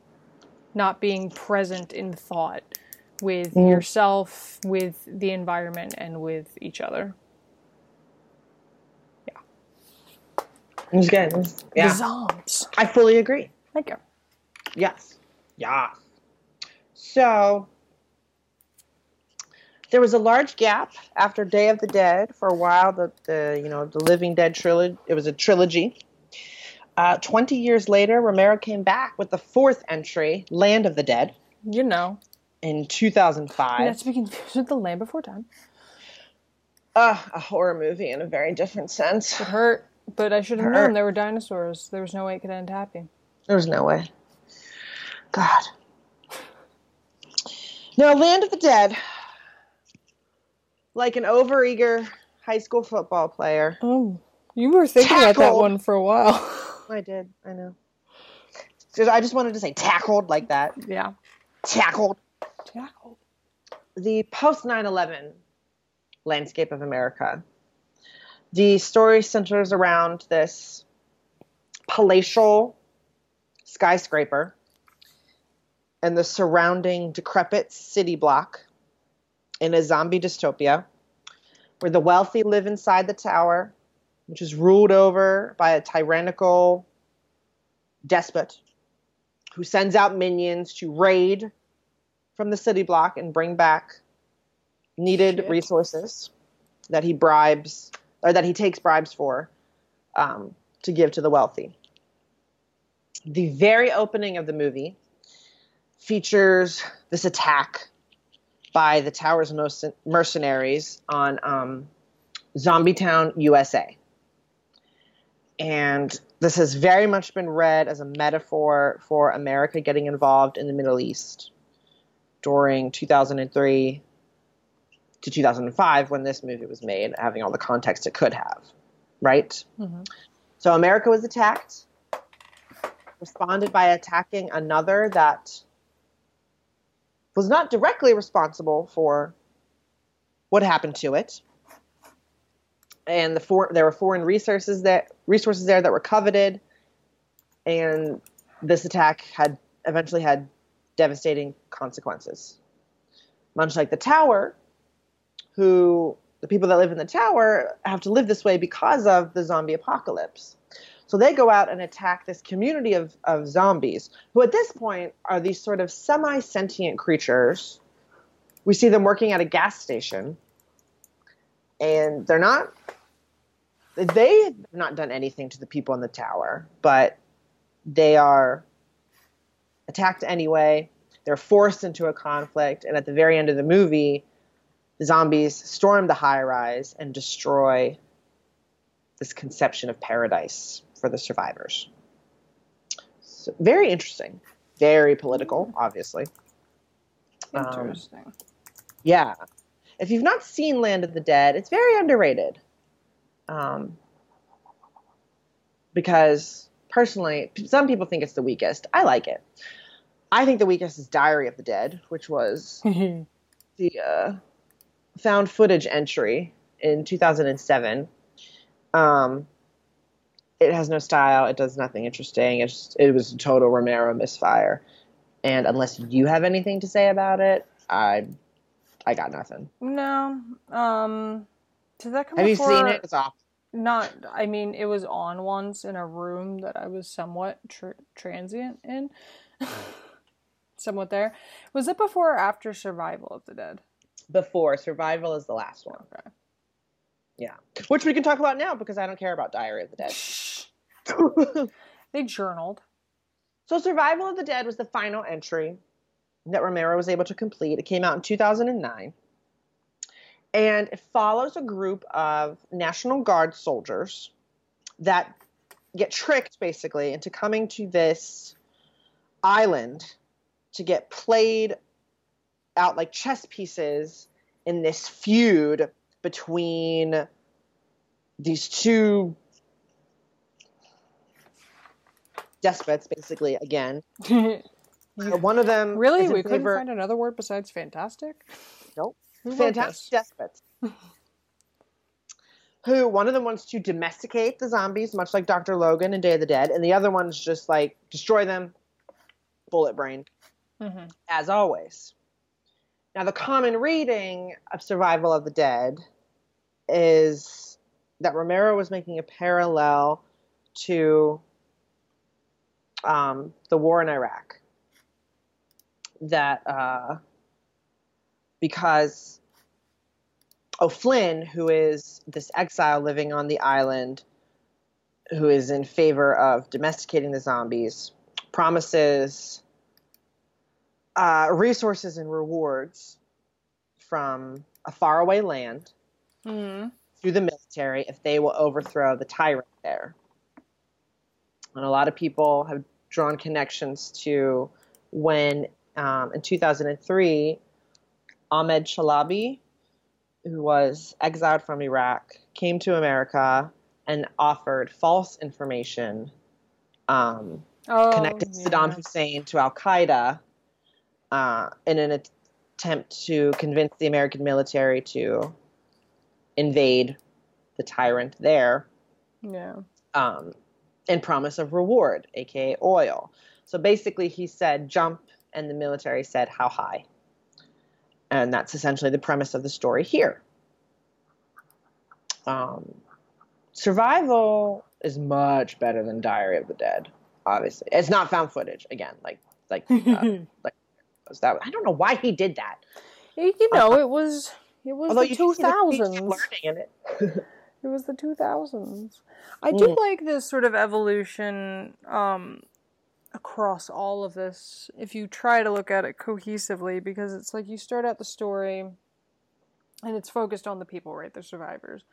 not 0.74 1.00
being 1.00 1.30
present 1.30 1.92
in 1.92 2.12
thought 2.14 2.64
with 3.20 3.56
mm. 3.56 3.68
yourself 3.68 4.60
with 4.66 5.08
the 5.08 5.32
environment 5.32 5.94
and 5.98 6.20
with 6.22 6.58
each 6.62 6.80
other 6.80 7.14
Yeah. 9.28 9.40
It's 10.92 11.08
good. 11.10 11.32
the 11.80 11.88
Yeah, 11.88 11.90
zombs 11.90 12.68
I 12.76 12.86
fully 12.86 13.18
agree. 13.18 13.50
thank 13.74 13.90
you 13.90 13.96
Yes. 14.76 15.18
Yeah. 15.56 15.88
So 16.94 17.68
there 19.94 20.00
was 20.00 20.12
a 20.12 20.18
large 20.18 20.56
gap 20.56 20.92
after 21.14 21.44
Day 21.44 21.68
of 21.68 21.78
the 21.78 21.86
Dead 21.86 22.34
for 22.34 22.48
a 22.48 22.54
while. 22.54 22.90
The, 22.90 23.12
the 23.26 23.60
you 23.62 23.68
know 23.68 23.86
the 23.86 24.00
Living 24.00 24.34
Dead 24.34 24.52
trilogy. 24.52 24.98
It 25.06 25.14
was 25.14 25.28
a 25.28 25.32
trilogy. 25.32 25.96
Uh, 26.96 27.18
Twenty 27.18 27.58
years 27.58 27.88
later, 27.88 28.20
Romero 28.20 28.56
came 28.58 28.82
back 28.82 29.16
with 29.16 29.30
the 29.30 29.38
fourth 29.38 29.84
entry, 29.88 30.46
Land 30.50 30.86
of 30.86 30.96
the 30.96 31.04
Dead, 31.04 31.32
you 31.62 31.84
know 31.84 32.18
in 32.60 32.86
2005. 32.86 33.80
not 33.80 33.98
to 33.98 34.04
be 34.04 34.12
confused 34.14 34.56
with 34.56 34.66
the 34.66 34.74
land 34.74 34.98
before 34.98 35.22
time 35.22 35.44
Uh, 36.96 37.16
a 37.32 37.38
horror 37.38 37.78
movie 37.78 38.10
in 38.10 38.20
a 38.20 38.26
very 38.26 38.52
different 38.52 38.90
sense. 38.90 39.40
It 39.40 39.44
hurt, 39.46 39.86
but 40.16 40.32
I 40.32 40.40
should 40.40 40.58
have 40.58 40.72
known 40.72 40.92
there 40.94 41.04
were 41.04 41.12
dinosaurs. 41.12 41.88
There 41.90 42.02
was 42.02 42.12
no 42.14 42.24
way 42.24 42.34
it 42.34 42.40
could 42.40 42.50
end 42.50 42.68
happy. 42.68 43.06
There 43.46 43.54
was 43.54 43.68
no 43.68 43.84
way. 43.84 44.10
God. 45.30 45.62
Now, 47.96 48.14
Land 48.14 48.42
of 48.42 48.50
the 48.50 48.56
Dead, 48.56 48.96
like 50.94 51.16
an 51.16 51.24
overeager 51.24 52.08
high 52.44 52.58
school 52.58 52.82
football 52.82 53.28
player. 53.28 53.78
Oh, 53.82 54.20
you 54.54 54.70
were 54.70 54.86
thinking 54.86 55.16
about 55.16 55.36
that 55.36 55.54
one 55.54 55.78
for 55.78 55.94
a 55.94 56.02
while. 56.02 56.34
I 56.88 57.00
did, 57.00 57.28
I 57.44 57.52
know. 57.52 57.74
I 59.10 59.20
just 59.20 59.34
wanted 59.34 59.54
to 59.54 59.60
say 59.60 59.72
tackled 59.72 60.28
like 60.28 60.48
that. 60.48 60.74
yeah. 60.86 61.12
Tackled. 61.64 62.16
Tackle. 62.64 63.18
The 63.96 64.22
post 64.30 64.64
9 64.64 64.86
11 64.86 65.32
landscape 66.24 66.72
of 66.72 66.82
America. 66.82 67.42
The 68.52 68.78
story 68.78 69.22
centers 69.22 69.72
around 69.72 70.24
this 70.28 70.84
palatial 71.88 72.76
skyscraper 73.64 74.54
and 76.02 76.16
the 76.16 76.24
surrounding 76.24 77.12
decrepit 77.12 77.72
city 77.72 78.14
block 78.14 78.63
in 79.60 79.74
a 79.74 79.82
zombie 79.82 80.20
dystopia 80.20 80.84
where 81.80 81.90
the 81.90 82.00
wealthy 82.00 82.42
live 82.42 82.66
inside 82.66 83.06
the 83.06 83.14
tower, 83.14 83.72
which 84.26 84.40
is 84.40 84.54
ruled 84.54 84.90
over 84.90 85.54
by 85.58 85.72
a 85.72 85.80
tyrannical 85.80 86.86
despot 88.06 88.58
who 89.54 89.64
sends 89.64 89.94
out 89.94 90.16
minions 90.16 90.74
to 90.74 90.92
raid 90.92 91.50
from 92.36 92.50
the 92.50 92.56
city 92.56 92.82
block 92.82 93.16
and 93.16 93.32
bring 93.32 93.56
back 93.56 94.00
needed 94.96 95.36
Shit. 95.36 95.50
resources 95.50 96.30
that 96.90 97.04
he 97.04 97.12
bribes 97.12 97.90
or 98.22 98.32
that 98.32 98.44
he 98.44 98.52
takes 98.52 98.78
bribes 98.78 99.12
for 99.12 99.50
um, 100.16 100.54
to 100.82 100.92
give 100.92 101.12
to 101.12 101.20
the 101.20 101.30
wealthy. 101.30 101.76
The 103.24 103.50
very 103.50 103.90
opening 103.90 104.36
of 104.36 104.46
the 104.46 104.52
movie 104.52 104.96
features 105.98 106.82
this 107.10 107.24
attack 107.24 107.88
by 108.74 109.00
the 109.00 109.10
Towers 109.10 109.52
mercen- 109.52 109.94
mercenaries 110.04 111.00
on 111.08 111.38
um, 111.42 111.88
Zombie 112.58 112.92
Town, 112.92 113.32
USA. 113.36 113.96
And 115.58 116.20
this 116.40 116.56
has 116.56 116.74
very 116.74 117.06
much 117.06 117.32
been 117.32 117.48
read 117.48 117.86
as 117.88 118.00
a 118.00 118.04
metaphor 118.04 119.00
for 119.08 119.30
America 119.30 119.80
getting 119.80 120.06
involved 120.06 120.58
in 120.58 120.66
the 120.66 120.72
Middle 120.72 120.98
East 120.98 121.52
during 122.42 122.90
2003 122.90 124.02
to 125.22 125.30
2005 125.30 126.10
when 126.10 126.24
this 126.24 126.42
movie 126.42 126.66
was 126.66 126.82
made, 126.82 127.14
having 127.16 127.42
all 127.42 127.52
the 127.52 127.58
context 127.58 128.06
it 128.08 128.12
could 128.12 128.34
have, 128.34 128.60
right? 129.22 129.64
Mhm. 129.80 130.04
So 130.58 130.74
America 130.74 131.08
was 131.08 131.22
attacked, 131.22 131.86
responded 133.20 133.72
by 133.72 133.86
attacking 133.86 134.50
another 134.50 135.08
that 135.10 135.62
was 137.34 137.48
not 137.48 137.70
directly 137.70 138.14
responsible 138.14 138.86
for 138.92 139.34
what 140.50 140.62
happened 140.62 140.94
to 140.96 141.14
it. 141.14 141.40
And 143.06 143.36
the 143.36 143.40
for, 143.40 143.70
there 143.72 143.84
were 143.84 143.92
foreign 143.92 144.22
resources 144.22 144.82
that 144.82 145.10
resources 145.26 145.66
there 145.66 145.82
that 145.82 145.92
were 145.92 146.00
coveted, 146.00 146.60
and 147.66 148.20
this 148.62 148.84
attack 148.84 149.22
had 149.34 149.58
eventually 149.86 150.22
had 150.22 150.48
devastating 150.96 151.54
consequences. 151.70 152.56
Much 153.54 153.76
like 153.76 153.90
the 153.90 153.96
tower, 153.96 154.54
who 155.54 156.16
the 156.40 156.48
people 156.48 156.68
that 156.68 156.78
live 156.78 156.92
in 156.92 156.98
the 156.98 157.04
tower 157.04 157.76
have 157.84 158.00
to 158.00 158.10
live 158.10 158.26
this 158.26 158.44
way 158.44 158.56
because 158.56 159.06
of 159.06 159.34
the 159.34 159.44
zombie 159.44 159.74
apocalypse. 159.74 160.56
So 161.06 161.18
they 161.18 161.34
go 161.34 161.50
out 161.50 161.70
and 161.70 161.80
attack 161.82 162.26
this 162.26 162.40
community 162.40 162.94
of, 162.94 163.14
of 163.24 163.46
zombies, 163.48 164.10
who 164.32 164.42
at 164.42 164.52
this 164.52 164.72
point 164.72 165.12
are 165.24 165.40
these 165.40 165.60
sort 165.60 165.80
of 165.80 165.90
semi 165.90 166.40
sentient 166.40 166.98
creatures. 166.98 167.80
We 168.64 168.74
see 168.74 168.88
them 168.88 169.04
working 169.04 169.32
at 169.32 169.40
a 169.40 169.44
gas 169.44 169.80
station. 169.80 170.36
and 171.80 172.26
they're 172.26 172.38
not. 172.38 172.72
They 173.96 174.44
have 174.44 174.54
not 174.72 174.96
done 174.96 175.12
anything 175.12 175.50
to 175.50 175.60
the 175.60 175.66
people 175.66 175.94
in 175.94 176.00
the 176.00 176.08
tower, 176.08 176.66
but 176.82 177.18
they 177.86 178.16
are 178.16 178.64
attacked 179.88 180.24
anyway. 180.26 180.90
They're 181.24 181.36
forced 181.36 181.84
into 181.84 182.06
a 182.06 182.12
conflict, 182.12 182.84
and 182.84 182.96
at 182.96 183.06
the 183.06 183.12
very 183.12 183.38
end 183.38 183.50
of 183.50 183.56
the 183.56 183.62
movie, 183.62 184.24
the 184.98 185.06
zombies 185.06 185.54
storm 185.56 186.06
the 186.06 186.14
high 186.14 186.42
rise 186.42 186.94
and 186.98 187.14
destroy 187.14 187.98
this 189.18 189.32
conception 189.32 189.90
of 189.90 190.00
paradise 190.00 190.82
for 191.04 191.10
the 191.10 191.18
survivors. 191.18 191.90
So, 193.20 193.54
very 193.60 193.90
interesting, 193.90 194.40
very 194.78 195.16
political, 195.16 195.70
obviously. 195.76 196.24
Um, 197.52 197.66
Interesting. 197.66 198.32
yeah. 199.02 199.34
If 199.98 200.10
you've 200.10 200.22
not 200.22 200.42
seen 200.42 200.80
Land 200.80 201.04
of 201.04 201.12
the 201.12 201.20
Dead, 201.20 201.56
it's 201.56 201.68
very 201.68 201.98
underrated. 201.98 202.58
Um, 203.50 203.98
because 205.92 206.70
personally, 206.88 207.52
some 207.66 207.86
people 207.86 208.06
think 208.06 208.22
it's 208.22 208.32
the 208.32 208.42
weakest. 208.42 208.86
I 208.94 209.02
like 209.02 209.28
it. 209.28 209.42
I 210.32 210.46
think 210.46 210.58
the 210.58 210.64
weakest 210.64 210.98
is 210.98 211.06
Diary 211.06 211.48
of 211.48 211.58
the 211.58 211.62
Dead, 211.62 212.00
which 212.08 212.30
was 212.30 212.80
the 213.76 214.00
uh, 214.00 214.32
found 215.18 215.50
footage 215.50 215.86
entry 215.86 216.54
in 216.80 217.04
2007. 217.04 218.08
Um, 218.94 219.46
it 220.60 220.72
has 220.72 220.88
no 220.88 220.98
style. 220.98 221.46
It 221.46 221.56
does 221.56 221.76
nothing 221.76 222.04
interesting. 222.04 222.60
It's 222.60 222.72
just, 222.74 222.96
it 222.98 223.12
was 223.12 223.32
a 223.32 223.36
total 223.38 223.68
Romero 223.70 224.14
misfire. 224.14 224.82
And 225.42 225.66
unless 225.66 226.00
you 226.00 226.26
have 226.26 226.44
anything 226.44 226.80
to 226.80 226.86
say 226.86 227.08
about 227.08 227.40
it, 227.40 227.66
I 227.90 228.26
I 229.06 229.14
got 229.14 229.32
nothing. 229.32 229.68
no. 229.80 230.40
Um 230.70 231.46
did 231.98 232.14
that 232.14 232.28
come 232.28 232.38
Have 232.38 232.48
you 232.48 232.54
before? 232.54 232.70
seen 232.70 232.86
it? 232.88 233.00
It's 233.04 233.12
awful. 233.12 233.34
Not 233.72 234.12
I 234.32 234.46
mean 234.46 234.74
it 234.74 234.86
was 234.86 235.04
on 235.04 235.42
once 235.42 235.84
in 235.84 235.96
a 235.96 236.06
room 236.06 236.58
that 236.60 236.76
I 236.76 236.86
was 236.88 237.08
somewhat 237.08 237.60
tr- 237.68 237.90
transient 238.14 238.80
in. 238.84 239.10
somewhat 240.78 241.10
there. 241.10 241.34
Was 241.72 241.88
it 241.88 241.96
before 241.98 242.34
or 242.34 242.38
after 242.38 242.72
Survival 242.74 243.28
of 243.30 243.44
the 243.46 243.54
Dead? 243.54 243.80
Before 244.30 244.76
Survival 244.76 245.34
is 245.34 245.46
the 245.46 245.54
last 245.54 245.86
one. 245.86 245.98
Okay. 246.12 246.30
Yeah, 247.36 247.54
which 247.88 248.04
we 248.04 248.14
can 248.14 248.22
talk 248.22 248.38
about 248.38 248.58
now 248.58 248.74
because 248.74 248.98
I 248.98 249.06
don't 249.06 249.18
care 249.18 249.32
about 249.32 249.52
Diary 249.52 249.84
of 249.84 249.90
the 249.90 249.96
Dead. 249.96 251.70
They 252.14 252.22
journaled. 252.22 252.80
so 253.66 253.80
Survival 253.80 254.28
of 254.28 254.36
the 254.36 254.44
Dead 254.44 254.66
was 254.66 254.76
the 254.76 254.84
final 254.84 255.24
entry 255.28 255.76
that 256.46 256.62
Romero 256.62 256.96
was 256.96 257.08
able 257.08 257.24
to 257.24 257.34
complete. 257.34 257.80
It 257.80 257.86
came 257.86 258.04
out 258.04 258.14
in 258.14 258.22
2009. 258.22 259.12
And 260.54 260.88
it 260.92 261.00
follows 261.12 261.56
a 261.56 261.62
group 261.62 262.04
of 262.12 262.56
National 262.70 263.22
Guard 263.22 263.52
soldiers 263.54 264.30
that 265.00 265.34
get 265.96 266.12
tricked 266.12 266.60
basically 266.60 267.12
into 267.12 267.30
coming 267.30 267.66
to 267.68 267.88
this 267.88 268.54
island 269.42 270.14
to 270.74 270.84
get 270.84 271.10
played 271.10 271.74
out 272.76 272.96
like 272.96 273.10
chess 273.10 273.44
pieces 273.50 274.28
in 274.64 274.82
this 274.82 275.08
feud 275.08 275.90
between 276.24 277.28
these 278.40 278.68
two 278.68 279.36
despots, 282.60 283.06
basically, 283.06 283.54
again. 283.54 284.02
Uh, 285.16 285.36
One 285.36 285.60
of 285.60 285.66
them 285.66 285.96
really? 285.96 286.28
We 286.28 286.42
couldn't 286.42 286.64
find 286.64 286.90
another 286.90 287.14
word 287.14 287.36
besides 287.36 287.70
fantastic? 287.70 288.34
Nope. 288.96 289.16
Who 289.44 289.54
fantastic 289.54 290.10
despots. 290.10 290.60
Who 292.86 293.06
one 293.06 293.28
of 293.28 293.32
them 293.32 293.44
wants 293.44 293.66
to 293.66 293.78
domesticate 293.78 294.58
the 294.58 294.68
zombies, 294.68 295.14
much 295.14 295.32
like 295.32 295.46
Dr. 295.46 295.76
Logan 295.76 296.14
in 296.14 296.20
Day 296.20 296.32
of 296.32 296.40
the 296.40 296.46
Dead, 296.46 296.70
and 296.70 296.82
the 296.82 296.94
other 296.94 297.12
one's 297.12 297.38
just 297.38 297.68
like 297.68 297.96
destroy 298.10 298.44
them, 298.44 298.74
bullet 299.70 299.94
brain, 299.94 300.24
this? 300.80 300.92
hmm 300.92 301.04
as 301.28 301.48
always. 301.48 302.14
Now, 303.14 303.22
the 303.22 303.30
common 303.30 303.76
reading 303.76 304.56
of 304.72 304.82
Survival 304.82 305.32
of 305.32 305.44
the 305.44 305.52
Dead 305.52 305.98
is 306.88 307.78
that 308.20 308.34
Romero 308.34 308.76
was 308.76 308.90
making 308.90 309.18
a 309.18 309.22
parallel 309.22 310.22
to 310.74 311.40
um, 313.02 313.52
the 313.68 313.76
war 313.76 314.02
in 314.02 314.08
Iraq. 314.08 314.58
That 316.20 316.62
uh, 316.66 317.16
because 318.60 319.40
O'Flynn, 320.80 321.42
who 321.42 321.68
is 321.68 322.22
this 322.26 322.50
exile 322.54 323.00
living 323.00 323.32
on 323.32 323.46
the 323.46 323.60
island, 323.60 324.22
who 325.30 325.48
is 325.48 325.70
in 325.70 325.84
favor 325.84 326.34
of 326.34 326.70
domesticating 326.70 327.30
the 327.30 327.40
zombies, 327.40 328.12
promises 328.52 329.62
uh, 331.16 331.48
resources 331.52 332.18
and 332.18 332.30
rewards 332.30 333.18
from 333.98 334.64
a 334.84 334.92
faraway 334.92 335.40
land 335.40 335.92
hmm 336.44 336.86
to 337.22 337.32
the 337.32 337.40
military 337.40 338.04
if 338.06 338.22
they 338.22 338.38
will 338.38 338.52
overthrow 338.54 339.16
the 339.16 339.24
tyrant 339.24 339.66
there. 339.82 340.14
And 341.74 341.84
a 341.84 341.88
lot 341.88 342.06
of 342.06 342.14
people 342.14 342.64
have 342.64 342.84
drawn 343.08 343.36
connections 343.38 344.10
to 344.24 344.68
when 345.10 345.66
um, 345.96 346.32
in 346.34 346.42
2003, 346.42 347.58
Ahmed 348.50 348.84
Chalabi, 348.84 349.58
who 350.44 350.62
was 350.62 351.16
exiled 351.20 351.62
from 351.62 351.80
Iraq, 351.80 352.34
came 352.52 352.78
to 352.80 352.96
America 352.96 353.72
and 354.06 354.26
offered 354.38 354.90
false 354.90 355.38
information 355.40 356.30
um, 357.08 357.62
Oh, 357.88 358.12
connected 358.14 358.48
Saddam. 358.50 358.94
Hussein 358.94 359.44
to 359.44 359.58
Al 359.58 359.70
Qaeda 359.70 360.38
uh, 361.30 361.68
in 361.86 361.98
an 361.98 362.12
attempt 362.78 363.26
to 363.26 363.52
convince 363.58 363.92
the 363.98 364.06
American 364.06 364.42
military 364.42 365.02
to 365.02 365.54
invade 366.56 367.16
the 367.76 367.82
tyrant 367.82 368.36
there 368.38 368.86
Yeah. 369.42 369.76
um, 370.14 370.52
and 371.08 371.22
promise 371.22 371.58
of 371.58 371.72
reward, 371.72 372.26
aka 372.34 372.76
oil. 372.82 373.30
So 373.64 373.78
basically, 373.78 374.28
he 374.28 374.46
said 374.46 374.88
jump, 374.88 375.20
and 375.52 375.68
the 375.70 375.74
military 375.74 376.22
said 376.24 376.48
how 376.48 376.68
high. 376.68 377.04
And 378.30 378.52
that's 378.52 378.74
essentially 378.74 379.10
the 379.10 379.18
premise 379.18 379.54
of 379.54 379.62
the 379.62 379.68
story 379.68 380.02
here. 380.04 380.42
Um, 382.46 382.94
survival 383.72 384.84
is 385.02 385.18
much 385.18 385.78
better 385.78 386.02
than 386.02 386.20
Diary 386.20 386.58
of 386.58 386.68
the 386.68 386.74
Dead. 386.74 387.08
Obviously, 387.46 387.88
it's 387.92 388.08
not 388.10 388.30
found 388.30 388.52
footage 388.52 388.86
again. 388.90 389.14
Like, 389.22 389.38
like, 389.70 389.84
uh, 389.90 389.94
like 390.64 390.74
was 391.28 391.40
that? 391.40 391.56
I 391.62 391.70
don't 391.70 391.84
know 391.84 391.90
why 391.90 392.16
he 392.16 392.32
did 392.32 392.56
that. 392.56 392.76
you 393.36 393.68
know, 393.72 393.94
it 393.98 394.08
was 394.08 394.52
it 394.84 394.92
was 394.92 395.10
Although 395.10 395.22
the 395.26 395.34
two 395.34 395.54
can 395.54 395.56
see 395.56 395.62
the 395.62 395.70
speech 395.70 396.00
thousands. 396.00 396.20
learning 396.20 396.60
in 396.64 396.76
it. 396.78 397.44
It 397.82 397.88
was 397.88 398.04
the 398.04 398.14
two 398.14 398.34
thousands. 398.34 399.20
I 399.62 399.70
do 399.70 399.84
Mm. 399.88 399.96
like 399.98 400.24
this 400.24 400.46
sort 400.46 400.64
of 400.64 400.74
evolution 400.74 401.92
um, 402.08 402.62
across 403.34 403.90
all 403.90 404.24
of 404.24 404.32
this. 404.32 404.90
If 404.98 405.14
you 405.14 405.26
try 405.26 405.62
to 405.62 405.70
look 405.70 405.90
at 405.90 406.06
it 406.06 406.16
cohesively, 406.16 407.04
because 407.04 407.34
it's 407.34 407.52
like 407.52 407.68
you 407.68 407.76
start 407.76 408.06
out 408.06 408.16
the 408.16 408.24
story, 408.24 408.80
and 408.80 410.16
it's 410.16 410.30
focused 410.30 410.66
on 410.66 410.78
the 410.78 410.86
people, 410.86 411.14
right? 411.14 411.34
The 411.34 411.42
survivors. 411.42 412.04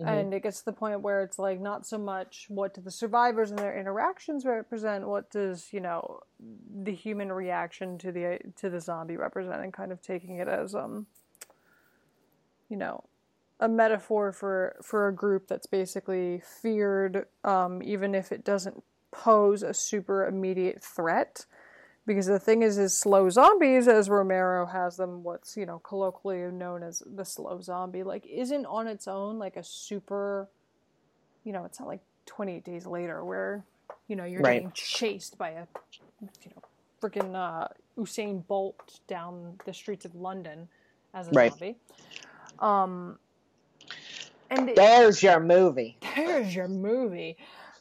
Mhm. 0.00 0.08
And 0.08 0.34
it 0.34 0.42
gets 0.42 0.58
to 0.58 0.64
the 0.64 0.72
point 0.72 1.00
where 1.02 1.22
it's 1.22 1.38
like 1.38 1.60
not 1.60 1.86
so 1.86 1.96
much 1.96 2.46
what 2.48 2.74
do 2.74 2.80
the 2.80 2.90
survivors 2.90 3.50
and 3.50 3.58
their 3.60 3.78
interactions 3.78 4.44
represent, 4.44 5.06
what 5.06 5.30
does 5.30 5.72
you 5.72 5.78
know 5.78 6.22
the 6.82 6.92
human 6.92 7.30
reaction 7.32 7.98
to 7.98 8.10
the 8.10 8.40
to 8.56 8.68
the 8.68 8.80
zombie 8.80 9.16
represent, 9.16 9.62
and 9.62 9.72
kind 9.72 9.92
of 9.92 10.02
taking 10.02 10.38
it 10.38 10.48
as 10.48 10.74
um 10.74 11.06
you 12.68 12.76
know 12.76 13.04
a 13.60 13.68
metaphor 13.68 14.32
for 14.32 14.76
for 14.82 15.08
a 15.08 15.14
group 15.14 15.46
that's 15.48 15.66
basically 15.66 16.42
feared, 16.62 17.26
um, 17.44 17.82
even 17.82 18.14
if 18.14 18.32
it 18.32 18.44
doesn't 18.44 18.82
pose 19.12 19.62
a 19.62 19.72
super 19.72 20.26
immediate 20.26 20.82
threat. 20.82 21.46
Because 22.06 22.26
the 22.26 22.38
thing 22.38 22.62
is, 22.62 22.76
is 22.76 22.92
slow 22.92 23.30
zombies, 23.30 23.88
as 23.88 24.10
Romero 24.10 24.66
has 24.66 24.98
them, 24.98 25.22
what's 25.22 25.56
you 25.56 25.64
know 25.64 25.78
colloquially 25.78 26.52
known 26.52 26.82
as 26.82 27.02
the 27.06 27.24
slow 27.24 27.60
zombie, 27.62 28.02
like 28.02 28.26
isn't 28.26 28.66
on 28.66 28.86
its 28.86 29.08
own 29.08 29.38
like 29.38 29.56
a 29.56 29.64
super, 29.64 30.50
you 31.44 31.52
know, 31.52 31.64
it's 31.64 31.80
not 31.80 31.88
like 31.88 32.02
Twenty 32.26 32.56
Eight 32.56 32.64
Days 32.64 32.86
Later 32.86 33.24
where, 33.24 33.64
you 34.08 34.16
know, 34.16 34.24
you're 34.24 34.42
Right. 34.42 34.56
getting 34.56 34.72
chased 34.74 35.38
by 35.38 35.50
a, 35.50 35.66
you 36.20 36.50
know, 36.54 36.62
freaking 37.02 37.34
uh, 37.34 37.68
Usain 37.98 38.46
Bolt 38.46 39.00
down 39.08 39.58
the 39.64 39.72
streets 39.72 40.04
of 40.04 40.14
London 40.14 40.68
as 41.14 41.28
a 41.28 41.32
Right. 41.32 41.50
zombie. 41.50 41.76
Um, 42.64 43.18
and 44.50 44.70
it- 44.70 44.76
There's 44.76 45.22
your 45.22 45.40
movie. 45.40 45.98
there's 46.16 46.54
your 46.54 46.68
movie. 46.68 47.36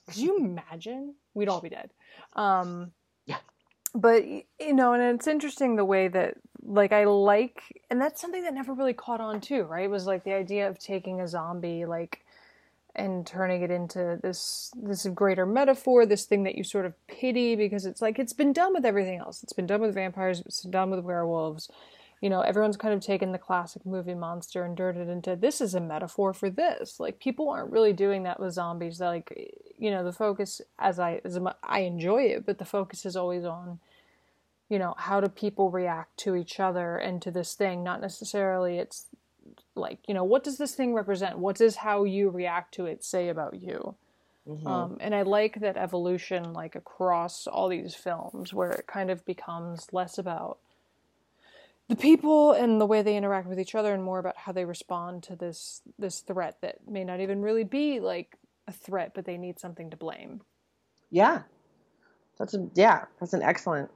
Could 0.07 0.18
you 0.18 0.38
imagine? 0.38 1.15
We'd 1.34 1.47
all 1.47 1.61
be 1.61 1.69
dead. 1.69 1.89
Um, 2.34 2.91
Yeah. 3.26 3.38
But 3.95 4.26
you 4.27 4.73
know, 4.73 4.93
and 4.93 5.01
it's 5.15 5.27
interesting 5.27 5.76
the 5.76 5.85
way 5.85 6.07
that 6.10 6.35
like 6.65 6.91
I 6.91 7.05
like, 7.05 7.61
and 7.89 7.99
that's 8.01 8.19
something 8.22 8.43
that 8.43 8.53
never 8.53 8.73
really 8.73 8.93
caught 8.93 9.22
on 9.22 9.39
too, 9.41 9.64
right? 9.64 9.89
Was 9.89 10.05
like 10.07 10.23
the 10.23 10.34
idea 10.34 10.68
of 10.68 10.80
taking 10.80 11.22
a 11.22 11.27
zombie, 11.27 11.85
like, 11.85 12.26
and 12.95 13.26
turning 13.26 13.61
it 13.64 13.72
into 13.72 14.19
this 14.22 14.72
this 14.76 15.05
greater 15.07 15.45
metaphor, 15.45 16.05
this 16.05 16.26
thing 16.26 16.43
that 16.43 16.55
you 16.55 16.64
sort 16.64 16.85
of 16.85 16.93
pity 17.07 17.55
because 17.55 17.85
it's 17.85 18.01
like 18.01 18.19
it's 18.19 18.34
been 18.34 18.51
done 18.53 18.73
with 18.73 18.85
everything 18.85 19.19
else. 19.19 19.43
It's 19.43 19.53
been 19.53 19.68
done 19.68 19.81
with 19.81 19.93
vampires. 19.93 20.41
It's 20.41 20.61
been 20.64 20.72
done 20.72 20.89
with 20.91 20.99
werewolves. 21.01 21.69
You 22.23 22.29
know, 22.29 22.39
everyone's 22.39 22.77
kind 22.77 22.93
of 22.93 23.01
taken 23.01 23.33
the 23.33 23.37
classic 23.37 23.85
movie 23.85 24.13
monster 24.13 24.63
and 24.63 24.77
turned 24.77 24.97
it 24.97 25.09
into 25.09 25.35
this 25.35 25.59
is 25.59 25.75
a 25.75 25.81
metaphor 25.81 26.33
for 26.33 26.49
this. 26.49 26.97
Like 26.97 27.19
people 27.19 27.49
aren't 27.49 27.73
really 27.73 27.91
doing 27.91 28.23
that 28.23 28.39
with 28.39 28.53
zombies. 28.53 29.01
Like, 29.01 29.51
you 29.77 29.91
know, 29.91 30.05
the 30.05 30.13
focus 30.13 30.61
as 30.79 30.99
I 30.99 31.19
as 31.25 31.37
I 31.61 31.79
enjoy 31.79 32.23
it, 32.23 32.45
but 32.45 32.59
the 32.59 32.65
focus 32.65 33.05
is 33.05 33.17
always 33.17 33.43
on 33.43 33.81
you 34.69 34.79
know 34.79 34.95
how 34.97 35.19
do 35.19 35.27
people 35.27 35.69
react 35.69 36.15
to 36.19 36.33
each 36.37 36.61
other 36.61 36.95
and 36.95 37.21
to 37.21 37.29
this 37.29 37.55
thing 37.55 37.83
not 37.83 37.99
necessarily 37.99 38.77
it's 38.77 39.07
like 39.75 39.99
you 40.07 40.13
know 40.13 40.23
what 40.23 40.43
does 40.43 40.57
this 40.57 40.73
thing 40.73 40.93
represent 40.93 41.37
what 41.37 41.57
does 41.57 41.75
how 41.75 42.05
you 42.05 42.29
react 42.29 42.73
to 42.73 42.85
it 42.85 43.03
say 43.03 43.29
about 43.29 43.61
you 43.61 43.95
um, 44.65 44.97
and 44.99 45.13
i 45.13 45.21
like 45.21 45.59
that 45.59 45.77
evolution 45.77 46.53
like 46.53 46.75
across 46.75 47.45
all 47.45 47.67
these 47.69 47.93
films 47.93 48.53
where 48.53 48.71
it 48.71 48.87
kind 48.87 49.11
of 49.11 49.23
becomes 49.25 49.87
less 49.91 50.17
about 50.17 50.57
the 51.89 51.95
people 51.95 52.53
and 52.53 52.80
the 52.80 52.85
way 52.85 53.01
they 53.01 53.18
interact 53.18 53.47
with 53.47 53.60
each 53.60 53.76
other 53.76 53.93
and 53.93 54.03
more 54.03 54.19
about 54.19 54.38
how 54.38 54.51
they 54.51 54.65
respond 54.65 55.23
to 55.23 55.35
this 55.35 55.81
this 55.99 56.22
threat 56.22 56.57
that 56.61 56.77
may 56.88 57.03
not 57.03 57.19
even 57.19 57.41
really 57.41 57.64
be 57.64 57.99
like 57.99 58.38
a 58.68 58.72
threat 58.72 59.11
but 59.14 59.26
they 59.26 59.38
need 59.38 59.60
something 59.60 59.89
to 59.89 59.97
blame 59.97 60.41
Yeah, 61.11 61.43
that's 62.39 62.53
a 62.53 62.68
yeah, 62.73 63.05
that's 63.19 63.34
an 63.34 63.43
excellent 63.43 63.91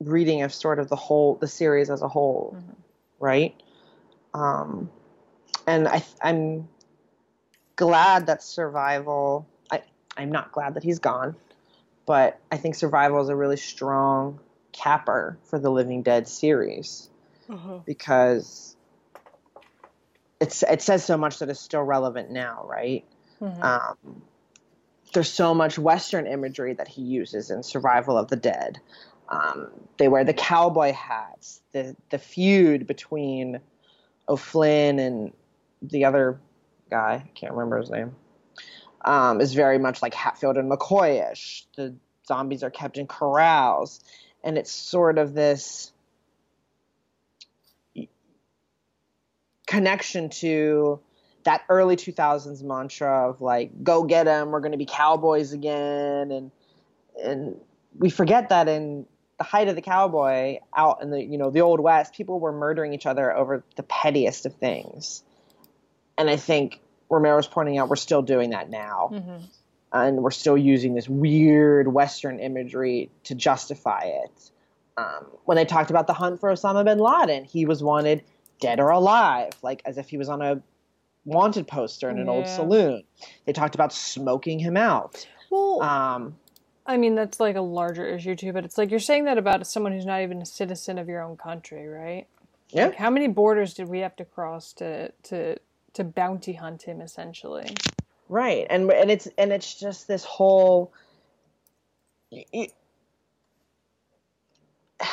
reading 0.00 0.42
of 0.42 0.52
sort 0.54 0.78
of 0.78 0.88
the 0.88 0.96
whole 0.96 1.36
the 1.36 1.48
series 1.48 1.90
as 1.90 2.02
a 2.02 2.08
whole, 2.08 2.56
right? 3.20 3.54
Um, 4.34 4.90
and 5.66 5.88
I 5.88 6.04
I'm 6.22 6.68
glad 7.76 8.26
that 8.26 8.42
survival. 8.42 9.46
I 9.70 9.82
I'm 10.16 10.32
not 10.32 10.52
glad 10.52 10.74
that 10.74 10.82
he's 10.82 10.98
gone, 10.98 11.36
but 12.06 12.40
I 12.50 12.56
think 12.56 12.74
survival 12.74 13.20
is 13.22 13.28
a 13.28 13.36
really 13.36 13.56
strong 13.56 14.40
capper 14.72 15.38
for 15.44 15.58
the 15.58 15.70
Living 15.70 16.02
Dead 16.02 16.28
series 16.28 17.08
because 17.86 18.76
it's 20.40 20.62
it 20.62 20.82
says 20.82 21.04
so 21.04 21.16
much 21.16 21.38
that 21.38 21.48
is 21.48 21.58
still 21.58 21.82
relevant 21.82 22.30
now, 22.30 22.64
right? 22.68 23.04
Um, 23.62 24.22
there's 25.14 25.30
so 25.30 25.54
much 25.54 25.78
Western 25.78 26.26
imagery 26.26 26.74
that 26.74 26.88
he 26.88 27.02
uses 27.02 27.50
in 27.50 27.62
Survival 27.62 28.18
of 28.18 28.28
the 28.28 28.36
Dead. 28.36 28.78
Um, 29.28 29.68
they 29.96 30.08
wear 30.08 30.24
the 30.24 30.34
cowboy 30.34 30.92
hats. 30.92 31.60
The 31.72 31.96
the 32.10 32.18
feud 32.18 32.86
between 32.86 33.60
O'Flynn 34.28 34.98
and 34.98 35.32
the 35.82 36.04
other 36.04 36.40
guy, 36.90 37.24
I 37.26 37.30
can't 37.34 37.52
remember 37.52 37.78
his 37.78 37.90
name, 37.90 38.14
um, 39.04 39.40
is 39.40 39.54
very 39.54 39.78
much 39.78 40.02
like 40.02 40.14
Hatfield 40.14 40.56
and 40.56 40.70
McCoyish. 40.70 41.64
The 41.76 41.94
zombies 42.26 42.62
are 42.62 42.70
kept 42.70 42.98
in 42.98 43.06
corrals, 43.06 44.00
and 44.44 44.58
it's 44.58 44.70
sort 44.70 45.18
of 45.18 45.34
this 45.34 45.92
connection 49.66 50.30
to 50.30 50.98
that 51.44 51.62
early 51.68 51.96
2000s 51.96 52.62
mantra 52.62 53.28
of 53.28 53.40
like 53.40 53.84
go 53.84 54.04
get 54.04 54.24
them 54.24 54.50
we're 54.50 54.60
going 54.60 54.72
to 54.72 54.78
be 54.78 54.86
cowboys 54.86 55.52
again 55.52 56.30
and 56.30 56.50
and 57.22 57.56
we 57.98 58.10
forget 58.10 58.48
that 58.48 58.68
in 58.68 59.06
the 59.38 59.44
height 59.44 59.68
of 59.68 59.76
the 59.76 59.82
cowboy 59.82 60.58
out 60.76 61.02
in 61.02 61.10
the 61.10 61.22
you 61.22 61.38
know 61.38 61.50
the 61.50 61.60
old 61.60 61.80
west 61.80 62.14
people 62.14 62.40
were 62.40 62.52
murdering 62.52 62.92
each 62.92 63.06
other 63.06 63.34
over 63.34 63.64
the 63.76 63.82
pettiest 63.82 64.46
of 64.46 64.54
things. 64.54 65.22
And 66.16 66.28
i 66.28 66.36
think 66.36 66.80
romero's 67.08 67.46
pointing 67.46 67.78
out 67.78 67.88
we're 67.88 67.96
still 67.96 68.22
doing 68.22 68.50
that 68.50 68.68
now 68.68 69.10
mm-hmm. 69.12 69.44
And 69.92 70.22
we're 70.22 70.30
still 70.30 70.56
using 70.56 70.94
this 70.94 71.08
weird 71.08 71.88
western 71.88 72.40
imagery 72.40 73.10
to 73.24 73.34
justify 73.34 74.02
it. 74.04 74.50
Um, 74.96 75.26
when 75.44 75.56
they 75.56 75.64
talked 75.64 75.90
about 75.90 76.08
the 76.08 76.12
hunt 76.12 76.40
for 76.40 76.50
osama 76.52 76.84
bin 76.84 76.98
laden 76.98 77.44
he 77.44 77.66
was 77.66 77.84
wanted 77.84 78.24
dead 78.58 78.80
or 78.80 78.90
alive 78.90 79.52
like 79.62 79.80
as 79.84 79.96
if 79.96 80.08
he 80.08 80.18
was 80.18 80.28
on 80.28 80.42
a 80.42 80.60
wanted 81.24 81.68
poster 81.68 82.10
in 82.10 82.18
an 82.18 82.28
old 82.28 82.48
saloon. 82.48 83.04
They 83.44 83.52
talked 83.52 83.76
about 83.76 83.92
smoking 83.92 84.58
him 84.58 84.76
out. 84.76 85.24
Well 85.50 85.82
um, 85.82 86.36
I 86.88 86.96
mean, 86.96 87.14
that's 87.14 87.38
like 87.38 87.54
a 87.54 87.60
larger 87.60 88.06
issue 88.06 88.34
too, 88.34 88.54
but 88.54 88.64
it's 88.64 88.78
like 88.78 88.90
you're 88.90 88.98
saying 88.98 89.26
that 89.26 89.36
about 89.36 89.66
someone 89.66 89.92
who's 89.92 90.06
not 90.06 90.22
even 90.22 90.40
a 90.40 90.46
citizen 90.46 90.98
of 90.98 91.06
your 91.06 91.22
own 91.22 91.36
country, 91.36 91.86
right? 91.86 92.26
yeah. 92.70 92.86
Like, 92.86 92.96
how 92.96 93.10
many 93.10 93.28
borders 93.28 93.74
did 93.74 93.88
we 93.88 94.00
have 94.00 94.16
to 94.16 94.24
cross 94.24 94.72
to 94.74 95.12
to 95.24 95.56
to 95.94 96.04
bounty 96.04 96.54
hunt 96.54 96.82
him, 96.82 97.00
essentially? 97.00 97.74
Right. 98.28 98.66
And 98.68 98.90
and 98.90 99.10
it's 99.10 99.28
and 99.38 99.52
it's 99.52 99.74
just 99.78 100.08
this 100.08 100.24
whole 100.24 100.92
y- 102.30 102.68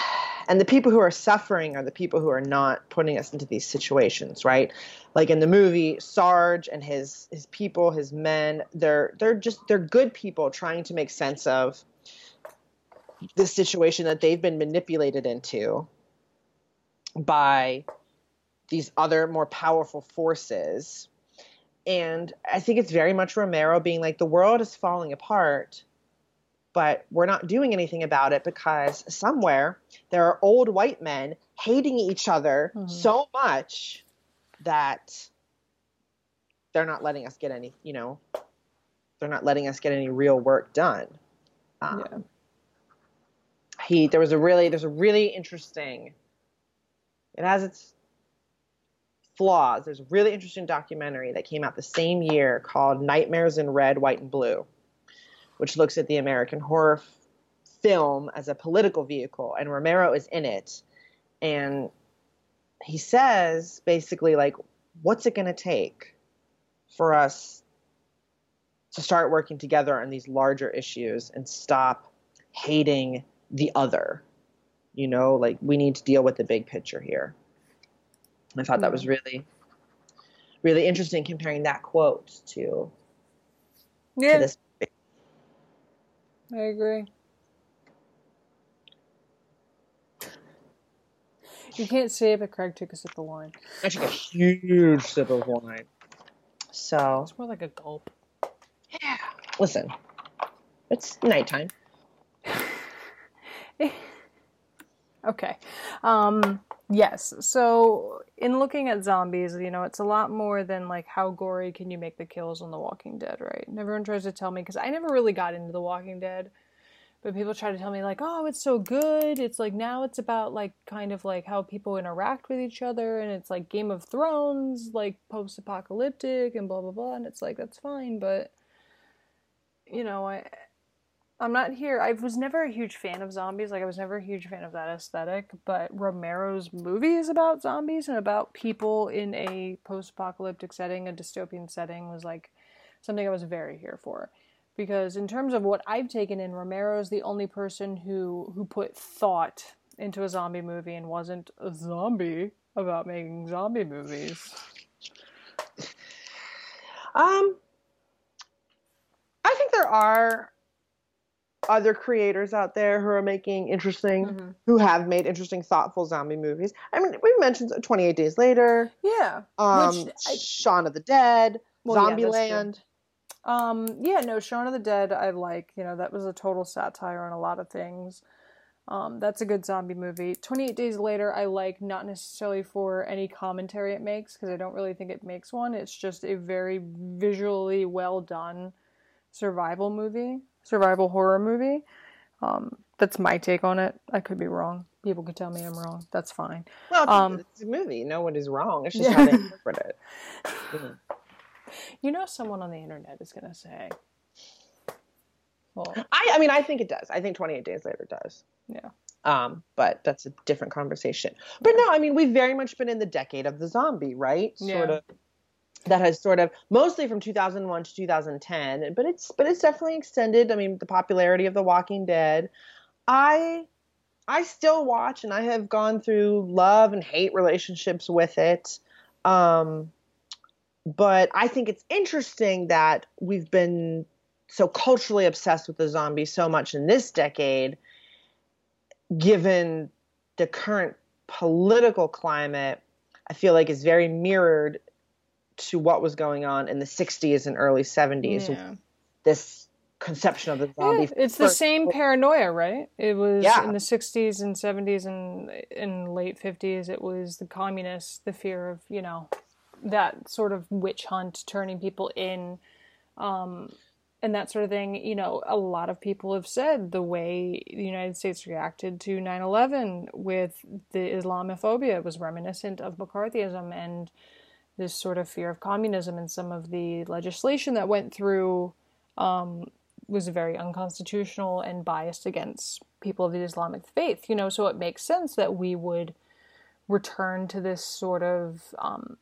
and 0.48 0.60
the 0.60 0.66
people 0.66 0.92
who 0.92 1.00
are 1.00 1.12
suffering 1.12 1.76
are 1.76 1.84
the 1.84 1.92
people 1.92 2.20
who 2.20 2.30
are 2.30 2.42
not 2.42 2.90
putting 2.90 3.18
us 3.18 3.34
into 3.34 3.46
these 3.46 3.66
situations 3.66 4.46
right? 4.46 4.72
Like 5.14 5.30
in 5.30 5.40
the 5.40 5.48
movie 5.48 6.00
sarge 6.00 6.70
and 6.72 6.84
his 6.84 7.28
his 7.32 7.46
people 7.48 7.92
his 7.92 8.12
men 8.12 8.64
they're 8.74 9.14
they're 9.20 9.36
just 9.36 9.60
they're 9.68 9.80
good 9.80 10.14
people 10.14 10.50
trying 10.50 10.84
to 10.86 10.94
make 10.94 11.10
sense 11.10 11.48
of 11.48 11.84
the 13.36 13.48
situation 13.48 14.06
that 14.06 14.22
they've 14.22 14.42
been 14.42 14.58
manipulated 14.58 15.26
into 15.26 15.88
by 17.16 17.86
these 18.70 18.92
other 18.98 19.28
more 19.28 19.46
powerful 19.46 20.02
forces 20.02 21.08
and 21.88 22.34
I 22.52 22.60
think 22.60 22.80
it's 22.80 22.92
very 22.92 23.14
much 23.14 23.38
Romero 23.38 23.80
being 23.80 24.02
like, 24.02 24.18
the 24.18 24.26
world 24.26 24.62
is 24.62 24.76
falling 24.76 25.14
apart, 25.14 25.84
but 26.74 27.06
we're 27.12 27.26
not 27.26 27.48
doing 27.48 27.74
anything 27.74 28.04
about 28.04 28.34
it 28.34 28.44
because 28.44 29.06
somewhere 29.08 29.78
there 30.10 30.26
are 30.26 30.40
old 30.42 30.68
white 30.70 31.02
men 31.02 31.36
hating 31.60 31.98
each 32.00 32.28
other 32.28 32.74
so 32.88 33.28
much 33.34 34.04
that 34.62 35.30
they're 36.74 36.86
not 36.86 37.04
letting 37.04 37.26
us 37.28 37.38
get 37.38 37.52
any, 37.52 37.74
you 37.84 37.94
know, 37.94 38.20
they're 39.20 39.30
not 39.30 39.46
letting 39.46 39.68
us 39.68 39.80
get 39.80 39.94
any 39.94 40.10
real 40.10 40.40
work 40.40 40.74
done. 40.74 41.08
Um, 41.82 42.00
Yeah. 42.00 42.18
He, 43.88 44.08
there 44.08 44.20
was 44.20 44.32
a 44.32 44.38
really, 44.38 44.70
there's 44.70 44.84
a 44.84 44.90
really 44.90 45.28
interesting, 45.28 46.14
it 47.36 47.44
has 47.44 47.64
its 47.64 47.94
flaws. 49.38 49.86
There's 49.86 50.00
a 50.00 50.06
really 50.10 50.34
interesting 50.34 50.66
documentary 50.66 51.34
that 51.34 51.46
came 51.46 51.64
out 51.64 51.76
the 51.76 51.82
same 51.82 52.22
year 52.22 52.60
called 52.60 53.02
Nightmares 53.02 53.58
in 53.58 53.70
Red, 53.70 53.98
White, 53.98 54.22
and 54.22 54.32
Blue, 54.32 54.66
which 55.58 55.78
looks 55.78 55.98
at 55.98 56.08
the 56.08 56.18
American 56.18 56.60
horror 56.60 56.98
f- 56.98 57.10
film 57.82 58.32
as 58.36 58.48
a 58.48 58.56
political 58.56 59.04
vehicle, 59.04 59.56
and 59.60 59.70
Romero 59.72 60.14
is 60.14 60.28
in 60.28 60.46
it. 60.46 60.82
And 61.42 61.90
he 62.84 62.98
says 62.98 63.82
basically, 63.86 64.36
like, 64.36 64.56
what's 65.02 65.26
it 65.26 65.36
going 65.36 65.48
to 65.48 65.54
take 65.54 66.16
for 66.96 67.14
us 67.14 67.64
to 68.94 69.02
start 69.02 69.32
working 69.32 69.58
together 69.58 70.00
on 70.02 70.10
these 70.10 70.28
larger 70.28 70.70
issues 70.70 71.30
and 71.34 71.48
stop 71.48 72.12
hating 72.52 73.24
the 73.52 73.72
other? 73.76 74.24
You 74.94 75.10
know, 75.10 75.36
like, 75.36 75.58
we 75.62 75.76
need 75.76 75.96
to 75.96 76.04
deal 76.04 76.24
with 76.24 76.38
the 76.38 76.46
big 76.46 76.66
picture 76.66 77.02
here. 77.02 77.36
I 78.58 78.64
thought 78.64 78.82
that 78.82 78.92
was 78.92 79.06
really, 79.08 79.46
really 80.64 80.88
interesting 80.88 81.24
comparing 81.24 81.64
that 81.64 81.84
quote 81.84 82.42
to, 82.48 82.62
to 82.62 82.92
this. 84.20 84.58
I 86.54 86.58
agree. 86.58 87.06
You 91.76 91.88
can't 91.88 92.12
say 92.12 92.34
it, 92.34 92.40
but 92.40 92.52
Craig 92.52 92.76
took 92.76 92.94
a 92.94 92.96
sip 92.96 93.18
of 93.18 93.26
wine. 93.26 93.52
I 93.84 93.90
took 93.90 94.04
a 94.04 94.08
huge 94.08 95.04
sip 95.04 95.30
of 95.30 95.46
wine. 95.46 95.84
So, 96.72 97.24
It's 97.24 97.38
more 97.38 97.48
like 97.48 97.62
a 97.62 97.68
gulp. 97.68 98.10
Yeah. 99.02 99.18
Listen, 99.60 99.90
it's 100.90 101.22
nighttime. 101.24 101.70
Okay. 105.28 105.58
Um, 106.04 106.60
yes. 106.90 107.34
So, 107.40 108.22
in 108.38 108.60
looking 108.60 108.90
at 108.90 109.04
zombies, 109.04 109.56
you 109.56 109.72
know, 109.72 109.84
it's 109.84 110.00
a 110.00 110.04
lot 110.04 110.32
more 110.32 110.64
than 110.64 110.88
like 110.88 111.08
how 111.08 111.32
gory 111.32 111.72
can 111.72 111.92
you 111.92 111.98
make 111.98 112.18
the 112.18 112.26
kills 112.26 112.62
on 112.62 112.72
The 112.72 112.80
Walking 112.80 113.18
Dead, 113.18 113.38
right? 113.40 113.66
And 113.68 113.80
everyone 113.80 114.04
tries 114.04 114.24
to 114.24 114.32
tell 114.32 114.52
me 114.52 114.62
because 114.62 114.78
I 114.78 114.90
never 114.90 115.08
really 115.08 115.34
got 115.34 115.54
into 115.54 115.72
The 115.72 115.82
Walking 115.82 116.20
Dead, 116.20 116.52
but 117.24 117.34
people 117.34 117.56
try 117.56 117.72
to 117.72 117.78
tell 117.78 117.92
me 117.92 118.04
like, 118.04 118.20
oh, 118.22 118.46
it's 118.46 118.62
so 118.62 118.78
good. 118.80 119.40
It's 119.40 119.60
like 119.60 119.74
now 119.74 120.04
it's 120.04 120.20
about 120.20 120.54
like 120.54 120.74
kind 120.86 121.12
of 121.12 121.26
like 121.26 121.46
how 121.46 121.62
people 121.64 121.98
interact 121.98 122.50
with 122.50 122.60
each 122.60 122.82
other, 122.82 123.20
and 123.20 123.32
it's 123.32 123.50
like 123.50 123.70
Game 123.70 123.92
of 123.92 124.04
Thrones, 124.04 124.92
like 124.94 125.16
post-apocalyptic 125.30 126.56
and 126.56 126.68
blah 126.68 126.82
blah 126.82 126.92
blah. 126.92 127.16
And 127.16 127.26
it's 127.28 127.42
like 127.42 127.58
that's 127.58 127.78
fine, 127.80 128.20
but 128.20 128.52
you 129.92 130.04
know, 130.04 130.28
I 130.28 130.44
I'm 131.38 131.52
not 131.52 131.74
here. 131.74 132.00
I 132.00 132.14
was 132.14 132.38
never 132.38 132.64
a 132.64 132.72
huge 132.72 132.96
fan 132.96 133.22
of 133.22 133.34
zombies. 133.34 133.70
Like 133.70 133.84
I 133.84 133.86
was 133.86 133.98
never 133.98 134.18
a 134.18 134.24
huge 134.24 134.48
fan 134.48 134.64
of 134.64 134.72
that 134.72 134.88
aesthetic. 134.88 135.50
But 135.66 135.90
Romero's 135.92 136.72
movies 136.72 137.28
about 137.28 137.62
zombies 137.62 138.08
and 138.08 138.18
about 138.18 138.54
people 138.54 139.10
in 139.10 139.36
a 139.36 139.78
post-apocalyptic 139.84 140.72
setting, 140.72 141.08
a 141.08 141.14
dystopian 141.14 141.70
setting, 141.70 142.10
was 142.10 142.24
like 142.24 142.52
something 143.02 143.28
I 143.28 143.32
was 143.32 143.44
very 143.44 143.78
here 143.78 144.00
for. 144.02 144.30
Because 144.78 145.18
in 145.18 145.28
terms 145.28 145.54
of 145.54 145.64
what 145.64 145.82
I've 145.86 146.08
taken 146.08 146.40
in, 146.40 146.54
Romero 146.54 147.00
is 147.00 147.10
the 147.10 147.22
only 147.24 147.48
person 147.48 147.98
who 147.98 148.54
who 148.56 148.66
put 148.66 148.96
thought 148.96 149.76
into 149.98 150.24
a 150.24 150.30
zombie 150.30 150.62
movie 150.62 150.96
and 150.96 151.08
wasn't 151.08 151.50
a 151.58 151.74
zombie 151.74 152.52
about 152.76 153.08
making 153.08 153.48
zombie 153.48 153.84
movies. 153.86 154.54
Um, 157.14 157.56
I 159.46 159.56
think 159.58 159.72
there 159.72 159.88
are 159.88 160.52
other 161.70 161.94
creators 161.94 162.54
out 162.54 162.76
there 162.76 163.00
who 163.02 163.08
are 163.08 163.22
making 163.22 163.70
interesting, 163.70 164.26
Mm-hmm. 164.28 164.50
who 164.66 164.78
have 164.78 165.08
made 165.08 165.26
interesting, 165.28 165.62
thoughtful 165.62 166.06
zombie 166.06 166.36
movies. 166.38 166.74
I 166.94 167.00
mean, 167.00 167.16
we 167.22 167.34
mentioned 167.40 167.72
28 167.82 168.16
Days 168.16 168.38
Later, 168.38 168.92
Yeah. 169.04 169.44
um, 169.58 170.10
I- 170.28 170.36
Shaun 170.36 170.88
of 170.88 170.94
the 170.94 171.00
Dead, 171.00 171.60
Well, 171.84 172.10
yeah, 172.10 172.16
Zombieland. 172.16 172.80
Um, 173.44 173.88
yeah, 174.02 174.22
no, 174.22 174.40
Shaun 174.40 174.66
of 174.68 174.74
the 174.74 174.80
Dead, 174.80 175.12
I 175.14 175.30
like. 175.30 175.72
You 175.76 175.84
know, 175.84 175.96
that 175.98 176.12
was 176.12 176.26
a 176.26 176.34
total 176.34 176.66
satire 176.66 177.26
on 177.26 177.32
a 177.32 177.40
lot 177.40 177.60
of 177.60 177.70
things. 177.70 178.22
Um, 178.88 179.20
that's 179.20 179.42
a 179.42 179.46
good 179.46 179.66
zombie 179.66 179.94
movie. 179.96 180.36
28 180.36 180.76
Days 180.76 180.98
Later, 180.98 181.34
I 181.34 181.46
like 181.46 181.82
not 181.82 182.06
necessarily 182.06 182.62
for 182.64 183.06
any 183.08 183.28
commentary 183.28 183.94
it 183.94 184.02
makes, 184.02 184.34
because 184.34 184.50
I 184.50 184.58
don't 184.58 184.74
really 184.74 184.94
think 184.94 185.10
it 185.12 185.24
makes 185.24 185.52
one. 185.54 185.74
It's 185.74 185.96
just 185.96 186.24
a 186.24 186.36
very 186.36 186.82
visually 186.84 187.86
well 187.86 188.22
done 188.22 188.74
survival 189.32 189.90
movie, 189.90 190.40
survival 190.66 191.08
horror 191.08 191.40
movie. 191.40 191.84
Um, 192.42 192.76
that's 192.98 193.18
my 193.18 193.38
take 193.38 193.64
on 193.64 193.80
it. 193.80 193.96
I 194.12 194.20
could 194.20 194.38
be 194.38 194.48
wrong. 194.48 194.86
People 195.04 195.24
could 195.24 195.36
tell 195.38 195.50
me 195.52 195.62
I'm 195.64 195.78
wrong. 195.78 196.06
That's 196.12 196.32
fine. 196.32 196.66
Well, 196.92 197.04
it's, 197.04 197.12
Um, 197.12 197.40
it's 197.40 197.62
a 197.62 197.66
movie. 197.66 198.04
No 198.04 198.22
one 198.22 198.36
is 198.36 198.50
wrong. 198.50 198.86
It's 198.86 198.96
just 198.98 199.10
how 199.12 199.24
they 199.26 199.32
interpret 199.44 199.78
it. 199.78 199.98
You 202.02 202.12
know, 202.12 202.26
someone 202.26 202.62
on 202.62 202.72
the 202.72 202.78
internet 202.78 203.18
is 203.22 203.32
going 203.32 203.48
to 203.48 203.54
say, 203.56 203.90
well, 205.76 205.94
I, 206.12 206.32
I 206.34 206.40
mean, 206.40 206.50
I 206.50 206.62
think 206.62 206.82
it 206.82 206.90
does. 206.90 207.10
I 207.10 207.22
think 207.22 207.36
28 207.38 207.64
Days 207.64 207.86
Later 207.86 208.08
does. 208.10 208.44
yeah. 208.68 208.90
Um, 209.24 209.64
but 209.76 210.02
that's 210.04 210.28
a 210.28 210.34
different 210.46 210.72
conversation. 210.72 211.34
But 211.60 211.74
no, 211.76 211.86
I 211.90 211.98
mean, 211.98 212.14
we've 212.14 212.30
very 212.32 212.54
much 212.54 212.78
been 212.78 212.90
in 212.90 213.00
the 213.00 213.08
decade 213.08 213.48
of 213.48 213.58
the 213.58 213.68
zombie, 213.68 214.14
right? 214.14 214.56
Sort 214.60 214.90
Yeah. 214.90 214.96
of. 214.98 215.04
That 215.86 216.02
has 216.02 216.20
sort 216.20 216.40
of 216.40 216.50
mostly 216.70 217.08
from 217.08 217.20
2001 217.20 217.84
to 217.84 217.96
2010, 217.96 218.94
but 218.96 219.06
it's 219.06 219.32
but 219.38 219.46
it's 219.46 219.60
definitely 219.60 219.98
extended. 219.98 220.52
I 220.52 220.56
mean, 220.56 220.78
the 220.80 220.86
popularity 220.86 221.46
of 221.46 221.54
The 221.54 221.64
Walking 221.64 222.06
Dead. 222.06 222.50
I 223.08 223.66
I 224.28 224.44
still 224.44 224.86
watch, 224.86 225.24
and 225.24 225.32
I 225.32 225.42
have 225.42 225.70
gone 225.70 226.02
through 226.02 226.48
love 226.50 226.94
and 226.94 227.04
hate 227.04 227.34
relationships 227.34 228.10
with 228.10 228.38
it. 228.38 228.80
Um, 229.24 229.92
but 230.86 231.30
I 231.34 231.48
think 231.48 231.70
it's 231.70 231.84
interesting 231.90 232.68
that 232.68 233.06
we've 233.20 233.50
been 233.50 234.06
so 234.48 234.68
culturally 234.68 235.26
obsessed 235.26 235.68
with 235.68 235.78
the 235.78 235.90
zombie 235.90 236.26
so 236.26 236.48
much 236.48 236.74
in 236.74 236.88
this 236.88 237.12
decade, 237.12 237.78
given 239.18 239.90
the 240.38 240.48
current 240.48 240.96
political 241.28 242.08
climate. 242.08 242.82
I 243.28 243.34
feel 243.34 243.54
like 243.54 243.70
is 243.70 243.84
very 243.84 244.08
mirrored 244.08 244.80
to 245.58 245.80
what 245.80 246.02
was 246.02 246.16
going 246.16 246.46
on 246.46 246.68
in 246.68 246.80
the 246.80 246.86
60s 246.86 247.48
and 247.48 247.58
early 247.58 247.84
70s. 247.84 248.50
Yeah. 248.50 248.76
This 249.24 249.68
conception 250.00 250.54
of 250.54 250.60
the 250.60 250.70
zombie. 250.76 251.04
Yeah, 251.04 251.24
it's 251.24 251.38
the 251.38 251.50
same 251.50 251.90
paranoia, 251.90 252.52
right? 252.52 252.90
It 252.98 253.16
was 253.16 253.44
Yeah. 253.44 253.64
in 253.64 253.74
the 253.74 253.80
60s 253.80 254.42
and 254.42 254.56
70s 254.56 255.06
and 255.06 255.50
in 255.72 256.14
late 256.14 256.38
50s. 256.38 256.90
It 256.90 257.02
was 257.02 257.38
the 257.38 257.46
communists, 257.46 258.20
the 258.20 258.34
fear 258.34 258.70
of, 258.70 258.82
you 258.90 259.02
know, 259.02 259.30
that 259.84 260.30
sort 260.30 260.52
of 260.52 260.70
witch 260.70 261.06
hunt, 261.06 261.44
turning 261.48 261.80
people 261.80 262.12
in, 262.16 262.60
um, 263.18 263.72
and 264.22 264.36
that 264.36 264.52
sort 264.52 264.64
of 264.64 264.70
thing. 264.70 264.96
You 264.96 265.16
know, 265.16 265.42
a 265.46 265.56
lot 265.56 265.90
of 265.90 266.02
people 266.02 266.34
have 266.34 266.48
said 266.48 266.92
the 266.92 267.02
way 267.02 267.64
the 267.68 267.84
United 267.84 268.18
States 268.18 268.46
reacted 268.46 269.00
to 269.02 269.22
9 269.22 269.42
11 269.42 270.10
with 270.14 270.58
the 270.92 271.00
Islamophobia 271.00 272.04
was 272.04 272.20
reminiscent 272.20 272.82
of 272.82 272.98
McCarthyism 272.98 273.74
and 273.74 274.12
this 274.78 274.94
sort 274.94 275.18
of 275.18 275.30
fear 275.30 275.50
of 275.50 275.60
communism 275.60 276.18
and 276.18 276.30
some 276.30 276.52
of 276.52 276.72
the 276.72 277.06
legislation 277.06 277.74
that 277.76 277.88
went 277.88 278.14
through 278.14 278.74
was 280.08 280.28
very 280.30 280.58
unconstitutional 280.58 281.62
and 281.62 281.86
biased 281.86 282.26
against 282.26 282.84
people 283.02 283.26
of 283.26 283.34
the 283.34 283.42
Islamic 283.42 283.88
faith. 283.88 284.30
You 284.30 284.36
know, 284.36 284.50
so 284.50 284.68
it 284.68 284.78
makes 284.78 285.04
sense 285.04 285.36
that 285.36 285.56
we 285.56 285.76
would 285.76 286.14
return 286.88 287.48
to 287.50 287.62
this 287.62 287.84
sort 287.84 288.24
of 288.24 288.76
um, 288.80 289.18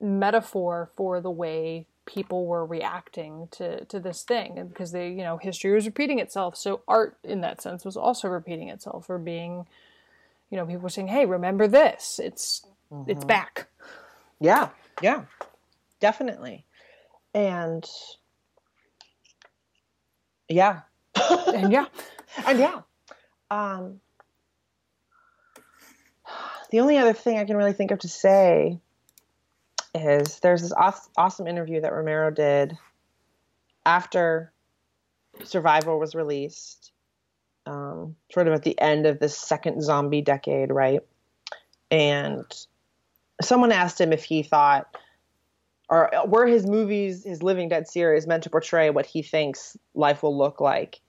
metaphor 0.00 0.90
for 0.96 1.20
the 1.20 1.30
way 1.30 1.86
people 2.06 2.46
were 2.46 2.66
reacting 2.66 3.48
to, 3.52 3.84
to 3.86 4.00
this 4.00 4.22
thing. 4.22 4.58
And 4.58 4.68
because 4.68 4.92
they 4.92 5.10
you 5.10 5.22
know 5.22 5.38
history 5.38 5.72
was 5.72 5.86
repeating 5.86 6.18
itself 6.18 6.56
so 6.56 6.82
art 6.88 7.16
in 7.24 7.40
that 7.42 7.62
sense 7.62 7.84
was 7.84 7.96
also 7.96 8.28
repeating 8.28 8.68
itself 8.68 9.08
or 9.08 9.18
being 9.18 9.66
you 10.50 10.56
know 10.56 10.66
people 10.66 10.82
were 10.82 10.88
saying 10.88 11.08
hey 11.08 11.26
remember 11.26 11.68
this. 11.68 12.20
It's 12.22 12.66
it's 13.08 13.24
back 13.24 13.68
Yeah, 14.42 14.70
yeah, 15.00 15.22
definitely. 16.00 16.64
And 17.32 17.88
yeah, 20.48 20.80
and 21.54 21.72
yeah 21.72 21.86
and 22.46 22.58
yeah. 22.58 22.80
Um, 23.50 24.00
the 26.70 26.80
only 26.80 26.98
other 26.98 27.12
thing 27.12 27.38
I 27.38 27.44
can 27.44 27.56
really 27.56 27.72
think 27.72 27.92
of 27.92 28.00
to 28.00 28.08
say 28.08 28.80
is 29.94 30.40
there's 30.40 30.62
this 30.62 30.72
aw- 30.72 31.06
awesome 31.16 31.46
interview 31.46 31.80
that 31.82 31.92
Romero 31.92 32.30
did 32.30 32.76
after 33.86 34.52
Survival 35.44 36.00
was 36.00 36.16
released, 36.16 36.90
um, 37.66 38.16
sort 38.32 38.48
of 38.48 38.54
at 38.54 38.62
the 38.62 38.78
end 38.80 39.06
of 39.06 39.20
the 39.20 39.28
second 39.28 39.82
zombie 39.82 40.22
decade, 40.22 40.72
right? 40.72 41.00
And 41.90 42.44
someone 43.44 43.72
asked 43.72 44.00
him 44.00 44.12
if 44.12 44.24
he 44.24 44.42
thought 44.42 44.86
or 45.88 46.10
were 46.26 46.46
his 46.46 46.66
movies, 46.66 47.24
his 47.24 47.42
Living 47.42 47.68
Dead 47.68 47.86
series, 47.86 48.26
meant 48.26 48.44
to 48.44 48.50
portray 48.50 48.88
what 48.90 49.04
he 49.04 49.22
thinks 49.22 49.76
life 49.94 50.22
will 50.22 50.36
look 50.36 50.60
like 50.60 51.00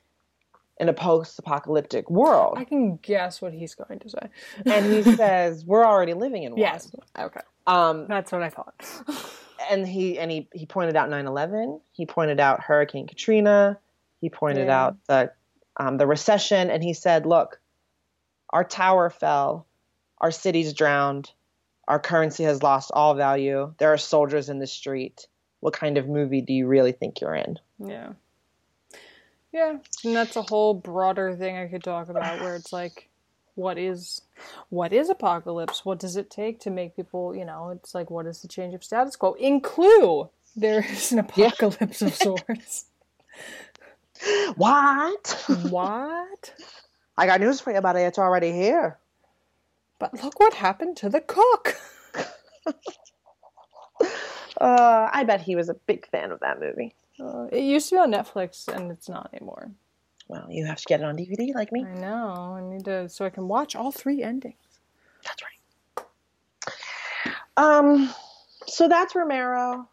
in 0.79 0.89
a 0.89 0.93
post-apocalyptic 0.93 2.09
world. 2.09 2.55
i 2.57 2.63
can 2.63 2.97
guess 2.97 3.41
what 3.41 3.53
he's 3.53 3.75
going 3.75 3.99
to 3.99 4.09
say 4.09 4.27
and 4.65 4.91
he 4.91 5.03
says, 5.15 5.63
"We're 5.65 5.85
already 5.85 6.13
living 6.13 6.43
in 6.43 6.51
one." 6.53 6.59
yes 6.59 6.91
okay 7.17 7.41
Um, 7.67 8.07
that's 8.07 8.31
what 8.31 8.41
i 8.41 8.49
thought 8.49 8.73
and 9.71 9.87
he 9.87 10.17
and 10.19 10.29
he 10.31 10.49
he 10.53 10.65
pointed 10.65 10.95
out 10.97 11.09
9/11. 11.09 11.79
He 11.91 12.05
pointed 12.05 12.39
out 12.39 12.61
Hurricane 12.61 13.07
Katrina. 13.07 13.77
He 14.19 14.29
pointed 14.29 14.67
Yeah. 14.67 14.83
out 14.85 14.95
the 15.07 15.31
um, 15.77 15.97
the 15.97 16.05
recession, 16.07 16.69
and 16.69 16.83
he 16.83 16.93
said, 16.93 17.25
"Look, 17.25 17.61
our 18.49 18.63
tower 18.65 19.09
fell, 19.09 19.65
our 20.19 20.31
cities 20.31 20.73
drowned, 20.73 21.31
our 21.87 21.99
currency 21.99 22.43
has 22.43 22.63
lost 22.63 22.91
all 22.93 23.13
value. 23.13 23.73
There 23.77 23.93
are 23.93 23.97
soldiers 23.97 24.49
in 24.49 24.59
the 24.59 24.67
street. 24.67 25.27
What 25.59 25.73
kind 25.73 25.97
of 25.97 26.07
movie 26.07 26.41
do 26.41 26.53
you 26.53 26.67
really 26.67 26.91
think 26.91 27.21
you're 27.21 27.35
in?" 27.35 27.59
Yeah. 27.79 28.13
Yeah, 29.51 29.77
and 30.03 30.15
that's 30.15 30.35
a 30.35 30.41
whole 30.41 30.73
broader 30.73 31.35
thing 31.35 31.57
I 31.57 31.67
could 31.67 31.83
talk 31.83 32.09
about 32.09 32.41
where 32.41 32.55
it's 32.55 32.73
like 32.73 33.09
what 33.55 33.77
is 33.77 34.21
what 34.69 34.93
is 34.93 35.09
apocalypse? 35.09 35.85
What 35.85 35.99
does 35.99 36.15
it 36.15 36.29
take 36.29 36.59
to 36.61 36.69
make 36.69 36.95
people, 36.95 37.35
you 37.35 37.45
know, 37.45 37.69
it's 37.69 37.93
like 37.93 38.09
what 38.09 38.25
is 38.25 38.41
the 38.41 38.47
change 38.47 38.73
of 38.73 38.83
status 38.83 39.15
quo? 39.15 39.33
In 39.33 39.61
Clue, 39.61 40.29
there 40.55 40.83
is 40.83 41.11
an 41.11 41.19
apocalypse 41.19 42.01
of 42.01 42.15
sorts. 42.15 42.85
What? 44.55 45.43
what? 45.69 46.53
I 47.17 47.25
got 47.25 47.41
news 47.41 47.59
for 47.59 47.73
you, 47.73 47.81
buddy. 47.81 48.01
It's 48.01 48.19
already 48.19 48.51
here. 48.53 48.97
But 50.03 50.21
look 50.21 50.37
what 50.37 50.53
happened 50.53 50.97
to 50.97 51.09
the 51.09 51.21
cook. 51.21 51.77
Uh, 54.61 55.09
I 55.11 55.23
bet 55.23 55.41
he 55.41 55.55
was 55.55 55.67
a 55.67 55.73
big 55.73 56.07
fan 56.07 56.31
of 56.31 56.39
that 56.41 56.59
movie. 56.59 56.93
Uh, 57.19 57.47
it 57.51 57.63
used 57.63 57.89
to 57.89 57.95
be 57.95 57.99
on 57.99 58.11
Netflix 58.13 58.67
and 58.67 58.91
it's 58.91 59.09
not 59.09 59.29
anymore. 59.33 59.71
Well, 60.27 60.45
you 60.49 60.65
have 60.65 60.77
to 60.77 60.85
get 60.87 61.01
it 61.01 61.05
on 61.05 61.17
DVD 61.17 61.53
like 61.55 61.71
me. 61.71 61.83
I 61.83 61.95
know. 61.95 62.55
I 62.55 62.61
need 62.61 62.85
to 62.85 63.09
so 63.09 63.25
I 63.25 63.29
can 63.29 63.47
watch 63.47 63.75
all 63.75 63.91
three 63.91 64.21
endings. 64.21 64.55
That's 65.25 65.41
right. 65.97 66.05
Um, 67.57 68.13
so 68.67 68.87
that's 68.87 69.15
Romero. 69.15 69.89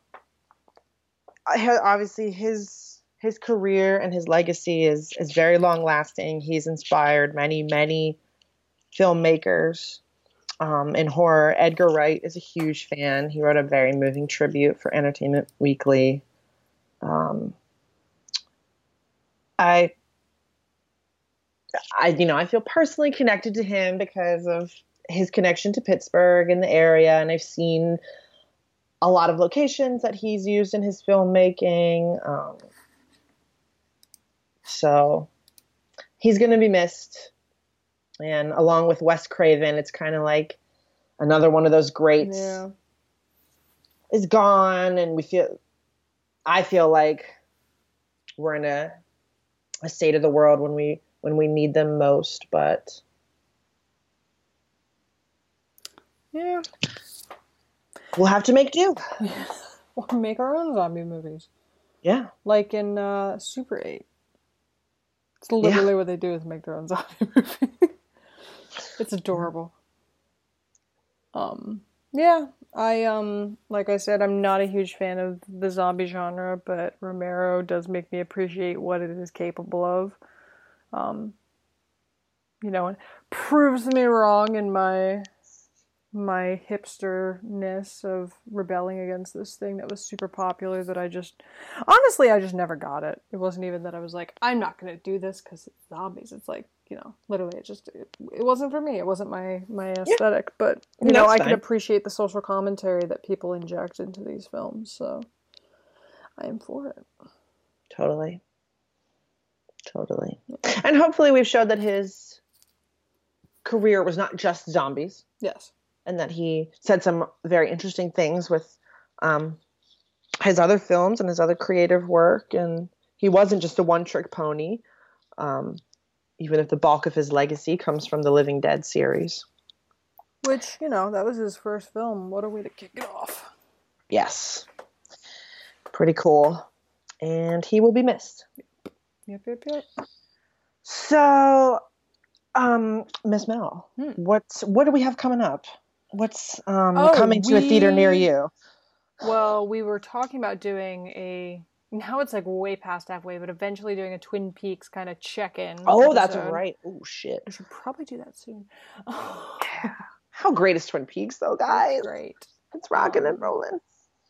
I 1.49 1.59
ha- 1.59 1.81
Obviously, 1.83 2.31
his 2.31 3.01
his 3.19 3.39
career 3.39 3.99
and 3.99 4.13
his 4.13 4.29
legacy 4.29 4.85
is 4.85 5.13
is 5.19 5.33
very 5.33 5.57
long 5.57 5.83
lasting. 5.83 6.43
He's 6.43 6.67
inspired 6.67 7.35
many 7.35 7.63
many 7.63 8.19
filmmakers 9.01 10.01
um, 10.61 10.95
in 10.95 11.07
horror. 11.07 11.55
Edgar 11.57 11.89
Wright 11.89 12.21
is 12.23 12.37
a 12.37 12.41
huge 12.41 12.87
fan. 12.87 13.31
He 13.31 13.41
wrote 13.41 13.57
a 13.57 13.63
very 13.63 13.93
moving 13.93 14.29
tribute 14.29 14.81
for 14.81 14.95
Entertainment 14.95 15.49
Weekly. 15.59 16.23
Um, 17.01 17.55
I 19.59 19.93
I 21.99 22.09
you 22.09 22.27
know 22.27 22.37
I 22.37 22.47
feel 22.47 22.61
personally 22.61 23.11
connected 23.11 23.55
to 23.55 23.63
him 23.63 23.97
because 23.97 24.47
of 24.47 24.73
his 25.09 25.31
connection 25.31 25.73
to 25.75 25.81
Pittsburgh 25.81 26.51
and 26.51 26.63
the 26.63 26.71
area, 26.71 27.21
and 27.21 27.31
I've 27.31 27.43
seen 27.43 27.99
a 29.03 29.11
lot 29.11 29.31
of 29.31 29.39
locations 29.39 30.03
that 30.03 30.15
he's 30.15 30.47
used 30.47 30.75
in 30.75 30.83
his 30.83 31.03
filmmaking. 31.03 32.27
Um, 32.29 32.59
so 34.63 35.29
he's 36.19 36.39
going 36.39 36.51
to 36.51 36.59
be 36.59 36.69
missed, 36.69 37.33
and 38.23 38.53
along 38.53 38.87
with 38.89 39.03
Wes 39.03 39.27
Craven, 39.27 39.77
it's 39.77 39.91
kind 39.91 40.15
of 40.15 40.23
like 40.23 40.59
another 41.19 41.51
one 41.51 41.67
of 41.67 41.73
those 41.73 41.91
greats 41.91 42.37
Yeah. 42.39 42.69
is 44.13 44.27
gone, 44.27 44.99
and 44.99 45.13
we 45.13 45.23
feel. 45.23 45.59
I 46.47 46.63
feel 46.63 46.89
like 46.89 47.27
we're 48.37 48.55
in 48.55 48.65
a 48.65 48.93
a 49.83 49.89
state 49.89 50.15
of 50.15 50.23
the 50.23 50.31
world 50.31 50.61
when 50.61 50.75
we 50.75 51.01
when 51.21 51.37
we 51.37 51.47
need 51.47 51.75
them 51.75 51.99
most, 51.99 52.47
but 52.51 53.01
Yeah. 56.33 56.63
we'll 58.17 58.27
have 58.29 58.45
to 58.45 58.53
make 58.53 58.71
do. 58.71 58.95
we'll 59.97 60.21
make 60.21 60.39
our 60.39 60.57
own 60.57 60.75
zombie 60.75 61.05
movies. 61.05 61.49
Yeah. 62.03 62.29
Like 62.45 62.73
in 62.73 62.97
uh, 62.99 63.39
Super 63.39 63.83
8. 63.85 64.07
It's 65.39 65.53
literally 65.53 65.95
what 65.95 66.07
they 66.07 66.17
do 66.17 66.35
is 66.35 66.45
make 66.45 66.65
their 66.65 66.77
own 66.77 66.87
zombie 66.89 67.05
movie. 67.37 67.95
It's 68.99 69.13
adorable. 69.13 69.73
Um 71.35 71.83
yeah, 72.13 72.47
I 72.75 73.05
um 73.05 73.57
like 73.69 73.89
I 73.89 73.97
said 73.97 74.23
I'm 74.23 74.41
not 74.41 74.61
a 74.61 74.67
huge 74.67 74.95
fan 74.97 75.19
of 75.19 75.41
the 75.49 75.71
zombie 75.71 76.07
genre, 76.07 76.57
but 76.57 76.97
Romero 77.01 77.63
does 77.63 77.89
make 77.89 78.11
me 78.13 78.21
appreciate 78.21 78.81
what 78.81 79.01
it 79.01 79.11
is 79.11 79.31
capable 79.31 79.85
of. 79.85 80.13
Um 80.93 81.35
you 82.63 82.71
know, 82.71 82.89
and 82.89 82.97
proves 83.31 83.87
me 83.87 84.03
wrong 84.03 84.57
in 84.57 84.73
my 84.73 85.23
my 86.13 86.61
hipsterness 86.69 88.05
of 88.05 88.33
rebelling 88.51 88.99
against 88.99 89.33
this 89.33 89.55
thing 89.55 89.77
that 89.77 89.89
was 89.89 90.05
super 90.05 90.27
popular 90.27 90.83
that 90.83 90.99
I 90.99 91.07
just 91.07 91.41
honestly 91.87 92.31
I 92.31 92.41
just 92.41 92.55
never 92.55 92.75
got 92.75 93.05
it. 93.05 93.23
It 93.31 93.37
wasn't 93.37 93.67
even 93.67 93.85
that 93.85 93.95
I 93.95 94.01
was 94.01 94.13
like 94.13 94.35
I'm 94.43 94.59
not 94.59 94.79
going 94.79 94.97
to 94.97 95.03
do 95.03 95.19
this 95.19 95.41
cuz 95.41 95.69
it's 95.69 95.89
zombies. 95.89 96.33
It's 96.33 96.49
like, 96.49 96.67
you 96.91 96.97
know, 96.97 97.15
literally 97.29 97.57
it 97.57 97.65
just 97.65 97.89
it, 97.95 98.17
it 98.33 98.45
wasn't 98.45 98.73
for 98.73 98.81
me. 98.81 98.99
It 98.99 99.07
wasn't 99.07 99.31
my 99.31 99.63
my 99.69 99.93
aesthetic, 99.93 100.53
but 100.59 100.85
you 101.01 101.13
know, 101.13 101.27
I 101.27 101.39
can 101.39 101.53
appreciate 101.53 102.05
the 102.05 102.11
social 102.11 102.41
commentary 102.41 103.07
that 103.07 103.25
people 103.25 103.55
inject 103.55 104.01
into 104.01 104.23
these 104.23 104.47
films, 104.47 104.93
so 104.93 105.23
I 106.37 106.49
am 106.49 106.59
for 106.59 106.89
it. 106.89 107.07
Totally. 107.97 108.41
Totally. 109.87 110.39
And 110.85 110.97
hopefully 110.97 111.31
we've 111.31 111.47
showed 111.47 111.71
that 111.71 111.79
his 111.79 112.41
career 113.65 114.03
was 114.03 114.17
not 114.17 114.37
just 114.37 114.69
zombies 114.71 115.25
Yes. 115.41 115.73
and 116.07 116.21
that 116.21 116.31
he 116.31 116.71
said 116.81 117.03
some 117.03 117.27
very 117.45 117.71
interesting 117.71 118.11
things 118.11 118.51
with 118.51 118.79
um, 119.23 119.59
his 120.43 120.59
other 120.59 120.79
films 120.79 121.21
and 121.21 121.29
his 121.29 121.41
other 121.41 121.55
creative 121.55 122.09
work 122.09 122.55
and 122.55 122.89
he 123.17 123.29
wasn't 123.29 123.63
just 123.63 123.79
a 123.79 123.83
one 123.83 124.05
trick 124.05 124.31
pony 124.31 124.79
um, 125.39 125.77
even 126.41 126.59
if 126.59 126.69
the 126.69 126.77
bulk 126.77 127.07
of 127.07 127.15
his 127.15 127.31
legacy 127.31 127.77
comes 127.77 128.07
from 128.07 128.23
the 128.23 128.33
living 128.33 128.61
dead 128.61 128.85
series 128.85 129.45
Which, 130.47 130.79
you 130.81 130.89
know, 130.89 131.11
that 131.13 131.25
was 131.25 131.37
his 131.37 131.57
first 131.57 131.93
film. 131.93 132.31
What 132.31 132.43
a 132.45 132.49
way 132.49 132.63
to 132.63 132.69
kick 132.71 132.91
it 132.97 133.05
off. 133.05 133.53
yes 134.09 134.65
pretty 135.93 136.15
cool 136.15 136.67
and 137.21 137.65
he 137.65 137.81
will 137.81 137.93
be 137.93 138.03
missed 138.03 138.47
Yep, 139.27 139.43
yep, 139.47 139.63
yep. 139.67 139.85
So, 140.83 141.79
um, 142.57 143.05
Miss 143.25 143.47
Mel, 143.47 143.89
Hmm. 143.97 144.11
what's 144.17 144.63
what 144.63 144.85
do 144.85 144.91
we 144.91 145.03
have 145.03 145.17
coming 145.17 145.41
up? 145.41 145.67
What's 146.11 146.61
um 146.67 146.97
Oh, 146.97 147.11
coming 147.11 147.43
to 147.43 147.59
a 147.59 147.61
theater 147.61 147.93
near 147.93 148.13
you? 148.13 148.49
Well, 149.23 149.69
we 149.69 149.83
were 149.83 150.01
talking 150.01 150.41
about 150.41 150.61
doing 150.61 151.09
a. 151.09 151.63
Now 151.93 152.21
it's 152.21 152.33
like 152.33 152.45
way 152.47 152.77
past 152.77 153.09
halfway, 153.09 153.39
but 153.39 153.51
eventually 153.51 153.97
doing 153.97 154.13
a 154.13 154.19
Twin 154.19 154.53
Peaks 154.53 154.89
kind 154.89 155.09
of 155.09 155.19
check 155.19 155.59
in. 155.59 155.77
Oh, 155.87 156.15
that's 156.15 156.37
right. 156.37 156.77
Oh 156.87 157.01
shit! 157.05 157.43
We 157.47 157.53
should 157.53 157.69
probably 157.69 158.05
do 158.05 158.19
that 158.19 158.37
soon. 158.39 158.67
How 160.31 160.53
great 160.53 160.77
is 160.77 160.87
Twin 160.87 161.05
Peaks, 161.05 161.39
though, 161.39 161.57
guys? 161.57 162.01
Great. 162.03 162.37
It's 162.75 162.91
rocking 162.91 163.27
and 163.27 163.41
rolling. 163.41 163.81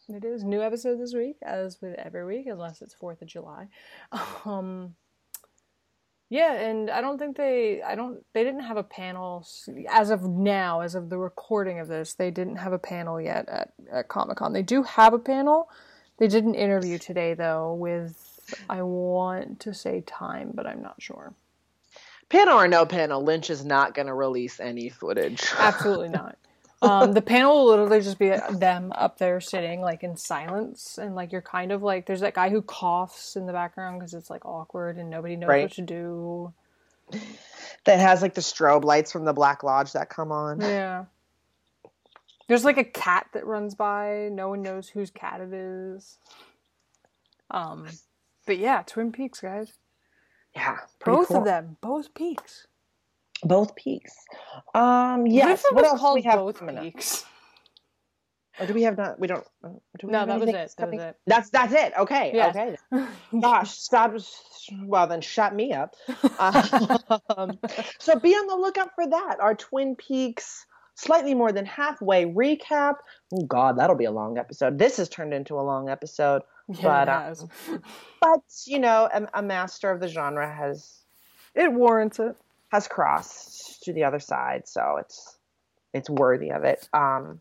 It 0.09 0.25
is 0.25 0.43
new 0.43 0.61
episode 0.61 0.99
this 0.99 1.15
week, 1.15 1.37
as 1.43 1.81
with 1.81 1.95
every 1.99 2.25
week, 2.25 2.47
unless 2.47 2.83
it's 2.83 2.95
Fourth 2.95 3.23
of 3.23 3.29
July. 3.29 3.69
Um, 4.45 4.95
yeah, 6.31 6.55
and 6.55 6.91
I 6.91 7.01
don't 7.01 7.19
think 7.19 7.37
they, 7.37 7.83
I 7.83 7.97
don't, 7.97 8.25
they 8.35 8.45
didn't 8.45 8.63
have 8.63 8.77
a 8.77 8.85
panel 8.85 9.45
as 9.91 10.11
of 10.11 10.23
now, 10.23 10.81
as 10.81 10.95
of 10.95 11.11
the 11.11 11.19
recording 11.19 11.81
of 11.81 11.89
this. 11.89 12.15
They 12.15 12.31
didn't 12.31 12.57
have 12.57 12.73
a 12.73 12.79
panel 12.79 13.21
yet 13.21 13.49
at, 13.49 13.73
at 13.93 14.09
Comic 14.09 14.37
Con. 14.37 14.53
They 14.53 14.63
do 14.63 14.85
have 14.85 15.13
a 15.13 15.19
panel. 15.19 15.69
They 16.21 16.29
did 16.29 16.45
an 16.45 16.55
interview 16.55 16.99
today 16.99 17.35
though 17.35 17.75
with, 17.75 18.15
I 18.69 18.83
want 18.83 19.59
to 19.61 19.75
say 19.75 20.03
time, 20.03 20.53
but 20.55 20.67
I'm 20.67 20.83
not 20.83 21.01
sure. 21.03 21.33
Panel 22.29 22.61
or 22.61 22.69
no 22.69 22.87
panel, 22.87 23.25
Lynch 23.25 23.51
is 23.51 23.65
not 23.65 23.95
going 23.95 24.07
to 24.07 24.15
release 24.15 24.61
any 24.61 24.89
footage. 24.91 25.43
Absolutely 25.59 26.11
not. 26.11 26.37
Um, 26.83 27.13
the 27.13 27.23
panel 27.23 27.57
will 27.57 27.67
literally 27.71 28.01
just 28.03 28.19
be 28.19 28.29
them 28.53 28.93
up 28.95 29.19
there 29.19 29.41
sitting 29.41 29.81
like 29.81 30.03
in 30.03 30.17
silence, 30.17 30.97
and 30.97 31.15
like 31.15 31.33
you're 31.33 31.43
kind 31.43 31.73
of 31.73 31.83
like 31.83 32.07
there's 32.07 32.21
that 32.21 32.35
guy 32.35 32.49
who 32.51 32.63
coughs 32.63 33.35
in 33.37 33.47
the 33.47 33.53
background 33.53 33.99
because 33.99 34.15
it's 34.15 34.31
like 34.31 34.45
awkward 34.47 34.97
and 34.97 35.11
nobody 35.11 35.37
knows 35.37 35.49
Right. 35.49 35.63
what 35.63 35.73
to 35.73 35.83
do. 35.83 36.53
that 37.85 37.99
has 37.99 38.23
like 38.23 38.35
the 38.35 38.41
strobe 38.41 38.85
lights 38.85 39.11
from 39.13 39.25
the 39.25 39.33
Black 39.33 39.63
Lodge 39.63 39.93
that 39.93 40.09
come 40.11 40.33
on. 40.33 40.61
Yeah. 40.61 41.05
There's 42.51 42.65
like 42.65 42.79
a 42.79 42.85
cat 42.85 43.27
that 43.33 43.47
runs 43.47 43.77
by. 43.77 44.29
No 44.33 44.49
one 44.49 44.61
knows 44.61 44.89
whose 44.89 45.11
cat 45.13 45.41
it 45.41 45.53
is. 45.53 46.19
Um, 47.49 47.87
but 48.45 48.59
yeah, 48.59 48.83
Twin 48.85 49.13
Peaks, 49.13 49.41
guys. 49.41 49.73
Yeah, 50.57 50.79
Both 51.05 51.29
cool. 51.29 51.37
of 51.39 51.45
them, 51.45 51.77
both 51.81 52.13
peaks. 52.13 52.67
Both 53.45 53.77
peaks. 53.77 54.13
Um, 54.75 55.29
yes. 55.29 55.63
What 55.71 55.77
What 55.77 55.85
else 55.85 55.95
do 55.95 56.01
called 56.01 56.15
we 56.17 56.23
have 56.23 56.39
both 56.41 56.61
up? 56.61 56.83
peaks? 56.83 57.25
Or 58.59 58.67
do 58.67 58.75
we 58.75 58.83
have 58.83 58.99
not? 58.99 59.21
We 59.21 59.29
don't. 59.29 59.47
uh, 59.65 59.69
Do 60.01 60.09
we 60.09 60.13
No, 60.13 60.27
that 60.27 60.41
was 60.41 60.49
it. 60.49 60.75
That 60.77 60.91
was 60.91 61.01
it. 61.01 61.17
That's 61.29 61.51
that's 61.51 61.73
it. 61.73 61.93
Okay. 62.01 62.33
Yes. 62.35 62.57
Okay. 62.93 63.07
Gosh, 63.41 63.71
stop. 63.79 64.13
Well, 64.83 65.07
then 65.07 65.21
shut 65.21 65.55
me 65.55 65.73
up. 65.73 65.95
Um, 67.37 67.59
so 68.01 68.19
be 68.19 68.33
on 68.35 68.47
the 68.49 68.57
lookout 68.57 68.91
for 68.97 69.07
that. 69.07 69.37
Our 69.41 69.55
Twin 69.55 69.95
Peaks, 69.95 70.67
slightly 71.01 71.35
more 71.35 71.53
than 71.53 71.65
halfway 71.67 72.25
recap. 72.27 72.95
Oh 73.33 73.45
God, 73.45 73.79
that'll 73.79 73.97
be 73.97 74.05
a 74.05 74.11
long 74.11 74.39
episode. 74.39 74.79
This 74.79 74.97
has 74.99 75.09
turned 75.09 75.33
into 75.35 75.55
a 75.59 75.63
long 75.63 75.89
episode, 75.89 76.43
Yeah, 76.69 76.83
But, 76.83 77.09
has. 77.09 77.47
but 78.21 78.41
you 78.67 78.79
know, 78.79 79.09
a, 79.13 79.27
a 79.35 79.43
master 79.43 79.91
of 79.91 80.01
the 80.01 80.09
genre 80.09 80.53
has 80.53 80.99
It 81.55 81.73
warrants 81.73 82.19
it. 82.19 82.37
has 82.73 82.87
crossed 82.89 83.83
to 83.85 83.93
the 83.93 84.05
other 84.05 84.21
side, 84.21 84.69
so 84.69 84.97
it's 85.01 85.39
it's 85.93 86.09
worthy 86.11 86.51
of 86.53 86.65
it. 86.65 86.89
Um, 86.93 87.41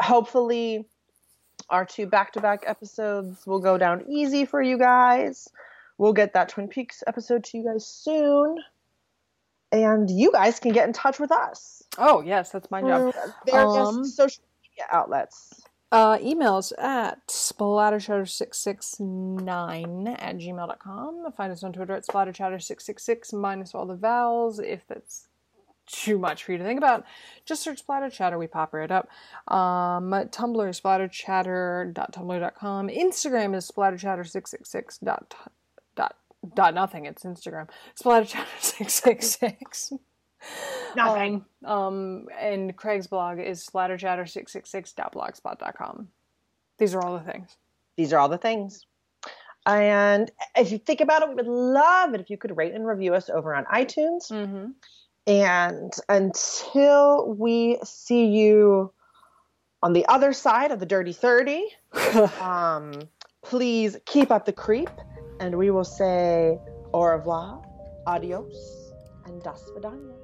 hopefully, 0.00 0.86
our 1.70 1.84
two 1.84 2.06
back-to-back 2.06 2.64
episodes 2.66 3.46
will 3.46 3.60
go 3.60 3.78
down 3.78 4.04
easy 4.10 4.44
for 4.44 4.60
you 4.62 4.78
guys. 4.78 5.48
We'll 5.98 6.12
get 6.12 6.34
that 6.34 6.48
Twin 6.50 6.68
Peaks 6.68 7.02
episode 7.06 7.44
to 7.44 7.58
you 7.58 7.64
guys 7.64 7.86
soon, 7.86 8.58
and 9.72 10.10
you 10.10 10.30
guys 10.32 10.58
can 10.60 10.72
get 10.72 10.86
in 10.86 10.92
touch 10.92 11.18
with 11.20 11.30
us. 11.32 11.82
Oh 11.98 12.20
yes, 12.22 12.50
that's 12.50 12.70
my 12.70 12.80
job. 12.80 13.12
Various 13.46 13.76
Um, 13.88 14.04
social 14.04 14.42
media 14.62 14.86
outlets. 14.90 15.62
Uh, 15.90 16.18
emails 16.18 16.70
at 16.78 17.26
splatterchatter669 17.28 20.16
at 20.18 20.36
gmail.com. 20.36 21.32
Find 21.36 21.52
us 21.52 21.62
on 21.64 21.72
Twitter 21.72 21.94
at 21.94 22.06
splatterchatter666 22.06 23.32
minus 23.32 23.74
all 23.74 23.86
the 23.86 23.96
vowels. 23.96 24.58
If 24.58 24.86
that's 24.86 25.28
too 25.86 26.18
much 26.18 26.44
for 26.44 26.52
you 26.52 26.58
to 26.58 26.64
think 26.64 26.76
about, 26.76 27.04
just 27.46 27.62
search 27.62 27.78
Splatter 27.78 28.10
Chatter. 28.10 28.36
We 28.38 28.46
pop 28.46 28.74
right 28.74 28.90
up. 28.90 29.08
Um, 29.50 30.10
Tumblr 30.10 30.68
is 30.68 30.78
splatterchatter.tumblr.com. 30.78 32.88
Instagram 32.88 33.56
is 33.56 33.70
splatterchatter666 33.74 35.02
dot, 36.54 36.74
nothing. 36.74 37.06
It's 37.06 37.24
Instagram. 37.24 37.68
Splatterchatter666. 38.00 39.94
Nothing. 40.96 41.44
Um, 41.64 41.72
um, 41.72 42.28
and 42.38 42.76
Craig's 42.76 43.06
blog 43.06 43.40
is 43.40 43.66
splatterchatter666.blogspot.com. 43.66 46.08
These 46.78 46.94
are 46.94 47.02
all 47.02 47.18
the 47.18 47.24
things. 47.24 47.56
These 47.96 48.12
are 48.12 48.18
all 48.18 48.28
the 48.28 48.38
things. 48.38 48.86
And 49.66 50.30
if 50.56 50.72
you 50.72 50.78
think 50.78 51.00
about 51.00 51.22
it, 51.22 51.28
we 51.28 51.34
would 51.34 51.46
love 51.46 52.14
it 52.14 52.20
if 52.20 52.30
you 52.30 52.38
could 52.38 52.56
rate 52.56 52.72
and 52.72 52.86
review 52.86 53.14
us 53.14 53.28
over 53.28 53.54
on 53.54 53.64
iTunes. 53.66 54.30
Mm-hmm. 54.30 54.68
And 55.26 55.92
until 56.08 57.34
we 57.34 57.78
see 57.84 58.26
you 58.26 58.92
on 59.82 59.92
the 59.92 60.06
other 60.06 60.32
side 60.32 60.70
of 60.70 60.80
the 60.80 60.86
dirty 60.86 61.12
30, 61.12 61.66
um, 62.40 62.92
please 63.44 63.98
keep 64.06 64.30
up 64.30 64.46
the 64.46 64.52
creep. 64.52 64.88
And 65.40 65.56
we 65.56 65.70
will 65.70 65.84
say 65.84 66.58
au 66.92 67.02
revoir, 67.02 67.60
Adios 68.06 68.92
and 69.26 69.42
das 69.42 69.70
vidania. 69.74 70.17